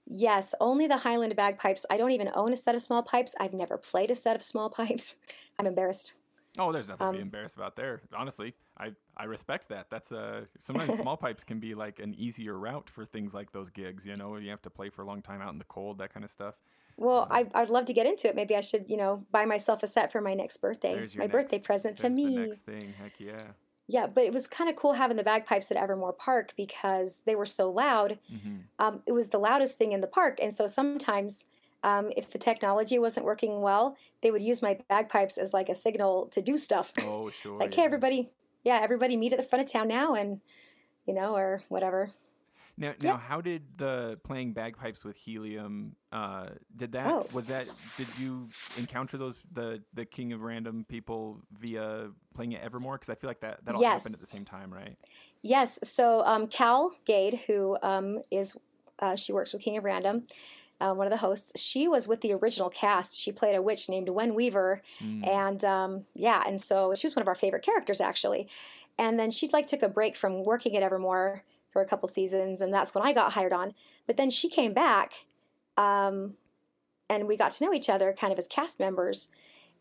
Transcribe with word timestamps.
Yes, 0.07 0.55
only 0.61 0.87
the 0.87 0.99
Highland 0.99 1.35
bagpipes. 1.37 1.87
I 1.89 1.97
don't 1.97 2.11
even 2.11 2.31
own 2.35 2.53
a 2.53 2.57
set 2.57 2.75
of 2.75 2.83
small 2.83 3.03
pipes. 3.03 3.35
I've 3.41 3.55
never 3.55 3.79
played 3.79 4.11
a 4.11 4.15
set 4.17 4.35
of 4.37 4.43
small 4.43 4.69
pipes. 4.69 5.15
I'm 5.59 5.67
embarrassed. 5.67 6.13
Oh, 6.59 6.73
there's 6.73 6.89
nothing 6.89 7.07
to 7.07 7.13
be 7.13 7.19
Um, 7.19 7.23
embarrassed 7.23 7.57
about 7.57 7.75
there. 7.77 8.03
Honestly, 8.17 8.55
I, 8.79 8.93
I 9.17 9.25
respect 9.25 9.69
that. 9.71 9.87
That's 9.91 10.13
a 10.13 10.47
sometimes 10.61 10.99
small 11.01 11.17
pipes 11.17 11.43
can 11.45 11.59
be 11.59 11.75
like 11.75 12.01
an 12.01 12.15
easier 12.17 12.59
route 12.59 12.91
for 12.91 13.07
things 13.07 13.33
like 13.33 13.53
those 13.53 13.71
gigs. 13.71 14.07
You 14.07 14.17
know, 14.17 14.37
you 14.37 14.51
have 14.51 14.63
to 14.63 14.71
play 14.71 14.91
for 14.91 15.03
a 15.03 15.07
long 15.07 15.23
time 15.23 15.41
out 15.41 15.53
in 15.53 15.59
the 15.59 15.65
cold, 15.65 15.99
that 15.99 16.13
kind 16.13 16.25
of 16.25 16.31
stuff. 16.31 16.55
Well, 16.97 17.27
I, 17.31 17.47
I'd 17.55 17.71
love 17.71 17.87
to 17.87 17.93
get 17.93 18.07
into 18.07 18.29
it. 18.29 18.37
Maybe 18.37 18.55
I 18.57 18.61
should, 18.61 18.87
you 18.89 18.97
know, 18.97 19.25
buy 19.33 19.45
myself 19.45 19.83
a 19.83 19.87
set 19.87 20.13
for 20.13 20.21
my 20.21 20.35
next 20.35 20.59
birthday. 20.59 20.95
My 20.95 21.25
next- 21.25 21.33
birthday 21.33 21.59
present 21.59 21.99
to 21.99 22.09
me. 22.09 22.37
Next 22.37 22.61
thing, 22.61 22.95
heck 23.01 23.13
yeah. 23.19 23.43
Yeah, 23.87 24.07
but 24.07 24.25
it 24.25 24.33
was 24.33 24.47
kind 24.47 24.71
of 24.71 24.77
cool 24.77 24.95
having 24.95 25.17
the 25.19 25.23
bagpipes 25.25 25.71
at 25.71 25.77
Evermore 25.77 26.15
Park 26.15 26.55
because 26.57 27.23
they 27.27 27.35
were 27.37 27.45
so 27.47 27.71
loud. 27.71 28.19
hmm 28.31 28.57
Um, 28.79 29.03
it 29.07 29.13
was 29.13 29.29
the 29.31 29.39
loudest 29.39 29.77
thing 29.77 29.93
in 29.93 30.01
the 30.01 30.07
park, 30.07 30.39
and 30.41 30.55
so 30.55 30.67
sometimes, 30.67 31.45
um, 31.83 32.11
if 32.17 32.31
the 32.31 32.39
technology 32.39 32.99
wasn't 32.99 33.27
working 33.27 33.61
well, 33.61 33.95
they 34.23 34.31
would 34.31 34.41
use 34.43 34.63
my 34.63 34.79
bagpipes 34.89 35.37
as 35.37 35.53
like 35.53 35.69
a 35.69 35.75
signal 35.75 36.29
to 36.29 36.41
do 36.41 36.57
stuff. 36.57 36.93
Oh, 37.03 37.29
sure. 37.43 37.59
like, 37.59 37.73
yeah. 37.77 37.81
hey, 37.83 37.85
everybody, 37.87 38.31
yeah, 38.63 38.81
everybody 38.83 39.17
meet 39.19 39.33
at 39.35 39.39
the 39.39 39.45
front 39.45 39.63
of 39.67 39.71
town 39.71 39.89
now, 39.89 40.15
and 40.15 40.41
you 41.07 41.13
know, 41.13 41.37
or 41.37 41.63
whatever. 41.69 42.13
Now, 42.77 42.95
now, 43.01 43.17
how 43.17 43.41
did 43.41 43.63
the 43.77 44.19
playing 44.25 44.53
bagpipes 44.53 45.05
with 45.05 45.17
helium? 45.17 45.95
Uh, 46.11 46.49
did 46.77 46.93
that 46.93 47.07
Oh. 47.07 47.27
was 47.33 47.47
that? 47.47 47.67
Did 47.97 48.09
you 48.19 48.49
encounter 48.77 49.17
those 49.17 49.39
the 49.53 49.83
the 49.95 50.05
King 50.05 50.33
of 50.33 50.43
Random 50.43 50.85
people 50.89 51.41
via 51.61 52.11
playing 52.35 52.53
it 52.53 52.63
Evermore? 52.63 52.97
Because 52.97 53.11
I 53.11 53.15
feel 53.15 53.31
like 53.31 53.41
that 53.41 53.65
that 53.65 53.75
all 53.77 53.83
happened 53.83 54.15
at 54.15 54.21
the 54.21 54.27
same 54.27 54.45
time, 54.45 54.73
right? 54.75 54.97
Yes. 55.43 55.79
So 55.85 56.25
um, 56.25 56.49
Calli 56.49 56.91
Gade, 57.05 57.41
who 57.47 57.79
um, 57.83 58.23
is 58.31 58.57
uh, 58.99 59.15
she 59.15 59.33
works 59.33 59.53
with 59.53 59.63
King 59.63 59.77
of 59.77 59.85
Random, 59.85 60.25
uh, 60.81 60.95
one 60.95 61.07
of 61.07 61.13
the 61.13 61.19
hosts. 61.19 61.61
She 61.61 61.87
was 61.87 62.09
with 62.09 62.23
the 62.23 62.33
original 62.33 62.71
cast. 62.71 63.17
She 63.17 63.31
played 63.31 63.55
a 63.55 63.63
witch 63.63 63.89
named 63.89 64.09
Wen 64.09 64.35
Weaver, 64.35 64.83
and 65.23 65.65
um, 65.65 66.07
yeah, 66.15 66.43
and 66.45 66.61
so 66.61 66.93
she 66.97 67.07
was 67.07 67.15
one 67.15 67.23
of 67.23 67.29
our 67.29 67.35
favorite 67.37 67.63
characters 67.65 68.01
actually. 68.01 68.49
And 68.99 69.19
then 69.19 69.31
she 69.31 69.49
like 69.53 69.67
took 69.67 69.83
a 69.83 69.89
break 69.89 70.17
from 70.17 70.45
working 70.45 70.77
at 70.77 70.83
Evermore 70.83 71.43
for 71.75 71.83
a 71.83 71.87
couple 71.87 72.09
seasons, 72.09 72.63
and 72.63 72.73
that's 72.73 72.95
when 72.95 73.05
I 73.05 73.13
got 73.13 73.33
hired 73.33 73.53
on. 73.53 73.75
But 74.07 74.17
then 74.17 74.31
she 74.31 74.49
came 74.49 74.73
back, 74.73 75.13
um, 75.77 76.35
and 77.11 77.27
we 77.27 77.37
got 77.37 77.51
to 77.51 77.65
know 77.65 77.75
each 77.75 77.91
other 77.91 78.15
kind 78.19 78.33
of 78.33 78.39
as 78.39 78.47
cast 78.47 78.81
members. 78.81 79.29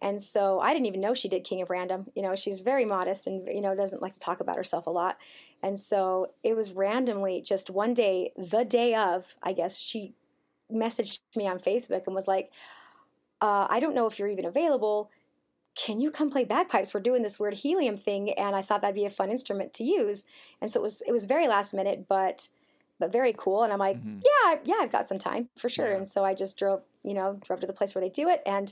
And 0.01 0.21
so 0.21 0.59
I 0.59 0.73
didn't 0.73 0.87
even 0.87 0.99
know 0.99 1.13
she 1.13 1.29
did 1.29 1.45
King 1.45 1.61
of 1.61 1.69
Random. 1.69 2.07
You 2.15 2.23
know, 2.23 2.35
she's 2.35 2.59
very 2.59 2.83
modest 2.83 3.27
and 3.27 3.47
you 3.47 3.61
know 3.61 3.75
doesn't 3.75 4.01
like 4.01 4.11
to 4.13 4.19
talk 4.19 4.41
about 4.41 4.57
herself 4.57 4.87
a 4.87 4.89
lot. 4.89 5.17
And 5.61 5.79
so 5.79 6.31
it 6.43 6.57
was 6.57 6.73
randomly 6.73 7.41
just 7.41 7.69
one 7.69 7.93
day, 7.93 8.33
the 8.35 8.65
day 8.65 8.95
of, 8.95 9.35
I 9.41 9.53
guess 9.53 9.79
she 9.79 10.13
messaged 10.69 11.19
me 11.37 11.47
on 11.47 11.59
Facebook 11.59 12.05
and 12.05 12.15
was 12.15 12.27
like, 12.27 12.51
uh, 13.39 13.67
"I 13.69 13.79
don't 13.79 13.95
know 13.95 14.07
if 14.07 14.19
you're 14.19 14.27
even 14.27 14.45
available. 14.45 15.09
Can 15.75 15.99
you 16.01 16.11
come 16.11 16.29
play 16.29 16.43
bagpipes? 16.45 16.93
We're 16.93 16.99
doing 16.99 17.23
this 17.23 17.39
weird 17.39 17.55
helium 17.55 17.97
thing, 17.97 18.31
and 18.31 18.55
I 18.55 18.61
thought 18.61 18.81
that'd 18.81 18.95
be 18.95 19.05
a 19.05 19.09
fun 19.09 19.31
instrument 19.31 19.73
to 19.73 19.83
use." 19.83 20.25
And 20.61 20.69
so 20.71 20.79
it 20.79 20.83
was 20.83 21.01
it 21.07 21.11
was 21.11 21.25
very 21.25 21.47
last 21.47 21.73
minute, 21.73 22.05
but 22.07 22.47
but 22.99 23.11
very 23.11 23.33
cool. 23.35 23.63
And 23.63 23.73
I'm 23.73 23.79
like, 23.79 23.97
Mhm. 23.97 24.21
yeah, 24.23 24.59
yeah, 24.63 24.75
I've 24.81 24.91
got 24.91 25.07
some 25.07 25.17
time 25.17 25.49
for 25.57 25.67
sure. 25.67 25.89
Yeah. 25.89 25.97
And 25.97 26.07
so 26.07 26.23
I 26.23 26.33
just 26.35 26.57
drove, 26.57 26.83
you 27.03 27.13
know, 27.15 27.39
drove 27.43 27.59
to 27.61 27.67
the 27.67 27.73
place 27.73 27.95
where 27.95 28.01
they 28.03 28.09
do 28.09 28.29
it, 28.29 28.41
and 28.45 28.71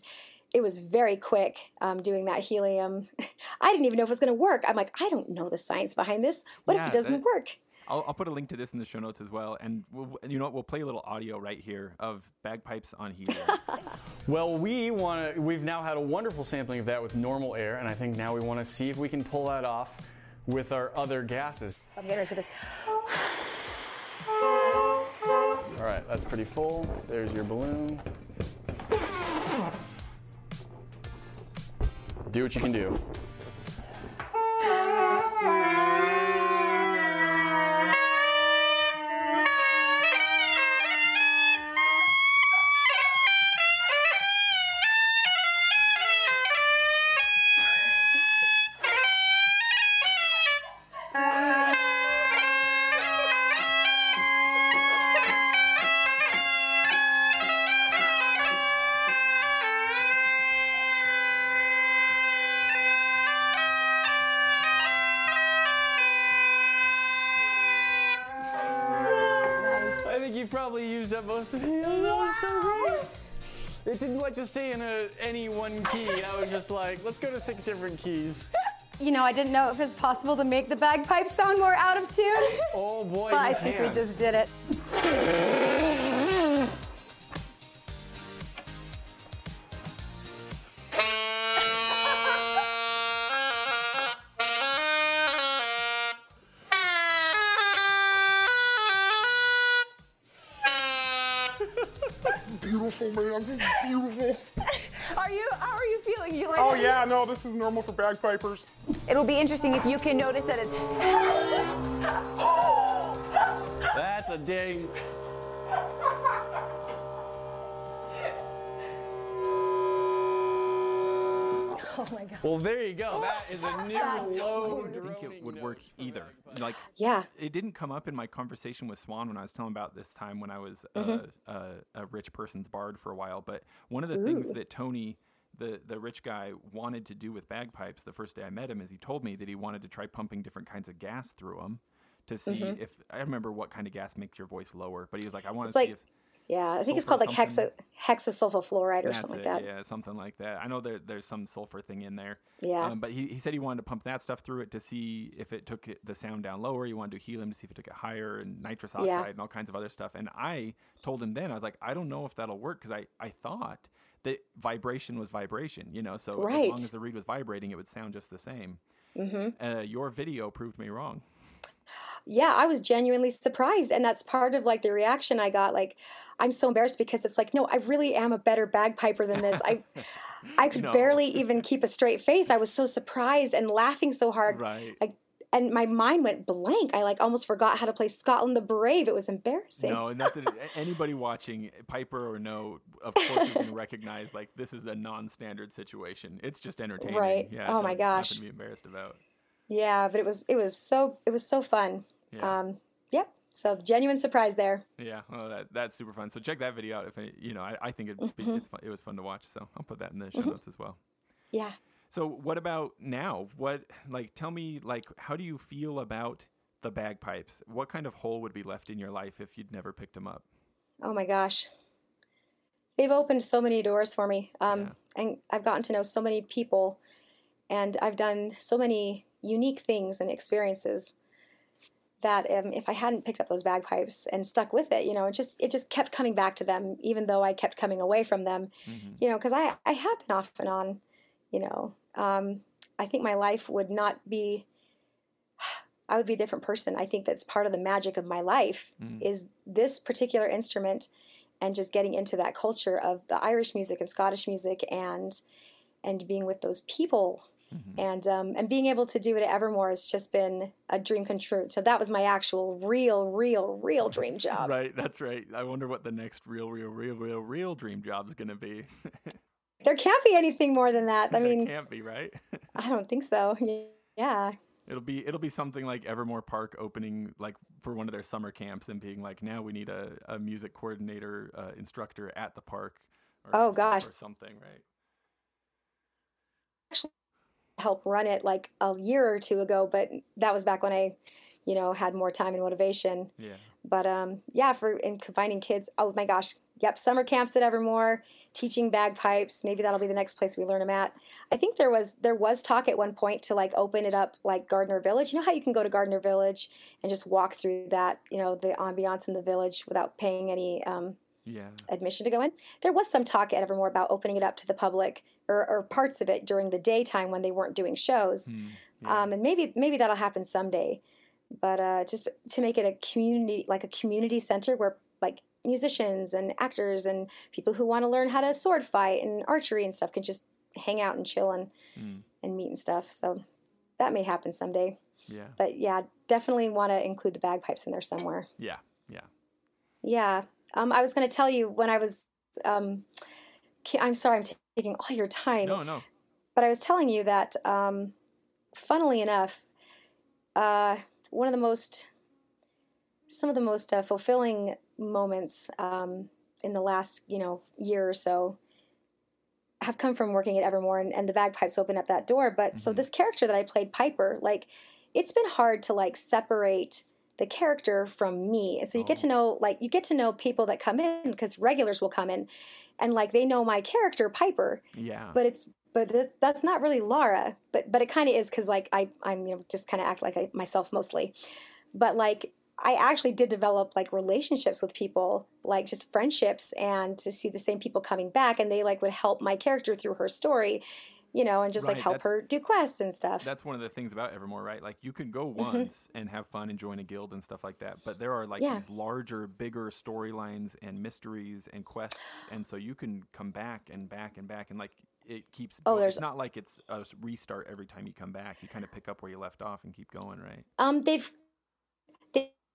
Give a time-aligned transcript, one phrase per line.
[0.54, 3.08] it was very quick um, doing that helium.
[3.62, 4.64] I didn't even know if it was going to work.
[4.68, 6.46] I'm like, I don't know the science behind this.
[6.66, 7.58] What Yeah, if it doesn't that- work?
[7.92, 10.18] I'll, I'll put a link to this in the show notes as well, and we'll,
[10.26, 10.54] you know what?
[10.54, 13.38] We'll play a little audio right here of bagpipes on helium.
[14.28, 15.42] Well, we want to.
[15.42, 18.36] We've now had a wonderful sampling of that with normal air, and I think now
[18.36, 19.98] we want to see if we can pull that off
[20.46, 21.86] with our other gases.
[21.98, 22.48] I'm getting ready for this.
[25.80, 26.88] All right, that's pretty full.
[27.08, 28.00] There's your balloon.
[32.30, 33.00] Do what you can do.
[74.34, 74.44] Great.
[74.44, 76.24] It didn't let you stay in a, any one key.
[76.24, 78.46] I was just like, let's go to six different keys.
[79.00, 81.98] You know, I didn't know if it's possible to make the bagpipes sound more out
[81.98, 82.28] of tune,
[82.76, 84.48] Oh boy, but I think we just did it.
[104.00, 104.38] beautiful.
[105.18, 105.48] Are you?
[105.52, 106.36] How are you feeling?
[106.36, 106.60] You like?
[106.60, 108.68] Oh, yeah, no, this is normal for bagpipers.
[109.10, 110.72] It'll be interesting if you can notice that it's.
[113.96, 114.88] That's a ding.
[121.98, 122.40] Oh my god.
[122.44, 123.10] Well, there you go.
[123.14, 123.96] Oh, that is a new
[124.40, 124.86] low.
[124.88, 126.26] I think it would work either.
[126.60, 127.24] Like, Yeah.
[127.40, 130.14] it didn't come up in my conversation with Swan when I was telling about this
[130.14, 131.52] time when I was uh, Mm-hmm.
[131.52, 133.42] a, a, a rich person's bard for a while.
[133.42, 135.18] But one of the things that Tony,
[135.58, 138.82] the the rich guy, wanted to do with bagpipes the first day I met him
[138.82, 141.58] is he told me that he wanted to try pumping different kinds of gas through
[141.62, 141.80] them
[142.28, 142.82] to see mm-hmm.
[142.82, 145.08] if I remember what kind of gas makes your voice lower.
[145.12, 146.12] But he was like, I want to It's see like if
[146.48, 147.66] Yeah, I think it's called like something.
[147.66, 147.72] hexa
[148.08, 149.64] hexasulfur fluoride or That's something it, like that.
[149.64, 150.60] Yeah, something like that.
[150.62, 152.40] I know there, there's some sulfur thing in there.
[152.62, 152.88] Yeah.
[152.88, 155.32] Um, but he, he said he wanted to pump that stuff through it to see
[155.38, 156.86] if it took the sound down lower.
[156.86, 159.08] He wanted to do helium to see if it took it higher and nitrous oxide
[159.08, 159.26] Yeah.
[159.28, 160.12] and all kinds of other stuff.
[160.16, 162.92] And I told him then, I was like, I don't know if that'll work because
[162.92, 163.88] I, I thought
[164.24, 167.78] that vibration was vibration, you know, so as long as the reed was vibrating, it
[167.78, 168.78] would sound just the same.
[169.18, 169.64] Mm-hmm.
[169.66, 171.22] Uh, your video proved me wrong.
[172.26, 173.92] Yeah, I was genuinely surprised.
[173.92, 175.74] And that's part of like the reaction I got.
[175.74, 175.98] Like,
[176.40, 179.62] I'm so embarrassed because it's like, no, I really am a better bagpiper than this.
[179.66, 179.84] I
[180.58, 180.92] I could No.
[180.92, 182.50] barely even keep a straight face.
[182.50, 184.60] I was so surprised and laughing so hard.
[184.60, 184.96] Right.
[185.02, 185.14] I,
[185.54, 186.96] and my mind went blank.
[186.96, 189.08] I like almost forgot how to play Scotland the Brave.
[189.08, 189.92] It was embarrassing.
[189.92, 190.46] No, not that
[190.76, 195.74] anybody watching, Piper or no, of course you can recognize like this is a non-standard
[195.74, 196.40] situation.
[196.42, 197.18] It's just entertaining.
[197.18, 197.50] Right.
[197.52, 197.66] Yeah.
[197.68, 198.32] Oh my gosh.
[198.32, 199.18] Nothing to be embarrassed about.
[199.72, 202.04] Yeah, but it was it was so it was so fun.
[202.34, 202.60] Yeah.
[202.60, 202.78] Um,
[203.12, 203.30] yep.
[203.54, 204.84] So genuine surprise there.
[204.98, 206.30] Yeah, well, that that's super fun.
[206.30, 207.62] So check that video out if any, you know.
[207.62, 208.58] I, I think it'd be, Mm-hmm.
[208.58, 209.44] it's fun, it was fun to watch.
[209.46, 210.98] So I'll put that in the show notes as well.
[211.52, 211.72] Yeah.
[212.10, 213.48] So what about now?
[213.56, 216.46] What like tell me like how do you feel about
[216.82, 217.64] the bagpipes?
[217.68, 220.28] What kind of hole would be left in your life if you'd never picked them
[220.28, 220.44] up?
[221.02, 221.68] Oh my gosh.
[222.98, 224.52] They've opened so many doors for me.
[224.60, 227.00] Um, And I've gotten to know so many people,
[227.70, 231.14] and I've done so many unique things and experiences
[232.22, 235.26] that um, if I hadn't picked up those bagpipes and stuck with it, you know,
[235.26, 238.24] it just it just kept coming back to them, even though I kept coming away
[238.24, 238.70] from them,
[239.20, 241.02] you know, because I I have been off and on,
[241.52, 241.94] you know.
[242.16, 242.62] Um,
[243.00, 244.66] I think my life would not be.
[246.10, 246.96] I would be a different person.
[246.98, 248.92] I think that's part of the magic of my life
[249.22, 251.08] is this particular instrument,
[251.62, 255.42] and just getting into that culture of the Irish music and Scottish music and
[256.04, 257.46] and being with those people
[257.98, 261.26] and um, and being able to do it at Evermore has just been a dream
[261.26, 261.68] come true.
[261.70, 264.70] So that was my actual, real, real, real dream job.
[264.70, 265.46] Right, that's right.
[265.56, 268.56] I wonder what the next real, real, real, real, real dream job is going to
[268.56, 268.86] be.
[269.84, 271.34] There can't be anything more than that.
[271.34, 272.32] I mean, can't be, right?
[272.76, 273.58] I don't think so.
[274.16, 274.52] Yeah.
[274.88, 278.52] It'll be it'll be something like Evermore Park opening like for one of their summer
[278.52, 282.62] camps and being like now we need a, a music coordinator uh, instructor at the
[282.62, 282.98] park.
[283.46, 284.06] Or, Oh, or gosh.
[284.06, 284.82] or something, right?
[287.82, 291.16] Help run it like a year or two ago, but that was back when I,
[291.66, 293.30] you know, had more time and motivation.
[293.38, 293.56] Yeah.
[293.84, 298.24] But um, yeah, for in combining kids, oh my gosh, yep, summer camps at Evermore,
[298.54, 299.64] teaching bagpipes.
[299.64, 301.14] Maybe that'll be the next place we learn them at.
[301.52, 304.38] I think there was there was talk at one point to like open it up
[304.44, 305.34] like Gardner Village.
[305.34, 306.70] You know how you can go to Gardner Village
[307.02, 310.84] and just walk through that, you know, the ambiance in the village without paying any
[310.86, 311.16] um,
[311.46, 311.70] Yeah.
[311.90, 312.52] admission to go in.
[312.82, 315.82] There was some talk at Evermore about opening it up to the public or, or
[315.84, 318.46] parts of it during the daytime when they weren't doing shows.
[318.48, 318.68] Mm,
[319.02, 319.24] yeah.
[319.24, 321.02] Um, and maybe maybe that'll happen someday.
[321.60, 326.34] But uh, just to make it a community, like a community center where like musicians
[326.34, 329.94] and actors and people who want to learn how to sword fight and archery and
[329.94, 330.44] stuff can just
[330.86, 331.70] hang out and chill and
[332.00, 332.22] Mm.
[332.42, 333.12] and meet and stuff.
[333.12, 333.44] So
[333.98, 334.98] that may happen someday.
[335.28, 335.48] yeah.
[335.58, 338.48] But yeah, definitely want to include the bagpipes in there somewhere.
[338.58, 338.78] Yeah.
[339.10, 339.22] Yeah.
[340.02, 340.44] Yeah.
[340.74, 342.26] Um, I was going to tell you when I was.
[342.66, 343.04] Um,
[344.00, 344.44] I'm sorry, I'm
[344.76, 345.68] taking all your time.
[345.68, 346.04] No, no.
[346.54, 348.14] But I was telling you that, um,
[348.76, 349.62] funnily enough,
[350.56, 350.98] uh,
[351.30, 352.08] one of the most,
[353.28, 356.30] some of the most uh, fulfilling moments um,
[356.62, 358.58] in the last, you know, year or so
[359.82, 362.52] have come from working at Evermore, and, and the bagpipes opened up that door.
[362.52, 364.68] But so this character that I played, Piper, like,
[365.14, 367.04] it's been hard to like separate
[367.38, 369.30] the character from me, and so you get to oh.
[369.30, 372.48] know, like, you get to know people that come in because regulars will come in,
[373.00, 375.32] and like they know my character, Piper Yeah.
[375.34, 377.58] but it's but th- that's not really Laura.
[377.72, 380.08] But but it kind of is because like I I'm you know just kind of
[380.08, 381.34] act like I, myself mostly.
[381.94, 382.54] But like
[382.84, 387.60] I actually did develop like relationships with people, like just friendships, and to see the
[387.60, 390.82] same people coming back, and they like would help my character through her story,
[391.34, 393.44] you know, and just like help her do quests and stuff.
[393.44, 394.82] That's one of the things about Evermore, right?
[394.84, 395.60] Like you can go Mm-hmm.
[395.78, 398.46] once and have fun and join a guild and stuff like that, but there are
[398.48, 398.76] like Yeah.
[398.76, 402.20] these larger, bigger storylines and mysteries and quests,
[402.52, 404.92] and so you can come back and back and back and like
[405.28, 405.80] it keeps.
[405.86, 408.58] Oh, there's- It's not like it's a restart every time you come back.
[408.62, 410.64] You kind of pick up where you left off and keep going, right?
[410.80, 411.38] Um, they've they,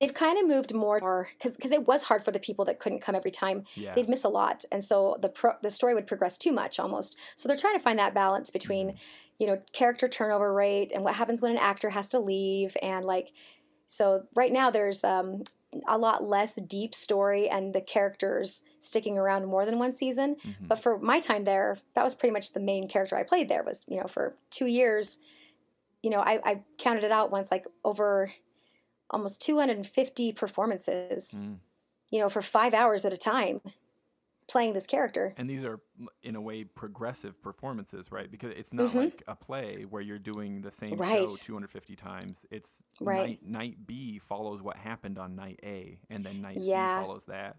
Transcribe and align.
they've 0.00 0.14
kind 0.14 0.38
of 0.38 0.46
moved 0.46 0.74
more 0.74 1.28
because 1.32 1.56
because 1.56 1.72
it 1.72 1.86
was 1.86 2.04
hard 2.04 2.24
for 2.24 2.30
the 2.30 2.38
people 2.38 2.64
that 2.66 2.78
couldn't 2.78 3.00
come 3.00 3.14
every 3.14 3.30
time. 3.30 3.64
Yeah. 3.74 3.94
They'd 3.94 4.08
miss 4.08 4.24
a 4.24 4.28
lot, 4.28 4.64
and 4.70 4.84
so 4.84 5.16
the 5.20 5.28
pro, 5.28 5.52
the 5.62 5.70
story 5.70 5.94
would 5.94 6.06
progress 6.06 6.38
too 6.38 6.52
much 6.52 6.78
almost. 6.78 7.18
So 7.36 7.48
they're 7.48 7.56
trying 7.56 7.76
to 7.76 7.82
find 7.82 7.98
that 7.98 8.14
balance 8.14 8.50
between, 8.50 8.96
you 9.38 9.46
know, 9.46 9.58
character 9.72 10.08
turnover 10.08 10.52
rate 10.52 10.92
and 10.94 11.04
what 11.04 11.14
happens 11.14 11.42
when 11.42 11.52
an 11.52 11.58
actor 11.58 11.90
has 11.90 12.10
to 12.10 12.18
leave, 12.18 12.76
and 12.82 13.04
like, 13.04 13.32
so 13.88 14.24
right 14.34 14.52
now 14.52 14.70
there's 14.70 15.04
um 15.04 15.42
a 15.88 15.98
lot 15.98 16.24
less 16.24 16.54
deep 16.56 16.94
story 16.94 17.48
and 17.48 17.74
the 17.74 17.80
characters 17.80 18.62
sticking 18.80 19.18
around 19.18 19.46
more 19.46 19.66
than 19.66 19.78
one 19.78 19.92
season. 19.92 20.36
But 20.60 20.76
for 20.76 20.98
my 20.98 21.20
time 21.20 21.44
there, 21.44 21.78
that 21.94 22.04
was 22.04 22.14
pretty 22.14 22.32
much 22.32 22.52
the 22.54 22.60
main 22.60 22.88
character 22.88 23.14
I 23.14 23.24
played 23.24 23.48
there 23.48 23.62
was, 23.62 23.84
you 23.86 23.98
know, 23.98 24.06
for 24.06 24.36
two 24.48 24.66
years, 24.66 25.18
you 26.02 26.08
know, 26.08 26.20
I, 26.20 26.40
I 26.44 26.62
counted 26.78 27.04
it 27.04 27.12
out 27.12 27.30
once 27.30 27.50
like 27.50 27.66
over 27.84 28.32
almost 29.10 29.42
250 29.42 30.32
performances, 30.32 31.34
Mm. 31.34 31.60
you 32.10 32.18
know, 32.20 32.28
for 32.30 32.42
five 32.42 32.74
hours 32.74 33.04
at 33.04 33.12
a 33.12 33.18
time 33.18 33.60
playing 34.48 34.74
this 34.74 34.86
character. 34.86 35.34
And 35.36 35.50
these 35.50 35.64
are, 35.64 35.80
in 36.22 36.34
a 36.34 36.40
way, 36.40 36.64
progressive 36.64 37.42
performances, 37.42 38.10
right? 38.10 38.30
Because 38.30 38.52
it's 38.56 38.72
not 38.72 38.94
Mhm. 38.94 38.96
like 38.96 39.22
a 39.28 39.36
play 39.36 39.84
where 39.84 40.00
you're 40.00 40.18
doing 40.18 40.62
the 40.62 40.70
same 40.70 41.00
Right. 41.00 41.02
show 41.02 41.36
250 41.36 41.94
times. 41.94 42.46
It's 42.50 42.80
Right. 43.00 43.38
night, 43.38 43.42
night 43.44 43.86
B 43.86 44.18
follows 44.18 44.62
what 44.62 44.76
happened 44.76 45.18
on 45.18 45.36
night 45.36 45.60
A, 45.62 46.00
and 46.08 46.24
then 46.24 46.40
night 46.40 46.62
Yeah. 46.62 46.64
C 46.64 46.86
follows 46.88 47.26
that. 47.26 47.58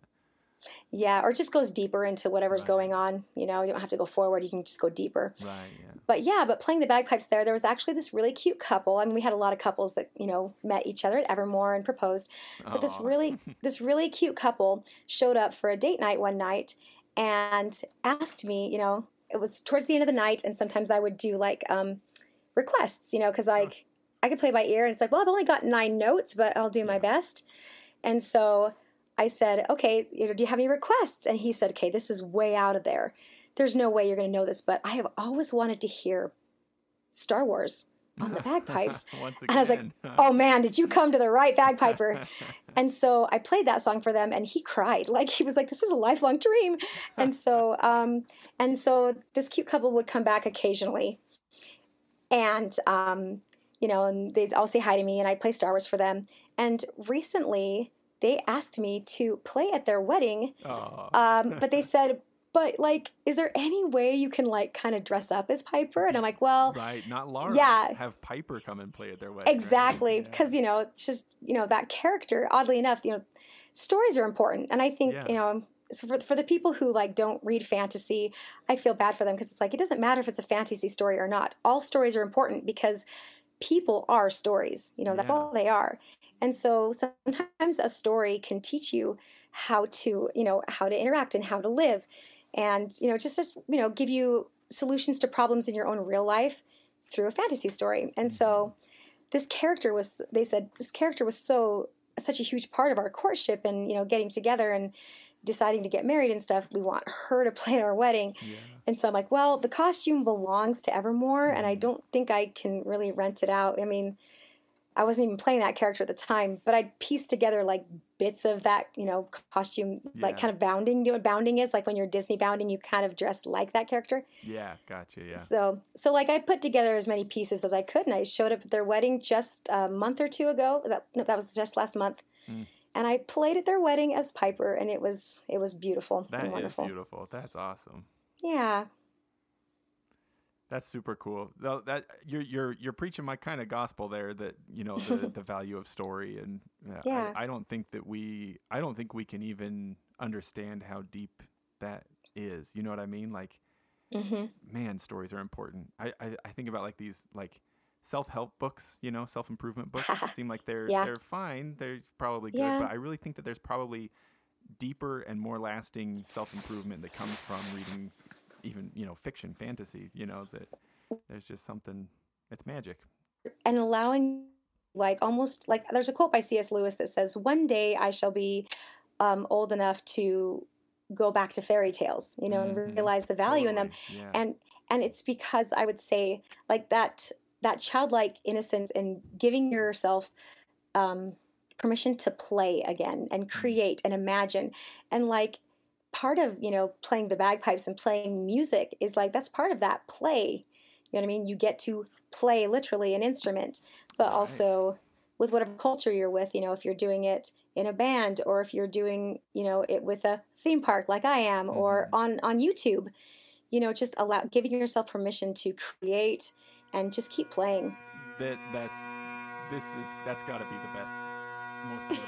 Yeah, 0.91 1.21
or 1.21 1.33
just 1.33 1.51
goes 1.51 1.71
deeper 1.71 2.05
into 2.05 2.29
whatever's 2.29 2.61
Right. 2.61 2.67
going 2.67 2.93
on. 2.93 3.25
You 3.35 3.45
know, 3.45 3.61
you 3.61 3.71
don't 3.71 3.81
have 3.81 3.89
to 3.89 3.97
go 3.97 4.05
forward, 4.05 4.43
you 4.43 4.49
can 4.49 4.63
just 4.63 4.79
go 4.79 4.89
deeper. 4.89 5.35
Right, 5.41 5.69
yeah. 5.79 5.91
But 6.07 6.21
yeah, 6.23 6.45
but 6.47 6.59
playing 6.59 6.79
the 6.79 6.87
bagpipes 6.87 7.27
there, 7.27 7.43
there 7.43 7.53
was 7.53 7.65
actually 7.65 7.93
this 7.93 8.13
really 8.13 8.31
cute 8.31 8.59
couple. 8.59 8.97
I 8.97 9.05
mean, 9.05 9.13
we 9.13 9.21
had 9.21 9.33
a 9.33 9.37
lot 9.37 9.51
of 9.53 9.59
couples 9.59 9.95
that, 9.95 10.09
you 10.15 10.25
know, 10.25 10.53
met 10.63 10.87
each 10.87 11.03
other 11.03 11.17
at 11.19 11.29
Evermore 11.29 11.73
and 11.75 11.83
proposed. 11.83 12.29
But 12.63 12.81
this 12.81 12.97
really 12.99 13.37
this 13.61 13.81
really 13.81 14.09
cute 14.09 14.35
couple 14.35 14.85
showed 15.05 15.35
up 15.37 15.53
for 15.53 15.69
a 15.69 15.77
date 15.77 15.99
night 15.99 16.19
one 16.19 16.37
night 16.37 16.75
and 17.17 17.79
asked 18.03 18.45
me, 18.45 18.69
you 18.71 18.77
know, 18.77 19.07
it 19.29 19.39
was 19.41 19.59
towards 19.59 19.87
the 19.87 19.95
end 19.95 20.03
of 20.03 20.07
the 20.07 20.13
night 20.13 20.43
and 20.45 20.55
sometimes 20.55 20.89
I 20.89 20.99
would 20.99 21.17
do 21.17 21.37
like 21.37 21.63
um 21.69 22.01
requests, 22.55 23.13
you 23.13 23.19
know, 23.19 23.31
cuz 23.31 23.47
like 23.47 23.85
I 24.23 24.29
could 24.29 24.39
play 24.39 24.51
by 24.51 24.63
ear 24.63 24.85
and 24.85 24.91
it's 24.93 25.01
like, 25.01 25.11
well, 25.11 25.21
I've 25.21 25.27
only 25.27 25.43
got 25.43 25.63
9 25.65 25.97
notes, 25.97 26.33
but 26.33 26.55
I'll 26.57 26.69
do 26.69 26.85
my 26.85 26.97
best. 26.99 27.45
And 28.03 28.23
so 28.23 28.73
I 29.17 29.27
said, 29.27 29.65
okay, 29.69 30.07
you 30.11 30.27
know, 30.27 30.33
do 30.33 30.43
you 30.43 30.47
have 30.47 30.59
any 30.59 30.67
requests? 30.67 31.25
And 31.25 31.39
he 31.39 31.51
said, 31.51 31.71
okay, 31.71 31.89
this 31.89 32.09
is 32.09 32.21
way 32.21 32.55
out 32.55 32.75
of 32.75 32.83
there. 32.83 33.13
There's 33.55 33.75
no 33.75 33.89
way 33.89 34.07
you're 34.07 34.15
going 34.15 34.31
to 34.31 34.37
know 34.37 34.45
this, 34.45 34.61
but 34.61 34.79
I 34.83 34.91
have 34.91 35.07
always 35.17 35.51
wanted 35.51 35.81
to 35.81 35.87
hear 35.87 36.31
Star 37.09 37.43
Wars 37.43 37.87
on 38.19 38.33
the 38.33 38.41
bagpipes. 38.41 39.05
And 39.41 39.51
I 39.51 39.59
was 39.59 39.69
like, 39.69 39.85
oh 40.17 40.33
man, 40.33 40.61
did 40.61 40.77
you 40.77 40.87
come 40.87 41.11
to 41.11 41.17
the 41.17 41.29
right 41.29 41.55
bagpiper? 41.55 42.23
and 42.75 42.91
so 42.91 43.27
I 43.31 43.39
played 43.39 43.67
that 43.67 43.81
song 43.81 44.01
for 44.01 44.11
them 44.13 44.31
and 44.31 44.45
he 44.45 44.61
cried. 44.61 45.07
Like 45.07 45.29
he 45.29 45.43
was 45.43 45.55
like, 45.55 45.69
this 45.69 45.83
is 45.83 45.91
a 45.91 45.95
lifelong 45.95 46.37
dream. 46.37 46.77
And 47.15 47.33
so, 47.33 47.77
um, 47.79 48.25
and 48.59 48.77
so 48.77 49.15
this 49.33 49.47
cute 49.49 49.67
couple 49.67 49.91
would 49.91 50.07
come 50.07 50.23
back 50.23 50.45
occasionally. 50.45 51.19
And, 52.29 52.75
um, 52.85 53.41
you 53.79 53.87
know, 53.87 54.05
and 54.05 54.33
they'd 54.33 54.53
all 54.53 54.67
say 54.67 54.79
hi 54.79 54.97
to 54.97 55.03
me 55.03 55.19
and 55.19 55.27
I'd 55.27 55.39
play 55.39 55.51
Star 55.51 55.71
Wars 55.71 55.87
for 55.87 55.97
them. 55.97 56.27
And 56.57 56.83
recently 57.07 57.91
they 58.19 58.41
asked 58.47 58.79
me 58.79 59.03
to 59.17 59.37
play 59.43 59.69
at 59.73 59.85
their 59.85 60.01
wedding. 60.01 60.53
Um, 60.65 61.55
but 61.59 61.71
they 61.71 61.81
said, 61.93 62.21
but 62.53 62.79
like, 62.79 63.11
is 63.25 63.35
there 63.35 63.51
any 63.55 63.85
way 63.85 64.15
you 64.15 64.29
can 64.29 64.45
like 64.45 64.73
kind 64.73 64.95
of 64.95 65.03
dress 65.03 65.31
up 65.31 65.51
as 65.51 65.61
Piper? 65.61 66.07
And 66.07 66.17
I'm 66.17 66.23
like, 66.23 66.41
well, 66.41 66.73
Right, 66.73 67.07
not 67.07 67.29
Laura. 67.29 67.55
Yeah. 67.55 67.93
Have 67.93 68.19
Piper 68.21 68.59
come 68.59 68.79
and 68.79 68.91
play 68.93 69.11
at 69.11 69.19
their 69.19 69.31
wedding. 69.31 69.53
right? 69.53 69.55
exactly 69.55 70.15
Yeah. 70.17 70.21
because 70.23 70.53
you 70.53 70.61
know 70.63 70.79
it's 70.79 71.05
just 71.05 71.35
you 71.41 71.53
know 71.53 71.67
that 71.67 71.89
character 71.89 72.47
oddly 72.49 72.79
enough 72.79 73.01
you 73.03 73.11
know 73.11 73.21
stories 73.73 74.17
are 74.17 74.25
important 74.25 74.67
and 74.71 74.81
i 74.81 74.89
think 74.89 75.13
Yeah. 75.13 75.25
you 75.27 75.35
know 75.35 75.63
so 75.91 76.07
for, 76.07 76.19
for 76.19 76.35
the 76.35 76.43
people 76.43 76.73
who 76.73 76.91
like 76.91 77.13
don't 77.13 77.39
read 77.43 77.63
fantasy 77.65 78.33
i 78.67 78.75
feel 78.75 78.95
bad 78.95 79.15
for 79.15 79.23
them 79.23 79.35
because 79.35 79.51
it's 79.51 79.61
like 79.61 79.73
it 79.75 79.77
doesn't 79.77 79.99
matter 80.01 80.19
if 80.19 80.27
it's 80.27 80.39
a 80.39 80.43
fantasy 80.43 80.89
story 80.89 81.19
or 81.19 81.27
not 81.27 81.53
all 81.63 81.79
stories 81.81 82.15
are 82.17 82.23
important 82.23 82.65
because 82.65 83.05
people 83.59 84.03
are 84.09 84.29
stories 84.31 84.93
you 84.97 85.03
know 85.03 85.15
that's 85.15 85.27
Yeah. 85.29 85.35
all 85.35 85.51
they 85.53 85.67
are 85.67 85.99
and 86.41 86.55
so 86.55 86.93
sometimes 86.93 87.79
a 87.79 87.89
story 87.89 88.39
can 88.39 88.61
teach 88.61 88.93
you 88.93 89.17
how 89.51 89.87
to 89.91 90.29
you 90.35 90.43
know 90.43 90.61
how 90.67 90.87
to 90.87 90.99
interact 90.99 91.33
and 91.35 91.45
how 91.45 91.59
to 91.61 91.69
live 91.69 92.07
and 92.53 92.93
you 92.99 93.07
know 93.07 93.17
just 93.17 93.35
just 93.35 93.57
you 93.67 93.77
know 93.77 93.89
give 93.89 94.09
you 94.09 94.49
solutions 94.69 95.19
to 95.19 95.27
problems 95.27 95.67
in 95.67 95.75
your 95.75 95.87
own 95.87 96.05
real 96.05 96.25
life 96.25 96.63
through 97.11 97.27
a 97.27 97.31
fantasy 97.31 97.69
story. 97.69 98.11
And 98.17 98.31
so 98.31 98.45
mm-hmm. 98.45 98.79
this 99.31 99.47
character 99.47 99.93
was 99.93 100.21
they 100.31 100.43
said 100.43 100.69
this 100.77 100.91
character 100.91 101.25
was 101.25 101.37
so 101.37 101.89
such 102.19 102.39
a 102.39 102.43
huge 102.43 102.71
part 102.71 102.91
of 102.91 102.97
our 102.97 103.09
courtship 103.09 103.61
and 103.63 103.89
you 103.89 103.97
know 103.97 104.05
getting 104.05 104.29
together 104.29 104.71
and 104.71 104.93
deciding 105.45 105.83
to 105.83 105.89
get 105.89 106.05
married 106.05 106.31
and 106.31 106.41
stuff 106.41 106.67
we 106.71 106.81
want 106.81 107.03
her 107.29 107.43
to 107.43 107.51
play 107.63 107.75
at 107.75 107.81
our 107.81 107.95
wedding. 107.95 108.35
Yeah. 108.41 108.57
and 108.85 108.97
so 108.97 109.07
i'm 109.07 109.13
like 109.13 109.31
well 109.31 109.57
the 109.57 109.69
costume 109.69 110.23
belongs 110.23 110.81
to 110.81 110.95
evermore 110.95 111.47
and 111.47 111.65
i 111.65 111.73
mm-hmm. 111.73 111.79
don't 111.79 112.03
think 112.11 112.31
i 112.31 112.47
can 112.47 112.83
really 112.85 113.11
rent 113.11 113.43
it 113.43 113.49
out. 113.49 113.79
I 113.81 113.85
mean 113.85 114.17
i 114.97 115.03
wasn't 115.05 115.23
even 115.23 115.37
playing 115.37 115.61
that 115.61 115.75
character 115.75 116.03
at 116.03 116.07
the 116.07 116.13
time 116.13 116.59
but 116.65 116.73
i 116.75 116.91
pieced 116.99 117.29
together 117.29 117.63
like 117.63 117.85
bits 118.17 118.43
of 118.45 118.63
that 118.63 118.87
you 118.95 119.05
know 119.05 119.29
costume 119.53 119.97
like 120.19 120.39
kind 120.39 120.51
of 120.51 120.59
bounding 120.59 121.05
you 121.05 121.11
know 121.11 121.13
what 121.13 121.23
bounding 121.23 121.59
is 121.59 121.73
like 121.73 121.85
when 121.87 121.95
you're 121.95 122.07
disney 122.07 122.35
bounding 122.35 122.69
you 122.69 122.77
kind 122.77 123.05
of 123.05 123.15
dress 123.15 123.45
like 123.45 123.71
that 123.73 123.87
character 123.87 124.25
Yeah, 124.43 124.73
gotcha. 124.89 125.21
Yeah. 125.23 125.35
so, 125.35 125.79
so 125.95 126.11
like 126.11 126.29
I 126.29 126.39
put 126.39 126.61
together 126.61 126.95
as 126.97 127.07
many 127.07 127.23
pieces 127.25 127.63
as 127.63 127.73
I 127.73 127.83
could, 127.83 128.05
and 128.07 128.15
I 128.15 128.23
showed 128.23 128.51
up 128.51 128.61
at 128.65 128.71
their 128.71 128.83
wedding 128.83 129.19
just 129.19 129.67
a 129.69 129.87
month 129.87 130.19
or 130.19 130.27
two 130.27 130.47
ago. 130.49 130.79
Was 130.83 130.91
that 130.91 131.05
no, 131.15 131.23
that 131.23 131.35
was 131.35 131.53
just 131.53 131.77
last 131.77 131.95
month, 131.95 132.23
Mm. 132.49 132.65
and 132.95 133.05
I 133.05 133.17
played 133.19 133.57
at 133.57 133.65
their 133.65 133.79
wedding 133.79 134.15
as 134.15 134.31
Piper, 134.31 134.73
and 134.73 134.89
it 134.89 135.01
was 135.01 135.41
it 135.47 135.59
was 135.59 135.73
beautiful 135.75 136.25
That 136.31 136.45
and 136.45 136.65
is 136.65 136.73
beautiful. 136.73 137.27
That's 137.29 137.55
awesome. 137.55 138.05
Yeah, 138.41 138.85
That's 140.69 140.87
super 140.87 141.15
cool. 141.15 141.51
Though 141.59 141.81
that 141.85 142.05
you're 142.25 142.41
you're 142.41 142.73
you're 142.73 142.93
preaching 142.93 143.23
my 143.23 143.37
kind 143.37 143.61
of 143.61 143.69
gospel 143.69 144.09
there. 144.09 144.33
That 144.33 144.55
you 144.69 144.83
know 144.83 144.97
the, 144.99 145.27
the 145.33 145.41
value 145.41 145.77
of 145.77 145.87
story, 145.87 146.39
and 146.39 146.59
uh, 146.89 147.01
Yeah. 147.05 147.31
I, 147.35 147.43
I 147.43 147.47
don't 147.47 147.67
think 147.69 147.91
that 147.91 148.05
we 148.05 148.57
I 148.69 148.79
don't 148.79 148.95
think 148.95 149.13
we 149.13 149.23
can 149.23 149.41
even 149.41 149.95
understand 150.19 150.83
how 150.83 151.03
deep 151.09 151.43
that 151.79 152.03
is. 152.35 152.71
You 152.73 152.83
know 152.83 152.89
what 152.89 152.99
I 152.99 153.05
mean? 153.05 153.31
Like, 153.31 153.59
hmm 154.13 154.45
man, 154.69 154.99
stories 154.99 155.31
are 155.31 155.39
important. 155.39 155.93
I 155.99 156.11
I, 156.19 156.35
I 156.43 156.49
think 156.49 156.67
about 156.67 156.81
like 156.81 156.97
these 156.97 157.21
like 157.33 157.61
self 158.03 158.27
help 158.29 158.59
books. 158.59 158.97
You 159.01 159.11
know, 159.11 159.23
self 159.25 159.49
improvement 159.49 159.91
books 159.93 160.07
seem 160.35 160.49
like 160.49 160.65
they're 160.65 160.89
Yeah. 160.89 161.05
they're 161.05 161.19
fine. 161.19 161.75
They're 161.77 162.01
probably 162.17 162.51
good, 162.51 162.59
Yeah. 162.59 162.77
but 162.79 162.91
I 162.91 162.95
really 162.95 163.17
think 163.17 163.37
that 163.37 163.45
there's 163.45 163.57
probably 163.59 164.11
deeper 164.79 165.21
and 165.21 165.39
more 165.39 165.59
lasting 165.59 166.25
self 166.27 166.53
improvement 166.53 167.01
that 167.03 167.13
comes 167.13 167.39
from 167.39 167.71
reading 167.71 168.11
even 168.63 168.91
you 168.93 169.05
know 169.05 169.15
fiction 169.15 169.53
fantasy 169.53 170.09
you 170.13 170.25
know 170.25 170.43
that 170.51 170.67
there's 171.29 171.45
just 171.45 171.65
something 171.65 172.07
it's 172.51 172.65
magic 172.65 172.97
and 173.65 173.77
allowing 173.77 174.45
like 174.93 175.19
almost 175.21 175.67
like 175.67 175.85
there's 175.91 176.09
a 176.09 176.13
quote 176.13 176.31
by 176.31 176.39
C.S. 176.39 176.71
Lewis 176.71 176.95
that 176.95 177.07
says, 177.09 177.37
"One 177.37 177.67
day 177.67 177.95
I 177.95 178.11
shall 178.11 178.31
be 178.31 178.67
um, 179.19 179.45
old 179.49 179.71
enough 179.71 180.03
to 180.05 180.65
go 181.13 181.31
back 181.31 181.53
to 181.53 181.61
fairy 181.61 181.91
tales, 181.91 182.35
you 182.41 182.49
know, 182.49 182.61
Mhm. 182.61 182.77
and 182.87 182.95
realize 182.95 183.27
the 183.27 183.35
value 183.35 183.67
in 183.69 183.75
them." 183.75 183.91
Yeah 184.09 184.31
and 184.33 184.55
and 184.89 185.03
it's 185.03 185.21
because 185.21 185.73
i 185.73 185.85
would 185.85 185.99
say 185.99 186.41
like 186.69 186.89
that 186.89 187.31
that 187.61 187.79
childlike 187.79 188.37
innocence 188.45 188.89
and 188.91 189.21
giving 189.37 189.71
yourself 189.71 190.31
um 190.95 191.33
permission 191.77 192.15
to 192.17 192.31
play 192.31 192.81
again 192.87 193.27
and 193.31 193.51
create 193.51 194.01
and 194.03 194.13
imagine 194.13 194.71
and 195.11 195.27
like 195.27 195.59
part 196.19 196.39
of 196.39 196.57
you 196.59 196.71
know 196.71 196.93
playing 197.01 197.27
the 197.27 197.35
bagpipes 197.35 197.87
and 197.87 197.97
playing 197.97 198.45
music 198.45 198.95
is 198.99 199.15
like 199.15 199.33
that's 199.33 199.49
part 199.49 199.71
of 199.71 199.79
that 199.79 200.07
play. 200.07 200.65
You 201.11 201.19
know 201.19 201.21
what 201.21 201.23
i 201.23 201.27
mean? 201.27 201.47
You 201.47 201.55
get 201.55 201.79
to 201.79 202.05
play 202.31 202.67
literally 202.67 203.13
an 203.13 203.23
instrument 203.23 203.81
but 204.17 204.27
also 204.27 204.97
with 205.37 205.51
whatever 205.51 205.71
culture 205.73 206.11
you're 206.11 206.29
with 206.29 206.49
you 206.53 206.61
know 206.61 206.73
if 206.73 206.83
you're 206.83 206.93
doing 206.93 207.23
it 207.23 207.51
in 207.75 207.85
a 207.85 207.93
band 207.93 208.41
or 208.45 208.59
if 208.59 208.73
you're 208.73 208.87
doing 208.87 209.39
you 209.53 209.63
know 209.63 209.85
it 209.87 210.03
with 210.03 210.25
a 210.25 210.41
theme 210.57 210.81
park 210.81 211.07
like 211.07 211.23
i 211.23 211.37
am 211.39 211.69
or 211.69 212.05
mm-hmm. 212.05 212.15
on 212.15 212.39
on 212.43 212.59
youtube 212.59 213.07
you 213.69 213.79
know 213.79 213.93
just 213.93 214.15
allow 214.17 214.41
giving 214.51 214.71
yourself 214.71 215.07
permission 215.07 215.53
to 215.53 215.71
create 215.73 216.51
and 216.93 217.13
just 217.13 217.31
keep 217.31 217.49
playing. 217.49 217.95
That 218.39 218.57
that's 218.71 218.97
this 219.71 219.83
is 219.83 220.07
that's 220.25 220.43
got 220.43 220.59
to 220.59 220.65
be 220.65 220.75
the 220.75 220.91
best 220.93 221.13
most 221.85 222.21